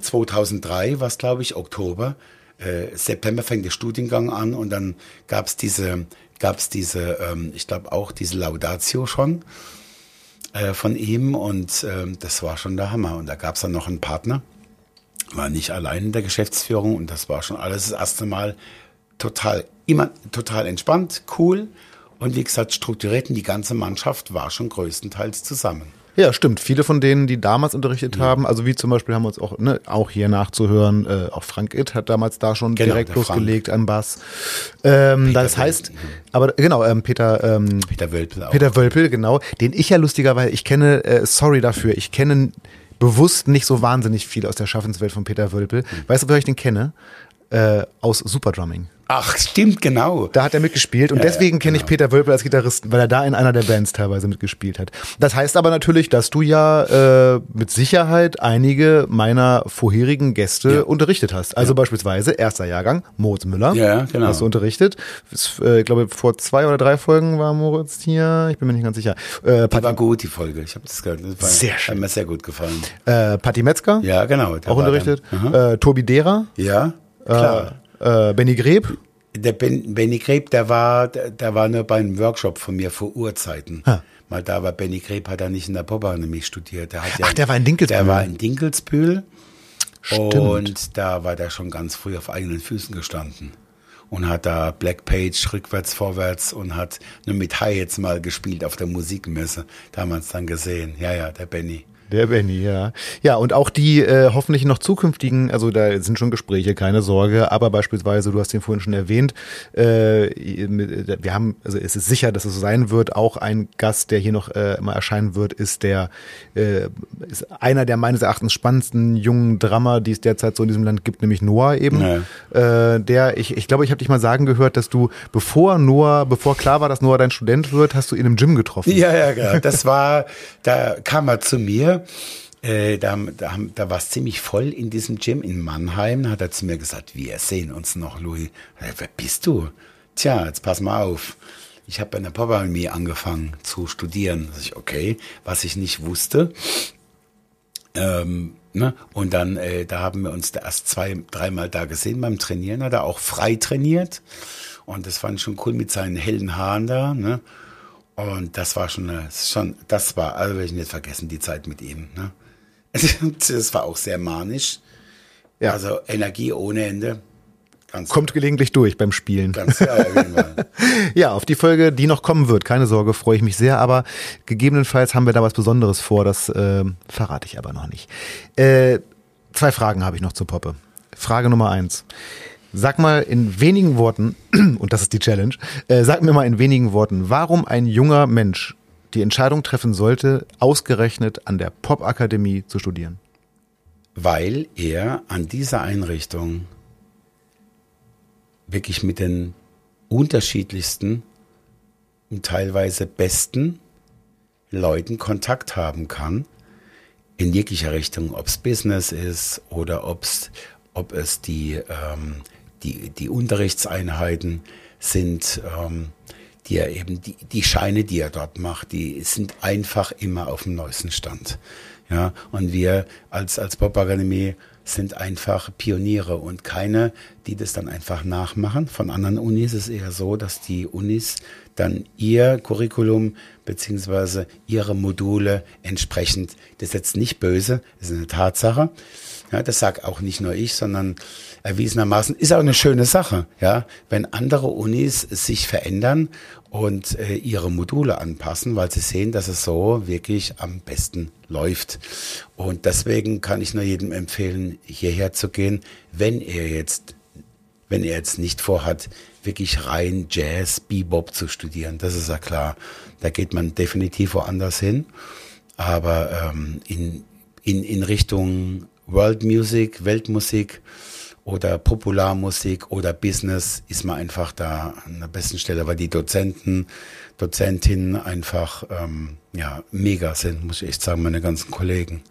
2003, 0.00 1.00
was 1.00 1.18
glaube 1.18 1.42
ich 1.42 1.56
Oktober 1.56 2.16
äh, 2.58 2.96
September 2.96 3.42
fängt 3.42 3.64
der 3.64 3.70
Studiengang 3.70 4.30
an 4.30 4.54
und 4.54 4.70
dann 4.70 4.94
gab 5.26 5.46
es 5.46 5.56
diese, 5.56 6.06
gab's 6.38 6.68
diese 6.68 7.18
ähm, 7.20 7.52
ich 7.54 7.66
glaube 7.66 7.92
auch 7.92 8.12
diese 8.12 8.38
Laudatio 8.38 9.06
schon 9.06 9.44
äh, 10.52 10.72
von 10.72 10.96
ihm 10.96 11.34
und 11.34 11.84
äh, 11.84 12.06
das 12.18 12.42
war 12.42 12.56
schon 12.56 12.76
der 12.76 12.90
Hammer. 12.90 13.16
Und 13.16 13.26
da 13.26 13.34
gab 13.34 13.56
es 13.56 13.60
dann 13.60 13.72
noch 13.72 13.88
einen 13.88 14.00
Partner, 14.00 14.42
war 15.32 15.50
nicht 15.50 15.70
allein 15.70 16.04
in 16.04 16.12
der 16.12 16.22
Geschäftsführung 16.22 16.96
und 16.96 17.10
das 17.10 17.28
war 17.28 17.42
schon 17.42 17.58
alles 17.58 17.90
das 17.90 17.98
erste 17.98 18.26
Mal 18.26 18.56
total, 19.18 19.66
immer 19.84 20.10
total 20.32 20.66
entspannt, 20.66 21.24
cool 21.38 21.68
und 22.18 22.36
wie 22.36 22.44
gesagt 22.44 22.72
strukturiert 22.72 23.28
und 23.28 23.34
die 23.34 23.42
ganze 23.42 23.74
Mannschaft 23.74 24.32
war 24.32 24.50
schon 24.50 24.68
größtenteils 24.70 25.42
zusammen. 25.42 25.92
Ja, 26.16 26.32
stimmt. 26.32 26.60
Viele 26.60 26.82
von 26.82 27.00
denen, 27.00 27.26
die 27.26 27.40
damals 27.40 27.74
unterrichtet 27.74 28.16
ja. 28.16 28.22
haben, 28.22 28.46
also 28.46 28.64
wie 28.64 28.74
zum 28.74 28.90
Beispiel 28.90 29.14
haben 29.14 29.22
wir 29.22 29.28
uns 29.28 29.38
auch, 29.38 29.58
ne, 29.58 29.80
auch 29.86 30.10
hier 30.10 30.28
nachzuhören, 30.28 31.06
äh, 31.06 31.28
auch 31.30 31.44
Frank 31.44 31.74
Itt 31.74 31.94
hat 31.94 32.08
damals 32.08 32.38
da 32.38 32.54
schon 32.54 32.74
genau, 32.74 32.94
direkt 32.94 33.14
losgelegt 33.14 33.68
am 33.68 33.86
Bass. 33.86 34.18
Ähm, 34.82 35.32
das 35.34 35.58
heißt, 35.58 35.90
Wölpel. 35.90 36.06
aber 36.32 36.52
genau, 36.52 36.84
ähm, 36.84 37.02
Peter, 37.02 37.44
ähm, 37.44 37.80
Peter 37.86 38.10
Wölpel 38.12 38.44
auch. 38.44 38.50
Peter 38.50 38.74
Wölpel, 38.74 39.10
genau, 39.10 39.40
den 39.60 39.72
ich 39.74 39.90
ja 39.90 39.98
lustigerweise, 39.98 40.50
ich 40.50 40.64
kenne, 40.64 41.04
äh, 41.04 41.26
sorry 41.26 41.60
dafür, 41.60 41.96
ich 41.96 42.10
kenne 42.12 42.52
bewusst 42.98 43.46
nicht 43.46 43.66
so 43.66 43.82
wahnsinnig 43.82 44.26
viel 44.26 44.46
aus 44.46 44.54
der 44.54 44.66
Schaffenswelt 44.66 45.12
von 45.12 45.24
Peter 45.24 45.52
Wölpel. 45.52 45.82
Mhm. 45.82 46.04
Weißt 46.06 46.22
du, 46.22 46.28
woher 46.28 46.38
ich 46.38 46.44
den 46.44 46.56
kenne? 46.56 46.92
Äh, 47.50 47.82
aus 48.00 48.18
Superdrumming. 48.18 48.88
Ach, 49.08 49.36
stimmt, 49.36 49.80
genau. 49.80 50.26
Da 50.26 50.42
hat 50.42 50.54
er 50.54 50.58
mitgespielt 50.58 51.12
und 51.12 51.18
ja, 51.18 51.24
deswegen 51.24 51.60
kenne 51.60 51.78
genau. 51.78 51.84
ich 51.84 51.88
Peter 51.88 52.10
Wölpel 52.10 52.32
als 52.32 52.42
Gitarristen, 52.42 52.90
weil 52.90 52.98
er 52.98 53.06
da 53.06 53.24
in 53.24 53.34
einer 53.34 53.52
der 53.52 53.62
Bands 53.62 53.92
teilweise 53.92 54.26
mitgespielt 54.26 54.80
hat. 54.80 54.90
Das 55.20 55.36
heißt 55.36 55.56
aber 55.56 55.70
natürlich, 55.70 56.08
dass 56.08 56.30
du 56.30 56.42
ja 56.42 57.36
äh, 57.36 57.40
mit 57.54 57.70
Sicherheit 57.70 58.40
einige 58.40 59.06
meiner 59.08 59.62
vorherigen 59.66 60.34
Gäste 60.34 60.74
ja. 60.74 60.80
unterrichtet 60.82 61.32
hast. 61.32 61.56
Also 61.56 61.70
ja. 61.70 61.74
beispielsweise 61.74 62.32
erster 62.32 62.64
Jahrgang, 62.64 63.04
Moritz 63.16 63.44
Müller. 63.44 63.74
Ja, 63.74 64.06
genau. 64.06 64.26
Hast 64.26 64.40
du 64.40 64.44
unterrichtet. 64.44 64.96
Äh, 65.62 65.80
ich 65.80 65.84
glaube, 65.84 66.08
vor 66.08 66.36
zwei 66.38 66.66
oder 66.66 66.76
drei 66.76 66.96
Folgen 66.96 67.38
war 67.38 67.54
Moritz 67.54 68.00
hier. 68.02 68.48
Ich 68.50 68.58
bin 68.58 68.66
mir 68.66 68.74
nicht 68.74 68.84
ganz 68.84 68.96
sicher. 68.96 69.14
Äh, 69.44 69.68
die 69.68 69.82
war 69.84 69.94
gut, 69.94 70.24
die 70.24 70.26
Folge. 70.26 70.62
Ich 70.62 70.74
habe 70.74 70.84
das 70.84 71.00
gehört. 71.02 71.20
Das 71.20 71.40
war, 71.40 71.48
sehr 71.48 71.78
schön. 71.78 71.94
Hat 71.94 72.00
mir 72.00 72.08
sehr 72.08 72.24
gut 72.24 72.42
gefallen. 72.42 72.82
Äh, 73.04 73.38
Patti 73.38 73.62
Metzger. 73.62 74.00
Ja, 74.02 74.24
genau. 74.24 74.56
Auch 74.66 74.76
unterrichtet. 74.76 75.22
Äh, 75.52 75.78
Tobi 75.78 76.02
Dera. 76.02 76.46
Ja, 76.56 76.92
klar. 77.24 77.76
Äh, 78.00 78.34
Benny 78.34 78.54
Greb? 78.54 78.98
Der 79.34 79.52
ben, 79.52 79.94
Benny 79.94 80.18
Greb, 80.18 80.50
der 80.50 80.68
war, 80.68 81.08
der, 81.08 81.30
der, 81.30 81.54
war 81.54 81.68
nur 81.68 81.84
bei 81.84 81.96
einem 81.96 82.18
Workshop 82.18 82.58
von 82.58 82.76
mir 82.76 82.90
vor 82.90 83.14
Urzeiten. 83.14 83.82
Ha. 83.86 84.02
Mal 84.28 84.42
da 84.42 84.62
war 84.62 84.72
Benny 84.72 84.98
Greb, 84.98 85.28
hat 85.28 85.40
er 85.40 85.50
nicht 85.50 85.68
in 85.68 85.74
der 85.74 85.82
Popakademie 85.82 86.42
studiert. 86.42 86.92
Der 86.92 87.02
hat 87.02 87.18
ja, 87.18 87.26
Ach, 87.28 87.32
der 87.32 87.48
war 87.48 87.56
in 87.56 87.64
Dinkelsbühl. 87.64 87.96
Der 87.96 88.06
war 88.06 88.24
in 88.24 88.38
Dinkelsbühl. 88.38 89.22
Stimmt. 90.02 90.34
Und 90.34 90.96
da 90.96 91.24
war 91.24 91.36
der 91.36 91.50
schon 91.50 91.70
ganz 91.70 91.96
früh 91.96 92.16
auf 92.16 92.30
eigenen 92.30 92.60
Füßen 92.60 92.94
gestanden. 92.94 93.52
und 94.08 94.28
hat 94.28 94.46
da 94.46 94.70
Black 94.70 95.04
Page 95.04 95.52
rückwärts, 95.52 95.94
vorwärts 95.94 96.52
und 96.52 96.76
hat 96.76 97.00
nur 97.26 97.36
mit 97.36 97.60
High 97.60 97.76
jetzt 97.76 97.98
mal 97.98 98.20
gespielt 98.20 98.64
auf 98.64 98.76
der 98.76 98.86
Musikmesse. 98.86 99.66
Da 99.92 100.02
haben 100.02 100.10
wir 100.10 100.18
es 100.18 100.28
dann 100.28 100.46
gesehen. 100.46 100.94
Ja, 100.98 101.12
ja, 101.12 101.32
der 101.32 101.46
Benny. 101.46 101.84
Der 102.12 102.26
Benny, 102.28 102.62
ja. 102.62 102.92
Ja, 103.22 103.36
und 103.36 103.52
auch 103.52 103.68
die 103.68 104.00
äh, 104.00 104.30
hoffentlich 104.32 104.64
noch 104.64 104.78
zukünftigen, 104.78 105.50
also 105.50 105.70
da 105.70 106.00
sind 106.00 106.18
schon 106.18 106.30
Gespräche, 106.30 106.74
keine 106.74 107.02
Sorge, 107.02 107.50
aber 107.50 107.70
beispielsweise, 107.70 108.30
du 108.30 108.38
hast 108.38 108.52
den 108.52 108.60
vorhin 108.60 108.80
schon 108.80 108.92
erwähnt, 108.92 109.34
äh, 109.72 110.30
wir 110.30 111.34
haben, 111.34 111.56
also 111.64 111.78
es 111.78 111.96
ist 111.96 112.06
sicher, 112.06 112.30
dass 112.30 112.44
es 112.44 112.54
so 112.54 112.60
sein 112.60 112.90
wird, 112.90 113.16
auch 113.16 113.36
ein 113.36 113.68
Gast, 113.76 114.10
der 114.10 114.20
hier 114.20 114.32
noch 114.32 114.48
äh, 114.50 114.76
mal 114.80 114.92
erscheinen 114.92 115.34
wird, 115.34 115.52
ist 115.52 115.82
der, 115.82 116.10
äh, 116.54 116.88
ist 117.28 117.50
einer 117.60 117.84
der 117.84 117.96
meines 117.96 118.22
Erachtens 118.22 118.52
spannendsten 118.52 119.16
jungen 119.16 119.58
Drummer, 119.58 120.00
die 120.00 120.12
es 120.12 120.20
derzeit 120.20 120.56
so 120.56 120.62
in 120.62 120.68
diesem 120.68 120.84
Land 120.84 121.04
gibt, 121.04 121.22
nämlich 121.22 121.42
Noah 121.42 121.74
eben. 121.74 122.00
Ja. 122.00 122.94
Äh, 122.94 123.00
der, 123.00 123.36
ich, 123.36 123.56
ich 123.56 123.66
glaube, 123.66 123.84
ich 123.84 123.90
habe 123.90 123.98
dich 123.98 124.08
mal 124.08 124.20
sagen 124.20 124.46
gehört, 124.46 124.76
dass 124.76 124.88
du, 124.88 125.10
bevor 125.32 125.78
Noah, 125.78 126.24
bevor 126.26 126.56
klar 126.56 126.80
war, 126.80 126.88
dass 126.88 127.00
Noah 127.00 127.18
dein 127.18 127.30
Student 127.30 127.72
wird, 127.72 127.94
hast 127.94 128.12
du 128.12 128.16
ihn 128.16 128.26
im 128.26 128.36
Gym 128.36 128.54
getroffen. 128.54 128.92
Ja, 128.92 129.14
ja, 129.14 129.32
genau. 129.32 129.58
Das 129.58 129.84
war, 129.84 130.26
da 130.62 130.96
kam 131.02 131.28
er 131.28 131.40
zu 131.40 131.58
mir 131.58 131.95
äh, 132.62 132.98
da, 132.98 133.16
da, 133.16 133.56
da 133.74 133.90
war 133.90 133.98
es 133.98 134.10
ziemlich 134.10 134.40
voll 134.40 134.70
in 134.70 134.90
diesem 134.90 135.18
Gym 135.18 135.42
in 135.42 135.60
Mannheim. 135.60 136.24
Da 136.24 136.30
hat 136.30 136.40
er 136.40 136.50
zu 136.50 136.66
mir 136.66 136.78
gesagt, 136.78 137.14
wir 137.14 137.38
sehen 137.38 137.72
uns 137.72 137.96
noch, 137.96 138.20
Louis. 138.20 138.50
Wer 138.80 139.08
bist 139.16 139.46
du? 139.46 139.68
Tja, 140.14 140.46
jetzt 140.46 140.62
pass 140.62 140.80
mal 140.80 141.02
auf. 141.02 141.36
Ich 141.86 142.00
habe 142.00 142.10
bei 142.10 142.18
der 142.18 142.30
Popakademie 142.30 142.88
angefangen 142.88 143.52
zu 143.62 143.86
studieren. 143.86 144.48
Da 144.52 144.60
ich, 144.60 144.76
okay, 144.76 145.18
was 145.44 145.62
ich 145.62 145.76
nicht 145.76 146.04
wusste. 146.04 146.52
Ähm, 147.94 148.54
ne? 148.72 148.94
Und 149.12 149.32
dann, 149.32 149.56
äh, 149.56 149.86
da 149.86 150.00
haben 150.00 150.22
wir 150.22 150.32
uns 150.32 150.50
da 150.50 150.60
erst 150.62 150.88
zwei, 150.88 151.22
dreimal 151.30 151.68
da 151.68 151.84
gesehen 151.84 152.20
beim 152.20 152.38
Trainieren. 152.38 152.82
Hat 152.82 152.94
er 152.94 153.04
auch 153.04 153.20
frei 153.20 153.54
trainiert. 153.54 154.22
Und 154.84 155.06
das 155.06 155.18
fand 155.18 155.36
ich 155.36 155.42
schon 155.42 155.60
cool 155.64 155.74
mit 155.74 155.92
seinen 155.92 156.16
hellen 156.16 156.56
Haaren 156.56 156.86
da. 156.86 157.14
Ne? 157.14 157.40
Und 158.16 158.56
das 158.56 158.76
war 158.76 158.88
schon, 158.88 159.12
schon 159.30 159.76
das 159.88 160.16
war, 160.16 160.36
also 160.36 160.54
werde 160.54 160.66
ich 160.66 160.72
nicht 160.72 160.90
vergessen, 160.90 161.28
die 161.28 161.38
Zeit 161.38 161.66
mit 161.66 161.82
ihm. 161.82 162.08
Ne? 162.16 162.32
Das 163.38 163.74
war 163.74 163.84
auch 163.84 163.96
sehr 163.96 164.18
manisch. 164.18 164.80
Ja. 165.60 165.72
Also 165.72 166.00
Energie 166.08 166.52
ohne 166.52 166.86
Ende. 166.86 167.20
Ganz 167.92 168.08
Kommt 168.08 168.34
gelegentlich 168.34 168.72
durch 168.72 168.98
beim 168.98 169.12
Spielen. 169.12 169.52
Ganz 169.52 169.78
ja, 169.78 169.96
ja, 171.14 171.32
auf 171.32 171.44
die 171.44 171.54
Folge, 171.54 171.92
die 171.92 172.06
noch 172.06 172.22
kommen 172.22 172.48
wird, 172.48 172.64
keine 172.64 172.86
Sorge, 172.86 173.14
freue 173.14 173.36
ich 173.36 173.42
mich 173.42 173.56
sehr. 173.56 173.78
Aber 173.78 174.04
gegebenenfalls 174.44 175.14
haben 175.14 175.24
wir 175.24 175.32
da 175.32 175.42
was 175.42 175.52
Besonderes 175.52 176.00
vor, 176.00 176.24
das 176.24 176.48
äh, 176.48 176.84
verrate 177.08 177.46
ich 177.46 177.58
aber 177.58 177.72
noch 177.72 177.86
nicht. 177.88 178.10
Äh, 178.56 178.98
zwei 179.52 179.72
Fragen 179.72 180.04
habe 180.04 180.16
ich 180.16 180.22
noch 180.22 180.32
zur 180.32 180.46
Poppe. 180.46 180.74
Frage 181.16 181.48
Nummer 181.48 181.70
eins. 181.70 182.04
Sag 182.72 182.98
mal 182.98 183.22
in 183.22 183.60
wenigen 183.60 183.96
Worten, 183.96 184.36
und 184.52 184.92
das 184.92 185.02
ist 185.02 185.12
die 185.12 185.18
Challenge, 185.18 185.54
äh, 185.88 186.04
sag 186.04 186.22
mir 186.22 186.32
mal 186.32 186.46
in 186.46 186.58
wenigen 186.58 186.92
Worten, 186.92 187.30
warum 187.30 187.64
ein 187.64 187.86
junger 187.86 188.26
Mensch 188.26 188.76
die 189.14 189.22
Entscheidung 189.22 189.62
treffen 189.62 189.94
sollte, 189.94 190.46
ausgerechnet 190.58 191.46
an 191.46 191.58
der 191.58 191.70
Popakademie 191.70 192.64
zu 192.66 192.78
studieren. 192.78 193.18
Weil 194.14 194.66
er 194.74 195.22
an 195.28 195.46
dieser 195.46 195.82
Einrichtung 195.82 196.66
wirklich 198.66 199.02
mit 199.02 199.18
den 199.18 199.54
unterschiedlichsten 200.08 201.22
und 202.30 202.44
teilweise 202.44 203.06
besten 203.06 203.78
Leuten 204.70 205.18
Kontakt 205.18 205.76
haben 205.76 206.08
kann, 206.08 206.44
in 207.36 207.52
jeglicher 207.52 207.92
Richtung, 207.92 208.34
ob 208.34 208.46
es 208.46 208.58
Business 208.58 209.12
ist 209.12 209.60
oder 209.68 210.06
ob's, 210.06 210.50
ob 210.94 211.12
es 211.12 211.40
die 211.40 211.74
ähm, 211.74 212.36
die, 212.86 213.10
die 213.10 213.28
Unterrichtseinheiten 213.28 214.62
sind, 215.00 215.60
ähm, 215.78 216.08
die 216.68 216.78
er 216.78 216.90
eben, 216.90 217.20
die, 217.20 217.36
die 217.52 217.62
Scheine, 217.62 218.04
die 218.04 218.20
er 218.20 218.30
dort 218.30 218.58
macht, 218.58 218.92
die 218.92 219.22
sind 219.22 219.54
einfach 219.60 220.12
immer 220.12 220.48
auf 220.48 220.62
dem 220.62 220.74
neuesten 220.74 221.10
Stand. 221.10 221.58
Ja, 222.08 222.32
und 222.52 222.72
wir 222.72 223.06
als, 223.30 223.58
als 223.58 223.76
Pop-Akademie 223.76 224.54
sind 224.84 225.16
einfach 225.16 225.70
Pioniere 225.76 226.36
und 226.36 226.62
keine, 226.62 227.12
die 227.48 227.56
das 227.56 227.72
dann 227.72 227.88
einfach 227.88 228.22
nachmachen. 228.22 228.86
Von 228.86 229.10
anderen 229.10 229.38
Unis 229.38 229.72
ist 229.72 229.88
es 229.88 229.88
eher 229.88 230.12
so, 230.12 230.36
dass 230.36 230.60
die 230.60 230.86
Unis 230.86 231.36
dann 231.74 232.04
ihr 232.16 232.60
Curriculum 232.60 233.34
beziehungsweise 233.64 234.46
ihre 234.68 234.94
Module 234.94 235.64
entsprechend, 235.82 236.52
das 236.78 236.90
ist 236.90 236.94
jetzt 236.94 237.16
nicht 237.16 237.40
böse, 237.40 237.82
das 237.98 238.10
ist 238.10 238.16
eine 238.16 238.28
Tatsache. 238.28 238.90
Ja, 239.50 239.64
das 239.64 239.80
sagt 239.80 240.04
auch 240.04 240.20
nicht 240.20 240.40
nur 240.40 240.54
ich, 240.54 240.74
sondern 240.74 241.16
erwiesenermaßen 241.66 242.36
ist 242.36 242.52
auch 242.52 242.60
eine 242.60 242.74
schöne 242.74 243.04
Sache, 243.04 243.46
ja, 243.60 243.86
wenn 244.08 244.24
andere 244.24 244.68
Unis 244.68 245.20
sich 245.20 245.66
verändern 245.66 246.28
und 246.70 247.18
äh, 247.18 247.34
ihre 247.34 247.70
Module 247.70 248.18
anpassen, 248.18 248.76
weil 248.76 248.90
sie 248.90 249.00
sehen, 249.00 249.32
dass 249.32 249.48
es 249.48 249.64
so 249.64 250.06
wirklich 250.06 250.54
am 250.58 250.80
besten 250.80 251.32
läuft. 251.48 251.98
Und 252.54 252.84
deswegen 252.84 253.40
kann 253.40 253.60
ich 253.60 253.74
nur 253.74 253.82
jedem 253.82 254.12
empfehlen, 254.12 254.78
hierher 254.84 255.32
zu 255.32 255.48
gehen, 255.48 255.80
wenn 256.12 256.40
er 256.40 256.68
jetzt, 256.68 257.16
wenn 257.88 258.04
er 258.04 258.16
jetzt 258.16 258.38
nicht 258.38 258.60
vorhat, 258.60 259.08
wirklich 259.42 259.86
rein 259.86 260.26
Jazz, 260.30 260.78
Bebop 260.80 261.34
zu 261.34 261.48
studieren. 261.48 261.98
Das 261.98 262.14
ist 262.14 262.28
ja 262.28 262.38
klar. 262.38 262.76
Da 263.20 263.30
geht 263.30 263.54
man 263.54 263.74
definitiv 263.74 264.34
woanders 264.34 264.78
hin. 264.78 265.06
Aber 265.76 266.52
ähm, 266.52 266.80
in, 266.86 267.24
in, 267.62 267.82
in 267.82 268.02
Richtung 268.02 268.86
World 269.06 269.42
Music, 269.42 270.04
Weltmusik, 270.04 270.80
oder 271.46 271.78
Popularmusik 271.78 272.90
oder 272.90 273.12
Business 273.12 273.84
ist 273.86 274.04
man 274.04 274.18
einfach 274.18 274.50
da 274.50 274.94
an 275.06 275.20
der 275.20 275.28
besten 275.28 275.58
Stelle, 275.58 275.86
weil 275.86 275.94
die 275.94 276.10
Dozenten, 276.10 276.88
Dozentinnen 277.38 278.16
einfach 278.16 278.82
ähm, 278.90 279.36
ja 279.54 279.84
mega 279.92 280.34
sind, 280.34 280.64
muss 280.64 280.82
ich 280.82 280.88
echt 280.88 281.02
sagen, 281.02 281.22
meine 281.22 281.40
ganzen 281.40 281.70
Kollegen. 281.70 282.24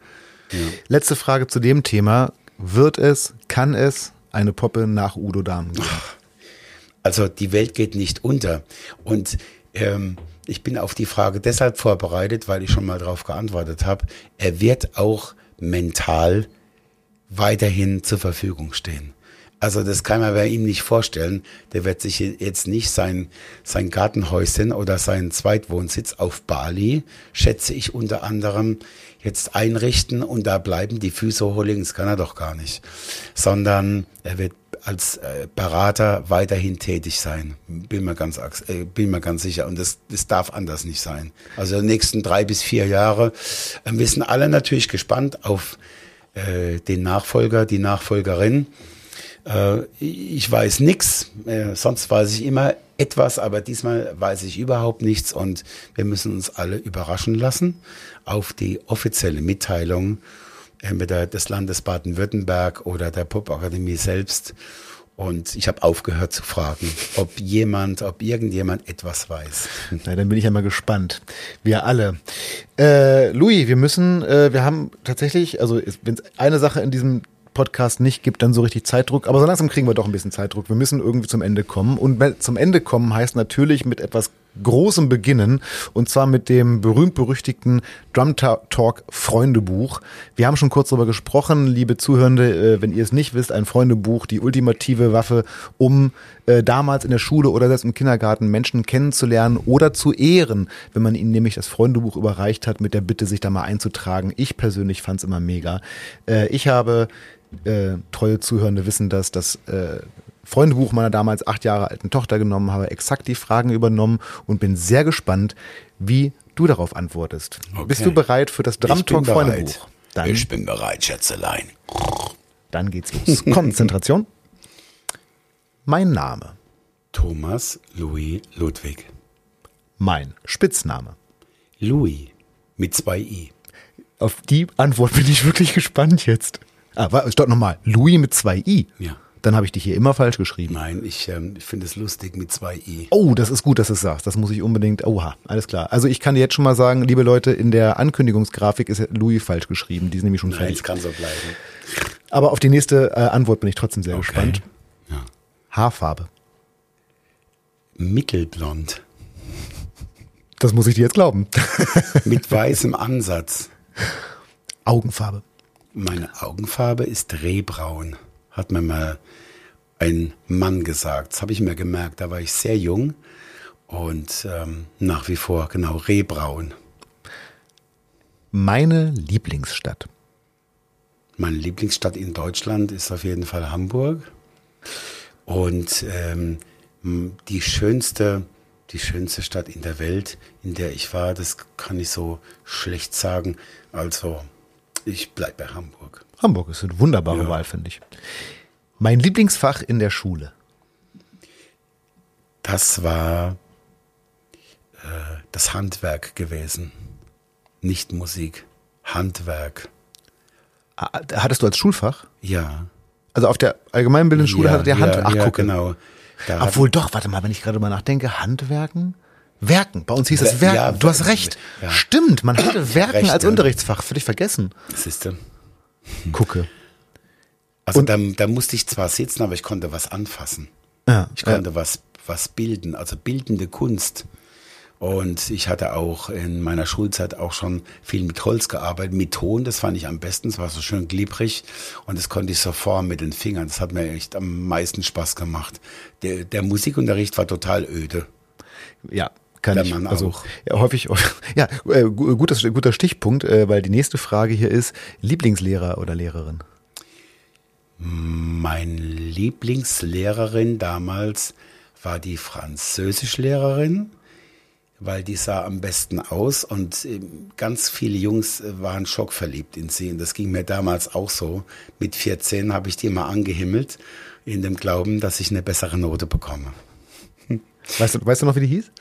Ja. 0.51 0.59
Letzte 0.89 1.15
Frage 1.15 1.47
zu 1.47 1.61
dem 1.61 1.81
Thema. 1.81 2.33
Wird 2.57 2.97
es, 2.97 3.33
kann 3.47 3.73
es 3.73 4.11
eine 4.33 4.51
Poppe 4.51 4.85
nach 4.85 5.15
Udo 5.15 5.41
Dahmen 5.41 5.71
geben? 5.71 5.87
Also 7.01 7.29
die 7.29 7.53
Welt 7.53 7.73
geht 7.73 7.95
nicht 7.95 8.23
unter. 8.23 8.63
Und 9.05 9.37
ähm, 9.73 10.17
ich 10.45 10.61
bin 10.61 10.77
auf 10.77 10.93
die 10.93 11.05
Frage 11.05 11.39
deshalb 11.39 11.77
vorbereitet, 11.77 12.49
weil 12.49 12.63
ich 12.63 12.71
schon 12.71 12.85
mal 12.85 12.99
darauf 12.99 13.23
geantwortet 13.23 13.85
habe. 13.85 14.05
Er 14.37 14.59
wird 14.59 14.97
auch 14.97 15.35
mental 15.57 16.47
weiterhin 17.29 18.03
zur 18.03 18.19
Verfügung 18.19 18.73
stehen. 18.73 19.13
Also 19.59 19.83
das 19.83 20.03
kann 20.03 20.21
man 20.21 20.33
bei 20.33 20.47
ihm 20.47 20.63
nicht 20.63 20.81
vorstellen. 20.81 21.43
Der 21.73 21.85
wird 21.85 22.01
sich 22.01 22.19
jetzt 22.19 22.67
nicht 22.67 22.89
sein, 22.89 23.29
sein 23.63 23.89
Gartenhäuschen 23.89 24.71
oder 24.71 24.97
seinen 24.97 25.31
Zweitwohnsitz 25.31 26.13
auf 26.13 26.41
Bali, 26.41 27.03
schätze 27.33 27.73
ich 27.73 27.95
unter 27.95 28.23
anderem, 28.23 28.77
jetzt 29.23 29.55
einrichten 29.55 30.21
und 30.21 30.45
da 30.45 30.59
bleiben 30.59 30.99
die 30.99 31.09
Füße 31.09 31.45
hochlegen. 31.45 31.83
Das 31.83 31.93
kann 31.93 32.07
er 32.07 32.15
doch 32.15 32.35
gar 32.35 32.53
nicht. 32.53 32.83
Sondern 33.33 34.05
er 34.23 34.37
wird 34.37 34.53
als 34.83 35.17
äh, 35.17 35.47
Berater 35.55 36.25
weiterhin 36.27 36.77
tätig 36.77 37.19
sein. 37.19 37.55
Bin 37.67 38.03
mir 38.03 38.13
ganz, 38.13 38.37
äh, 38.67 38.85
bin 38.85 39.09
mir 39.09 39.19
ganz 39.19 39.41
sicher. 39.41 39.65
Und 39.65 39.79
das, 39.79 39.97
das 40.09 40.27
darf 40.27 40.51
anders 40.51 40.85
nicht 40.85 41.01
sein. 41.01 41.31
Also 41.57 41.81
die 41.81 41.87
nächsten 41.87 42.21
drei 42.21 42.45
bis 42.45 42.61
vier 42.61 42.85
Jahre. 42.85 43.33
Äh, 43.83 43.93
wir 43.93 44.07
sind 44.07 44.21
alle 44.21 44.47
natürlich 44.47 44.89
gespannt 44.89 45.43
auf 45.43 45.79
äh, 46.35 46.79
den 46.79 47.03
Nachfolger, 47.03 47.65
die 47.65 47.79
Nachfolgerin. 47.79 48.67
Äh, 49.45 49.83
ich 49.99 50.49
weiß 50.49 50.81
nichts, 50.81 51.31
äh, 51.45 51.75
sonst 51.75 52.09
weiß 52.09 52.33
ich 52.33 52.45
immer 52.45 52.75
etwas, 52.97 53.39
aber 53.39 53.61
diesmal 53.61 54.13
weiß 54.17 54.43
ich 54.43 54.57
überhaupt 54.57 55.01
nichts 55.01 55.33
und 55.33 55.63
wir 55.95 56.05
müssen 56.05 56.33
uns 56.33 56.49
alle 56.51 56.77
überraschen 56.77 57.35
lassen 57.35 57.79
auf 58.23 58.53
die 58.53 58.79
offizielle 58.87 59.41
Mitteilung 59.41 60.19
entweder 60.81 61.25
des 61.27 61.49
Landes 61.49 61.81
Baden-Württemberg 61.81 62.85
oder 62.85 63.11
der 63.11 63.25
Popakademie 63.25 63.97
selbst. 63.97 64.53
Und 65.17 65.55
ich 65.55 65.69
habe 65.69 65.81
aufgehört 65.81 66.33
zu 66.33 66.43
fragen, 66.43 66.91
ob 67.15 67.39
jemand, 67.39 68.01
ob 68.01 68.21
irgendjemand 68.21 68.89
etwas 68.89 69.29
weiß. 69.29 69.69
Na, 70.05 70.15
dann 70.15 70.27
bin 70.27 70.37
ich 70.37 70.43
ja 70.43 70.51
mal 70.51 70.61
gespannt. 70.61 71.21
Wir 71.63 71.85
alle. 71.85 72.17
Äh, 72.77 73.31
Louis, 73.31 73.67
wir 73.67 73.77
müssen, 73.77 74.23
äh, 74.23 74.51
wir 74.51 74.63
haben 74.63 74.91
tatsächlich, 75.05 75.61
also 75.61 75.81
wenn 76.01 76.15
es 76.15 76.23
eine 76.37 76.59
Sache 76.59 76.81
in 76.81 76.91
diesem 76.91 77.21
Podcast 77.53 78.01
nicht 78.01 78.23
gibt, 78.23 78.43
dann 78.43 78.53
so 78.53 78.61
richtig 78.61 78.85
Zeitdruck. 78.85 79.29
Aber 79.29 79.39
so 79.39 79.45
langsam 79.45 79.69
kriegen 79.69 79.87
wir 79.87 79.93
doch 79.93 80.05
ein 80.05 80.11
bisschen 80.11 80.31
Zeitdruck. 80.31 80.67
Wir 80.67 80.75
müssen 80.75 80.99
irgendwie 80.99 81.29
zum 81.29 81.41
Ende 81.41 81.63
kommen. 81.63 81.97
Und 81.97 82.43
zum 82.43 82.57
Ende 82.57 82.81
kommen 82.81 83.13
heißt 83.13 83.37
natürlich 83.37 83.85
mit 83.85 84.01
etwas 84.01 84.31
großem 84.61 85.09
Beginnen. 85.09 85.61
Und 85.93 86.09
zwar 86.09 86.27
mit 86.27 86.49
dem 86.49 86.81
berühmt-berüchtigten 86.81 87.81
Drum 88.13 88.35
Talk 88.35 89.03
Freundebuch. 89.09 90.01
Wir 90.35 90.47
haben 90.47 90.57
schon 90.57 90.69
kurz 90.69 90.89
darüber 90.89 91.05
gesprochen, 91.05 91.67
liebe 91.67 91.97
Zuhörende, 91.97 92.75
äh, 92.75 92.81
wenn 92.81 92.93
ihr 92.93 93.03
es 93.03 93.11
nicht 93.11 93.33
wisst, 93.33 93.51
ein 93.51 93.65
Freundebuch, 93.65 94.25
die 94.25 94.39
ultimative 94.39 95.13
Waffe, 95.13 95.43
um 95.77 96.11
äh, 96.45 96.63
damals 96.63 97.03
in 97.03 97.11
der 97.11 97.19
Schule 97.19 97.49
oder 97.49 97.67
selbst 97.67 97.83
im 97.83 97.93
Kindergarten 97.93 98.47
Menschen 98.47 98.85
kennenzulernen 98.85 99.57
oder 99.57 99.93
zu 99.93 100.13
ehren, 100.13 100.69
wenn 100.93 101.03
man 101.03 101.15
ihnen 101.15 101.31
nämlich 101.31 101.55
das 101.55 101.67
Freundebuch 101.67 102.15
überreicht 102.15 102.67
hat 102.67 102.81
mit 102.81 102.93
der 102.93 103.01
Bitte, 103.01 103.25
sich 103.25 103.39
da 103.39 103.49
mal 103.49 103.63
einzutragen. 103.63 104.33
Ich 104.35 104.57
persönlich 104.57 105.01
fand 105.01 105.19
es 105.19 105.23
immer 105.23 105.39
mega. 105.39 105.81
Äh, 106.27 106.47
ich 106.47 106.67
habe 106.67 107.07
treue 108.11 108.41
Zuhörende 108.41 108.85
wissen 108.85 109.07
das, 109.07 109.31
dass 109.31 109.59
Freundebuch 110.45 110.91
meiner 110.91 111.09
damals 111.09 111.45
acht 111.45 111.65
Jahre 111.65 111.89
alten 111.91 112.09
Tochter 112.09 112.37
genommen, 112.39 112.71
habe 112.71 112.91
exakt 112.91 113.27
die 113.27 113.35
Fragen 113.35 113.71
übernommen 113.71 114.19
und 114.45 114.59
bin 114.59 114.75
sehr 114.77 115.03
gespannt, 115.03 115.55
wie 115.99 116.31
du 116.55 116.67
darauf 116.67 116.95
antwortest. 116.95 117.59
Okay. 117.73 117.85
Bist 117.87 118.05
du 118.05 118.11
bereit 118.13 118.49
für 118.51 118.63
das 118.63 118.79
Drum 118.79 118.99
Ich 118.99 119.05
bin 119.05 119.23
Talk 119.23 119.25
Freundebuch? 119.35 119.73
bereit. 119.73 119.87
Dann, 120.13 120.29
Ich 120.29 120.47
bin 120.47 120.65
bereit, 120.65 121.03
Schätzelein. 121.03 121.63
dann 122.71 122.89
geht's 122.91 123.11
los. 123.27 123.43
Konzentration. 123.51 124.25
Mein 125.85 126.11
Name. 126.11 126.53
Thomas 127.11 127.79
Louis 127.95 128.41
Ludwig. 128.55 129.05
Mein 129.97 130.33
Spitzname. 130.45 131.15
Louis 131.79 132.27
mit 132.77 132.93
zwei 132.93 133.19
I. 133.19 133.51
Auf 134.19 134.41
die 134.41 134.67
Antwort 134.77 135.13
bin 135.13 135.25
ich 135.27 135.45
wirklich 135.45 135.73
gespannt 135.73 136.25
jetzt. 136.25 136.59
Ah, 136.95 137.11
wa- 137.11 137.29
stopp 137.31 137.47
nochmal. 137.49 137.77
Louis 137.83 138.17
mit 138.17 138.33
zwei 138.33 138.57
I. 138.65 138.87
Ja. 138.99 139.15
Dann 139.45 139.55
habe 139.55 139.65
ich 139.67 139.71
dich 139.71 139.83
hier 139.83 139.93
immer 139.95 140.15
falsch 140.15 140.37
geschrieben. 140.37 140.73
Nein, 140.73 141.01
ich, 141.05 141.29
ähm, 141.29 141.53
ich 141.55 141.63
finde 141.63 141.85
es 141.85 141.95
lustig 141.95 142.35
mit 142.35 142.51
zwei 142.51 142.77
I. 142.77 143.05
Oh, 143.11 143.35
das 143.35 143.51
ist 143.51 143.61
gut, 143.61 143.77
dass 143.77 143.87
du 143.87 143.93
es 143.93 144.01
sagst. 144.01 144.25
Das 144.25 144.37
muss 144.37 144.49
ich 144.49 144.63
unbedingt. 144.63 145.05
Oha, 145.05 145.35
alles 145.45 145.67
klar. 145.67 145.93
Also 145.93 146.07
ich 146.07 146.19
kann 146.19 146.33
dir 146.33 146.41
jetzt 146.41 146.55
schon 146.55 146.63
mal 146.63 146.75
sagen, 146.75 147.03
liebe 147.03 147.21
Leute, 147.21 147.51
in 147.51 147.69
der 147.69 147.99
Ankündigungsgrafik 147.99 148.89
ist 148.89 149.07
Louis 149.11 149.43
falsch 149.43 149.67
geschrieben. 149.67 150.09
Die 150.09 150.17
ist 150.17 150.23
nämlich 150.23 150.41
schon 150.41 150.49
Nein, 150.49 150.57
fertig. 150.59 150.77
es 150.77 150.83
kann 150.83 150.99
so 150.99 151.09
bleiben. 151.09 151.35
Aber 152.31 152.51
auf 152.53 152.59
die 152.59 152.69
nächste 152.69 153.11
äh, 153.11 153.19
Antwort 153.19 153.59
bin 153.59 153.69
ich 153.69 153.75
trotzdem 153.75 154.01
sehr 154.01 154.15
Okay. 154.15 154.25
gespannt. 154.25 154.61
Ja. 155.11 155.23
Haarfarbe. 155.69 156.27
Mittelblond. 157.97 159.03
Das 160.57 160.73
muss 160.73 160.87
ich 160.87 160.95
dir 160.95 161.01
jetzt 161.03 161.13
glauben. 161.13 161.45
Mit 162.25 162.49
weißem 162.51 162.95
Ansatz. 162.95 163.69
Augenfarbe. 164.85 165.43
Meine 165.93 166.29
Augenfarbe 166.41 167.03
ist 167.03 167.41
rehbraun, 167.43 168.15
hat 168.55 168.71
mir 168.71 168.81
mal 168.81 169.19
ein 169.99 170.33
Mann 170.47 170.83
gesagt. 170.83 171.33
Das 171.33 171.41
habe 171.41 171.51
ich 171.51 171.61
mir 171.61 171.75
gemerkt, 171.75 172.21
da 172.21 172.31
war 172.31 172.39
ich 172.39 172.51
sehr 172.51 172.77
jung 172.77 173.13
und 173.87 174.47
ähm, 174.49 174.87
nach 174.99 175.27
wie 175.27 175.35
vor 175.35 175.67
genau 175.67 175.97
rehbraun. 175.97 176.73
Meine 178.51 179.11
Lieblingsstadt. 179.11 180.07
Meine 181.37 181.57
Lieblingsstadt 181.57 182.15
in 182.15 182.33
Deutschland 182.33 182.91
ist 182.93 183.11
auf 183.11 183.25
jeden 183.25 183.43
Fall 183.43 183.69
Hamburg 183.69 184.31
und 185.43 186.05
ähm, 186.09 186.59
die 187.03 187.61
schönste, 187.61 188.43
die 188.91 188.99
schönste 188.99 189.41
Stadt 189.41 189.67
in 189.67 189.81
der 189.81 189.99
Welt, 189.99 190.37
in 190.63 190.73
der 190.73 190.93
ich 190.93 191.13
war, 191.13 191.33
das 191.33 191.57
kann 191.75 191.99
ich 191.99 192.09
so 192.09 192.39
schlecht 192.63 193.13
sagen. 193.13 193.57
Also 193.91 194.41
ich 195.03 195.33
bleibe 195.33 195.65
bei 195.65 195.67
Hamburg. 195.67 196.24
Hamburg 196.41 196.69
ist 196.69 196.83
eine 196.83 196.97
wunderbare 196.99 197.43
Ja. 197.43 197.49
Wahl, 197.49 197.63
finde 197.63 197.87
ich. 197.89 198.01
Mein 198.99 199.19
Lieblingsfach 199.19 199.81
in 199.81 199.99
der 199.99 200.09
Schule. 200.09 200.51
Das 202.63 203.03
war 203.03 203.57
äh, 205.03 205.07
das 205.51 205.73
Handwerk 205.73 206.35
gewesen, 206.35 206.91
nicht 207.81 208.11
Musik. 208.11 208.65
Handwerk. 209.03 209.89
Ah, 210.97 211.09
Hattest 211.35 211.61
du 211.61 211.67
als 211.67 211.77
Schulfach? 211.77 212.25
Ja. 212.41 212.85
Also 213.33 213.47
auf 213.49 213.57
der 213.57 213.75
allgemeinbildenden 213.91 214.47
Schule 214.47 214.69
ja, 214.69 214.81
ihr 214.83 214.99
Hand. 214.99 215.15
Ja, 215.15 215.21
Ach, 215.25 215.35
ja, 215.35 215.43
gucke. 215.45 215.61
genau. 215.61 215.95
Da 216.47 216.63
Obwohl 216.63 216.89
doch, 216.89 217.13
warte 217.13 217.27
mal, 217.29 217.43
wenn 217.43 217.51
ich 217.51 217.61
gerade 217.61 217.79
mal 217.79 217.89
nachdenke, 217.89 218.39
Handwerken? 218.39 219.13
Werken. 219.61 220.05
Bei 220.05 220.13
uns 220.15 220.27
hieß 220.29 220.41
es 220.41 220.53
Wer- 220.53 220.73
Werken. 220.73 220.75
ja, 220.75 220.91
du 220.93 221.07
hast 221.07 221.27
recht. 221.27 221.57
ja. 221.81 221.89
Stimmt, 221.91 222.43
man 222.43 222.57
hatte 222.57 222.93
Werken 222.95 223.17
Recht, 223.17 223.31
als. 223.31 223.45
Unterrichtsfach. 223.45 224.01
Völlig 224.03 224.23
vergessen. 224.23 224.73
Siehste. 224.95 225.37
Gucke. 226.31 226.67
Also 227.85 227.99
Und- 227.99 228.09
da, 228.09 228.17
da 228.17 228.47
musste 228.47 228.75
ich 228.75 228.87
zwar 228.87 229.09
sitzen, 229.09 229.43
aber 229.43 229.53
ich 229.53 229.63
konnte 229.63 229.91
was 229.91 230.11
anfassen. 230.11 230.67
Ja, 231.07 231.29
Ich 231.35 231.45
konnte 231.45 231.75
was, 231.75 231.99
was 232.25 232.47
bilden, 232.49 232.95
also 232.95 233.15
bildende 233.15 233.67
Kunst. 233.67 234.25
Und 234.97 235.49
ich 235.51 235.67
hatte 235.67 235.93
auch 235.93 236.29
in 236.29 236.61
meiner 236.61 236.85
Schulzeit 236.85 237.35
auch 237.35 237.51
schon 237.51 237.83
viel 238.01 238.23
mit 238.23 238.43
Holz 238.45 238.69
gearbeitet, 238.69 239.13
mit 239.13 239.33
Ton, 239.33 239.65
das 239.65 239.79
fand 239.79 239.97
ich 239.97 240.07
am 240.07 240.19
besten, 240.19 240.47
es 240.47 240.57
war 240.57 240.69
so 240.69 240.81
schön 240.81 241.07
glibrig 241.09 241.63
und 242.05 242.17
das 242.17 242.29
konnte 242.29 242.53
ich 242.53 242.59
so 242.59 242.71
formen 242.71 243.09
mit 243.09 243.19
den 243.19 243.33
Fingern, 243.33 243.67
das 243.67 243.81
hat 243.81 243.91
mir 243.91 244.09
echt 244.09 244.35
am 244.37 244.67
meisten 244.67 245.03
Spaß 245.03 245.35
gemacht. 245.35 245.81
Der, 246.21 246.45
der 246.45 246.63
Musikunterricht 246.63 247.37
war 247.37 247.45
total 247.45 247.83
öde. 247.83 248.25
Ja, 249.11 249.29
kann 249.65 249.85
ich. 249.85 249.91
Mann 249.93 250.07
also 250.07 250.27
auch. 250.29 250.43
ja, 250.69 250.79
häufig. 250.79 251.07
Ja, 251.55 251.67
äh, 251.89 252.03
gu- 252.03 252.35
gutes, 252.37 252.61
guter 252.63 252.91
Stichpunkt, 252.93 253.43
äh, 253.43 253.67
weil 253.69 253.81
die 253.81 253.89
nächste 253.89 254.17
Frage 254.17 254.53
hier 254.53 254.69
ist 254.69 254.93
Lieblingslehrer 255.21 255.97
oder 255.97 256.13
Lehrerin. 256.15 256.59
Meine 257.97 258.99
Lieblingslehrerin 259.01 260.79
damals 260.79 261.53
war 262.03 262.19
die 262.19 262.35
Französischlehrerin, 262.37 264.09
weil 264.99 265.23
die 265.23 265.35
sah 265.37 265.63
am 265.65 265.79
besten 265.81 266.19
aus 266.19 266.63
und 266.65 267.07
ganz 267.57 267.89
viele 267.89 268.17
Jungs 268.17 268.59
äh, 268.61 268.81
waren 268.81 269.05
schockverliebt 269.05 269.77
in 269.77 269.89
sie. 269.89 270.11
Und 270.11 270.17
das 270.19 270.33
ging 270.33 270.51
mir 270.51 270.63
damals 270.63 271.15
auch 271.15 271.29
so. 271.29 271.63
Mit 271.99 272.15
14 272.15 272.73
habe 272.73 272.89
ich 272.89 272.97
die 272.97 273.07
immer 273.07 273.25
angehimmelt, 273.27 273.97
in 274.45 274.61
dem 274.61 274.75
Glauben, 274.75 275.19
dass 275.21 275.39
ich 275.39 275.49
eine 275.51 275.61
bessere 275.63 275.97
Note 275.97 276.27
bekomme. 276.27 276.73
Weißt 277.99 278.15
du, 278.15 278.25
weißt 278.25 278.41
du 278.41 278.45
noch, 278.47 278.55
wie 278.55 278.61
die 278.61 278.67
hieß? 278.67 278.91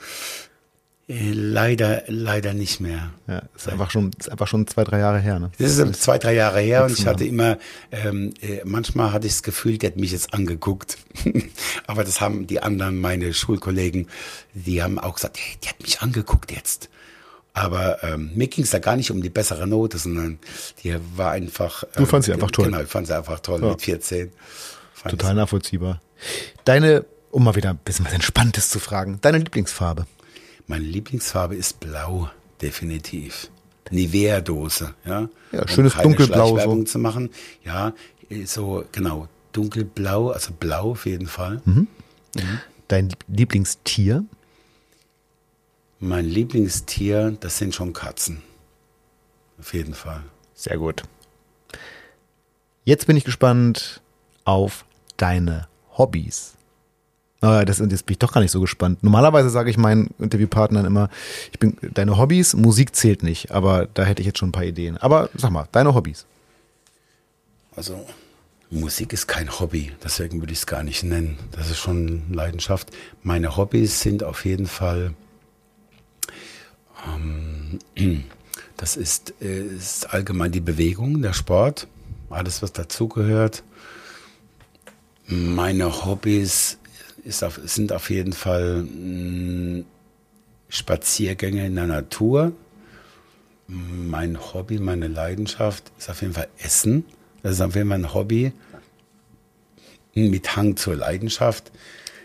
Äh, 1.07 1.31
Leider, 1.33 2.03
leider 2.07 2.53
nicht 2.55 2.79
mehr. 2.79 3.11
Ja, 3.27 3.43
ist 3.55 3.69
einfach 3.69 3.91
schon, 3.91 4.11
ist 4.17 4.29
einfach 4.31 4.47
schon 4.47 4.65
zwei, 4.65 4.83
drei 4.83 4.99
Jahre 4.99 5.19
her. 5.19 5.39
Ne? 5.39 5.51
Das 5.59 5.77
ist 5.77 6.01
zwei, 6.01 6.17
drei 6.17 6.33
Jahre 6.33 6.59
her 6.61 6.83
und 6.85 6.91
ich 6.97 7.05
hatte 7.05 7.25
immer, 7.25 7.57
ähm, 7.91 8.33
äh, 8.41 8.61
manchmal 8.63 9.11
hatte 9.13 9.27
ich 9.27 9.33
das 9.33 9.43
Gefühl, 9.43 9.77
die 9.77 9.85
hat 9.85 9.97
mich 9.97 10.11
jetzt 10.11 10.33
angeguckt. 10.33 10.97
Aber 11.87 12.03
das 12.03 12.21
haben 12.21 12.47
die 12.47 12.61
anderen, 12.63 12.99
meine 12.99 13.33
Schulkollegen, 13.35 14.07
die 14.55 14.81
haben 14.81 14.97
auch 14.97 15.15
gesagt, 15.15 15.37
hey, 15.37 15.57
die 15.63 15.69
hat 15.69 15.79
mich 15.81 16.01
angeguckt 16.01 16.51
jetzt. 16.51 16.89
Aber 17.53 18.03
ähm, 18.03 18.31
mir 18.35 18.47
ging 18.47 18.63
es 18.63 18.71
da 18.71 18.79
gar 18.79 18.95
nicht 18.95 19.11
um 19.11 19.21
die 19.21 19.29
bessere 19.29 19.65
Note, 19.67 19.97
sondern 19.99 20.39
die 20.83 20.95
war 21.15 21.31
einfach. 21.31 21.83
Du 21.93 22.01
ähm, 22.01 22.07
fandst 22.07 22.25
sie 22.25 22.33
einfach 22.33 22.51
toll. 22.51 22.65
Genau, 22.65 22.81
ich 22.81 22.89
fand 22.89 23.07
sie 23.07 23.15
einfach 23.15 23.39
toll 23.39 23.61
Ja. 23.61 23.69
mit 23.69 23.81
14. 23.81 24.31
Fand 24.93 25.11
Total 25.11 25.35
nachvollziehbar. 25.35 26.01
Deine, 26.65 27.05
um 27.31 27.43
mal 27.43 27.55
wieder 27.55 27.69
ein 27.69 27.77
bisschen 27.77 28.05
was 28.05 28.13
Entspanntes 28.13 28.69
zu 28.71 28.79
fragen, 28.79 29.19
deine 29.21 29.37
Lieblingsfarbe. 29.37 30.05
Meine 30.67 30.85
Lieblingsfarbe 30.85 31.55
ist 31.55 31.79
blau, 31.79 32.29
definitiv. 32.61 33.49
Nivea-Dose, 33.91 34.95
ja. 35.05 35.29
Ja, 35.51 35.61
Um 35.61 35.67
schönes 35.67 35.93
keine 35.93 36.03
dunkelblau 36.03 36.59
so. 36.59 36.83
zu 36.83 36.99
machen. 36.99 37.29
Ja, 37.63 37.93
so, 38.45 38.83
genau, 38.91 39.27
dunkelblau, 39.51 40.29
also 40.29 40.51
blau 40.53 40.91
auf 40.91 41.05
jeden 41.05 41.27
Fall. 41.27 41.61
Mhm. 41.65 41.87
Dein 42.87 43.13
Lieblingstier. 43.27 44.25
Mein 45.99 46.25
Lieblingstier, 46.25 47.37
das 47.39 47.57
sind 47.57 47.73
schon 47.73 47.93
Katzen. 47.93 48.41
Auf 49.59 49.73
jeden 49.73 49.93
Fall. 49.93 50.23
Sehr 50.53 50.77
gut. 50.77 51.03
Jetzt 52.83 53.07
bin 53.07 53.17
ich 53.17 53.23
gespannt 53.23 54.01
auf 54.43 54.85
deine 55.17 55.67
Hobbys. 55.97 56.54
Ah, 57.41 57.65
das, 57.65 57.79
jetzt 57.79 58.05
bin 58.05 58.13
ich 58.13 58.19
doch 58.19 58.31
gar 58.31 58.41
nicht 58.41 58.51
so 58.51 58.61
gespannt. 58.61 59.03
Normalerweise 59.03 59.49
sage 59.49 59.69
ich 59.69 59.77
meinen 59.77 60.09
Interviewpartnern 60.19 60.85
immer, 60.85 61.09
ich 61.51 61.59
bin 61.59 61.77
deine 61.93 62.17
Hobbys, 62.17 62.55
Musik 62.55 62.95
zählt 62.95 63.23
nicht, 63.23 63.51
aber 63.51 63.87
da 63.93 64.03
hätte 64.03 64.21
ich 64.21 64.25
jetzt 64.25 64.39
schon 64.39 64.49
ein 64.49 64.53
paar 64.53 64.63
Ideen. 64.63 64.97
Aber 64.97 65.29
sag 65.35 65.51
mal, 65.51 65.67
deine 65.71 65.93
Hobbys. 65.93 66.25
Also 67.75 68.05
Musik 68.71 69.13
ist 69.13 69.27
kein 69.27 69.59
Hobby, 69.59 69.91
deswegen 70.03 70.41
würde 70.41 70.53
ich 70.53 70.59
es 70.59 70.65
gar 70.65 70.83
nicht 70.83 71.03
nennen. 71.03 71.37
Das 71.51 71.69
ist 71.69 71.77
schon 71.77 72.33
Leidenschaft. 72.33 72.89
Meine 73.21 73.57
Hobbys 73.57 74.01
sind 74.01 74.23
auf 74.23 74.45
jeden 74.45 74.65
Fall, 74.65 75.13
ähm, 77.07 77.79
das 78.77 78.95
ist, 78.95 79.33
äh, 79.41 79.61
ist 79.61 80.13
allgemein 80.13 80.51
die 80.51 80.61
Bewegung, 80.61 81.21
der 81.21 81.33
Sport, 81.33 81.87
alles 82.29 82.61
was 82.61 82.73
dazugehört. 82.73 83.61
Meine 85.27 86.05
Hobbys 86.05 86.77
ist 87.25 87.43
auf, 87.43 87.59
sind 87.65 87.91
auf 87.91 88.09
jeden 88.09 88.33
Fall 88.33 88.83
mh, 88.83 89.83
Spaziergänge 90.69 91.65
in 91.65 91.75
der 91.75 91.87
Natur. 91.87 92.53
Mein 93.67 94.37
Hobby, 94.53 94.77
meine 94.79 95.07
Leidenschaft 95.07 95.91
ist 95.97 96.09
auf 96.09 96.21
jeden 96.21 96.33
Fall 96.33 96.47
Essen. 96.59 97.03
Das 97.41 97.53
ist 97.53 97.61
auf 97.61 97.75
jeden 97.75 97.89
Fall 97.89 97.99
ein 97.99 98.13
Hobby 98.13 98.53
mit 100.13 100.55
Hang 100.55 100.77
zur 100.77 100.95
Leidenschaft. 100.95 101.71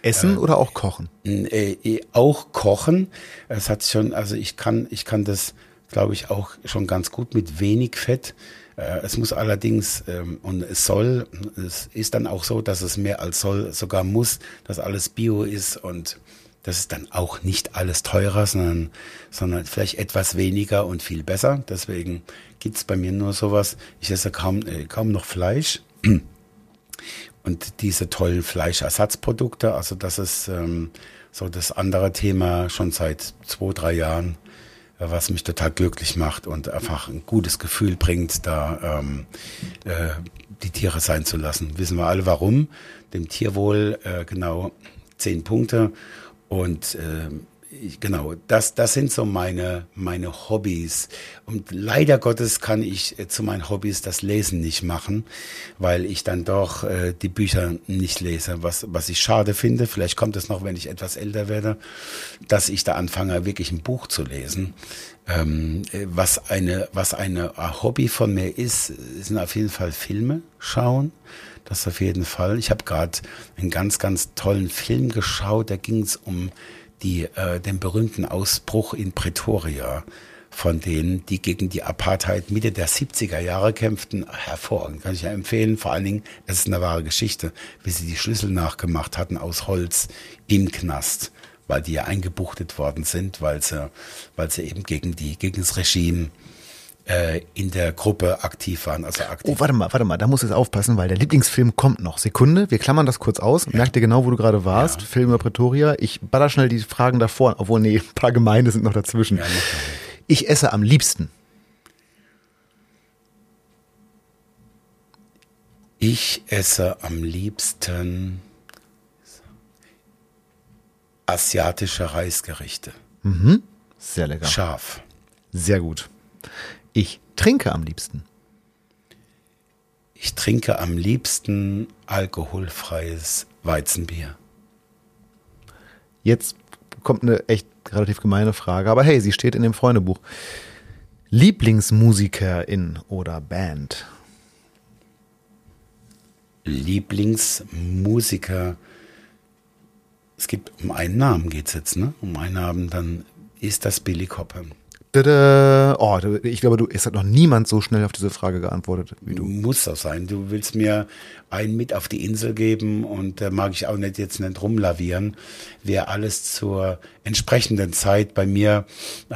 Essen 0.02 0.38
oder 0.38 0.56
auch 0.58 0.72
kochen? 0.72 1.08
Äh, 1.24 1.76
eh, 1.82 2.00
auch 2.12 2.52
kochen. 2.52 3.08
Es 3.48 3.68
hat 3.68 3.82
schon, 3.82 4.14
also 4.14 4.34
ich 4.34 4.56
kann, 4.56 4.86
ich 4.90 5.04
kann 5.04 5.24
das, 5.24 5.54
glaube 5.90 6.14
ich, 6.14 6.30
auch 6.30 6.52
schon 6.64 6.86
ganz 6.86 7.10
gut 7.10 7.34
mit 7.34 7.60
wenig 7.60 7.96
Fett. 7.96 8.34
Äh, 8.80 9.00
es 9.02 9.16
muss 9.16 9.32
allerdings 9.32 10.04
ähm, 10.08 10.38
und 10.42 10.62
es 10.62 10.84
soll, 10.84 11.26
es 11.56 11.88
ist 11.92 12.14
dann 12.14 12.26
auch 12.26 12.44
so, 12.44 12.62
dass 12.62 12.80
es 12.80 12.96
mehr 12.96 13.20
als 13.20 13.40
soll, 13.40 13.72
sogar 13.72 14.04
muss, 14.04 14.38
dass 14.64 14.78
alles 14.78 15.08
Bio 15.08 15.42
ist 15.42 15.76
und 15.76 16.18
das 16.62 16.78
ist 16.78 16.92
dann 16.92 17.10
auch 17.10 17.42
nicht 17.42 17.74
alles 17.74 18.02
teurer, 18.02 18.46
sondern, 18.46 18.90
sondern 19.30 19.64
vielleicht 19.64 19.94
etwas 19.94 20.36
weniger 20.36 20.86
und 20.86 21.02
viel 21.02 21.22
besser. 21.22 21.64
Deswegen 21.68 22.22
gibt's 22.58 22.84
bei 22.84 22.96
mir 22.96 23.12
nur 23.12 23.32
sowas. 23.32 23.78
Ich 24.00 24.10
esse 24.10 24.30
kaum, 24.30 24.66
äh, 24.66 24.84
kaum 24.84 25.10
noch 25.10 25.24
Fleisch. 25.24 25.80
und 27.44 27.80
diese 27.80 28.10
tollen 28.10 28.42
Fleischersatzprodukte. 28.42 29.74
Also 29.74 29.94
das 29.94 30.18
ist 30.18 30.48
ähm, 30.48 30.90
so 31.32 31.48
das 31.48 31.72
andere 31.72 32.12
Thema 32.12 32.68
schon 32.68 32.90
seit 32.90 33.34
zwei, 33.46 33.72
drei 33.72 33.92
Jahren, 33.92 34.36
was 35.00 35.30
mich 35.30 35.42
total 35.44 35.70
glücklich 35.70 36.16
macht 36.16 36.46
und 36.46 36.68
einfach 36.68 37.08
ein 37.08 37.22
gutes 37.24 37.58
Gefühl 37.58 37.96
bringt, 37.96 38.46
da 38.46 39.00
ähm, 39.00 39.26
äh, 39.84 40.10
die 40.62 40.70
Tiere 40.70 41.00
sein 41.00 41.24
zu 41.24 41.36
lassen. 41.36 41.78
Wissen 41.78 41.96
wir 41.96 42.06
alle 42.06 42.26
warum. 42.26 42.68
Dem 43.14 43.28
Tierwohl 43.28 43.98
äh, 44.04 44.24
genau 44.24 44.72
zehn 45.16 45.42
Punkte 45.42 45.92
und 46.48 46.94
äh, 46.96 47.30
genau, 48.00 48.34
das, 48.48 48.74
das 48.74 48.94
sind 48.94 49.12
so 49.12 49.24
meine, 49.24 49.86
meine 49.94 50.48
Hobbys. 50.48 51.08
Und 51.46 51.70
leider 51.70 52.18
Gottes 52.18 52.60
kann 52.60 52.82
ich 52.82 53.18
äh, 53.18 53.28
zu 53.28 53.42
meinen 53.42 53.68
Hobbys 53.68 54.02
das 54.02 54.22
Lesen 54.22 54.60
nicht 54.60 54.82
machen, 54.82 55.24
weil 55.78 56.04
ich 56.04 56.24
dann 56.24 56.44
doch 56.44 56.84
äh, 56.84 57.14
die 57.20 57.28
Bücher 57.28 57.76
nicht 57.86 58.20
lese, 58.20 58.62
was, 58.62 58.86
was 58.88 59.08
ich 59.08 59.20
schade 59.20 59.54
finde. 59.54 59.86
Vielleicht 59.86 60.16
kommt 60.16 60.36
es 60.36 60.48
noch, 60.48 60.64
wenn 60.64 60.76
ich 60.76 60.88
etwas 60.88 61.16
älter 61.16 61.48
werde, 61.48 61.76
dass 62.48 62.68
ich 62.68 62.84
da 62.84 62.94
anfange, 62.94 63.44
wirklich 63.44 63.70
ein 63.72 63.82
Buch 63.82 64.06
zu 64.06 64.24
lesen. 64.24 64.74
Ähm, 65.28 65.82
äh, 65.92 66.06
was 66.06 66.50
eine, 66.50 66.88
was 66.92 67.14
eine 67.14 67.52
Hobby 67.82 68.08
von 68.08 68.34
mir 68.34 68.58
ist, 68.58 68.86
sind 68.86 69.38
auf 69.38 69.54
jeden 69.54 69.70
Fall 69.70 69.92
Filme 69.92 70.42
schauen. 70.58 71.12
Das 71.64 71.86
auf 71.86 72.00
jeden 72.00 72.24
Fall. 72.24 72.58
Ich 72.58 72.70
habe 72.70 72.84
gerade 72.84 73.18
einen 73.56 73.70
ganz, 73.70 74.00
ganz 74.00 74.34
tollen 74.34 74.68
Film 74.68 75.10
geschaut. 75.10 75.70
Da 75.70 75.76
ging 75.76 76.02
es 76.02 76.16
um 76.16 76.50
die, 77.02 77.24
äh, 77.24 77.60
den 77.60 77.78
berühmten 77.78 78.24
Ausbruch 78.24 78.94
in 78.94 79.12
Pretoria 79.12 80.04
von 80.50 80.80
denen, 80.80 81.24
die 81.26 81.40
gegen 81.40 81.68
die 81.68 81.84
Apartheid 81.84 82.50
Mitte 82.50 82.72
der 82.72 82.88
70er 82.88 83.38
Jahre 83.38 83.72
kämpften, 83.72 84.26
hervorragend. 84.28 85.02
Kann 85.02 85.14
ich 85.14 85.22
ja 85.22 85.30
empfehlen. 85.30 85.78
Vor 85.78 85.92
allen 85.92 86.04
Dingen, 86.04 86.22
es 86.46 86.58
ist 86.58 86.66
eine 86.66 86.80
wahre 86.80 87.04
Geschichte, 87.04 87.52
wie 87.84 87.90
sie 87.90 88.06
die 88.06 88.16
Schlüssel 88.16 88.50
nachgemacht 88.50 89.16
hatten 89.16 89.38
aus 89.38 89.68
Holz 89.68 90.08
im 90.48 90.70
Knast, 90.70 91.32
weil 91.68 91.82
die 91.82 91.92
ja 91.92 92.04
eingebuchtet 92.04 92.78
worden 92.78 93.04
sind, 93.04 93.40
weil 93.40 93.62
sie, 93.62 93.90
weil 94.36 94.50
sie 94.50 94.62
eben 94.62 94.82
gegen 94.82 95.14
die, 95.14 95.38
gegen 95.38 95.60
das 95.60 95.76
Regime 95.76 96.30
äh, 97.10 97.42
in 97.54 97.72
der 97.72 97.92
Gruppe 97.92 98.44
aktiv 98.44 98.86
waren. 98.86 99.04
Also 99.04 99.24
aktiv. 99.24 99.52
Oh, 99.52 99.58
warte 99.58 99.74
mal, 99.74 99.92
warte 99.92 100.04
mal, 100.04 100.16
da 100.16 100.28
muss 100.28 100.44
ich 100.44 100.52
aufpassen, 100.52 100.96
weil 100.96 101.08
der 101.08 101.18
Lieblingsfilm 101.18 101.74
kommt 101.74 102.00
noch. 102.00 102.18
Sekunde, 102.18 102.70
wir 102.70 102.78
klammern 102.78 103.04
das 103.04 103.18
kurz 103.18 103.40
aus. 103.40 103.66
Ja. 103.66 103.78
Merkt 103.78 103.96
ihr 103.96 104.00
genau, 104.00 104.24
wo 104.24 104.30
du 104.30 104.36
gerade 104.36 104.64
warst? 104.64 105.00
Ja. 105.00 105.06
Film 105.06 105.28
über 105.30 105.38
Pretoria. 105.38 105.96
Ich 105.98 106.20
baller 106.20 106.48
schnell 106.48 106.68
die 106.68 106.78
Fragen 106.78 107.18
davor, 107.18 107.56
obwohl, 107.58 107.80
nee, 107.80 107.98
ein 107.98 108.14
paar 108.14 108.30
Gemeinde 108.30 108.70
sind 108.70 108.84
noch 108.84 108.92
dazwischen. 108.92 109.38
Ja, 109.38 109.44
ich 110.28 110.48
esse 110.48 110.72
am 110.72 110.82
liebsten. 110.82 111.30
Ich 115.98 116.44
esse 116.46 117.02
am 117.02 117.22
liebsten 117.22 118.40
asiatische 121.26 122.14
Reisgerichte. 122.14 122.92
Mhm. 123.22 123.62
Sehr 123.98 124.28
lecker. 124.28 124.46
Scharf. 124.46 125.02
Sehr 125.52 125.80
gut. 125.80 126.08
Ich 126.92 127.20
trinke 127.36 127.72
am 127.72 127.82
liebsten. 127.82 128.24
Ich 130.14 130.34
trinke 130.34 130.78
am 130.78 130.98
liebsten 130.98 131.88
alkoholfreies 132.06 133.46
Weizenbier. 133.62 134.36
Jetzt 136.22 136.56
kommt 137.02 137.22
eine 137.22 137.48
echt 137.48 137.66
relativ 137.90 138.20
gemeine 138.20 138.52
Frage, 138.52 138.90
aber 138.90 139.02
hey, 139.02 139.18
sie 139.20 139.32
steht 139.32 139.54
in 139.54 139.62
dem 139.62 139.72
Freundebuch. 139.72 140.18
Lieblingsmusikerin 141.30 142.98
oder 143.08 143.40
Band? 143.40 144.04
Lieblingsmusiker. 146.64 148.76
Es 150.36 150.48
gibt 150.48 150.72
um 150.82 150.90
einen 150.90 151.16
Namen 151.16 151.48
geht 151.50 151.68
es 151.68 151.74
jetzt, 151.74 151.96
ne? 151.96 152.12
Um 152.20 152.36
einen 152.36 152.54
Namen, 152.54 152.90
dann 152.90 153.24
ist 153.60 153.84
das 153.84 154.00
Billy 154.00 154.26
Cobham. 154.26 154.72
Tada. 155.12 155.96
Oh, 155.98 156.20
ich 156.44 156.60
glaube, 156.60 156.76
du, 156.76 156.86
es 156.88 157.04
hat 157.04 157.14
noch 157.14 157.24
niemand 157.24 157.66
so 157.66 157.80
schnell 157.80 158.04
auf 158.04 158.12
diese 158.12 158.30
Frage 158.30 158.60
geantwortet 158.60 159.16
wie 159.20 159.34
du. 159.34 159.44
Muss 159.44 159.84
das 159.84 160.02
sein. 160.02 160.28
Du 160.28 160.50
willst 160.50 160.76
mir 160.76 161.08
einen 161.50 161.76
mit 161.76 161.92
auf 161.92 162.06
die 162.06 162.24
Insel 162.24 162.54
geben 162.54 163.02
und 163.02 163.40
da 163.40 163.48
äh, 163.48 163.50
mag 163.50 163.72
ich 163.72 163.88
auch 163.88 163.96
nicht 163.96 164.18
jetzt 164.18 164.38
nicht 164.38 164.62
rumlavieren. 164.62 165.36
Wer 165.82 166.08
alles 166.08 166.54
zur 166.54 167.00
entsprechenden 167.24 167.92
Zeit 167.92 168.34
bei 168.34 168.46
mir 168.46 168.84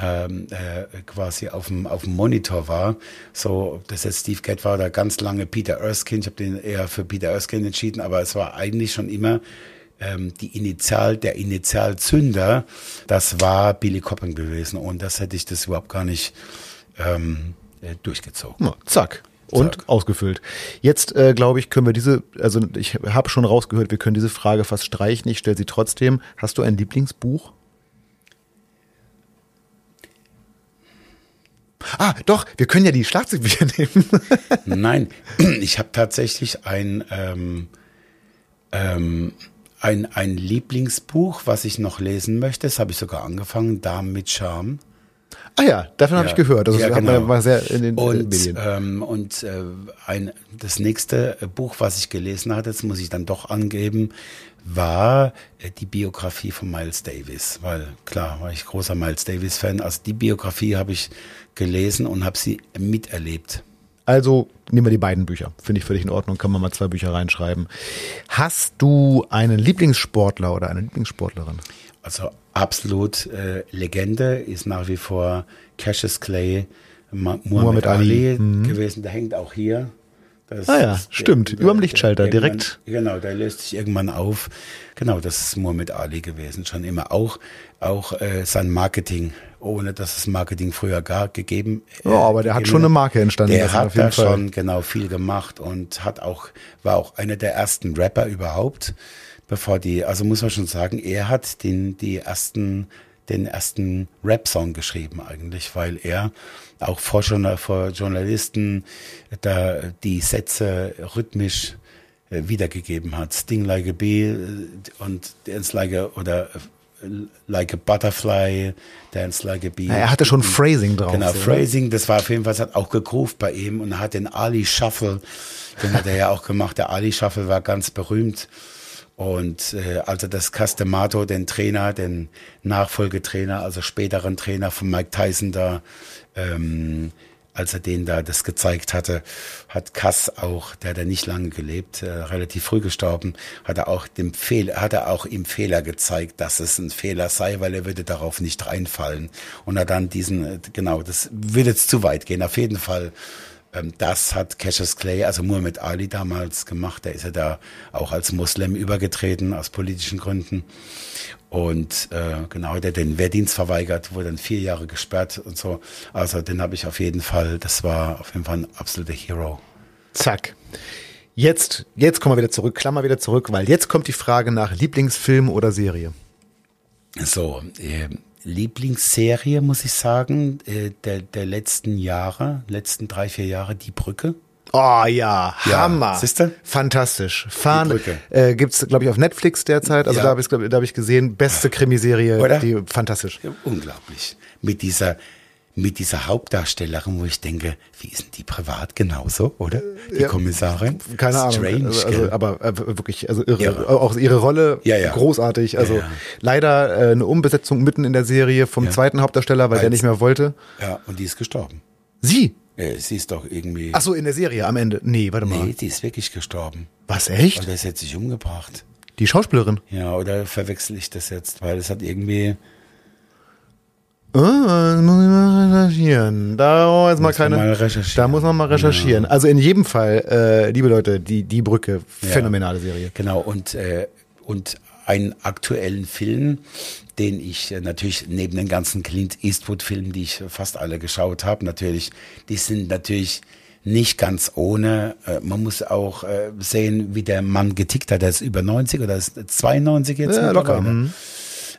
ähm, 0.01 0.46
äh, 0.51 1.02
quasi 1.06 1.48
auf 1.48 1.66
dem, 1.66 1.88
auf 1.88 2.05
dem 2.05 2.14
Monitor 2.14 2.68
war, 2.68 2.96
so, 3.32 3.82
das 3.88 4.05
jetzt 4.05 4.20
Steve 4.20 4.42
Gadd 4.42 4.64
war 4.64 4.74
oder 4.74 4.90
ganz 4.90 5.18
lange 5.20 5.44
Peter 5.44 5.74
Erskine. 5.74 6.20
Ich 6.20 6.26
habe 6.26 6.36
den 6.36 6.56
eher 6.56 6.86
für 6.86 7.05
Peter 7.05 7.30
Erskine 7.30 7.66
entschieden, 7.66 8.01
aber 8.01 8.20
es 8.20 8.36
war 8.36 8.55
eigentlich 8.55 8.92
schon 8.92 9.09
immer 9.09 9.40
ähm, 10.00 10.34
die 10.34 10.56
Initial, 10.56 11.16
der 11.16 11.36
Initialzünder, 11.36 12.64
das 13.06 13.40
war 13.40 13.74
Billy 13.74 14.00
Cobham 14.00 14.34
gewesen. 14.34 14.76
Und 14.76 15.02
das 15.02 15.20
hätte 15.20 15.36
ich 15.36 15.44
das 15.44 15.66
überhaupt 15.66 15.88
gar 15.88 16.04
nicht 16.04 16.34
ähm, 16.98 17.54
äh, 17.80 17.94
durchgezogen. 18.02 18.66
Ja, 18.66 18.74
zack. 18.84 19.22
Und 19.50 19.76
Zack. 19.76 19.84
ausgefüllt. 19.88 20.40
Jetzt, 20.80 21.14
äh, 21.14 21.34
glaube 21.34 21.60
ich, 21.60 21.70
können 21.70 21.86
wir 21.86 21.92
diese, 21.92 22.22
also 22.40 22.60
ich 22.76 22.94
habe 22.94 23.28
schon 23.28 23.44
rausgehört, 23.44 23.90
wir 23.90 23.98
können 23.98 24.14
diese 24.14 24.30
Frage 24.30 24.64
fast 24.64 24.84
streichen. 24.84 25.30
Ich 25.30 25.38
stelle 25.38 25.56
sie 25.56 25.66
trotzdem. 25.66 26.20
Hast 26.36 26.58
du 26.58 26.62
ein 26.62 26.76
Lieblingsbuch? 26.76 27.52
Ah, 31.98 32.14
doch, 32.26 32.46
wir 32.56 32.66
können 32.66 32.86
ja 32.86 32.92
die 32.92 33.04
Schlagzeugbücher 33.04 33.66
nehmen. 33.78 34.04
Nein, 34.64 35.08
ich 35.60 35.78
habe 35.78 35.90
tatsächlich 35.92 36.66
ein 36.66 37.04
ähm, 37.10 37.68
ähm, 38.72 39.32
ein, 39.85 40.06
ein 40.06 40.39
Lieblingsbuch, 40.39 41.43
was 41.44 41.66
ich 41.66 41.78
noch 41.78 42.01
lesen 42.01 42.39
möchte. 42.39 42.66
Das 42.66 42.78
habe 42.78 42.93
ich 42.93 42.97
sogar 42.97 43.23
angefangen, 43.23 43.82
Damen 43.82 44.12
mit 44.12 44.31
Charme. 44.31 44.78
Ah 45.56 45.62
ja, 45.62 45.89
davon 45.98 46.15
ja, 46.15 46.19
habe 46.20 46.28
ich 46.31 46.35
gehört. 46.35 46.69
Das 46.69 46.78
ja, 46.78 46.89
genau. 46.89 47.28
war 47.28 47.43
sehr 47.43 47.70
in 47.70 47.82
den 47.82 47.94
und, 47.97 48.31
Medien. 48.31 48.56
Ähm, 48.59 49.02
und 49.02 49.43
äh, 49.43 49.62
ein, 50.06 50.32
das 50.59 50.78
nächste 50.78 51.36
Buch, 51.55 51.77
was 51.78 51.98
ich 51.98 52.09
gelesen 52.09 52.56
hatte, 52.56 52.70
das 52.70 52.82
muss 52.82 52.98
ich 52.98 53.11
dann 53.11 53.27
doch 53.27 53.51
angeben, 53.51 54.15
war 54.65 55.35
äh, 55.59 55.70
die 55.70 55.86
Biografie 55.86 56.51
von 56.51 56.70
Miles 56.70 57.02
Davis. 57.02 57.59
Weil 57.61 57.89
klar, 58.06 58.40
war 58.40 58.51
ich 58.51 58.65
großer 58.65 58.94
Miles 58.94 59.27
Davis-Fan. 59.27 59.82
Also 59.82 60.01
die 60.05 60.15
Biografie 60.15 60.77
habe 60.77 60.93
ich 60.93 61.11
gelesen 61.55 62.06
und 62.06 62.24
habe 62.24 62.39
sie 62.39 62.59
miterlebt. 62.78 63.62
Also 64.06 64.48
nehmen 64.70 64.86
wir 64.86 64.90
die 64.90 64.98
beiden 64.98 65.26
Bücher. 65.26 65.52
Finde 65.62 65.78
ich 65.78 65.85
völlig 65.85 66.05
in 66.05 66.10
Ordnung. 66.10 66.36
Kann 66.36 66.51
man 66.51 66.60
mal 66.60 66.70
zwei 66.72 66.89
Bücher 66.89 67.12
reinschreiben. 67.12 67.68
Hast 68.28 68.74
du 68.78 69.24
einen 69.31 69.59
Lieblingssportler 69.59 70.55
oder 70.55 70.70
eine 70.70 70.81
Lieblingssportlerin? 70.81 71.59
Also 72.02 72.31
absolut 72.52 73.26
äh, 73.26 73.64
Legende 73.70 74.36
ist 74.36 74.66
nach 74.66 74.89
wie 74.89 74.98
vor 74.98 75.47
Cassius 75.78 76.20
Clay, 76.20 76.66
Muhammad, 77.10 77.47
Muhammad 77.47 77.86
Ali, 77.86 78.31
Ali 78.31 78.39
mhm. 78.39 78.64
gewesen. 78.64 79.02
Der 79.02 79.12
hängt 79.12 79.35
auch 79.35 79.55
hier. 79.55 79.90
Das 80.46 80.68
ah 80.68 80.80
ja, 80.80 81.00
stimmt. 81.08 81.52
Der, 81.52 81.60
Über 81.60 81.72
dem 81.72 81.80
Lichtschalter 81.80 82.28
direkt. 82.28 82.80
Genau, 82.84 83.18
der 83.18 83.34
löst 83.34 83.60
sich 83.60 83.76
irgendwann 83.76 84.10
auf. 84.10 84.50
Genau, 84.94 85.20
das 85.20 85.40
ist 85.40 85.56
Muhammad 85.56 85.90
Ali 85.90 86.20
gewesen. 86.20 86.66
Schon 86.66 86.84
immer 86.84 87.12
auch, 87.12 87.38
auch 87.80 88.20
äh, 88.20 88.44
sein 88.44 88.70
Marketing 88.70 89.32
ohne 89.64 89.94
dass 89.94 90.16
es 90.16 90.26
Marketing 90.26 90.72
früher 90.72 91.02
gar 91.02 91.28
gegeben. 91.28 91.82
Äh, 92.04 92.10
ja, 92.10 92.18
aber 92.18 92.42
der 92.42 92.54
hat 92.54 92.68
schon 92.68 92.82
eine 92.82 92.88
Marke 92.88 93.20
entstanden. 93.20 93.54
Der 93.54 93.72
hat 93.72 93.96
da 93.96 94.10
Fall. 94.10 94.12
schon 94.12 94.50
genau 94.50 94.82
viel 94.82 95.08
gemacht 95.08 95.58
und 95.58 96.04
hat 96.04 96.20
auch 96.20 96.48
war 96.82 96.96
auch 96.96 97.16
einer 97.16 97.36
der 97.36 97.54
ersten 97.54 97.96
Rapper 97.96 98.26
überhaupt, 98.26 98.94
bevor 99.48 99.78
die. 99.78 100.04
Also 100.04 100.24
muss 100.24 100.42
man 100.42 100.50
schon 100.50 100.66
sagen, 100.66 100.98
er 100.98 101.28
hat 101.28 101.62
den 101.64 101.96
die 101.96 102.18
ersten 102.18 102.88
den 103.30 103.46
ersten 103.46 104.06
Rap-Song 104.22 104.74
geschrieben 104.74 105.22
eigentlich, 105.22 105.74
weil 105.74 105.98
er 106.02 106.30
auch 106.80 107.01
vor, 107.01 107.22
vor 107.56 107.88
Journalisten 107.88 108.84
da 109.40 109.80
die 110.02 110.20
Sätze 110.20 110.94
rhythmisch 111.16 111.76
äh, 112.30 112.42
wiedergegeben 112.46 113.16
hat. 113.16 113.32
Sting 113.32 113.64
like 113.64 113.86
a 113.88 113.92
bee 113.92 114.30
äh, 114.30 114.36
und 114.98 115.34
Dance 115.46 115.76
like 115.76 115.92
a, 115.92 116.10
oder 116.16 116.48
like 117.46 117.72
a 117.74 117.76
butterfly, 117.76 118.72
dance 119.10 119.46
like 119.46 119.64
a 119.64 119.68
bee. 119.68 119.86
Ja, 119.86 119.94
er 119.94 120.10
hatte 120.10 120.24
schon 120.24 120.42
Phrasing 120.42 120.96
drauf. 120.96 121.12
Genau, 121.12 121.32
Phrasing, 121.32 121.90
das 121.90 122.09
war 122.09 122.18
auf 122.18 122.30
jeden 122.30 122.44
Fall, 122.44 122.56
hat 122.59 122.74
auch 122.74 122.88
gegroovt 122.88 123.38
bei 123.38 123.52
ihm 123.52 123.80
und 123.80 123.92
er 123.92 123.98
hat 124.01 124.14
den 124.14 124.26
Ali 124.26 124.64
Shuffle, 124.64 125.20
den 125.82 125.92
hat 125.92 126.06
er 126.06 126.16
ja 126.16 126.28
auch 126.30 126.42
gemacht. 126.42 126.78
Der 126.78 126.90
Ali 126.90 127.12
Shuffle 127.12 127.48
war 127.48 127.60
ganz 127.60 127.90
berühmt. 127.90 128.48
Und 129.16 129.74
äh, 129.74 129.98
also 130.06 130.26
das 130.26 130.51
Castemato, 130.51 131.24
den 131.24 131.46
Trainer, 131.46 131.92
den 131.92 132.28
Nachfolgetrainer, 132.64 133.62
also 133.62 133.80
späteren 133.80 134.36
Trainer 134.36 134.72
von 134.72 134.90
Mike 134.90 135.10
Tyson 135.10 135.52
da 135.52 135.82
ähm, 136.36 137.12
als 137.55 137.73
er 137.73 137.81
den 137.81 138.05
da 138.05 138.23
das 138.23 138.43
gezeigt 138.43 138.93
hatte, 138.93 139.23
hat 139.69 139.94
Kass 139.94 140.39
auch, 140.39 140.74
der 140.74 140.90
hat 140.90 140.98
ja 140.98 141.05
nicht 141.05 141.27
lange 141.27 141.51
gelebt, 141.51 142.02
äh, 142.02 142.11
relativ 142.11 142.65
früh 142.65 142.81
gestorben, 142.81 143.35
hat 143.62 143.78
er 143.78 143.86
auch 143.86 144.09
dem 144.09 144.35
Fehler, 144.35 144.81
hat 144.81 144.93
er 144.93 145.09
auch 145.09 145.24
ihm 145.24 145.44
Fehler 145.44 145.81
gezeigt, 145.81 146.40
dass 146.40 146.59
es 146.59 146.78
ein 146.78 146.90
Fehler 146.90 147.28
sei, 147.28 147.61
weil 147.61 147.74
er 147.74 147.85
würde 147.85 148.02
darauf 148.02 148.40
nicht 148.40 148.66
reinfallen. 148.66 149.31
Und 149.65 149.77
er 149.77 149.85
dann 149.85 150.09
diesen, 150.09 150.44
äh, 150.44 150.59
genau, 150.73 151.02
das 151.02 151.31
würde 151.32 151.70
jetzt 151.70 151.89
zu 151.89 152.02
weit 152.02 152.27
gehen. 152.27 152.43
Auf 152.43 152.56
jeden 152.56 152.78
Fall 152.78 153.12
ähm, 153.73 153.93
das 153.98 154.35
hat 154.35 154.59
Cassius 154.59 154.97
Clay, 154.97 155.24
also 155.24 155.43
Muhammad 155.43 155.78
Ali 155.78 156.09
damals 156.09 156.66
gemacht. 156.66 157.05
Der 157.05 157.15
ist 157.15 157.24
ja 157.24 157.31
da 157.31 157.59
auch 157.93 158.12
als 158.12 158.32
Muslim 158.32 158.74
übergetreten 158.74 159.52
aus 159.52 159.70
politischen 159.70 160.19
Gründen. 160.19 160.65
Und 161.55 162.09
äh, 162.10 162.48
genau, 162.48 162.81
der 162.81 162.90
den 162.90 163.16
Wehrdienst 163.16 163.55
verweigert, 163.55 164.12
wurde 164.12 164.24
dann 164.24 164.39
vier 164.39 164.59
Jahre 164.59 164.89
gesperrt 164.89 165.39
und 165.39 165.56
so. 165.56 165.81
Also 166.12 166.43
den 166.43 166.60
habe 166.60 166.74
ich 166.74 166.85
auf 166.85 166.98
jeden 166.98 167.20
Fall, 167.20 167.60
das 167.60 167.85
war 167.85 168.18
auf 168.18 168.35
jeden 168.35 168.44
Fall 168.44 168.59
ein 168.59 168.66
absoluter 168.74 169.12
Hero. 169.12 169.60
Zack. 170.14 170.56
Jetzt, 171.36 171.86
jetzt 171.94 172.20
kommen 172.20 172.32
wir 172.32 172.43
wieder 172.43 172.51
zurück, 172.51 172.74
Klammer 172.74 173.05
wieder 173.05 173.18
zurück, 173.18 173.52
weil 173.52 173.68
jetzt 173.68 173.89
kommt 173.89 174.09
die 174.09 174.12
Frage 174.12 174.51
nach 174.51 174.74
Lieblingsfilm 174.74 175.48
oder 175.48 175.70
Serie. 175.70 176.12
So, 177.20 177.62
äh, 177.78 178.09
Lieblingsserie, 178.43 179.60
muss 179.60 179.85
ich 179.85 179.93
sagen, 179.93 180.59
äh, 180.66 180.90
der, 181.05 181.22
der 181.22 181.47
letzten 181.47 181.98
Jahre, 181.98 182.64
letzten 182.66 183.06
drei, 183.06 183.28
vier 183.28 183.47
Jahre, 183.47 183.76
Die 183.76 183.93
Brücke. 183.93 184.35
Oh 184.76 185.05
ja, 185.06 185.55
Hammer. 185.56 186.16
siehste? 186.16 186.51
Fantastisch. 186.64 187.46
Fahren 187.48 188.01
äh, 188.30 188.55
gibt's 188.56 188.84
glaube 188.88 189.05
ich 189.05 189.10
auf 189.10 189.16
Netflix 189.16 189.64
derzeit, 189.64 190.09
also 190.09 190.18
Ja. 190.18 190.24
da 190.24 190.30
habe 190.30 190.40
ich 190.40 190.48
da 190.48 190.59
hab 190.76 190.82
ich 190.82 190.94
gesehen, 190.94 191.36
beste 191.36 191.70
Krimiserie, 191.70 192.40
Oder? 192.40 192.59
die 192.59 192.82
fantastisch. 192.86 193.38
Ja, 193.44 193.51
unglaublich. 193.62 194.36
Mit 194.62 194.82
dieser, 194.82 195.16
mit 195.76 196.01
dieser 196.01 196.26
Hauptdarstellerin, 196.26 197.20
wo 197.20 197.24
ich 197.24 197.40
denke, 197.40 197.76
wie 198.01 198.09
ist 198.09 198.22
denn 198.22 198.30
die 198.36 198.42
privat 198.42 198.96
genauso, 198.96 199.55
oder? 199.59 199.80
Die 200.10 200.22
Ja, 200.22 200.28
Kommissarin. 200.28 200.98
Keine 201.18 201.38
Ahnung, 201.38 201.52
Strange, 201.52 201.86
also, 201.86 202.06
also, 202.09 202.32
aber 202.32 202.60
äh, 202.64 202.76
wirklich, 202.98 203.28
also 203.28 203.44
irre. 203.46 203.62
Irre. 203.62 203.88
Auch 203.88 204.16
ihre 204.16 204.36
Rolle 204.36 204.80
Ja, 204.82 204.96
ja. 204.96 205.12
großartig. 205.12 205.78
Also 205.78 205.94
Ja, 205.94 206.01
ja. 206.01 206.10
leider 206.40 206.96
äh, 207.09 207.12
eine 207.12 207.26
Umbesetzung 207.26 207.82
mitten 207.84 208.05
in 208.05 208.12
der 208.12 208.24
Serie 208.24 208.66
vom 208.66 208.86
Ja. 208.86 208.90
zweiten 208.90 209.20
Hauptdarsteller, 209.20 209.70
weil 209.70 209.78
der 209.78 209.84
Als- 209.86 209.92
nicht 209.92 210.02
mehr 210.02 210.18
wollte. 210.18 210.55
ja, 210.80 210.98
und 211.06 211.20
die 211.20 211.24
ist 211.24 211.36
gestorben. 211.38 211.80
Sie? 212.20 212.56
Äh, 212.76 212.96
Sie 212.98 213.16
ist 213.16 213.30
doch 213.30 213.44
irgendwie. 213.48 213.90
Ach 213.92 214.01
so, 214.01 214.14
in 214.14 214.24
der 214.24 214.32
Serie 214.32 214.66
am 214.66 214.76
Ende. 214.76 215.01
Nee, 215.02 215.32
warte 215.32 215.46
mal. 215.46 215.64
nee, 215.64 215.72
die 215.78 215.86
ist 215.86 216.02
wirklich 216.02 216.32
gestorben. 216.32 216.88
Was 217.06 217.28
echt? 217.28 217.62
Oder 217.62 217.76
sie 217.76 217.88
hat 217.88 217.98
sich 217.98 218.16
umgebracht. 218.16 218.84
Die 219.20 219.26
Schauspielerin? 219.26 219.80
Ja, 219.90 220.14
oder 220.16 220.44
verwechsel 220.46 220.96
ich 220.96 221.09
das 221.10 221.30
jetzt? 221.30 221.62
Weil 221.62 221.78
es 221.78 221.88
hat 221.90 222.02
irgendwie. 222.02 222.56
Ah, 224.32 224.94
das 224.96 225.02
muss 225.02 225.22
ich 225.22 225.28
mal 225.28 225.70
recherchieren. 225.72 226.56
Da 226.56 226.86
wir 226.88 227.10
jetzt 227.10 227.20
mal 227.20 227.28
Muss 227.28 227.38
man 227.38 227.52
keine. 227.52 227.56
mal 227.56 227.72
recherchieren. 227.72 228.16
Da 228.16 228.26
muss 228.28 228.42
man 228.42 228.56
mal 228.56 228.66
recherchieren. 228.66 229.24
Also 229.26 229.46
in 229.46 229.59
jedem 229.59 229.84
Fall, 229.84 230.24
äh, 230.28 230.70
liebe 230.72 230.88
Leute, 230.88 231.20
die 231.20 231.44
die 231.44 231.62
Brücke, 231.62 232.01
phänomenale 232.09 232.80
Serie. 232.80 233.12
Genau, 233.14 233.38
und, 233.38 233.74
äh, 233.76 234.09
und 234.44 234.74
einen 235.06 235.36
aktuellen 235.44 236.05
Film, 236.05 236.59
den 237.19 237.41
ich 237.41 237.73
äh, 237.73 237.81
natürlich 237.81 238.27
neben 238.28 238.57
den 238.57 238.69
ganzen 238.69 239.03
Clint 239.03 239.43
Eastwood-Filmen, 239.43 240.12
die 240.12 240.23
ich 240.23 240.43
fast 240.49 240.77
alle 240.77 240.99
geschaut 240.99 241.45
habe, 241.45 241.65
natürlich, 241.65 242.11
die 242.49 242.57
sind 242.57 242.89
natürlich 242.89 243.43
nicht 243.85 244.19
ganz 244.19 244.53
ohne. 244.55 245.16
Äh, 245.27 245.41
man 245.41 245.62
muss 245.62 245.82
auch 245.82 246.24
äh, 246.24 246.51
sehen, 246.59 247.15
wie 247.15 247.23
der 247.23 247.43
Mann 247.43 247.74
getickt 247.74 248.11
hat. 248.11 248.23
Der 248.23 248.31
ist 248.31 248.41
über 248.41 248.62
90 248.62 249.01
oder 249.01 249.16
ist 249.16 249.39
92 249.47 250.19
jetzt 250.19 250.36
Ja, 250.36 250.51
locker. 250.51 250.81
Mhm. 250.81 251.12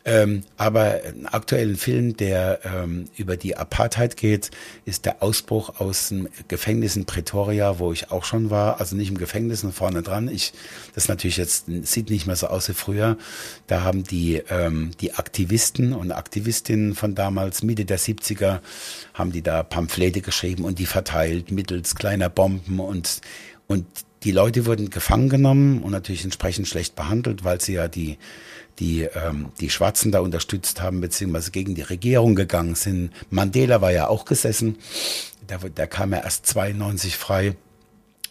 Ähm, 0.08 0.44
aber 0.56 1.02
einen 1.04 1.26
aktuellen 1.26 1.78
Film, 1.78 2.16
der 2.16 2.60
ähm, 2.64 3.06
über 3.18 3.38
die 3.38 3.58
Apartheid 3.58 4.18
geht, 4.18 4.52
ist 4.86 5.06
der 5.06 5.24
Ausbruch 5.24 5.80
aus 5.80 6.10
dem 6.10 6.30
Gefängnis 6.48 6.96
in 6.96 7.06
Pretoria, 7.06 7.80
wo 7.80 7.92
ich 7.92 8.12
auch 8.12 8.24
schon 8.24 8.52
war. 8.52 8.80
Also 8.80 8.96
nicht 8.96 9.10
im 9.10 9.18
Gefängnis 9.18 9.64
und 9.64 9.74
vorne 9.74 10.04
dran. 10.04 10.28
Ich, 10.28 10.54
das 10.94 11.08
natürlich 11.08 11.38
jetzt 11.38 11.66
sieht 11.82 12.12
nicht 12.12 12.28
mehr 12.28 12.36
so 12.36 12.48
aus 12.48 12.70
wie 12.70 12.74
früher. 12.74 13.18
Da 13.66 13.82
haben 13.82 14.04
die 14.04 14.44
ähm, 14.50 14.92
die 15.02 15.16
Aktivisten 15.16 15.94
und 15.94 16.12
Aktivistinnen 16.12 16.94
von 16.94 17.16
damals 17.16 17.64
Mitte 17.64 17.86
der 17.86 17.98
70er 17.98 18.60
haben 19.16 19.32
die 19.32 19.42
da 19.42 19.64
Pamphlete 19.64 20.22
geschrieben 20.22 20.66
und 20.66 20.78
die 20.78 20.86
verteilt 20.86 21.50
mittels 21.50 21.96
kleiner 21.96 22.30
Bomben 22.30 22.80
und 22.80 23.22
und 23.68 23.88
die 24.24 24.32
Leute 24.32 24.66
wurden 24.66 24.90
gefangen 24.90 25.30
genommen 25.30 25.84
und 25.84 25.92
natürlich 25.92 26.24
entsprechend 26.24 26.68
schlecht 26.68 26.96
behandelt, 26.96 27.44
weil 27.44 27.62
sie 27.62 27.74
ja 27.74 27.88
die 27.88 28.18
die 28.80 29.04
ähm, 29.04 29.48
die 29.60 29.70
Schwarzen 29.70 30.12
da 30.12 30.20
unterstützt 30.20 30.82
haben 30.82 31.02
beziehungsweise 31.02 31.52
gegen 31.52 31.76
die 31.76 31.82
Regierung 31.82 32.36
gegangen 32.36 32.76
sind. 32.76 33.12
Mandela 33.30 33.82
war 33.82 33.92
ja 33.92 34.08
auch 34.08 34.26
gesessen, 34.26 34.78
der, 35.50 35.60
der 35.60 35.88
kam 35.88 36.12
ja 36.14 36.20
erst 36.20 36.46
92 36.48 37.16
frei. 37.18 37.56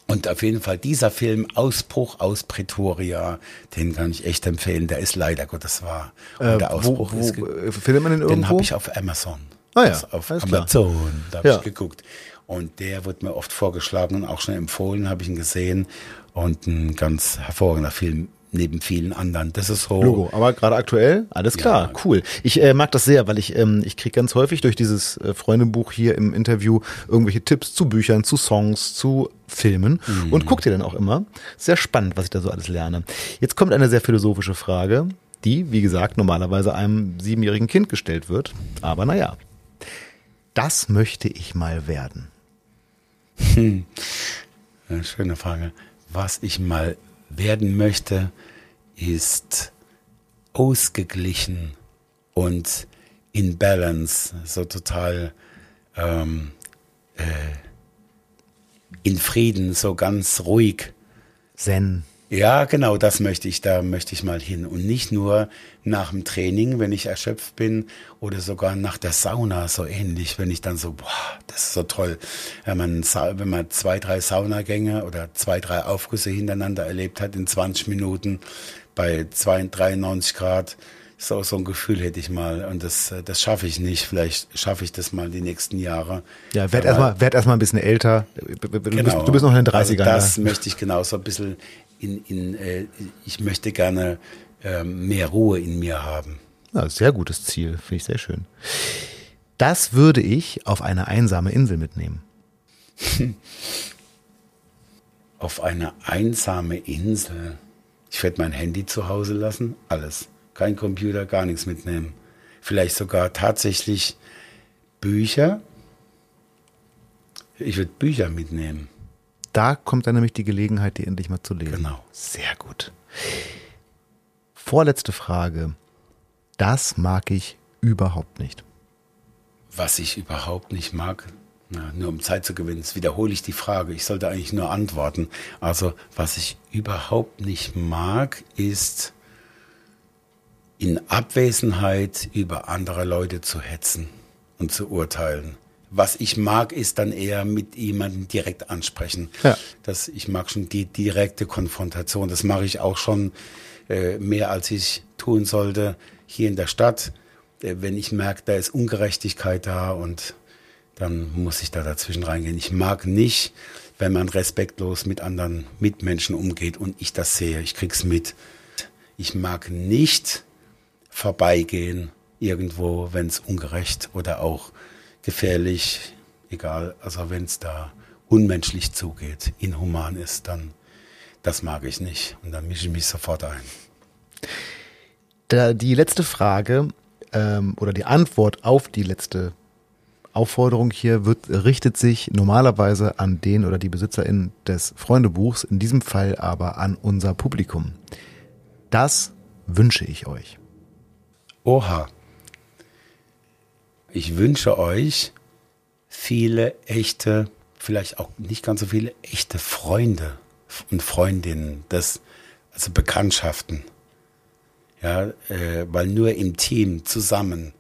Und 0.07 0.29
auf 0.29 0.43
jeden 0.43 0.61
Fall 0.61 0.77
dieser 0.77 1.11
Film 1.11 1.47
Ausbruch 1.55 2.21
aus 2.21 2.43
Pretoria, 2.43 3.39
den 3.75 3.95
kann 3.95 4.11
ich 4.11 4.27
echt 4.27 4.47
empfehlen. 4.47 4.87
Der 4.87 4.99
ist 4.99 5.17
leider 5.17 5.47
Gottes 5.47 5.83
wahr. 5.83 6.13
Und 6.39 6.47
Äh, 6.47 6.59
der 6.59 6.69
wo, 6.73 6.75
Ausbruch 6.75 7.13
wo, 7.15 7.19
ist 7.21 7.35
ge- 7.35 7.69
äh, 7.69 7.73
findet 7.73 8.03
man 8.03 8.13
den 8.13 8.21
irgendwo? 8.21 8.41
den 8.43 8.49
habe 8.51 8.61
ich 8.63 8.75
auf 8.75 8.95
Amazon. 8.97 9.39
Ah 9.75 9.85
ja, 9.85 9.89
Das 9.89 10.13
auf 10.13 10.31
alles 10.31 10.45
klar. 10.45 10.61
Amazon, 10.61 11.23
da 11.31 11.39
habe 11.39 11.49
Ja. 11.49 11.57
ich 11.57 11.63
geguckt. 11.63 12.03
Und 12.47 12.79
der 12.81 13.07
wird 13.07 13.23
mir 13.23 13.35
oft 13.35 13.51
vorgeschlagen 13.51 14.17
und 14.17 14.25
auch 14.27 14.43
schon 14.43 14.55
empfohlen, 14.55 15.09
habe 15.09 15.23
ich 15.23 15.31
ihn 15.31 15.37
gesehen. 15.37 15.87
Und 16.35 16.67
ein 16.67 16.95
ganz 16.97 17.39
hervorragender 17.39 17.91
Film 17.91 18.29
neben 18.55 18.81
vielen 18.81 19.13
anderen. 19.13 19.53
Das 19.53 19.69
ist 19.69 19.83
so. 19.85 20.03
Logo, 20.03 20.31
aber 20.33 20.53
gerade 20.53 20.77
aktuell, 20.77 21.27
alles 21.31 21.57
klar, 21.57 21.91
Ja. 21.93 22.01
cool. 22.05 22.23
Ich 22.43 22.63
äh, 22.63 22.73
mag 22.75 22.91
das 22.93 23.05
sehr, 23.05 23.27
weil 23.27 23.39
ich 23.39 23.57
ähm, 23.57 23.83
ich 23.85 23.97
kriege 23.97 24.15
ganz 24.15 24.35
häufig 24.35 24.61
durch 24.61 24.77
dieses 24.77 25.17
äh, 25.19 25.35
Freundebuch 25.35 25.93
hier 25.93 26.17
im 26.17 26.33
Interview 26.35 26.81
irgendwelche 27.09 27.43
Tipps 27.43 27.75
zu 27.75 27.89
Büchern, 27.89 28.25
zu 28.25 28.37
Songs, 28.37 28.95
zu 28.95 29.29
Filmen 29.47 30.01
Mhm. 30.07 30.33
und 30.33 30.47
guck 30.47 30.63
dir 30.63 30.71
dann 30.71 30.83
auch 30.83 30.95
immer. 30.95 31.25
Sehr 31.57 31.77
spannend, 31.77 32.17
was 32.17 32.25
ich 32.25 32.31
da 32.31 32.41
so 32.41 32.51
alles 32.51 32.69
lerne. 32.69 33.03
Jetzt 33.41 33.57
kommt 33.57 33.73
eine 33.73 33.89
sehr 33.89 34.01
philosophische 34.01 34.55
Frage, 34.55 35.09
die, 35.45 35.71
wie 35.71 35.83
gesagt, 35.83 36.17
normalerweise 36.17 36.75
einem 36.75 37.21
siebenjährigen 37.21 37.67
Kind 37.67 37.89
gestellt 37.91 38.29
wird. 38.31 38.53
Aber 38.81 39.05
naja, 39.05 39.37
das 40.55 40.89
möchte 40.89 41.29
ich 41.29 41.55
mal 41.55 41.87
werden. 41.89 42.29
Eine 43.57 45.05
schöne 45.05 45.37
Frage. 45.37 45.73
Was 46.11 46.39
ich 46.43 46.59
mal 46.61 46.97
werden 47.31 47.77
möchte, 47.77 48.31
ist 48.97 49.73
ausgeglichen 50.53 51.73
und 52.33 52.87
in 53.33 53.59
Balance, 53.59 54.35
so 54.45 54.65
total 54.65 55.33
ähm, 55.97 56.53
äh, 57.17 57.25
in 59.03 59.19
Frieden, 59.19 59.75
so 59.75 59.95
ganz 59.95 60.41
ruhig. 60.41 60.93
Zen. 61.57 62.05
Ja, 62.31 62.65
genau, 62.65 62.97
das 62.97 63.21
möchte 63.21 63.49
ich, 63.49 63.61
da 63.61 63.83
möchte 63.83 64.13
ich 64.15 64.25
mal 64.25 64.41
hin. 64.41 64.67
Und 64.67 64.85
nicht 64.85 65.13
nur 65.13 65.49
nach 65.85 66.11
dem 66.11 66.25
Training, 66.25 66.79
wenn 66.81 66.91
ich 66.91 67.07
erschöpft 67.07 67.55
bin, 67.55 67.87
oder 68.19 68.41
sogar 68.41 68.75
nach 68.75 68.99
der 68.99 69.13
Sauna, 69.13 69.69
so 69.69 69.85
ähnlich, 69.85 70.39
wenn 70.39 70.51
ich 70.51 70.61
dann 70.61 70.77
so, 70.77 70.93
boah, 70.93 71.07
das 71.47 71.65
ist 71.65 71.75
so 71.75 71.83
toll. 71.83 72.19
Wenn 72.65 72.79
man, 72.79 73.05
wenn 73.05 73.49
man 73.49 73.71
zwei, 73.71 74.01
drei 74.01 74.21
Saunagänge 74.21 75.05
oder 75.05 75.33
zwei, 75.35 75.61
drei 75.61 75.85
Aufgüsse 75.85 76.31
hintereinander 76.31 76.87
erlebt 76.87 77.21
hat 77.21 77.37
in 77.37 77.47
20 77.47 77.89
Minuten 77.89 78.41
bei 78.95 79.27
92, 79.31 79.71
93 79.71 80.35
Grad, 80.35 80.77
so, 81.17 81.43
so 81.43 81.57
ein 81.57 81.65
Gefühl 81.65 82.01
hätte 82.01 82.21
ich 82.21 82.29
mal. 82.29 82.65
Und 82.65 82.83
das, 82.83 83.13
äh, 83.13 83.23
das 83.23 83.41
schaffe 83.41 83.67
ich 83.67 83.81
nicht. 83.81 84.05
Vielleicht 84.05 84.59
schaffe 84.59 84.85
ich 84.85 84.93
das 84.93 85.13
mal 85.13 85.31
die 85.31 85.41
nächsten 85.41 85.79
Jahre. 85.79 86.23
Ja, 86.53 86.73
werd 86.73 86.85
erstmal 86.85 87.21
werd 87.21 87.35
erst 87.35 87.47
mal 87.47 87.55
ein 87.55 87.59
bisschen 87.59 87.79
älter. 87.79 88.27
Du, 88.61 88.69
bist, 88.69 89.17
du 89.17 89.33
bist 89.33 89.45
noch 89.45 89.51
in 89.51 89.65
den 89.65 89.67
30ern. 89.67 89.75
Also 89.75 89.95
das 89.95 90.37
ja. 90.37 90.43
möchte 90.43 90.69
ich 90.69 90.77
genau 90.77 91.03
so 91.03 91.17
ein 91.17 91.23
bisschen 91.23 91.57
in, 92.01 92.25
in 92.27 92.55
äh, 92.55 92.87
ich 93.25 93.41
möchte 93.41 93.73
gerne 93.73 94.19
ähm, 94.63 95.07
mehr 95.09 95.29
Ruhe 95.29 95.61
in 95.61 95.79
mir 95.79 96.03
haben. 96.03 96.39
Ja, 96.73 96.89
sehr 96.89 97.13
gutes 97.13 97.45
Ziel, 97.45 97.79
finde 97.79 97.97
ich 97.97 98.05
sehr 98.05 98.19
schön. 98.19 98.47
Das 99.59 99.93
würde 99.93 100.21
ich 100.21 100.67
auf 100.67 100.83
eine 100.83 101.07
einsame 101.07 101.53
Insel 101.53 101.77
mitnehmen. 101.77 102.23
Auf 105.39 105.63
eine 105.63 105.93
einsame 106.07 106.77
Insel. 106.77 107.59
Ich 108.15 108.23
werde 108.23 108.41
mein 108.41 108.53
Handy 108.53 108.87
zu 108.87 109.09
Hause 109.09 109.35
lassen, 109.35 109.75
alles. 109.89 110.29
Kein 110.55 110.77
Computer, 110.77 111.27
gar 111.27 111.47
nichts 111.47 111.67
mitnehmen. 111.67 112.15
Vielleicht 112.61 112.95
sogar 112.95 113.33
tatsächlich 113.33 114.17
Bücher. 115.01 115.61
Ich 117.59 117.77
würde 117.77 117.91
Bücher 117.91 118.29
mitnehmen. 118.29 118.87
Da 119.53 119.75
kommt 119.75 120.07
dann 120.07 120.15
nämlich 120.15 120.33
die 120.33 120.45
Gelegenheit, 120.45 120.99
die 120.99 121.09
endlich 121.09 121.29
mal 121.29 121.43
zu 121.43 121.55
lesen. 121.55 121.75
Genau. 121.75 122.05
Sehr 122.13 122.55
gut. 122.57 122.93
Vorletzte 124.55 125.11
Frage. 125.11 125.75
Das 126.57 126.97
mag 126.97 127.33
ich 127.33 127.59
überhaupt 127.81 128.39
nicht. 128.39 128.63
Was 129.75 129.99
ich 129.99 130.19
überhaupt 130.19 130.71
nicht 130.71 130.93
mag, 130.93 131.27
na, 131.71 131.93
nur 131.95 132.09
um 132.09 132.21
Zeit 132.21 132.45
zu 132.45 132.55
gewinnen, 132.55 132.85
wiederhole 132.95 133.33
ich 133.33 133.43
die 133.43 133.53
Frage. 133.53 133.93
Ich 133.93 134.05
sollte 134.05 134.29
eigentlich 134.29 134.53
nur 134.53 134.71
antworten. 134.71 135.29
Also, 135.61 135.95
was 136.15 136.37
ich 136.37 136.57
überhaupt 136.71 137.41
nicht 137.41 137.75
mag, 137.75 138.45
ist 138.57 139.13
in 140.79 141.01
Abwesenheit 141.09 142.29
über 142.33 142.69
andere 142.69 143.05
Leute 143.05 143.41
zu 143.41 143.61
hetzen 143.61 144.09
und 144.59 144.73
zu 144.73 144.89
urteilen. 144.89 145.57
Was 145.91 146.17
ich 146.17 146.37
mag, 146.37 146.73
ist 146.73 146.99
dann 146.99 147.13
eher 147.13 147.45
mit 147.45 147.77
jemandem 147.77 148.27
direkt 148.27 148.69
ansprechen. 148.69 149.31
Ja. 149.43 149.57
Das, 149.85 150.09
ich 150.09 150.27
mag 150.29 150.51
schon 150.51 150.69
die 150.69 150.87
direkte 150.87 151.47
Konfrontation. 151.47 152.29
Das 152.29 152.43
mache 152.43 152.65
ich 152.65 152.81
auch 152.81 152.97
schon 152.97 153.33
äh, 153.89 154.19
mehr, 154.19 154.51
als 154.51 154.71
ich 154.71 155.05
tun 155.19 155.45
sollte 155.45 155.97
hier 156.27 156.49
in 156.49 156.57
der 156.57 156.67
Stadt. 156.67 157.13
Äh, 157.63 157.77
wenn 157.79 157.97
ich 157.97 158.11
merke, 158.11 158.43
da 158.45 158.55
ist 158.55 158.71
Ungerechtigkeit 158.71 159.67
da 159.67 159.93
und 159.93 160.35
dann 160.97 161.33
muss 161.35 161.63
ich 161.63 161.71
da 161.71 161.83
dazwischen 161.83 162.23
reingehen. 162.23 162.57
Ich 162.57 162.73
mag 162.73 163.07
nicht, 163.07 163.53
wenn 163.99 164.13
man 164.13 164.29
respektlos 164.29 165.07
mit 165.07 165.21
anderen 165.21 165.67
Mitmenschen 165.79 166.35
umgeht 166.35 166.77
und 166.77 167.01
ich 167.01 167.13
das 167.13 167.37
sehe, 167.37 167.61
ich 167.61 167.75
krieg's 167.75 168.05
mit. 168.05 168.35
Ich 169.17 169.35
mag 169.35 169.71
nicht 169.71 170.45
vorbeigehen 171.09 172.11
irgendwo, 172.41 173.11
wenn 173.13 173.27
es 173.27 173.41
ungerecht 173.41 174.11
oder 174.13 174.41
auch 174.41 174.73
gefährlich, 175.23 176.15
egal, 176.51 176.95
also 177.01 177.31
wenn 177.31 177.45
es 177.45 177.59
da 177.59 177.93
unmenschlich 178.29 178.93
zugeht, 178.93 179.53
inhuman 179.59 180.17
ist, 180.17 180.49
dann 180.49 180.73
das 181.43 181.63
mag 181.63 181.85
ich 181.85 182.01
nicht 182.01 182.37
und 182.43 182.53
dann 182.53 182.67
mische 182.67 182.87
ich 182.87 182.93
mich 182.93 183.07
sofort 183.07 183.45
ein. 183.45 183.61
Da, 185.49 185.75
die 185.75 185.95
letzte 185.95 186.23
Frage 186.23 186.89
ähm, 187.33 187.77
oder 187.79 187.93
die 187.93 188.05
Antwort 188.05 188.65
auf 188.65 188.89
die 188.89 189.03
letzte 189.03 189.53
Aufforderung 190.35 190.91
hier 190.91 191.25
wird, 191.25 191.49
richtet 191.49 191.97
sich 191.97 192.31
normalerweise 192.33 193.19
an 193.19 193.41
den 193.41 193.65
oder 193.65 193.79
die 193.79 193.89
Besitzerin 193.89 194.53
des 194.67 194.93
Freundebuchs, 194.97 195.65
in 195.65 195.79
diesem 195.79 196.01
Fall 196.01 196.37
aber 196.37 196.77
an 196.79 196.97
unser 197.01 197.35
Publikum. 197.35 197.93
Das 198.91 199.33
wünsche 199.67 200.05
ich 200.05 200.27
euch. 200.27 200.59
Oha. 201.63 202.09
Ich 204.13 204.37
wünsche 204.37 204.79
euch 204.79 205.33
viele 206.09 206.75
echte, 206.87 207.49
vielleicht 207.79 208.19
auch 208.19 208.29
nicht 208.39 208.65
ganz 208.65 208.81
so 208.81 208.87
viele 208.87 209.15
echte 209.23 209.59
Freunde 209.59 210.39
und 210.91 211.03
Freundinnen, 211.03 211.85
das, 211.89 212.21
also 212.73 212.91
Bekanntschaften. 212.91 213.85
Ja, 215.01 215.33
äh, 215.49 215.87
weil 215.89 216.07
nur 216.07 216.35
im 216.35 216.57
Team 216.57 217.05
zusammen 217.05 217.73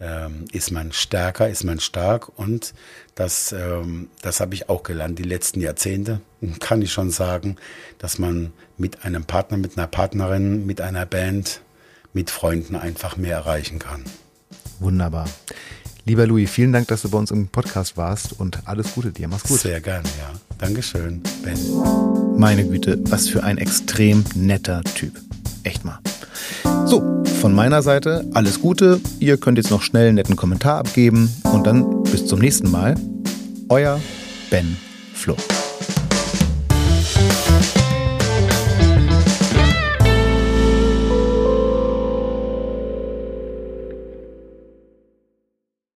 ähm, 0.00 0.44
ist 0.52 0.70
man 0.70 0.92
stärker, 0.92 1.48
ist 1.48 1.64
man 1.64 1.80
stark 1.80 2.38
und 2.38 2.74
das, 3.14 3.52
ähm, 3.52 4.08
das 4.22 4.40
habe 4.40 4.54
ich 4.54 4.68
auch 4.68 4.82
gelernt 4.82 5.18
die 5.18 5.24
letzten 5.24 5.60
Jahrzehnte, 5.60 6.20
kann 6.60 6.82
ich 6.82 6.92
schon 6.92 7.10
sagen, 7.10 7.56
dass 7.98 8.18
man 8.18 8.52
mit 8.76 9.04
einem 9.04 9.24
Partner, 9.24 9.56
mit 9.56 9.76
einer 9.76 9.86
Partnerin, 9.86 10.66
mit 10.66 10.80
einer 10.80 11.06
Band, 11.06 11.62
mit 12.12 12.30
Freunden 12.30 12.76
einfach 12.76 13.16
mehr 13.16 13.36
erreichen 13.36 13.78
kann. 13.78 14.04
Wunderbar. 14.80 15.28
Lieber 16.04 16.26
Louis, 16.26 16.48
vielen 16.48 16.72
Dank, 16.72 16.86
dass 16.88 17.02
du 17.02 17.10
bei 17.10 17.18
uns 17.18 17.32
im 17.32 17.48
Podcast 17.48 17.96
warst 17.96 18.38
und 18.38 18.68
alles 18.68 18.94
Gute 18.94 19.10
dir. 19.10 19.26
Mach's 19.26 19.42
gut. 19.42 19.58
Sehr 19.58 19.80
gerne, 19.80 20.08
ja. 20.20 20.32
Dankeschön, 20.58 21.20
Ben. 21.42 21.58
Meine 22.38 22.64
Güte, 22.64 22.98
was 23.10 23.28
für 23.28 23.42
ein 23.42 23.58
extrem 23.58 24.24
netter 24.34 24.84
Typ. 24.84 25.25
Echt 25.66 25.84
mal. 25.84 25.98
So, 26.86 27.02
von 27.40 27.52
meiner 27.52 27.82
Seite 27.82 28.24
alles 28.34 28.60
Gute. 28.60 29.00
Ihr 29.18 29.36
könnt 29.36 29.58
jetzt 29.58 29.72
noch 29.72 29.82
schnell 29.82 30.06
einen 30.06 30.14
netten 30.14 30.36
Kommentar 30.36 30.78
abgeben 30.78 31.28
und 31.42 31.66
dann 31.66 32.04
bis 32.04 32.24
zum 32.24 32.38
nächsten 32.38 32.70
Mal. 32.70 32.94
Euer 33.68 34.00
Ben 34.48 34.76
Flo. 35.12 35.34